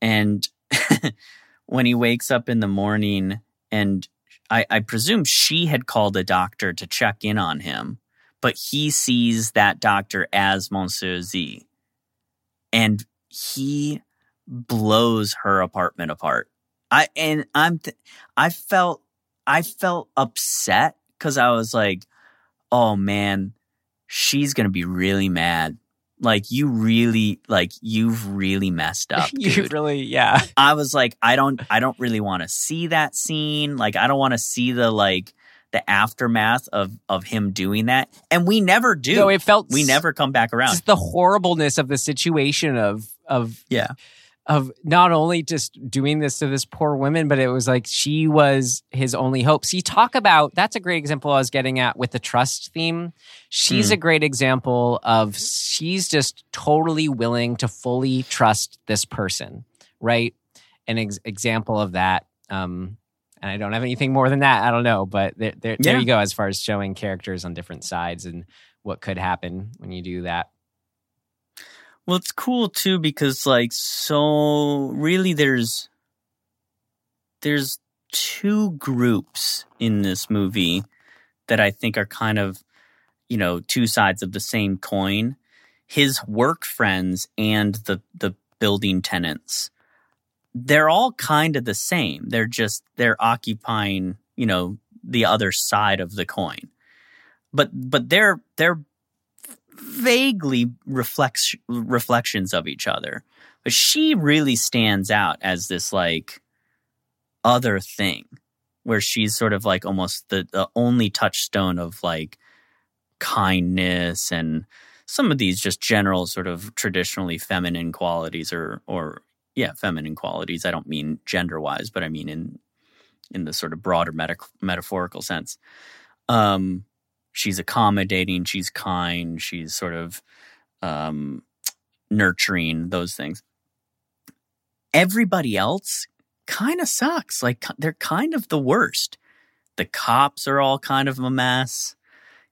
And 0.00 0.48
when 1.66 1.84
he 1.84 1.94
wakes 1.94 2.30
up 2.30 2.48
in 2.48 2.60
the 2.60 2.68
morning 2.68 3.40
and 3.70 4.08
I, 4.48 4.64
I 4.70 4.80
presume 4.80 5.24
she 5.24 5.66
had 5.66 5.86
called 5.86 6.16
a 6.16 6.24
doctor 6.24 6.72
to 6.72 6.86
check 6.86 7.18
in 7.22 7.38
on 7.38 7.60
him 7.60 7.98
but 8.40 8.56
he 8.56 8.90
sees 8.90 9.52
that 9.52 9.80
doctor 9.80 10.26
as 10.32 10.70
Monsieur 10.70 11.20
Z. 11.20 11.66
And 12.72 13.04
he 13.28 14.02
blows 14.50 15.36
her 15.42 15.60
apartment 15.60 16.10
apart 16.10 16.50
I 16.90 17.08
and 17.16 17.46
I'm 17.54 17.78
th- 17.78 17.96
I 18.36 18.50
felt 18.50 19.02
I 19.46 19.62
felt 19.62 20.08
upset 20.16 20.96
because 21.18 21.38
I 21.38 21.50
was 21.50 21.72
like, 21.72 22.04
oh 22.72 22.96
man, 22.96 23.52
she's 24.06 24.54
gonna 24.54 24.70
be 24.70 24.84
really 24.84 25.28
mad. 25.28 25.78
Like 26.20 26.50
you 26.50 26.66
really 26.66 27.40
like 27.48 27.72
you've 27.80 28.34
really 28.34 28.70
messed 28.70 29.12
up. 29.12 29.30
you 29.38 29.68
really, 29.70 30.02
yeah. 30.02 30.40
I 30.56 30.74
was 30.74 30.92
like, 30.92 31.16
I 31.22 31.36
don't 31.36 31.60
I 31.70 31.80
don't 31.80 31.98
really 31.98 32.20
want 32.20 32.42
to 32.42 32.48
see 32.48 32.88
that 32.88 33.14
scene. 33.14 33.76
Like 33.76 33.96
I 33.96 34.06
don't 34.06 34.18
want 34.18 34.32
to 34.32 34.38
see 34.38 34.72
the 34.72 34.90
like 34.90 35.32
the 35.72 35.88
aftermath 35.88 36.68
of 36.72 36.92
of 37.08 37.24
him 37.24 37.52
doing 37.52 37.86
that. 37.86 38.12
And 38.30 38.46
we 38.46 38.60
never 38.60 38.96
do. 38.96 39.14
No, 39.14 39.28
it 39.28 39.40
felt 39.40 39.68
we 39.70 39.84
never 39.84 40.12
come 40.12 40.32
back 40.32 40.52
around. 40.52 40.70
just 40.72 40.86
the 40.86 40.96
horribleness 40.96 41.78
of 41.78 41.88
the 41.88 41.98
situation 41.98 42.76
of 42.76 43.08
of 43.26 43.64
Yeah. 43.68 43.92
Of 44.50 44.70
not 44.82 45.12
only 45.12 45.42
just 45.44 45.78
doing 45.88 46.18
this 46.18 46.40
to 46.40 46.48
this 46.48 46.64
poor 46.64 46.96
woman, 46.96 47.28
but 47.28 47.38
it 47.38 47.46
was 47.48 47.68
like 47.68 47.86
she 47.86 48.26
was 48.26 48.82
his 48.90 49.14
only 49.14 49.42
hope. 49.42 49.64
See, 49.64 49.80
talk 49.80 50.14
about 50.16 50.54
that's 50.56 50.74
a 50.74 50.80
great 50.80 50.98
example 50.98 51.30
I 51.30 51.38
was 51.38 51.50
getting 51.50 51.78
at 51.78 51.96
with 51.96 52.10
the 52.10 52.18
trust 52.18 52.72
theme. 52.74 53.12
She's 53.48 53.90
Mm. 53.90 53.92
a 53.92 53.96
great 53.96 54.24
example 54.24 54.98
of 55.04 55.36
she's 55.38 56.08
just 56.08 56.44
totally 56.52 57.08
willing 57.08 57.56
to 57.58 57.68
fully 57.68 58.24
trust 58.24 58.78
this 58.86 59.04
person, 59.04 59.64
right? 60.00 60.34
An 60.88 60.98
ex- 60.98 61.20
example 61.24 61.80
of 61.80 61.92
that. 61.92 62.26
Um, 62.50 62.96
and 63.40 63.50
I 63.52 63.56
don't 63.56 63.72
have 63.72 63.82
anything 63.84 64.12
more 64.12 64.28
than 64.28 64.40
that. 64.40 64.64
I 64.64 64.72
don't 64.72 64.82
know, 64.82 65.06
but 65.06 65.34
there, 65.38 65.54
there, 65.56 65.76
there 65.78 65.98
you 66.00 66.04
go 66.06 66.18
as 66.18 66.32
far 66.32 66.48
as 66.48 66.60
showing 66.60 66.94
characters 66.94 67.44
on 67.44 67.54
different 67.54 67.84
sides 67.84 68.26
and 68.26 68.44
what 68.82 69.00
could 69.00 69.16
happen 69.16 69.70
when 69.78 69.92
you 69.92 70.02
do 70.02 70.22
that. 70.22 70.50
Well, 72.06 72.16
it's 72.16 72.32
cool 72.32 72.68
too 72.68 72.98
because 72.98 73.46
like 73.46 73.72
so 73.72 74.88
really 74.88 75.32
there's 75.32 75.88
there's 77.42 77.78
two 78.12 78.72
groups 78.72 79.64
in 79.78 80.02
this 80.02 80.28
movie 80.28 80.82
that 81.48 81.60
I 81.60 81.70
think 81.70 81.96
are 81.96 82.06
kind 82.06 82.38
of 82.38 82.62
you 83.28 83.36
know 83.36 83.60
two 83.60 83.86
sides 83.86 84.22
of 84.22 84.32
the 84.32 84.40
same 84.40 84.76
coin. 84.78 85.36
His 85.86 86.20
work 86.26 86.64
friends 86.64 87.28
and 87.36 87.74
the 87.74 88.00
the 88.14 88.34
building 88.58 89.02
tenants. 89.02 89.70
They're 90.54 90.88
all 90.88 91.12
kind 91.12 91.56
of 91.56 91.64
the 91.64 91.74
same. 91.74 92.24
They're 92.28 92.46
just 92.46 92.82
they're 92.96 93.16
occupying, 93.20 94.16
you 94.36 94.46
know, 94.46 94.78
the 95.02 95.24
other 95.24 95.52
side 95.52 96.00
of 96.00 96.14
the 96.14 96.26
coin. 96.26 96.70
But 97.52 97.70
but 97.72 98.08
they're 98.08 98.40
they're 98.56 98.80
vaguely 99.80 100.70
reflects 100.86 101.54
reflections 101.68 102.54
of 102.54 102.68
each 102.68 102.86
other. 102.86 103.24
But 103.64 103.72
she 103.72 104.14
really 104.14 104.56
stands 104.56 105.10
out 105.10 105.36
as 105.42 105.68
this 105.68 105.92
like 105.92 106.40
other 107.44 107.80
thing 107.80 108.24
where 108.84 109.00
she's 109.00 109.36
sort 109.36 109.52
of 109.52 109.64
like 109.64 109.84
almost 109.84 110.28
the, 110.28 110.46
the 110.52 110.68
only 110.74 111.10
touchstone 111.10 111.78
of 111.78 112.02
like 112.02 112.38
kindness 113.18 114.32
and 114.32 114.64
some 115.06 115.30
of 115.30 115.38
these 115.38 115.60
just 115.60 115.80
general 115.80 116.26
sort 116.26 116.46
of 116.46 116.74
traditionally 116.74 117.36
feminine 117.36 117.92
qualities 117.92 118.52
or 118.52 118.80
or 118.86 119.22
yeah 119.54 119.72
feminine 119.74 120.14
qualities 120.14 120.64
i 120.64 120.70
don't 120.70 120.86
mean 120.86 121.18
gender 121.26 121.60
wise 121.60 121.90
but 121.90 122.02
i 122.02 122.08
mean 122.08 122.28
in 122.28 122.58
in 123.32 123.44
the 123.44 123.52
sort 123.52 123.72
of 123.72 123.82
broader 123.82 124.12
meta- 124.12 124.36
metaphorical 124.62 125.20
sense 125.20 125.58
um 126.28 126.84
she's 127.32 127.58
accommodating 127.58 128.44
she's 128.44 128.70
kind 128.70 129.40
she's 129.40 129.74
sort 129.74 129.94
of 129.94 130.22
um 130.82 131.42
nurturing 132.10 132.88
those 132.88 133.14
things. 133.14 133.42
Everybody 134.92 135.56
else 135.56 136.06
kind 136.46 136.80
of 136.80 136.88
sucks 136.88 137.42
like 137.42 137.64
they're 137.78 137.92
kind 137.94 138.34
of 138.34 138.48
the 138.48 138.58
worst. 138.58 139.16
The 139.76 139.84
cops 139.84 140.48
are 140.48 140.60
all 140.60 140.78
kind 140.78 141.08
of 141.08 141.18
a 141.18 141.30
mess. 141.30 141.94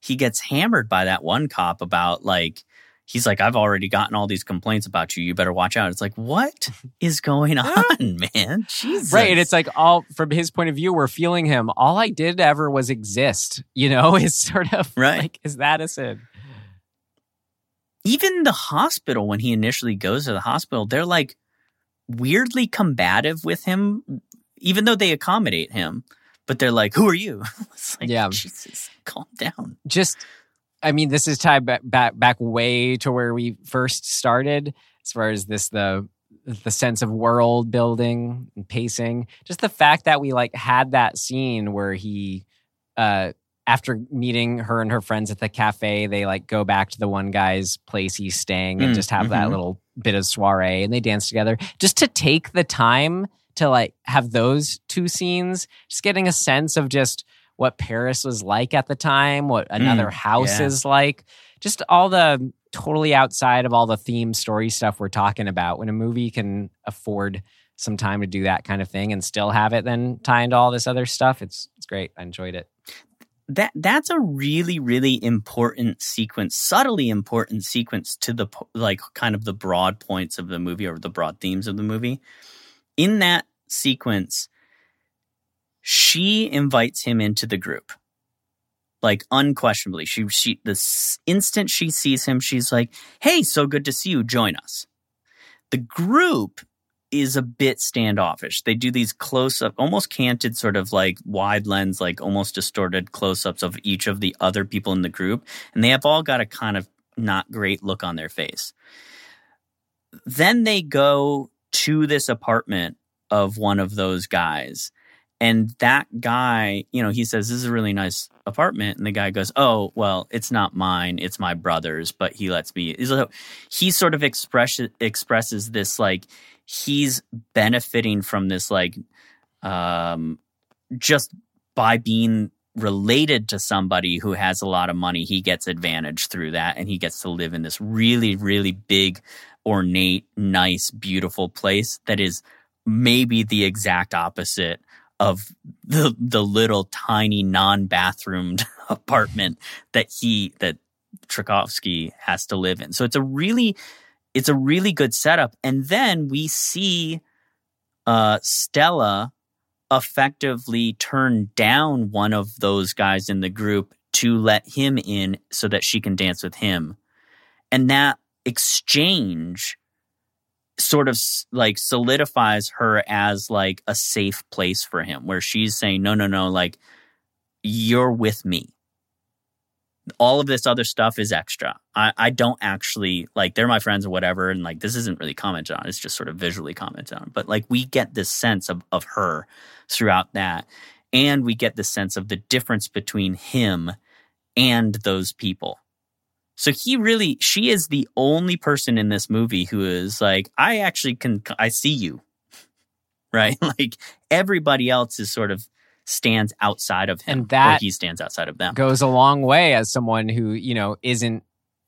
He 0.00 0.14
gets 0.14 0.40
hammered 0.40 0.88
by 0.88 1.05
that 1.05 1.24
one 1.24 1.48
cop 1.48 1.80
about 1.80 2.24
like 2.24 2.64
he's 3.09 3.26
like 3.26 3.40
i've 3.40 3.56
already 3.56 3.89
gotten 3.89 4.14
all 4.14 4.26
these 4.26 4.44
complaints 4.44 4.86
about 4.86 5.16
you 5.16 5.24
you 5.24 5.35
better 5.35 5.52
watch 5.52 5.76
out 5.76 5.90
it's 5.90 6.01
like 6.01 6.14
what 6.16 6.68
is 7.01 7.20
going 7.20 7.56
on 7.59 8.18
man 8.35 8.66
jesus 8.68 9.12
Right. 9.12 9.30
And 9.30 9.40
it's 9.40 9.52
like 9.52 9.68
all 9.74 10.05
from 10.14 10.30
his 10.30 10.51
point 10.51 10.68
of 10.68 10.76
view, 10.76 10.93
we're 10.93 11.09
feeling 11.09 11.47
him. 11.47 11.70
All 11.76 11.97
I 11.98 12.10
did 12.10 12.40
ever 12.40 12.70
was 12.70 12.90
exist, 12.90 13.62
you 13.74 13.89
know, 13.89 14.16
is 14.26 14.35
sort 14.36 14.72
of 14.74 14.93
Right. 14.97 15.18
like, 15.22 15.40
is 15.44 15.56
that 15.56 15.80
a 15.80 15.89
sin? 15.89 16.20
even 18.05 18.43
the 18.43 18.52
hospital 18.52 19.26
when 19.26 19.40
he 19.40 19.52
initially 19.52 19.94
goes 19.94 20.24
to 20.26 20.32
the 20.32 20.40
hospital 20.40 20.86
they're 20.86 21.05
like 21.06 21.36
weirdly 22.09 22.66
combative 22.66 23.44
with 23.44 23.64
him 23.64 24.02
even 24.59 24.85
though 24.85 24.94
they 24.94 25.12
accommodate 25.12 25.72
him 25.72 26.05
but 26.47 26.59
they're 26.59 26.72
like 26.72 26.94
who 26.94 27.06
are 27.09 27.14
you 27.14 27.43
it's 27.72 27.98
like 28.01 28.09
Yeah. 28.09 28.28
jesus 28.30 28.90
calm 29.05 29.26
down 29.36 29.76
Just, 29.86 30.16
I 30.82 30.92
mean, 30.92 31.09
this 31.09 31.26
is 31.26 31.38
tied 31.38 31.64
back, 31.66 31.80
back, 31.84 32.18
back 32.18 32.36
way 32.38 32.96
to 32.98 33.10
where 33.12 33.34
we 33.34 33.56
first 33.64 34.10
started 34.10 34.74
as 35.05 35.12
far 35.12 35.30
as 35.30 35.46
this, 35.46 35.68
the, 35.70 36.09
the 36.64 36.70
sense 36.70 37.02
of 37.02 37.10
world 37.10 37.70
building 37.70 38.50
and 38.56 38.68
pacing. 38.68 39.26
Just 39.44 39.60
the 39.60 39.68
fact 39.68 40.05
that 40.05 40.20
we 40.20 40.32
like 40.32 40.55
had 40.55 40.92
that 40.92 41.18
scene 41.18 41.72
where 41.72 41.94
he, 41.94 42.46
uh, 42.96 43.32
after 43.66 44.00
meeting 44.10 44.59
her 44.60 44.80
and 44.80 44.90
her 44.90 45.02
friends 45.02 45.30
at 45.30 45.40
the 45.40 45.48
cafe, 45.48 46.06
they 46.06 46.24
like 46.24 46.46
go 46.46 46.64
back 46.64 46.88
to 46.90 46.98
the 46.98 47.09
one 47.09 47.30
guy's 47.30 47.76
place 47.76 48.14
he's 48.14 48.34
staying 48.34 48.80
and 48.80 48.92
Mm, 48.92 48.94
just 48.94 49.10
have 49.10 49.28
that 49.28 49.48
mhm. 49.48 49.50
little 49.50 49.80
bit 50.00 50.14
of 50.14 50.24
soiree 50.24 50.84
and 50.84 50.92
they 50.92 51.00
dance 51.00 51.28
together. 51.28 51.59
Just 51.78 51.98
to 51.98 52.09
take 52.09 52.52
the 52.52 52.64
time 52.64 53.26
to 53.56 53.68
like 53.68 53.94
have 54.05 54.30
those 54.30 54.80
two 54.88 55.06
scenes, 55.06 55.66
just 55.90 56.02
getting 56.02 56.26
a 56.26 56.32
sense 56.32 56.78
of 56.78 56.88
just 56.88 57.26
what 57.59 57.76
Paris 57.76 58.22
was 58.22 58.40
like 58.40 58.72
at 58.72 58.86
the 58.86 58.94
time, 58.94 59.48
what 59.48 59.68
mm, 59.68 59.74
another 59.74 60.10
house 60.10 60.60
yeah. 60.60 60.66
is 60.66 60.85
like, 60.85 61.24
just 61.59 61.82
all 61.89 62.09
the 62.09 62.52
totally 62.70 63.12
outside 63.12 63.66
of 63.66 63.72
all 63.72 63.85
the 63.85 63.97
theme 63.97 64.32
story 64.32 64.70
stuff 64.70 65.01
we're 65.01 65.09
talking 65.09 65.48
about. 65.48 65.80
When 65.80 65.89
a 65.89 65.93
movie 65.93 66.30
can 66.30 66.70
afford 66.85 67.43
some 67.74 67.97
time 67.97 68.20
to 68.20 68.28
do 68.28 68.44
that 68.44 68.62
kind 68.62 68.80
of 68.80 68.89
thing 68.89 69.12
and 69.12 69.24
still 69.24 69.51
have 69.51 69.72
it 69.72 69.85
then 69.85 70.20
tie 70.22 70.43
into 70.43 70.55
all 70.56 70.70
this 70.70 70.86
other 70.86 71.05
stuff, 71.05 71.43
it's 71.43 71.68
it's 71.76 71.86
great. 71.86 72.12
I 72.16 72.22
enjoyed 72.22 72.55
it. 72.55 72.68
that 73.48 73.72
that's 73.74 74.10
a 74.10 74.20
really 74.20 74.78
really 74.78 75.22
important 75.22 76.01
sequence 76.01 76.55
subtly 76.55 77.09
important 77.09 77.64
sequence 77.64 78.16
to 78.18 78.32
the 78.32 78.47
like 78.72 79.01
kind 79.14 79.35
of 79.35 79.44
the 79.44 79.55
broad 79.55 79.98
points 79.98 80.39
of 80.39 80.47
the 80.47 80.60
movie 80.60 80.86
or 80.86 80.98
the 80.98 81.10
broad 81.10 81.40
themes 81.40 81.66
of 81.66 81.76
the 81.76 81.82
movie 81.82 82.20
in 82.97 83.18
that 83.18 83.47
sequence 83.68 84.48
she 85.90 86.51
invites 86.52 87.05
him 87.05 87.19
into 87.19 87.47
the 87.47 87.56
group 87.56 87.93
like 89.01 89.24
unquestionably 89.31 90.05
she 90.05 90.28
she 90.28 90.60
the 90.65 90.78
instant 91.24 91.70
she 91.70 91.89
sees 91.89 92.27
him 92.27 92.39
she's 92.39 92.70
like 92.70 92.93
hey 93.20 93.43
so 93.43 93.66
good 93.66 93.86
to 93.86 93.93
see 93.93 94.10
you 94.10 94.23
join 94.23 94.55
us 94.56 94.86
the 95.70 95.78
group 95.78 96.60
is 97.10 97.36
a 97.36 97.43
bit 97.43 97.81
standoffish. 97.81 98.62
They 98.62 98.74
do 98.74 98.90
these 98.90 99.15
close 99.15 99.62
up, 99.62 99.73
almost 99.78 100.10
canted, 100.10 100.59
sort 100.59 100.77
of 100.77 100.93
like 100.93 101.16
wide 101.24 101.66
lens, 101.66 102.02
like 102.02 102.20
almost 102.20 102.55
distorted 102.55 103.12
close 103.12 103.47
ups 103.47 103.62
of 103.62 103.78
each 103.82 104.06
of 104.06 104.20
the 104.20 104.36
other 104.40 104.66
people 104.66 104.93
in 104.93 105.01
the 105.01 105.09
group. 105.09 105.47
And 105.74 105.82
they 105.82 105.89
have 105.89 106.05
all 106.05 106.23
got 106.23 106.43
a 106.43 106.47
kind 106.47 106.77
of 106.77 106.86
not 107.16 107.51
great 107.51 107.82
look 107.82 108.05
on 108.05 108.16
their 108.16 108.28
face. 108.28 108.74
Then 110.27 110.65
they 110.65 110.82
go 110.82 111.51
to 111.73 112.06
this 112.06 112.28
apartment 112.28 112.98
of 113.31 113.56
one 113.56 113.78
of 113.78 113.94
those 113.94 114.27
guys. 114.27 114.90
And 115.40 115.70
that 115.78 116.06
guy, 116.20 116.85
you 116.90 117.02
know, 117.02 117.10
he 117.10 117.24
says, 117.24 117.48
This 117.48 117.59
is 117.59 117.65
a 117.65 117.73
really 117.73 117.93
nice 117.93 118.28
apartment. 118.47 118.98
And 118.98 119.06
the 119.06 119.12
guy 119.12 119.31
goes, 119.31 119.52
Oh, 119.56 119.93
well, 119.94 120.27
it's 120.31 120.51
not 120.51 120.74
mine. 120.74 121.19
It's 121.20 121.39
my 121.39 121.55
brother's, 121.55 122.10
but 122.12 122.32
he 122.35 122.51
lets 122.51 122.74
me. 122.74 122.94
like- 122.97 123.32
He 123.70 123.90
sort 123.90 124.15
of 124.15 124.24
express, 124.24 124.81
expresses 125.01 125.70
this 125.70 125.98
like, 125.98 126.24
he's 126.70 127.23
benefiting 127.55 128.20
from 128.20 128.48
this 128.48 128.70
like 128.70 128.94
um 129.62 130.39
just 130.98 131.32
by 131.74 131.97
being 131.97 132.51
related 132.77 133.48
to 133.48 133.59
somebody 133.59 134.19
who 134.19 134.32
has 134.32 134.62
a 134.62 134.66
lot 134.66 134.90
of 134.90 134.97
money 134.97 135.24
he 135.24 135.40
gets 135.40 135.66
advantage 135.66 136.28
through 136.28 136.51
that 136.52 136.77
and 136.77 136.89
he 136.89 136.98
gets 136.98 137.20
to 137.23 137.28
live 137.28 137.55
in 137.55 137.62
this 137.62 137.81
really 137.81 138.36
really 138.36 138.73
big 138.73 139.20
ornate 139.66 140.27
nice 140.36 140.90
beautiful 140.90 141.48
place 141.48 142.01
that 142.06 142.20
is 142.20 142.43
maybe 142.86 143.43
the 143.43 143.65
exact 143.65 144.15
opposite 144.15 144.81
of 145.20 145.53
the 145.85 146.15
the 146.19 146.43
little 146.43 146.85
tiny 146.85 147.43
non-bathroomed 147.43 148.65
apartment 148.89 149.59
that 149.93 150.11
he 150.11 150.55
that 150.61 150.77
Trelkovsky 151.27 152.12
has 152.19 152.47
to 152.47 152.57
live 152.57 152.81
in 152.81 152.93
so 152.93 153.05
it's 153.05 153.16
a 153.16 153.23
really 153.23 153.77
it's 154.35 154.49
a 154.49 154.55
really 154.55 154.93
good 154.93 155.15
setup. 155.15 155.57
And 155.65 155.86
then 155.86 156.28
we 156.28 156.49
see 156.49 157.20
uh, 158.07 158.39
Stella 158.43 159.32
effectively 159.93 160.93
turn 160.95 161.51
down 161.57 162.11
one 162.11 162.32
of 162.32 162.55
those 162.61 162.93
guys 162.93 163.28
in 163.28 163.40
the 163.40 163.49
group 163.49 163.95
to 164.15 164.36
let 164.36 164.69
him 164.69 164.99
in 164.99 165.39
so 165.51 165.69
that 165.69 165.85
she 165.85 166.01
can 166.01 166.15
dance 166.15 166.43
with 166.43 166.55
him. 166.55 166.97
And 167.73 167.90
that 167.90 168.19
exchange 168.45 169.77
sort 170.78 171.09
of 171.09 171.18
like 171.52 171.76
solidifies 171.78 172.70
her 172.70 173.02
as 173.09 173.50
like 173.50 173.82
a 173.86 173.94
safe 173.94 174.48
place 174.50 174.84
for 174.84 175.02
him 175.02 175.26
where 175.26 175.40
she's 175.40 175.76
saying 175.76 176.02
no 176.02 176.14
no 176.14 176.26
no 176.26 176.48
like 176.48 176.78
you're 177.62 178.12
with 178.12 178.44
me 178.44 178.68
all 180.18 180.40
of 180.40 180.46
this 180.46 180.66
other 180.66 180.84
stuff 180.84 181.18
is 181.18 181.32
extra. 181.32 181.78
I, 181.94 182.12
I 182.16 182.30
don't 182.30 182.59
actually 182.60 183.28
like 183.34 183.55
they're 183.55 183.68
my 183.68 183.78
friends 183.78 184.06
or 184.06 184.10
whatever, 184.10 184.50
and 184.50 184.62
like 184.62 184.80
this 184.80 184.96
isn't 184.96 185.20
really 185.20 185.34
commented 185.34 185.76
on. 185.76 185.86
It's 185.86 185.98
just 185.98 186.16
sort 186.16 186.28
of 186.28 186.36
visually 186.36 186.74
commented 186.74 187.18
on. 187.18 187.30
But 187.32 187.48
like 187.48 187.64
we 187.68 187.84
get 187.84 188.14
this 188.14 188.30
sense 188.30 188.68
of 188.68 188.82
of 188.92 189.05
her 189.14 189.46
throughout 189.88 190.32
that, 190.34 190.66
and 191.12 191.44
we 191.44 191.55
get 191.55 191.76
the 191.76 191.84
sense 191.84 192.16
of 192.16 192.28
the 192.28 192.36
difference 192.36 192.88
between 192.88 193.34
him 193.34 193.92
and 194.56 194.94
those 194.96 195.32
people. 195.32 195.78
So 196.60 196.72
he 196.72 196.97
really, 196.97 197.39
she 197.40 197.70
is 197.70 197.86
the 197.86 198.09
only 198.16 198.56
person 198.56 198.98
in 198.98 199.10
this 199.10 199.30
movie 199.30 199.62
who 199.64 199.85
is 199.85 200.20
like, 200.20 200.51
I 200.59 200.78
actually 200.80 201.14
can, 201.14 201.40
I 201.59 201.68
see 201.68 201.93
you. 201.93 202.20
Right? 203.32 203.56
Like 203.78 203.97
everybody 204.30 204.90
else 204.90 205.20
is 205.20 205.30
sort 205.30 205.51
of 205.52 205.68
stands 206.05 206.52
outside 206.60 207.10
of 207.10 207.20
him. 207.20 207.40
And 207.40 207.48
that 207.51 207.80
he 207.80 207.90
stands 207.90 208.20
outside 208.20 208.48
of 208.48 208.56
them. 208.59 208.74
goes 208.74 209.02
a 209.02 209.06
long 209.06 209.43
way 209.43 209.74
as 209.74 209.93
someone 209.93 210.28
who 210.30 210.52
you 210.52 210.74
know 210.74 210.97
isn't 211.02 211.44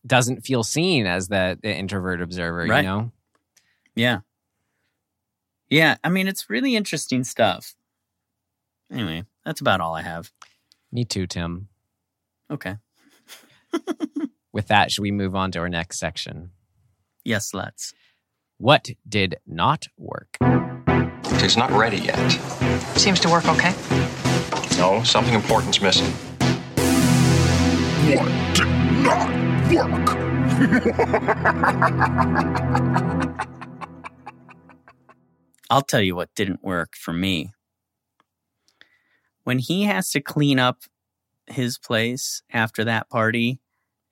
doesn't 0.06 0.42
feel 0.44 0.62
seen 0.62 1.06
as 1.06 1.28
the, 1.28 1.58
the 1.62 1.74
introvert 1.74 2.20
observer 2.20 2.66
Right. 2.66 2.84
you 2.84 2.90
know 2.90 3.12
Yeah. 3.96 4.18
Yeah. 5.70 5.96
I 6.04 6.10
mean, 6.10 6.28
it's 6.28 6.48
really 6.50 6.76
interesting 6.76 7.24
stuff. 7.24 7.74
Anyway, 8.92 9.24
that's 9.44 9.60
about 9.62 9.80
all 9.80 9.94
I 9.94 10.02
have. 10.02 10.30
me 10.92 11.04
too 11.06 11.26
tim 11.26 11.68
Okay. 12.50 12.76
with 14.52 14.68
that 14.68 14.90
should 14.90 15.02
we 15.02 15.10
move 15.10 15.34
on 15.34 15.50
to 15.52 15.58
our 15.58 15.68
next 15.68 15.98
section 15.98 16.50
Yes, 17.24 17.52
let's. 17.54 17.92
what 18.58 18.88
did 19.08 19.36
not 19.46 19.86
work 19.98 20.36
It's 21.42 21.56
not 21.56 21.70
ready 21.70 21.96
yet. 21.98 22.30
Seems 22.96 23.18
to 23.20 23.28
work 23.30 23.46
okay. 23.46 23.72
No, 24.76 25.02
something 25.04 25.32
important's 25.34 25.80
missing. 25.80 26.10
What 28.14 28.28
did 28.54 28.66
not 29.02 29.30
work? 29.72 30.16
I'll 35.70 35.82
tell 35.82 36.00
you 36.00 36.16
what 36.16 36.34
didn't 36.34 36.64
work 36.64 36.94
for 36.96 37.12
me. 37.12 37.52
When 39.44 39.58
he 39.58 39.84
has 39.84 40.10
to 40.10 40.20
clean 40.20 40.58
up 40.58 40.82
his 41.46 41.78
place 41.78 42.42
after 42.52 42.84
that 42.84 43.08
party 43.08 43.59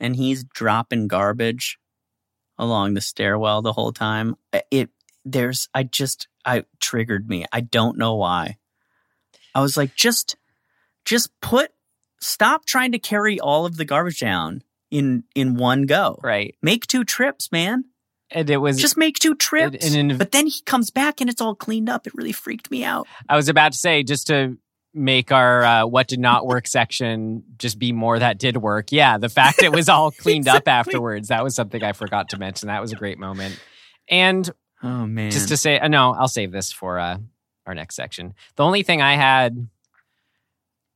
and 0.00 0.16
he's 0.16 0.44
dropping 0.44 1.08
garbage 1.08 1.78
along 2.58 2.94
the 2.94 3.00
stairwell 3.00 3.62
the 3.62 3.72
whole 3.72 3.92
time, 3.92 4.34
it 4.70 4.90
there's 5.24 5.68
I 5.74 5.82
just 5.82 6.28
I 6.44 6.64
triggered 6.80 7.28
me. 7.28 7.44
I 7.52 7.60
don't 7.60 7.98
know 7.98 8.14
why. 8.16 8.56
I 9.54 9.60
was 9.60 9.76
like 9.76 9.94
just 9.94 10.36
just 11.04 11.30
put 11.40 11.70
stop 12.20 12.64
trying 12.66 12.92
to 12.92 12.98
carry 12.98 13.38
all 13.40 13.64
of 13.66 13.76
the 13.76 13.84
garbage 13.84 14.20
down 14.20 14.62
in 14.90 15.24
in 15.34 15.56
one 15.56 15.82
go. 15.86 16.18
right 16.22 16.54
Make 16.62 16.86
two 16.86 17.04
trips, 17.04 17.52
man. 17.52 17.84
and 18.30 18.48
it 18.50 18.56
was 18.58 18.78
Just 18.78 18.96
make 18.96 19.18
two 19.18 19.34
trips. 19.34 19.94
in- 19.94 20.16
but 20.18 20.32
then 20.32 20.46
he 20.46 20.60
comes 20.62 20.90
back 20.90 21.20
and 21.20 21.28
it's 21.30 21.40
all 21.40 21.54
cleaned 21.54 21.88
up. 21.88 22.06
It 22.06 22.14
really 22.14 22.32
freaked 22.32 22.70
me 22.70 22.84
out. 22.84 23.06
I 23.28 23.36
was 23.36 23.48
about 23.48 23.72
to 23.72 23.78
say 23.78 24.02
just 24.02 24.26
to 24.28 24.56
make 24.98 25.32
our 25.32 25.62
uh, 25.64 25.86
what 25.86 26.08
did 26.08 26.20
not 26.20 26.46
work 26.46 26.66
section 26.66 27.44
just 27.58 27.78
be 27.78 27.92
more 27.92 28.18
that 28.18 28.38
did 28.38 28.56
work. 28.56 28.92
Yeah, 28.92 29.18
the 29.18 29.28
fact 29.28 29.62
it 29.62 29.72
was 29.72 29.88
all 29.88 30.10
cleaned 30.10 30.48
up 30.48 30.66
afterwards 30.68 31.28
that 31.28 31.42
was 31.44 31.54
something 31.54 31.82
I 31.82 31.92
forgot 31.92 32.30
to 32.30 32.38
mention. 32.38 32.68
That 32.68 32.80
was 32.80 32.92
a 32.92 32.96
great 32.96 33.18
moment. 33.18 33.58
And 34.08 34.48
Oh 34.82 35.06
man. 35.06 35.30
just 35.30 35.48
to 35.48 35.56
say, 35.56 35.78
uh, 35.78 35.88
no, 35.88 36.12
I'll 36.12 36.28
save 36.28 36.52
this 36.52 36.72
for 36.72 36.98
uh, 36.98 37.18
our 37.66 37.74
next 37.74 37.96
section. 37.96 38.34
The 38.56 38.64
only 38.64 38.82
thing 38.82 39.02
I 39.02 39.14
had, 39.16 39.68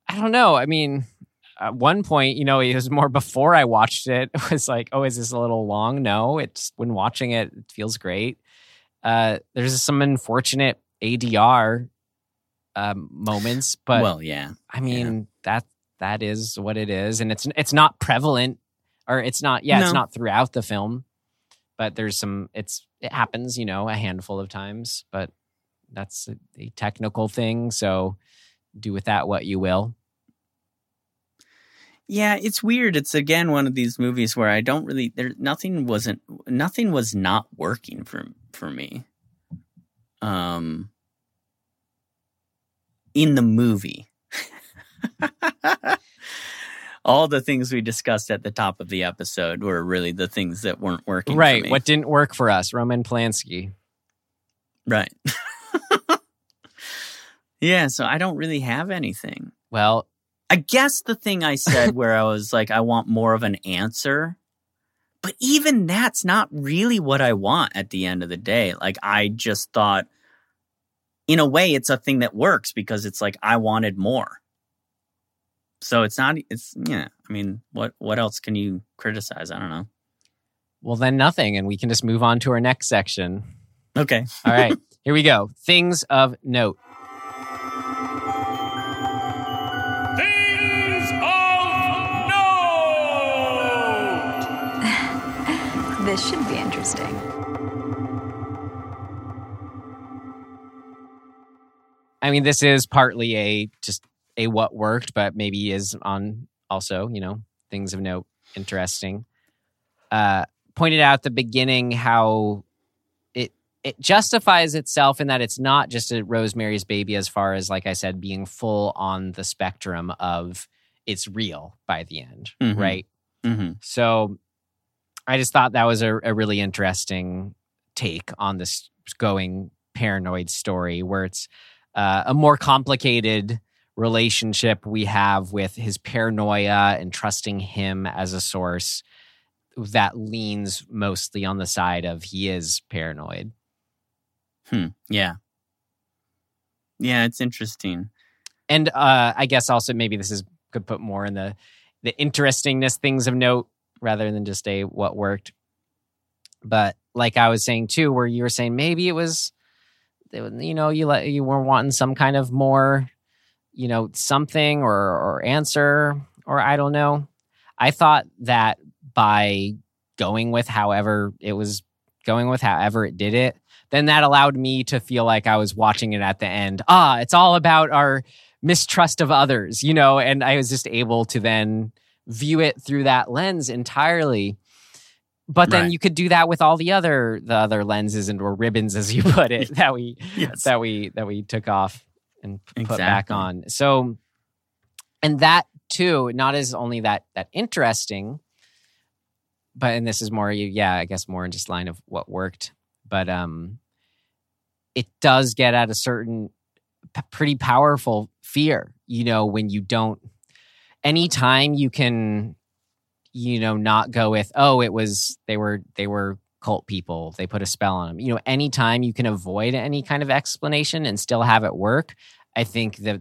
I 0.08 0.20
don't 0.20 0.30
know. 0.32 0.54
I 0.54 0.66
mean, 0.66 1.04
at 1.60 1.74
one 1.74 2.02
point, 2.02 2.36
you 2.36 2.44
know, 2.44 2.60
it 2.60 2.74
was 2.74 2.90
more 2.90 3.08
before 3.08 3.54
I 3.54 3.64
watched 3.64 4.06
it. 4.08 4.30
It 4.34 4.50
was 4.50 4.68
like, 4.68 4.88
oh, 4.92 5.04
is 5.04 5.16
this 5.16 5.32
a 5.32 5.38
little 5.38 5.66
long? 5.66 6.02
No, 6.02 6.38
it's 6.38 6.72
when 6.76 6.92
watching 6.94 7.32
it, 7.32 7.52
it 7.56 7.64
feels 7.72 7.96
great. 7.98 8.38
Uh, 9.02 9.38
there's 9.54 9.80
some 9.82 10.00
unfortunate 10.02 10.80
ADR 11.02 11.88
um, 12.76 13.08
moments, 13.10 13.76
but 13.76 14.02
well, 14.02 14.22
yeah. 14.22 14.52
I 14.70 14.80
mean 14.80 15.28
that 15.44 15.64
that 16.00 16.22
is 16.22 16.58
what 16.58 16.76
it 16.76 16.90
is, 16.90 17.20
and 17.20 17.30
it's 17.30 17.46
it's 17.56 17.72
not 17.72 17.98
prevalent, 17.98 18.58
or 19.06 19.20
it's 19.20 19.42
not. 19.42 19.64
Yeah, 19.64 19.82
it's 19.82 19.92
not 19.92 20.12
throughout 20.12 20.52
the 20.52 20.62
film, 20.62 21.04
but 21.78 21.94
there's 21.94 22.16
some. 22.16 22.50
It's 22.54 22.86
it 23.00 23.12
happens, 23.12 23.58
you 23.58 23.64
know, 23.64 23.88
a 23.88 23.94
handful 23.94 24.40
of 24.40 24.48
times, 24.48 25.04
but 25.12 25.30
that's 25.92 26.28
a, 26.28 26.36
a 26.58 26.70
technical 26.70 27.28
thing. 27.28 27.70
So 27.70 28.16
do 28.78 28.92
with 28.92 29.04
that 29.04 29.28
what 29.28 29.44
you 29.44 29.58
will. 29.58 29.94
Yeah, 32.08 32.36
it's 32.40 32.62
weird. 32.62 32.96
It's 32.96 33.14
again 33.14 33.50
one 33.50 33.66
of 33.66 33.74
these 33.74 33.98
movies 33.98 34.36
where 34.36 34.48
I 34.48 34.60
don't 34.60 34.84
really 34.84 35.12
there 35.14 35.32
nothing 35.38 35.86
wasn't 35.86 36.20
nothing 36.46 36.90
was 36.92 37.14
not 37.14 37.46
working 37.56 38.04
for 38.04 38.26
for 38.52 38.70
me. 38.70 39.04
Um 40.20 40.90
in 43.14 43.34
the 43.34 43.42
movie. 43.42 44.08
All 47.04 47.26
the 47.26 47.40
things 47.40 47.72
we 47.72 47.80
discussed 47.80 48.30
at 48.30 48.44
the 48.44 48.52
top 48.52 48.78
of 48.80 48.88
the 48.88 49.02
episode 49.02 49.62
were 49.64 49.82
really 49.82 50.12
the 50.12 50.28
things 50.28 50.62
that 50.62 50.80
weren't 50.80 51.06
working. 51.06 51.34
for 51.34 51.38
Right. 51.38 51.68
What 51.68 51.84
didn't 51.84 52.08
work 52.08 52.34
for 52.34 52.48
us, 52.48 52.72
Roman 52.72 53.02
Polanski. 53.02 53.72
Right. 54.86 55.12
yeah, 57.60 57.88
so 57.88 58.04
I 58.04 58.18
don't 58.18 58.36
really 58.36 58.60
have 58.60 58.90
anything. 58.90 59.50
Well, 59.70 60.08
I 60.48 60.56
guess 60.56 61.00
the 61.02 61.14
thing 61.14 61.42
I 61.42 61.54
said 61.56 61.94
where 61.94 62.14
I 62.14 62.22
was 62.24 62.52
like, 62.52 62.70
I 62.70 62.80
want 62.80 63.08
more 63.08 63.34
of 63.34 63.42
an 63.42 63.56
answer. 63.64 64.36
But 65.22 65.34
even 65.40 65.86
that's 65.86 66.24
not 66.24 66.48
really 66.50 67.00
what 67.00 67.20
I 67.20 67.32
want 67.32 67.72
at 67.74 67.90
the 67.90 68.06
end 68.06 68.22
of 68.22 68.28
the 68.28 68.36
day. 68.36 68.74
Like, 68.74 68.98
I 69.02 69.28
just 69.28 69.72
thought, 69.72 70.06
in 71.32 71.38
a 71.38 71.46
way, 71.46 71.72
it's 71.74 71.88
a 71.88 71.96
thing 71.96 72.18
that 72.18 72.34
works 72.34 72.72
because 72.72 73.06
it's 73.06 73.22
like, 73.22 73.36
I 73.42 73.56
wanted 73.56 73.96
more. 73.96 74.40
So 75.80 76.02
it's 76.02 76.18
not, 76.18 76.36
it's, 76.50 76.74
yeah. 76.76 77.08
I 77.28 77.32
mean, 77.32 77.62
what, 77.72 77.94
what 77.98 78.18
else 78.18 78.38
can 78.38 78.54
you 78.54 78.82
criticize? 78.98 79.50
I 79.50 79.58
don't 79.58 79.70
know. 79.70 79.86
well, 80.82 80.96
then 80.96 81.16
nothing, 81.16 81.56
and 81.56 81.66
we 81.66 81.78
can 81.78 81.88
just 81.88 82.04
move 82.04 82.22
on 82.22 82.38
to 82.40 82.52
our 82.52 82.60
next 82.60 82.88
section. 82.88 83.44
Okay. 83.96 84.26
All 84.44 84.52
right, 84.52 84.76
here 85.04 85.14
we 85.14 85.22
go. 85.22 85.50
Things 85.64 86.02
of 86.04 86.36
note. 86.44 86.78
Things 90.16 91.10
of 91.22 92.28
note. 92.28 92.42
This 96.04 96.28
should 96.28 96.46
be 96.48 96.56
interesting. 96.56 97.31
I 102.22 102.30
mean, 102.30 102.44
this 102.44 102.62
is 102.62 102.86
partly 102.86 103.36
a 103.36 103.70
just 103.82 104.04
a 104.36 104.46
what 104.46 104.74
worked, 104.74 105.12
but 105.14 105.34
maybe 105.36 105.72
is 105.72 105.96
on 106.02 106.46
also, 106.70 107.08
you 107.08 107.20
know, 107.20 107.42
things 107.70 107.92
of 107.92 108.00
note, 108.00 108.26
interesting. 108.56 109.26
Uh, 110.10 110.44
pointed 110.74 111.00
out 111.00 111.14
at 111.14 111.22
the 111.22 111.30
beginning 111.30 111.90
how 111.90 112.64
it 113.34 113.52
it 113.82 113.98
justifies 114.00 114.74
itself 114.74 115.20
in 115.20 115.26
that 115.26 115.40
it's 115.40 115.58
not 115.58 115.88
just 115.90 116.12
a 116.12 116.22
Rosemary's 116.22 116.84
Baby, 116.84 117.16
as 117.16 117.28
far 117.28 117.54
as 117.54 117.68
like 117.68 117.86
I 117.86 117.92
said, 117.94 118.20
being 118.20 118.46
full 118.46 118.92
on 118.94 119.32
the 119.32 119.44
spectrum 119.44 120.12
of 120.20 120.68
it's 121.06 121.26
real 121.28 121.76
by 121.88 122.04
the 122.04 122.20
end, 122.22 122.52
Mhm. 122.62 122.78
right? 122.78 123.06
hmm 123.44 123.72
So 123.80 124.38
I 125.26 125.36
just 125.36 125.52
thought 125.52 125.72
that 125.72 125.84
was 125.84 126.00
a, 126.02 126.18
a 126.22 126.32
really 126.32 126.60
interesting 126.60 127.54
take 127.96 128.30
on 128.38 128.58
this 128.58 128.88
going 129.18 129.70
paranoid 129.94 130.48
story 130.48 131.02
where 131.02 131.24
it's 131.24 131.48
uh, 131.94 132.24
a 132.26 132.34
more 132.34 132.56
complicated 132.56 133.60
relationship 133.96 134.86
we 134.86 135.04
have 135.04 135.52
with 135.52 135.76
his 135.76 135.98
paranoia 135.98 136.96
and 136.98 137.12
trusting 137.12 137.60
him 137.60 138.06
as 138.06 138.32
a 138.32 138.40
source 138.40 139.02
that 139.76 140.16
leans 140.16 140.84
mostly 140.90 141.44
on 141.44 141.58
the 141.58 141.66
side 141.66 142.04
of 142.04 142.22
he 142.22 142.48
is 142.48 142.82
paranoid. 142.90 143.52
Hmm. 144.66 144.88
Yeah. 145.08 145.34
Yeah, 146.98 147.24
it's 147.24 147.40
interesting. 147.40 148.10
And 148.68 148.88
uh, 148.88 149.34
I 149.36 149.46
guess 149.46 149.68
also 149.70 149.92
maybe 149.92 150.16
this 150.16 150.30
is 150.30 150.44
could 150.72 150.86
put 150.86 151.00
more 151.00 151.26
in 151.26 151.34
the 151.34 151.54
the 152.02 152.16
interestingness 152.18 152.96
things 152.96 153.26
of 153.26 153.34
note 153.34 153.68
rather 154.00 154.30
than 154.32 154.44
just 154.44 154.66
a 154.66 154.84
what 154.84 155.16
worked. 155.16 155.52
But 156.64 156.96
like 157.14 157.36
I 157.36 157.48
was 157.48 157.64
saying 157.64 157.88
too, 157.88 158.12
where 158.12 158.26
you 158.26 158.42
were 158.42 158.48
saying 158.48 158.74
maybe 158.74 159.08
it 159.08 159.12
was, 159.12 159.52
you 160.32 160.74
know, 160.74 160.88
you 160.88 161.06
let 161.06 161.28
you 161.28 161.44
were 161.44 161.62
wanting 161.62 161.90
some 161.90 162.14
kind 162.14 162.36
of 162.36 162.50
more, 162.50 163.08
you 163.72 163.88
know, 163.88 164.10
something 164.14 164.82
or 164.82 164.92
or 164.92 165.44
answer 165.44 166.20
or 166.46 166.60
I 166.60 166.76
don't 166.76 166.92
know. 166.92 167.28
I 167.78 167.90
thought 167.90 168.26
that 168.40 168.78
by 169.14 169.72
going 170.16 170.50
with 170.50 170.68
however 170.68 171.32
it 171.40 171.52
was 171.52 171.82
going 172.24 172.48
with 172.48 172.60
however 172.60 173.04
it 173.04 173.16
did 173.16 173.34
it, 173.34 173.56
then 173.90 174.06
that 174.06 174.24
allowed 174.24 174.56
me 174.56 174.84
to 174.84 175.00
feel 175.00 175.24
like 175.24 175.46
I 175.46 175.56
was 175.56 175.74
watching 175.74 176.12
it 176.12 176.20
at 176.20 176.38
the 176.38 176.46
end. 176.46 176.82
Ah, 176.88 177.18
it's 177.18 177.34
all 177.34 177.56
about 177.56 177.90
our 177.90 178.22
mistrust 178.62 179.20
of 179.20 179.30
others, 179.30 179.82
you 179.82 179.92
know, 179.92 180.18
and 180.18 180.42
I 180.42 180.56
was 180.56 180.68
just 180.68 180.86
able 180.88 181.24
to 181.26 181.40
then 181.40 181.92
view 182.26 182.60
it 182.60 182.80
through 182.80 183.04
that 183.04 183.30
lens 183.30 183.68
entirely. 183.68 184.56
But 185.52 185.70
then 185.70 185.84
Right. 185.84 185.92
you 185.92 185.98
could 185.98 186.14
do 186.14 186.28
that 186.30 186.48
with 186.48 186.62
all 186.62 186.76
the 186.76 186.92
other 186.92 187.40
the 187.44 187.54
other 187.54 187.84
lenses 187.84 188.28
and 188.28 188.40
or 188.40 188.54
ribbons, 188.54 188.96
as 188.96 189.14
you 189.14 189.22
put 189.22 189.52
it, 189.52 189.68
that 189.76 189.92
we 189.94 190.16
Yes. 190.36 190.62
that 190.64 190.80
we 190.80 191.10
that 191.14 191.26
we 191.26 191.42
took 191.42 191.68
off 191.68 192.04
and 192.42 192.60
put 192.74 192.96
back 192.98 193.30
on. 193.30 193.64
So, 193.68 194.16
and 195.22 195.40
that 195.40 195.66
too, 195.90 196.30
not 196.32 196.54
as 196.54 196.74
only 196.74 197.00
that 197.00 197.24
that 197.34 197.48
interesting, 197.52 198.40
but 199.76 199.94
and 199.94 200.06
this 200.06 200.20
is 200.22 200.30
more 200.30 200.50
yeah 200.52 200.94
i 200.94 201.04
guess 201.06 201.28
more 201.28 201.44
in 201.44 201.50
just 201.50 201.68
line 201.70 201.88
of 201.88 201.98
what 202.06 202.28
worked 202.28 202.72
but 203.08 203.28
um 203.28 203.78
it 204.94 205.06
does 205.22 205.54
get 205.54 205.72
at 205.72 205.88
a 205.88 205.94
certain 205.94 206.50
p- 207.14 207.22
pretty 207.30 207.56
powerful 207.56 208.30
fear 208.42 208.92
you 209.06 209.24
know 209.24 209.46
when 209.46 209.70
you 209.70 209.80
don't 209.80 210.20
anytime 211.02 211.72
you 211.72 211.88
can 211.88 212.54
you 213.32 213.60
know 213.60 213.76
not 213.76 214.10
go 214.10 214.30
with 214.30 214.52
oh 214.54 214.82
it 214.82 214.92
was 214.92 215.38
they 215.46 215.56
were 215.56 215.82
they 215.96 216.06
were 216.06 216.38
cult 216.60 216.86
people. 216.86 217.34
They 217.36 217.48
put 217.48 217.60
a 217.60 217.66
spell 217.66 217.96
on 217.96 218.08
them 218.08 218.20
you 218.20 218.32
know 218.32 218.40
anytime 218.46 219.02
you 219.02 219.12
can 219.12 219.26
avoid 219.26 219.74
any 219.74 220.02
kind 220.02 220.22
of 220.22 220.30
explanation 220.30 221.06
and 221.06 221.18
still 221.18 221.42
have 221.42 221.64
it 221.64 221.74
work 221.74 222.14
i 222.54 222.64
think 222.64 222.98
that 222.98 223.20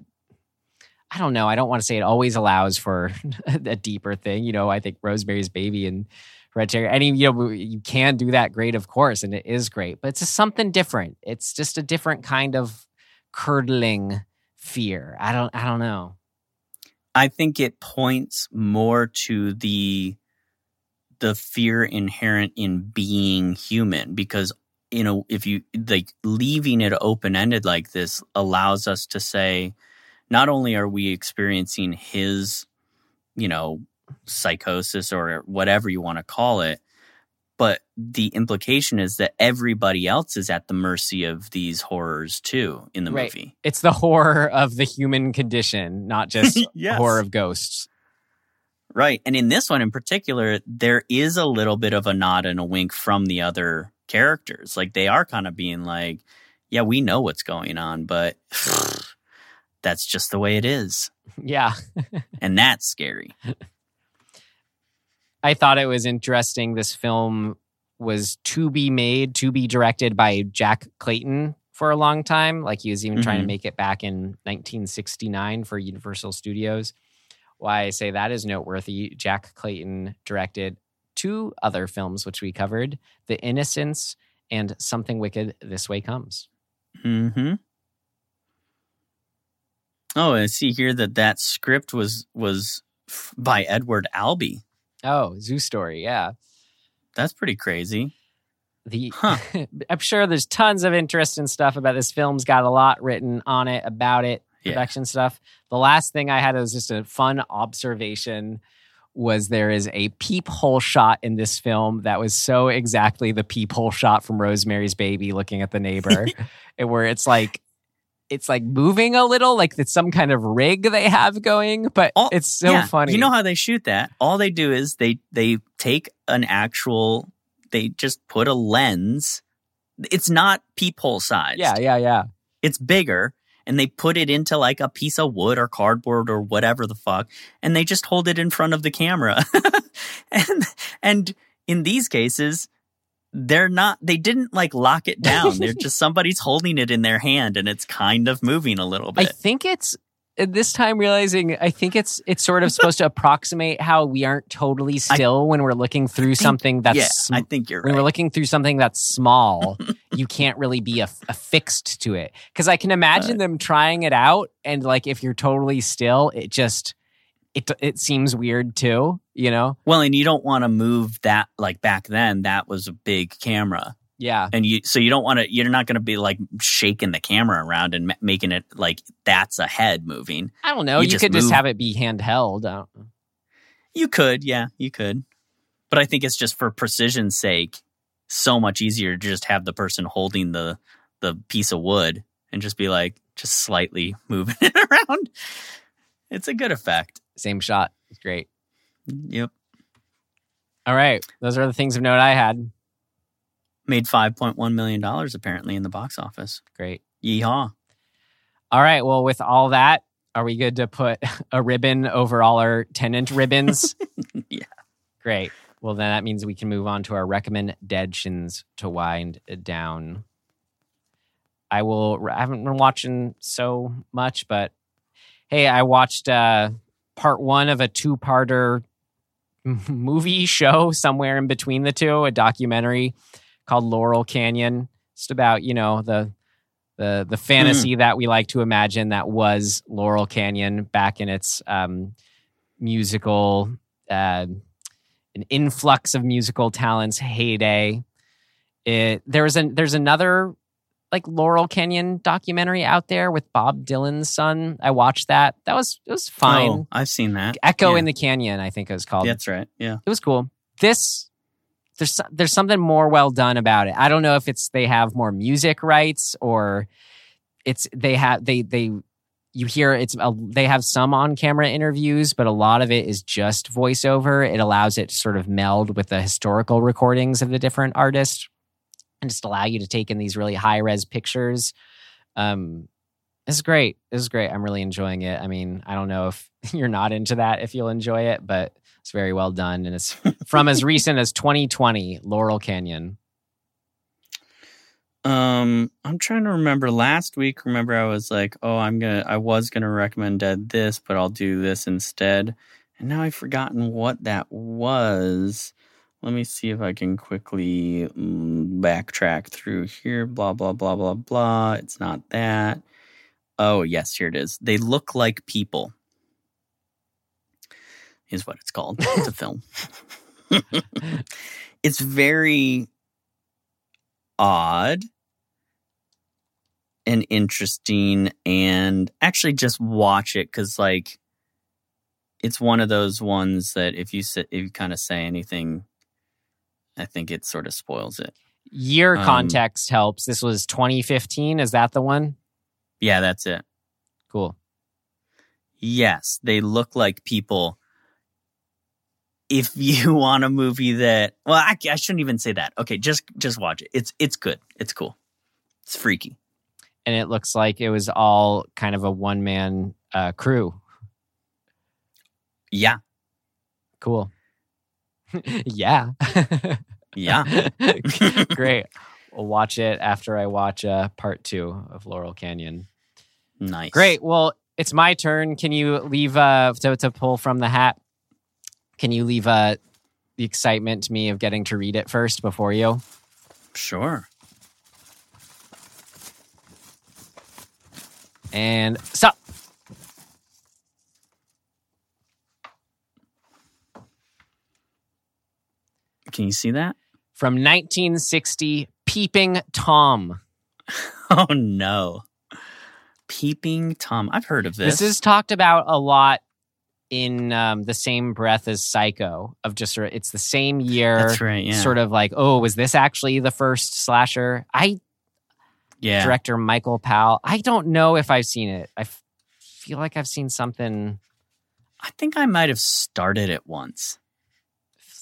i 1.09 1.17
don't 1.17 1.33
know 1.33 1.47
i 1.47 1.55
don't 1.55 1.69
want 1.69 1.81
to 1.81 1.85
say 1.85 1.97
it 1.97 2.01
always 2.01 2.35
allows 2.35 2.77
for 2.77 3.11
a 3.47 3.75
deeper 3.75 4.15
thing 4.15 4.43
you 4.43 4.51
know 4.51 4.69
i 4.69 4.79
think 4.79 4.97
rosemary's 5.01 5.49
baby 5.49 5.87
and 5.87 6.05
Red 6.53 6.69
hereditary 6.69 6.93
any 6.93 7.11
you 7.11 7.31
know 7.31 7.49
you 7.49 7.79
can 7.79 8.17
do 8.17 8.31
that 8.31 8.51
great 8.51 8.75
of 8.75 8.87
course 8.87 9.23
and 9.23 9.33
it 9.33 9.45
is 9.45 9.69
great 9.69 10.01
but 10.01 10.09
it's 10.09 10.19
just 10.19 10.35
something 10.35 10.71
different. 10.71 11.17
It's 11.21 11.53
just 11.53 11.77
a 11.77 11.83
different 11.83 12.23
kind 12.23 12.57
of 12.57 12.85
curdling 13.31 14.21
fear. 14.57 15.15
I 15.19 15.31
don't 15.31 15.55
i 15.55 15.63
don't 15.63 15.79
know 15.79 16.17
I 17.13 17.27
think 17.27 17.59
it 17.59 17.79
points 17.79 18.47
more 18.51 19.07
to 19.25 19.53
the 19.53 20.15
the 21.19 21.35
fear 21.35 21.83
inherent 21.83 22.53
in 22.55 22.79
being 22.81 23.53
human 23.55 24.15
because 24.15 24.51
you 24.89 25.03
know 25.03 25.25
if 25.29 25.45
you 25.45 25.61
like 25.87 26.13
leaving 26.23 26.81
it 26.81 26.93
open 27.01 27.35
ended 27.35 27.63
like 27.65 27.91
this 27.91 28.23
allows 28.35 28.87
us 28.87 29.05
to 29.07 29.19
say 29.19 29.73
not 30.29 30.49
only 30.49 30.75
are 30.75 30.87
we 30.87 31.09
experiencing 31.09 31.93
his 31.93 32.65
you 33.35 33.47
know 33.47 33.81
psychosis 34.25 35.13
or 35.13 35.43
whatever 35.45 35.89
you 35.89 36.01
want 36.01 36.17
to 36.17 36.23
call 36.23 36.61
it 36.61 36.79
but 37.61 37.81
the 37.95 38.27
implication 38.29 38.97
is 38.97 39.17
that 39.17 39.35
everybody 39.37 40.07
else 40.07 40.35
is 40.35 40.49
at 40.49 40.67
the 40.67 40.73
mercy 40.73 41.25
of 41.25 41.51
these 41.51 41.81
horrors 41.81 42.41
too 42.41 42.89
in 42.95 43.03
the 43.03 43.11
Right. 43.11 43.31
movie 43.33 43.55
it's 43.63 43.81
the 43.81 43.91
horror 43.91 44.49
of 44.49 44.75
the 44.75 44.83
human 44.83 45.31
condition 45.31 46.07
not 46.07 46.27
just 46.29 46.57
Yes. 46.73 46.97
horror 46.97 47.19
of 47.19 47.29
ghosts 47.29 47.87
Right. 48.93 49.21
And 49.25 49.37
in 49.37 49.47
this 49.47 49.69
one 49.69 49.81
in 49.81 49.89
particular, 49.89 50.59
there 50.67 51.03
is 51.07 51.37
a 51.37 51.45
little 51.45 51.77
bit 51.77 51.93
of 51.93 52.07
a 52.07 52.13
nod 52.13 52.45
and 52.45 52.59
a 52.59 52.63
wink 52.65 52.91
from 52.91 53.25
the 53.25 53.43
other 53.43 53.93
characters. 54.09 54.75
Like 54.75 54.91
they 54.91 55.07
are 55.07 55.23
kind 55.23 55.47
of 55.47 55.55
being 55.55 55.85
like, 55.85 56.19
yeah, 56.69 56.81
we 56.81 56.99
know 56.99 57.21
what's 57.21 57.43
going 57.43 57.77
on, 57.77 58.05
but 58.05 58.35
that's 59.81 60.05
just 60.05 60.31
the 60.31 60.39
way 60.39 60.57
it 60.57 60.65
is. 60.65 61.09
yeah 61.41 61.71
And 62.41 62.57
that's 62.57 62.85
scary. 62.85 63.29
I 65.43 65.53
thought 65.53 65.77
it 65.79 65.87
was 65.87 66.05
interesting. 66.05 66.73
This 66.75 66.93
film 66.95 67.57
was 67.99 68.37
to 68.43 68.69
be 68.69 68.89
made, 68.89 69.35
to 69.35 69.51
be 69.51 69.67
directed 69.67 70.15
by 70.15 70.43
Jack 70.43 70.87
Clayton 70.99 71.55
for 71.71 71.91
a 71.91 71.95
long 71.95 72.23
time. 72.23 72.61
Like 72.63 72.81
he 72.81 72.91
was 72.91 73.05
even 73.05 73.21
trying 73.21 73.39
to 73.39 73.43
Mhm. 73.43 73.47
make 73.47 73.65
it 73.65 73.75
back 73.75 74.03
in 74.03 74.37
1969 74.45 75.63
for 75.63 75.77
Universal 75.79 76.31
Studios. 76.33 76.93
Why 77.57 77.81
I 77.83 77.89
say 77.91 78.11
that 78.11 78.31
is 78.31 78.45
noteworthy. 78.45 79.09
Jack 79.15 79.53
Clayton 79.55 80.15
directed 80.25 80.77
two 81.15 81.53
other 81.61 81.87
films, 81.87 82.25
which 82.25 82.41
we 82.41 82.51
covered 82.51 82.97
The 83.27 83.39
Innocents 83.39 84.15
and 84.49 84.75
Something 84.79 85.19
Wicked 85.19 85.55
This 85.61 85.87
Way 85.87 86.01
Comes. 86.01 86.47
hmm 87.01 87.53
Oh, 90.15 90.33
I 90.33 90.47
see 90.47 90.71
here 90.73 90.93
that 90.93 91.15
that 91.15 91.39
script 91.39 91.93
was 91.93 92.27
was 92.33 92.83
f- 93.09 93.33
by 93.37 93.63
Edward 93.63 94.07
Albee. 94.13 94.63
Oh, 95.03 95.35
Zoo 95.39 95.59
Story. 95.59 96.03
Yeah. 96.03 96.31
That's 97.15 97.33
pretty 97.33 97.55
crazy. 97.55 98.15
the 98.85 99.11
Huh. 99.15 99.37
I'm 99.89 99.99
sure 99.99 100.25
there's 100.27 100.45
tons 100.45 100.83
of 100.83 100.93
interesting 100.93 101.47
stuff 101.47 101.75
about 101.77 101.93
this 101.95 102.11
film's 102.11 102.45
got 102.45 102.63
a 102.63 102.69
lot 102.69 103.01
written 103.01 103.41
on 103.45 103.67
it 103.67 103.83
about 103.85 104.25
it 104.25 104.43
Yeah. 104.63 104.73
production 104.73 105.05
stuff. 105.05 105.39
The 105.69 105.77
last 105.77 106.13
thing 106.13 106.29
I 106.29 106.39
had 106.39 106.55
was 106.55 106.71
just 106.73 106.89
a 106.91 107.03
fun 107.03 107.43
observation 107.49 108.59
was 109.13 109.49
there 109.49 109.69
is 109.71 109.89
a 109.91 110.07
peephole 110.19 110.79
shot 110.79 111.19
in 111.21 111.35
this 111.35 111.59
film 111.59 112.03
that 112.03 112.19
was 112.19 112.33
so 112.33 112.69
exactly 112.69 113.33
the 113.33 113.43
peephole 113.43 113.91
shot 113.91 114.23
from 114.23 114.41
Rosemary's 114.41 114.93
Baby 114.95 115.33
looking 115.33 115.61
at 115.61 115.71
the 115.71 115.79
neighbor 115.81 116.27
and 116.77 116.89
where 116.89 117.03
it's 117.05 117.27
like 117.27 117.59
it's 118.31 118.47
like 118.47 118.63
moving 118.63 119.13
a 119.13 119.25
little 119.25 119.57
like 119.57 119.73
it's 119.77 119.91
some 119.91 120.09
kind 120.09 120.31
of 120.31 120.41
rig 120.41 120.89
they 120.89 121.09
have 121.09 121.41
going 121.41 121.89
but 121.93 122.13
All- 122.15 122.29
it's 122.31 122.47
so 122.47 122.71
yeah, 122.71 122.85
funny 122.85 123.11
You 123.11 123.19
know 123.19 123.29
how 123.29 123.41
they 123.41 123.53
shoot 123.55 123.83
that? 123.83 124.11
All 124.19 124.37
they 124.37 124.49
do 124.49 124.71
is 124.71 124.95
they 124.95 125.19
they 125.31 125.57
take 125.77 126.09
an 126.27 126.45
actual 126.45 127.29
they 127.71 127.89
just 127.89 128.25
put 128.27 128.47
a 128.47 128.53
lens. 128.53 129.41
It's 130.11 130.29
not 130.29 130.63
peephole 130.75 131.19
size. 131.19 131.57
yeah 131.57 131.77
yeah 131.77 131.97
yeah 131.97 132.23
It's 132.61 132.77
bigger 132.77 133.33
and 133.67 133.77
they 133.77 133.87
put 133.87 134.17
it 134.17 134.29
into 134.29 134.57
like 134.57 134.79
a 134.79 134.89
piece 134.89 135.19
of 135.19 135.33
wood 135.35 135.57
or 135.59 135.67
cardboard 135.67 136.29
or 136.29 136.41
whatever 136.41 136.87
the 136.87 136.95
fuck 136.95 137.29
and 137.61 137.75
they 137.75 137.83
just 137.83 138.05
hold 138.07 138.27
it 138.27 138.39
in 138.39 138.49
front 138.49 138.73
of 138.73 138.81
the 138.81 138.91
camera. 138.91 139.43
and 140.31 140.63
and 141.03 141.35
in 141.67 141.83
these 141.83 142.07
cases 142.07 142.69
they're 143.33 143.69
not 143.69 143.97
they 144.01 144.17
didn't 144.17 144.53
like 144.53 144.73
lock 144.73 145.07
it 145.07 145.21
down. 145.21 145.57
They're 145.57 145.73
just 145.79 145.97
somebody's 145.97 146.39
holding 146.39 146.77
it 146.77 146.91
in 146.91 147.01
their 147.01 147.19
hand 147.19 147.57
and 147.57 147.67
it's 147.67 147.85
kind 147.85 148.27
of 148.27 148.43
moving 148.43 148.79
a 148.79 148.85
little 148.85 149.11
bit 149.11 149.27
I 149.27 149.31
think 149.31 149.65
it's 149.65 149.95
this 150.37 150.73
time 150.73 150.97
realizing 150.97 151.57
I 151.59 151.69
think 151.69 151.95
it's 151.95 152.21
it's 152.25 152.43
sort 152.43 152.63
of 152.63 152.71
supposed 152.71 152.97
to 152.99 153.05
approximate 153.05 153.81
how 153.81 154.05
we 154.05 154.23
aren't 154.23 154.49
totally 154.49 154.97
still 154.97 155.47
when 155.47 155.61
we're 155.61 155.73
looking 155.73 156.07
through 156.07 156.35
think- 156.35 156.37
something 156.37 156.81
that's 156.81 156.97
yeah, 156.97 157.07
sm- 157.09 157.33
I 157.33 157.41
think 157.41 157.69
you're 157.69 157.81
when 157.83 157.95
we're 157.95 158.01
looking 158.01 158.29
through 158.29 158.45
something 158.45 158.77
that's 158.77 159.01
small, 159.01 159.77
you 160.15 160.25
can't 160.25 160.57
really 160.57 160.79
be 160.79 161.01
aff- 161.01 161.19
affixed 161.27 162.01
to 162.03 162.15
it. 162.15 162.31
Because 162.53 162.67
I 162.67 162.77
can 162.77 162.91
imagine 162.91 163.37
them 163.37 163.57
trying 163.57 164.03
it 164.03 164.13
out, 164.13 164.49
and 164.63 164.83
like 164.83 165.05
if 165.05 165.21
you're 165.21 165.33
totally 165.33 165.81
still, 165.81 166.31
it 166.33 166.49
just 166.49 166.95
it 167.53 167.69
it 167.79 167.99
seems 167.99 168.35
weird 168.35 168.75
too. 168.75 169.19
You 169.33 169.51
know? 169.51 169.77
Well, 169.85 170.01
and 170.01 170.13
you 170.13 170.23
don't 170.23 170.43
want 170.43 170.63
to 170.63 170.69
move 170.69 171.19
that 171.21 171.47
like 171.57 171.81
back 171.81 172.07
then. 172.07 172.43
That 172.43 172.67
was 172.67 172.87
a 172.87 172.91
big 172.93 173.33
camera, 173.39 173.95
Yeah. 174.17 174.49
and 174.51 174.65
you 174.65 174.81
so 174.83 174.99
you 174.99 175.09
don't 175.09 175.23
want 175.23 175.39
to. 175.39 175.53
You're 175.53 175.69
not 175.69 175.85
going 175.85 175.95
to 175.95 175.99
be 176.01 176.17
like 176.17 176.37
shaking 176.59 177.11
the 177.11 177.19
camera 177.19 177.63
around 177.65 177.93
and 177.95 178.07
ma- 178.07 178.13
making 178.21 178.51
it 178.51 178.65
like 178.75 179.01
that's 179.25 179.57
a 179.59 179.67
head 179.67 180.05
moving. 180.05 180.51
I 180.63 180.73
don't 180.75 180.85
know. 180.85 180.97
You 180.99 181.03
You, 181.05 181.09
just 181.11 181.23
could 181.23 181.33
just 181.33 181.51
have 181.51 181.65
it 181.65 181.77
be 181.77 181.95
handheld. 181.95 182.65
I 182.65 182.75
don't 182.75 182.89
know. 182.95 183.05
You 183.93 184.07
could, 184.07 184.43
yeah, 184.43 184.67
you 184.77 184.89
could, 184.91 185.23
but 185.89 185.99
I 185.99 186.05
think 186.05 186.23
it's 186.23 186.37
just 186.37 186.57
for 186.57 186.71
precision's 186.71 187.37
sake, 187.37 187.77
so 188.29 188.59
much 188.59 188.81
easier 188.81 189.17
to 189.17 189.27
just 189.27 189.45
have 189.45 189.63
the 189.65 189.73
person 189.73 190.05
holding 190.05 190.51
the 190.51 190.77
the 191.21 191.35
piece 191.49 191.71
of 191.71 191.81
wood 191.81 192.23
and 192.51 192.61
just 192.61 192.75
be 192.77 192.89
like 192.89 193.15
just 193.37 193.53
slightly 193.57 194.13
moving 194.27 194.55
it 194.61 194.75
around. 194.75 195.29
It's 196.29 196.47
a 196.49 196.53
good 196.53 196.71
effect. 196.71 197.20
Same 197.37 197.59
shot. 197.59 197.91
It's 198.09 198.19
great. 198.19 198.49
Yep, 199.07 199.49
All 200.85 200.95
right. 200.95 201.25
Those 201.41 201.57
are 201.57 201.65
the 201.65 201.73
things 201.73 201.95
of 201.95 202.01
note 202.03 202.19
I 202.19 202.33
had. 202.33 202.71
made 203.87 204.07
five 204.07 204.35
point 204.35 204.57
one 204.57 204.75
million 204.75 205.01
dollars 205.01 205.33
apparently 205.35 205.75
in 205.75 205.83
the 205.83 205.89
box 205.89 206.19
office. 206.19 206.61
Great. 206.77 207.01
Yeehaw! 207.23 207.71
All 208.71 208.81
right. 208.81 209.03
Well, 209.05 209.23
with 209.23 209.41
all 209.41 209.69
that, 209.69 210.03
are 210.35 210.43
we 210.43 210.55
good 210.55 210.75
to 210.77 210.87
put 210.87 211.19
a 211.51 211.61
ribbon 211.61 212.07
over 212.07 212.41
all 212.43 212.59
our 212.59 212.83
tenant 212.85 213.31
ribbons? 213.31 213.95
Yeah. 214.49 214.63
Great. 215.23 215.51
Well, 215.81 215.95
then 215.95 216.09
that 216.11 216.23
means 216.23 216.45
we 216.45 216.55
can 216.55 216.69
move 216.69 216.87
on 216.87 217.03
to 217.03 217.15
our 217.15 217.25
recommendations 217.25 218.63
to 218.77 218.87
wind 218.87 219.39
it 219.47 219.63
down. 219.63 220.23
I 221.69 221.81
will. 221.83 222.19
I 222.31 222.39
haven't 222.39 222.63
been 222.63 222.77
watching 222.77 223.35
so 223.39 223.93
much, 224.13 224.47
but 224.47 224.71
hey, 225.47 225.67
I 225.67 225.81
watched 225.83 226.29
uh, 226.29 226.69
part 227.21 227.39
one 227.39 227.69
of 227.69 227.79
a 227.81 227.87
two-parter 227.87 228.83
movie 229.63 230.47
show 230.47 230.91
somewhere 230.91 231.37
in 231.37 231.45
between 231.45 231.83
the 231.83 231.91
two, 231.91 232.25
a 232.25 232.31
documentary 232.31 233.13
called 233.67 233.83
Laurel 233.83 234.23
Canyon. 234.23 234.89
Just 235.15 235.29
about 235.29 235.61
you 235.61 235.75
know 235.75 236.01
the 236.01 236.31
the 236.97 237.27
the 237.29 237.37
fantasy 237.37 237.95
that 237.95 238.17
we 238.17 238.25
like 238.25 238.47
to 238.47 238.61
imagine 238.61 239.09
that 239.09 239.29
was 239.29 239.83
Laurel 239.87 240.25
Canyon 240.25 240.83
back 240.83 241.21
in 241.21 241.29
its 241.29 241.61
um, 241.67 242.15
musical 242.79 243.69
uh, 244.09 244.47
an 245.35 245.43
influx 245.49 246.15
of 246.15 246.23
musical 246.23 246.71
talents 246.71 247.19
heyday. 247.19 248.03
It 248.83 249.21
there 249.27 249.43
was 249.43 249.57
an 249.57 249.75
there's 249.75 249.93
another 249.93 250.55
like 251.11 251.27
Laurel 251.27 251.67
Canyon 251.67 252.19
documentary 252.23 252.83
out 252.83 253.07
there 253.07 253.31
with 253.31 253.51
Bob 253.53 253.85
Dylan's 253.85 254.29
son. 254.29 254.77
I 254.81 254.91
watched 254.91 255.27
that. 255.27 255.55
That 255.65 255.75
was 255.75 255.99
it 256.05 256.11
was 256.11 256.29
fine. 256.29 256.69
Oh, 256.69 256.87
I've 256.91 257.09
seen 257.09 257.33
that. 257.33 257.57
Echo 257.61 257.93
Yeah. 257.93 257.99
in 257.99 258.05
the 258.05 258.13
Canyon, 258.13 258.59
I 258.59 258.69
think 258.69 258.89
it 258.89 258.93
was 258.93 259.05
called 259.05 259.27
That's 259.27 259.47
right. 259.47 259.67
Yeah. 259.77 259.97
it 260.05 260.09
was 260.09 260.19
cool. 260.19 260.49
This 260.79 261.29
there's 261.99 262.19
there's 262.31 262.53
something 262.53 262.79
more 262.79 263.09
well 263.09 263.29
done 263.29 263.57
about 263.57 263.87
it. 263.87 263.93
I 263.97 264.09
don't 264.09 264.21
know 264.21 264.35
if 264.35 264.47
it's 264.47 264.69
they 264.69 264.87
have 264.87 265.13
more 265.13 265.31
music 265.31 265.83
rights 265.83 266.35
or 266.41 266.87
it's 267.65 267.87
they 267.95 268.15
have 268.15 268.43
they 268.45 268.61
they 268.63 268.91
you 269.53 269.65
hear 269.65 269.93
it's 269.93 270.15
a, 270.17 270.33
they 270.37 270.65
have 270.65 270.81
some 270.83 271.13
on 271.13 271.35
camera 271.35 271.67
interviews, 271.69 272.33
but 272.33 272.47
a 272.47 272.51
lot 272.51 272.81
of 272.81 272.89
it 272.89 273.05
is 273.05 273.21
just 273.21 273.69
voiceover. 273.71 274.49
It 274.49 274.61
allows 274.61 274.97
it 274.97 275.09
to 275.09 275.15
sort 275.15 275.35
of 275.35 275.49
meld 275.49 275.97
with 275.97 276.07
the 276.07 276.21
historical 276.21 276.81
recordings 276.81 277.41
of 277.41 277.49
the 277.49 277.59
different 277.59 277.93
artists 277.97 278.47
and 279.21 279.29
just 279.29 279.45
allow 279.45 279.65
you 279.65 279.79
to 279.79 279.87
take 279.87 280.11
in 280.11 280.17
these 280.17 280.35
really 280.35 280.55
high 280.55 280.77
res 280.77 281.05
pictures. 281.05 281.73
Um, 282.35 282.87
this 283.45 283.55
is 283.55 283.61
great. 283.61 283.97
This 284.11 284.21
is 284.21 284.29
great. 284.29 284.49
I'm 284.49 284.63
really 284.63 284.81
enjoying 284.81 285.21
it. 285.23 285.41
I 285.41 285.47
mean, 285.47 285.83
I 285.85 285.95
don't 285.95 286.07
know 286.07 286.27
if 286.27 286.49
you're 286.73 286.87
not 286.87 287.11
into 287.11 287.35
that, 287.35 287.61
if 287.61 287.75
you'll 287.75 287.89
enjoy 287.89 288.27
it, 288.27 288.45
but 288.45 288.75
it's 288.99 289.11
very 289.11 289.33
well 289.33 289.51
done. 289.51 289.85
And 289.85 289.95
it's 289.95 290.13
from 290.45 290.67
as 290.67 290.83
recent 290.83 291.19
as 291.19 291.31
2020, 291.33 292.19
Laurel 292.23 292.59
Canyon. 292.59 293.17
Um, 295.23 295.91
I'm 296.03 296.17
trying 296.17 296.45
to 296.45 296.51
remember 296.51 296.89
last 296.89 297.37
week. 297.37 297.65
Remember, 297.65 297.93
I 297.93 298.05
was 298.05 298.31
like, 298.31 298.55
"Oh, 298.63 298.77
I'm 298.77 298.97
gonna, 298.97 299.23
I 299.27 299.37
was 299.37 299.69
gonna 299.69 299.89
recommend 299.89 300.39
Dead 300.39 300.69
this, 300.69 300.97
but 300.97 301.15
I'll 301.15 301.29
do 301.29 301.61
this 301.61 301.85
instead." 301.85 302.55
And 302.97 303.09
now 303.09 303.21
I've 303.21 303.35
forgotten 303.35 303.91
what 303.91 304.23
that 304.23 304.47
was. 304.51 305.73
Let 306.23 306.33
me 306.33 306.43
see 306.43 306.69
if 306.69 306.81
I 306.81 306.93
can 306.93 307.17
quickly 307.17 308.07
mm, 308.15 308.79
backtrack 308.79 309.47
through 309.47 309.87
here. 309.87 310.25
Blah 310.27 310.53
blah 310.53 310.73
blah 310.73 310.95
blah 310.95 311.15
blah. 311.15 311.73
It's 311.73 311.99
not 311.99 312.29
that. 312.29 312.81
Oh 313.57 313.81
yes, 313.81 314.15
here 314.15 314.27
it 314.27 314.35
is. 314.35 314.57
They 314.61 314.77
look 314.77 315.15
like 315.15 315.45
people. 315.47 315.93
Is 318.29 318.45
what 318.45 318.57
it's 318.61 318.71
called. 318.71 318.99
It's 319.01 319.27
a 319.27 319.31
film. 319.31 319.63
it's 321.83 321.99
very 321.99 322.87
odd 324.37 325.01
and 327.05 327.25
interesting 327.29 328.31
and 328.45 329.11
actually 329.21 329.53
just 329.53 329.79
watch 329.79 330.35
it 330.35 330.47
because 330.47 330.77
like 330.77 331.19
it's 332.43 332.61
one 332.61 332.79
of 332.79 332.89
those 332.89 333.21
ones 333.21 333.73
that 333.73 333.95
if 333.95 334.13
you 334.13 334.23
sit, 334.23 334.47
if 334.51 334.63
you 334.63 334.69
kind 334.69 334.93
of 334.93 334.99
say 334.99 335.25
anything 335.25 335.83
i 337.01 337.05
think 337.05 337.29
it 337.31 337.45
sort 337.45 337.67
of 337.67 337.73
spoils 337.73 338.19
it 338.19 338.33
Year 338.73 339.17
Um, 339.17 339.25
context 339.25 339.89
helps. 339.89 340.23
This 340.25 340.41
was 340.41 340.65
2015. 340.65 341.59
Is 341.59 341.71
that 341.71 341.91
the 341.91 342.01
one? 342.01 342.35
yeah 343.01 343.19
that's 343.19 343.45
it 343.45 343.65
Cool. 344.31 344.55
yes 345.79 346.39
they 346.43 346.61
look 346.61 346.95
like 346.95 347.23
people 347.25 347.77
if 349.49 349.71
you 349.75 350.13
want 350.13 350.43
a 350.45 350.49
movie 350.49 350.93
that 350.93 351.35
well 351.45 351.55
I, 351.55 351.75
I 351.91 351.95
shouldn't 351.95 352.21
even 352.21 352.37
say 352.37 352.53
that 352.53 352.71
okay 352.77 352.97
just 352.97 353.23
just 353.37 353.59
watch 353.59 353.81
it 353.81 353.89
it's 353.93 354.13
it's 354.19 354.35
good 354.37 354.59
it's 354.79 354.93
cool 354.93 355.17
it's 355.83 355.97
freaky 355.97 356.37
And 357.05 357.15
it 357.15 357.27
looks 357.27 357.55
like 357.55 357.81
it 357.81 357.89
was 357.89 358.07
all 358.07 358.65
kind 358.75 358.95
of 358.95 359.03
a 359.03 359.11
one 359.11 359.43
man 359.43 359.95
uh, 360.13 360.31
crew. 360.33 360.79
yeah 362.71 362.97
Cool. 363.99 364.31
yeah. 365.65 366.11
yeah 367.15 367.69
Great. 368.49 368.85
We'll 369.33 369.45
watch 369.45 369.79
it 369.79 369.97
after 370.01 370.37
I 370.37 370.47
watch 370.47 370.83
uh, 370.83 371.07
part 371.15 371.41
two 371.45 371.85
of 371.89 372.05
Laurel 372.05 372.33
Canyon. 372.33 372.87
nice 373.61 373.91
Great. 373.91 374.21
Well, 374.21 374.51
it's 374.75 374.91
my 374.91 375.13
turn. 375.13 375.55
Can 375.55 375.71
you 375.71 375.99
leave 375.99 376.35
uh, 376.35 376.73
to, 376.81 376.97
to 376.97 377.11
pull 377.11 377.37
from 377.37 377.59
the 377.59 377.69
hat? 377.69 377.97
Can 378.97 379.13
you 379.13 379.23
leave 379.23 379.47
uh, 379.47 379.77
the 380.35 380.43
excitement 380.43 381.03
to 381.03 381.13
me 381.13 381.29
of 381.29 381.39
getting 381.39 381.63
to 381.65 381.77
read 381.77 381.95
it 381.95 382.09
first 382.09 382.41
before 382.41 382.73
you? 382.73 382.99
sure 383.73 384.27
And 388.51 388.99
stop. 389.05 389.37
Can 396.31 396.45
you 396.45 396.51
see 396.51 396.71
that 396.71 396.95
From 397.33 397.55
1960, 397.55 398.89
Peeping 399.05 399.61
Tom. 399.73 400.39
Oh 401.33 401.53
no. 401.53 402.23
Peeping 403.29 403.95
Tom. 403.95 404.29
I've 404.33 404.43
heard 404.43 404.65
of 404.65 404.75
this. 404.75 404.99
This 404.99 405.01
is 405.01 405.19
talked 405.21 405.53
about 405.53 405.85
a 405.87 405.97
lot 405.97 406.41
in 407.09 407.53
um, 407.53 407.83
the 407.83 407.93
same 407.93 408.33
breath 408.33 408.67
as 408.67 408.83
Psycho. 408.83 409.55
Of 409.63 409.73
just 409.75 409.93
sort 409.93 410.07
of, 410.07 410.13
it's 410.13 410.31
the 410.31 410.37
same 410.37 410.81
year. 410.81 411.15
That's 411.17 411.39
right, 411.39 411.63
yeah. 411.63 411.81
Sort 411.81 411.97
of 411.97 412.11
like, 412.11 412.33
oh, 412.35 412.59
was 412.59 412.75
this 412.75 412.95
actually 412.95 413.39
the 413.39 413.51
first 413.51 414.03
slasher? 414.03 414.65
I 414.73 414.99
yeah. 416.01 416.25
director 416.25 416.57
Michael 416.57 416.99
Powell. 416.99 417.39
I 417.43 417.59
don't 417.59 417.87
know 417.87 418.17
if 418.17 418.29
I've 418.29 418.45
seen 418.45 418.69
it. 418.69 418.89
I 418.97 419.01
f- 419.01 419.23
feel 419.59 419.99
like 419.99 420.17
I've 420.17 420.27
seen 420.27 420.49
something. 420.49 421.19
I 422.01 422.09
think 422.17 422.35
I 422.35 422.45
might 422.45 422.69
have 422.69 422.79
started 422.79 423.49
it 423.49 423.65
once. 423.65 424.19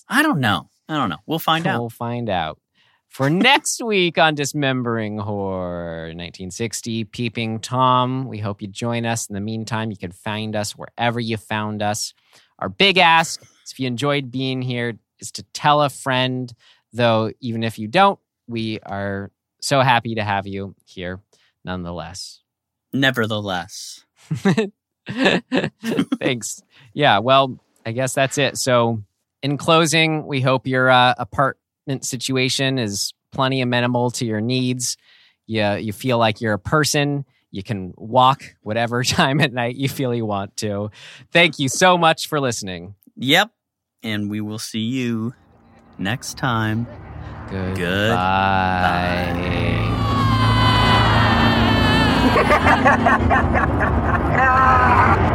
I 0.08 0.24
don't 0.24 0.40
know. 0.40 0.70
I 0.90 0.98
don't 0.98 1.10
know. 1.10 1.20
We'll 1.28 1.40
find 1.40 1.66
out. 1.68 1.80
We'll 1.80 1.90
find 1.90 2.30
out. 2.30 2.60
For 3.08 3.30
next 3.30 3.82
week 3.84 4.18
on 4.18 4.36
Dismembering 4.36 5.18
Horror 5.20 6.08
1960, 6.08 7.06
Peeping 7.06 7.60
Tom. 7.60 8.28
We 8.28 8.40
hope 8.40 8.62
you 8.62 8.68
join 8.68 9.06
us. 9.06 9.28
In 9.28 9.36
the 9.36 9.42
meantime, 9.42 9.90
you 9.92 9.98
can 9.98 10.12
find 10.12 10.56
us 10.56 10.74
wherever 10.74 11.20
you 11.20 11.38
found 11.38 11.82
us. 11.82 12.14
Our 12.60 12.70
big 12.70 12.98
ask 12.98 13.42
is 13.42 13.72
if 13.72 13.80
you 13.80 13.88
enjoyed 13.88 14.32
being 14.32 14.62
here, 14.62 15.00
is 15.20 15.32
to 15.34 15.44
tell 15.54 15.82
a 15.82 15.90
friend, 15.90 16.54
though, 16.94 17.32
even 17.40 17.64
if 17.64 17.80
you 17.80 17.88
don't, 17.88 18.20
we 18.48 18.80
are 18.82 19.32
so 19.62 19.82
happy 19.82 20.16
to 20.16 20.24
have 20.24 20.48
you 20.48 20.76
here 20.86 21.20
nonetheless. 21.64 22.42
Nevertheless. 22.94 24.06
Thanks. 26.20 26.64
Yeah, 26.94 27.20
well, 27.20 27.60
I 27.86 27.92
guess 27.92 28.14
that's 28.14 28.38
it. 28.38 28.58
So, 28.58 29.04
in 29.42 29.58
closing, 29.58 30.26
we 30.26 30.42
hope 30.42 30.68
your 30.68 30.90
uh, 30.90 31.14
apartment 31.18 32.06
situation 32.06 32.78
is 32.78 33.14
plenty 33.32 33.62
amenable 33.62 34.12
to 34.12 34.26
your 34.26 34.42
needs. 34.42 34.98
You, 35.48 35.76
you 35.76 35.94
feel 35.94 36.18
like 36.18 36.42
you're 36.42 36.54
a 36.54 36.60
person. 36.60 37.26
You 37.52 37.64
can 37.64 37.94
walk 37.98 38.44
whatever 38.62 39.04
time 39.06 39.42
at 39.42 39.54
night 39.54 39.76
you 39.76 39.90
feel 39.90 40.14
you 40.14 40.26
want 40.26 40.58
to. 40.58 40.92
Thank 41.32 41.60
you 41.60 41.70
so 41.70 41.98
much 41.98 42.28
for 42.28 42.40
listening. 42.40 42.96
Yep. 43.16 43.52
And 44.04 44.30
we 44.30 44.42
will 44.42 44.60
see 44.60 44.80
you 44.80 45.34
next 45.98 46.38
time. 46.38 46.88
Good. 47.50 47.78
Good. 47.78 48.16
Bye. 48.16 48.86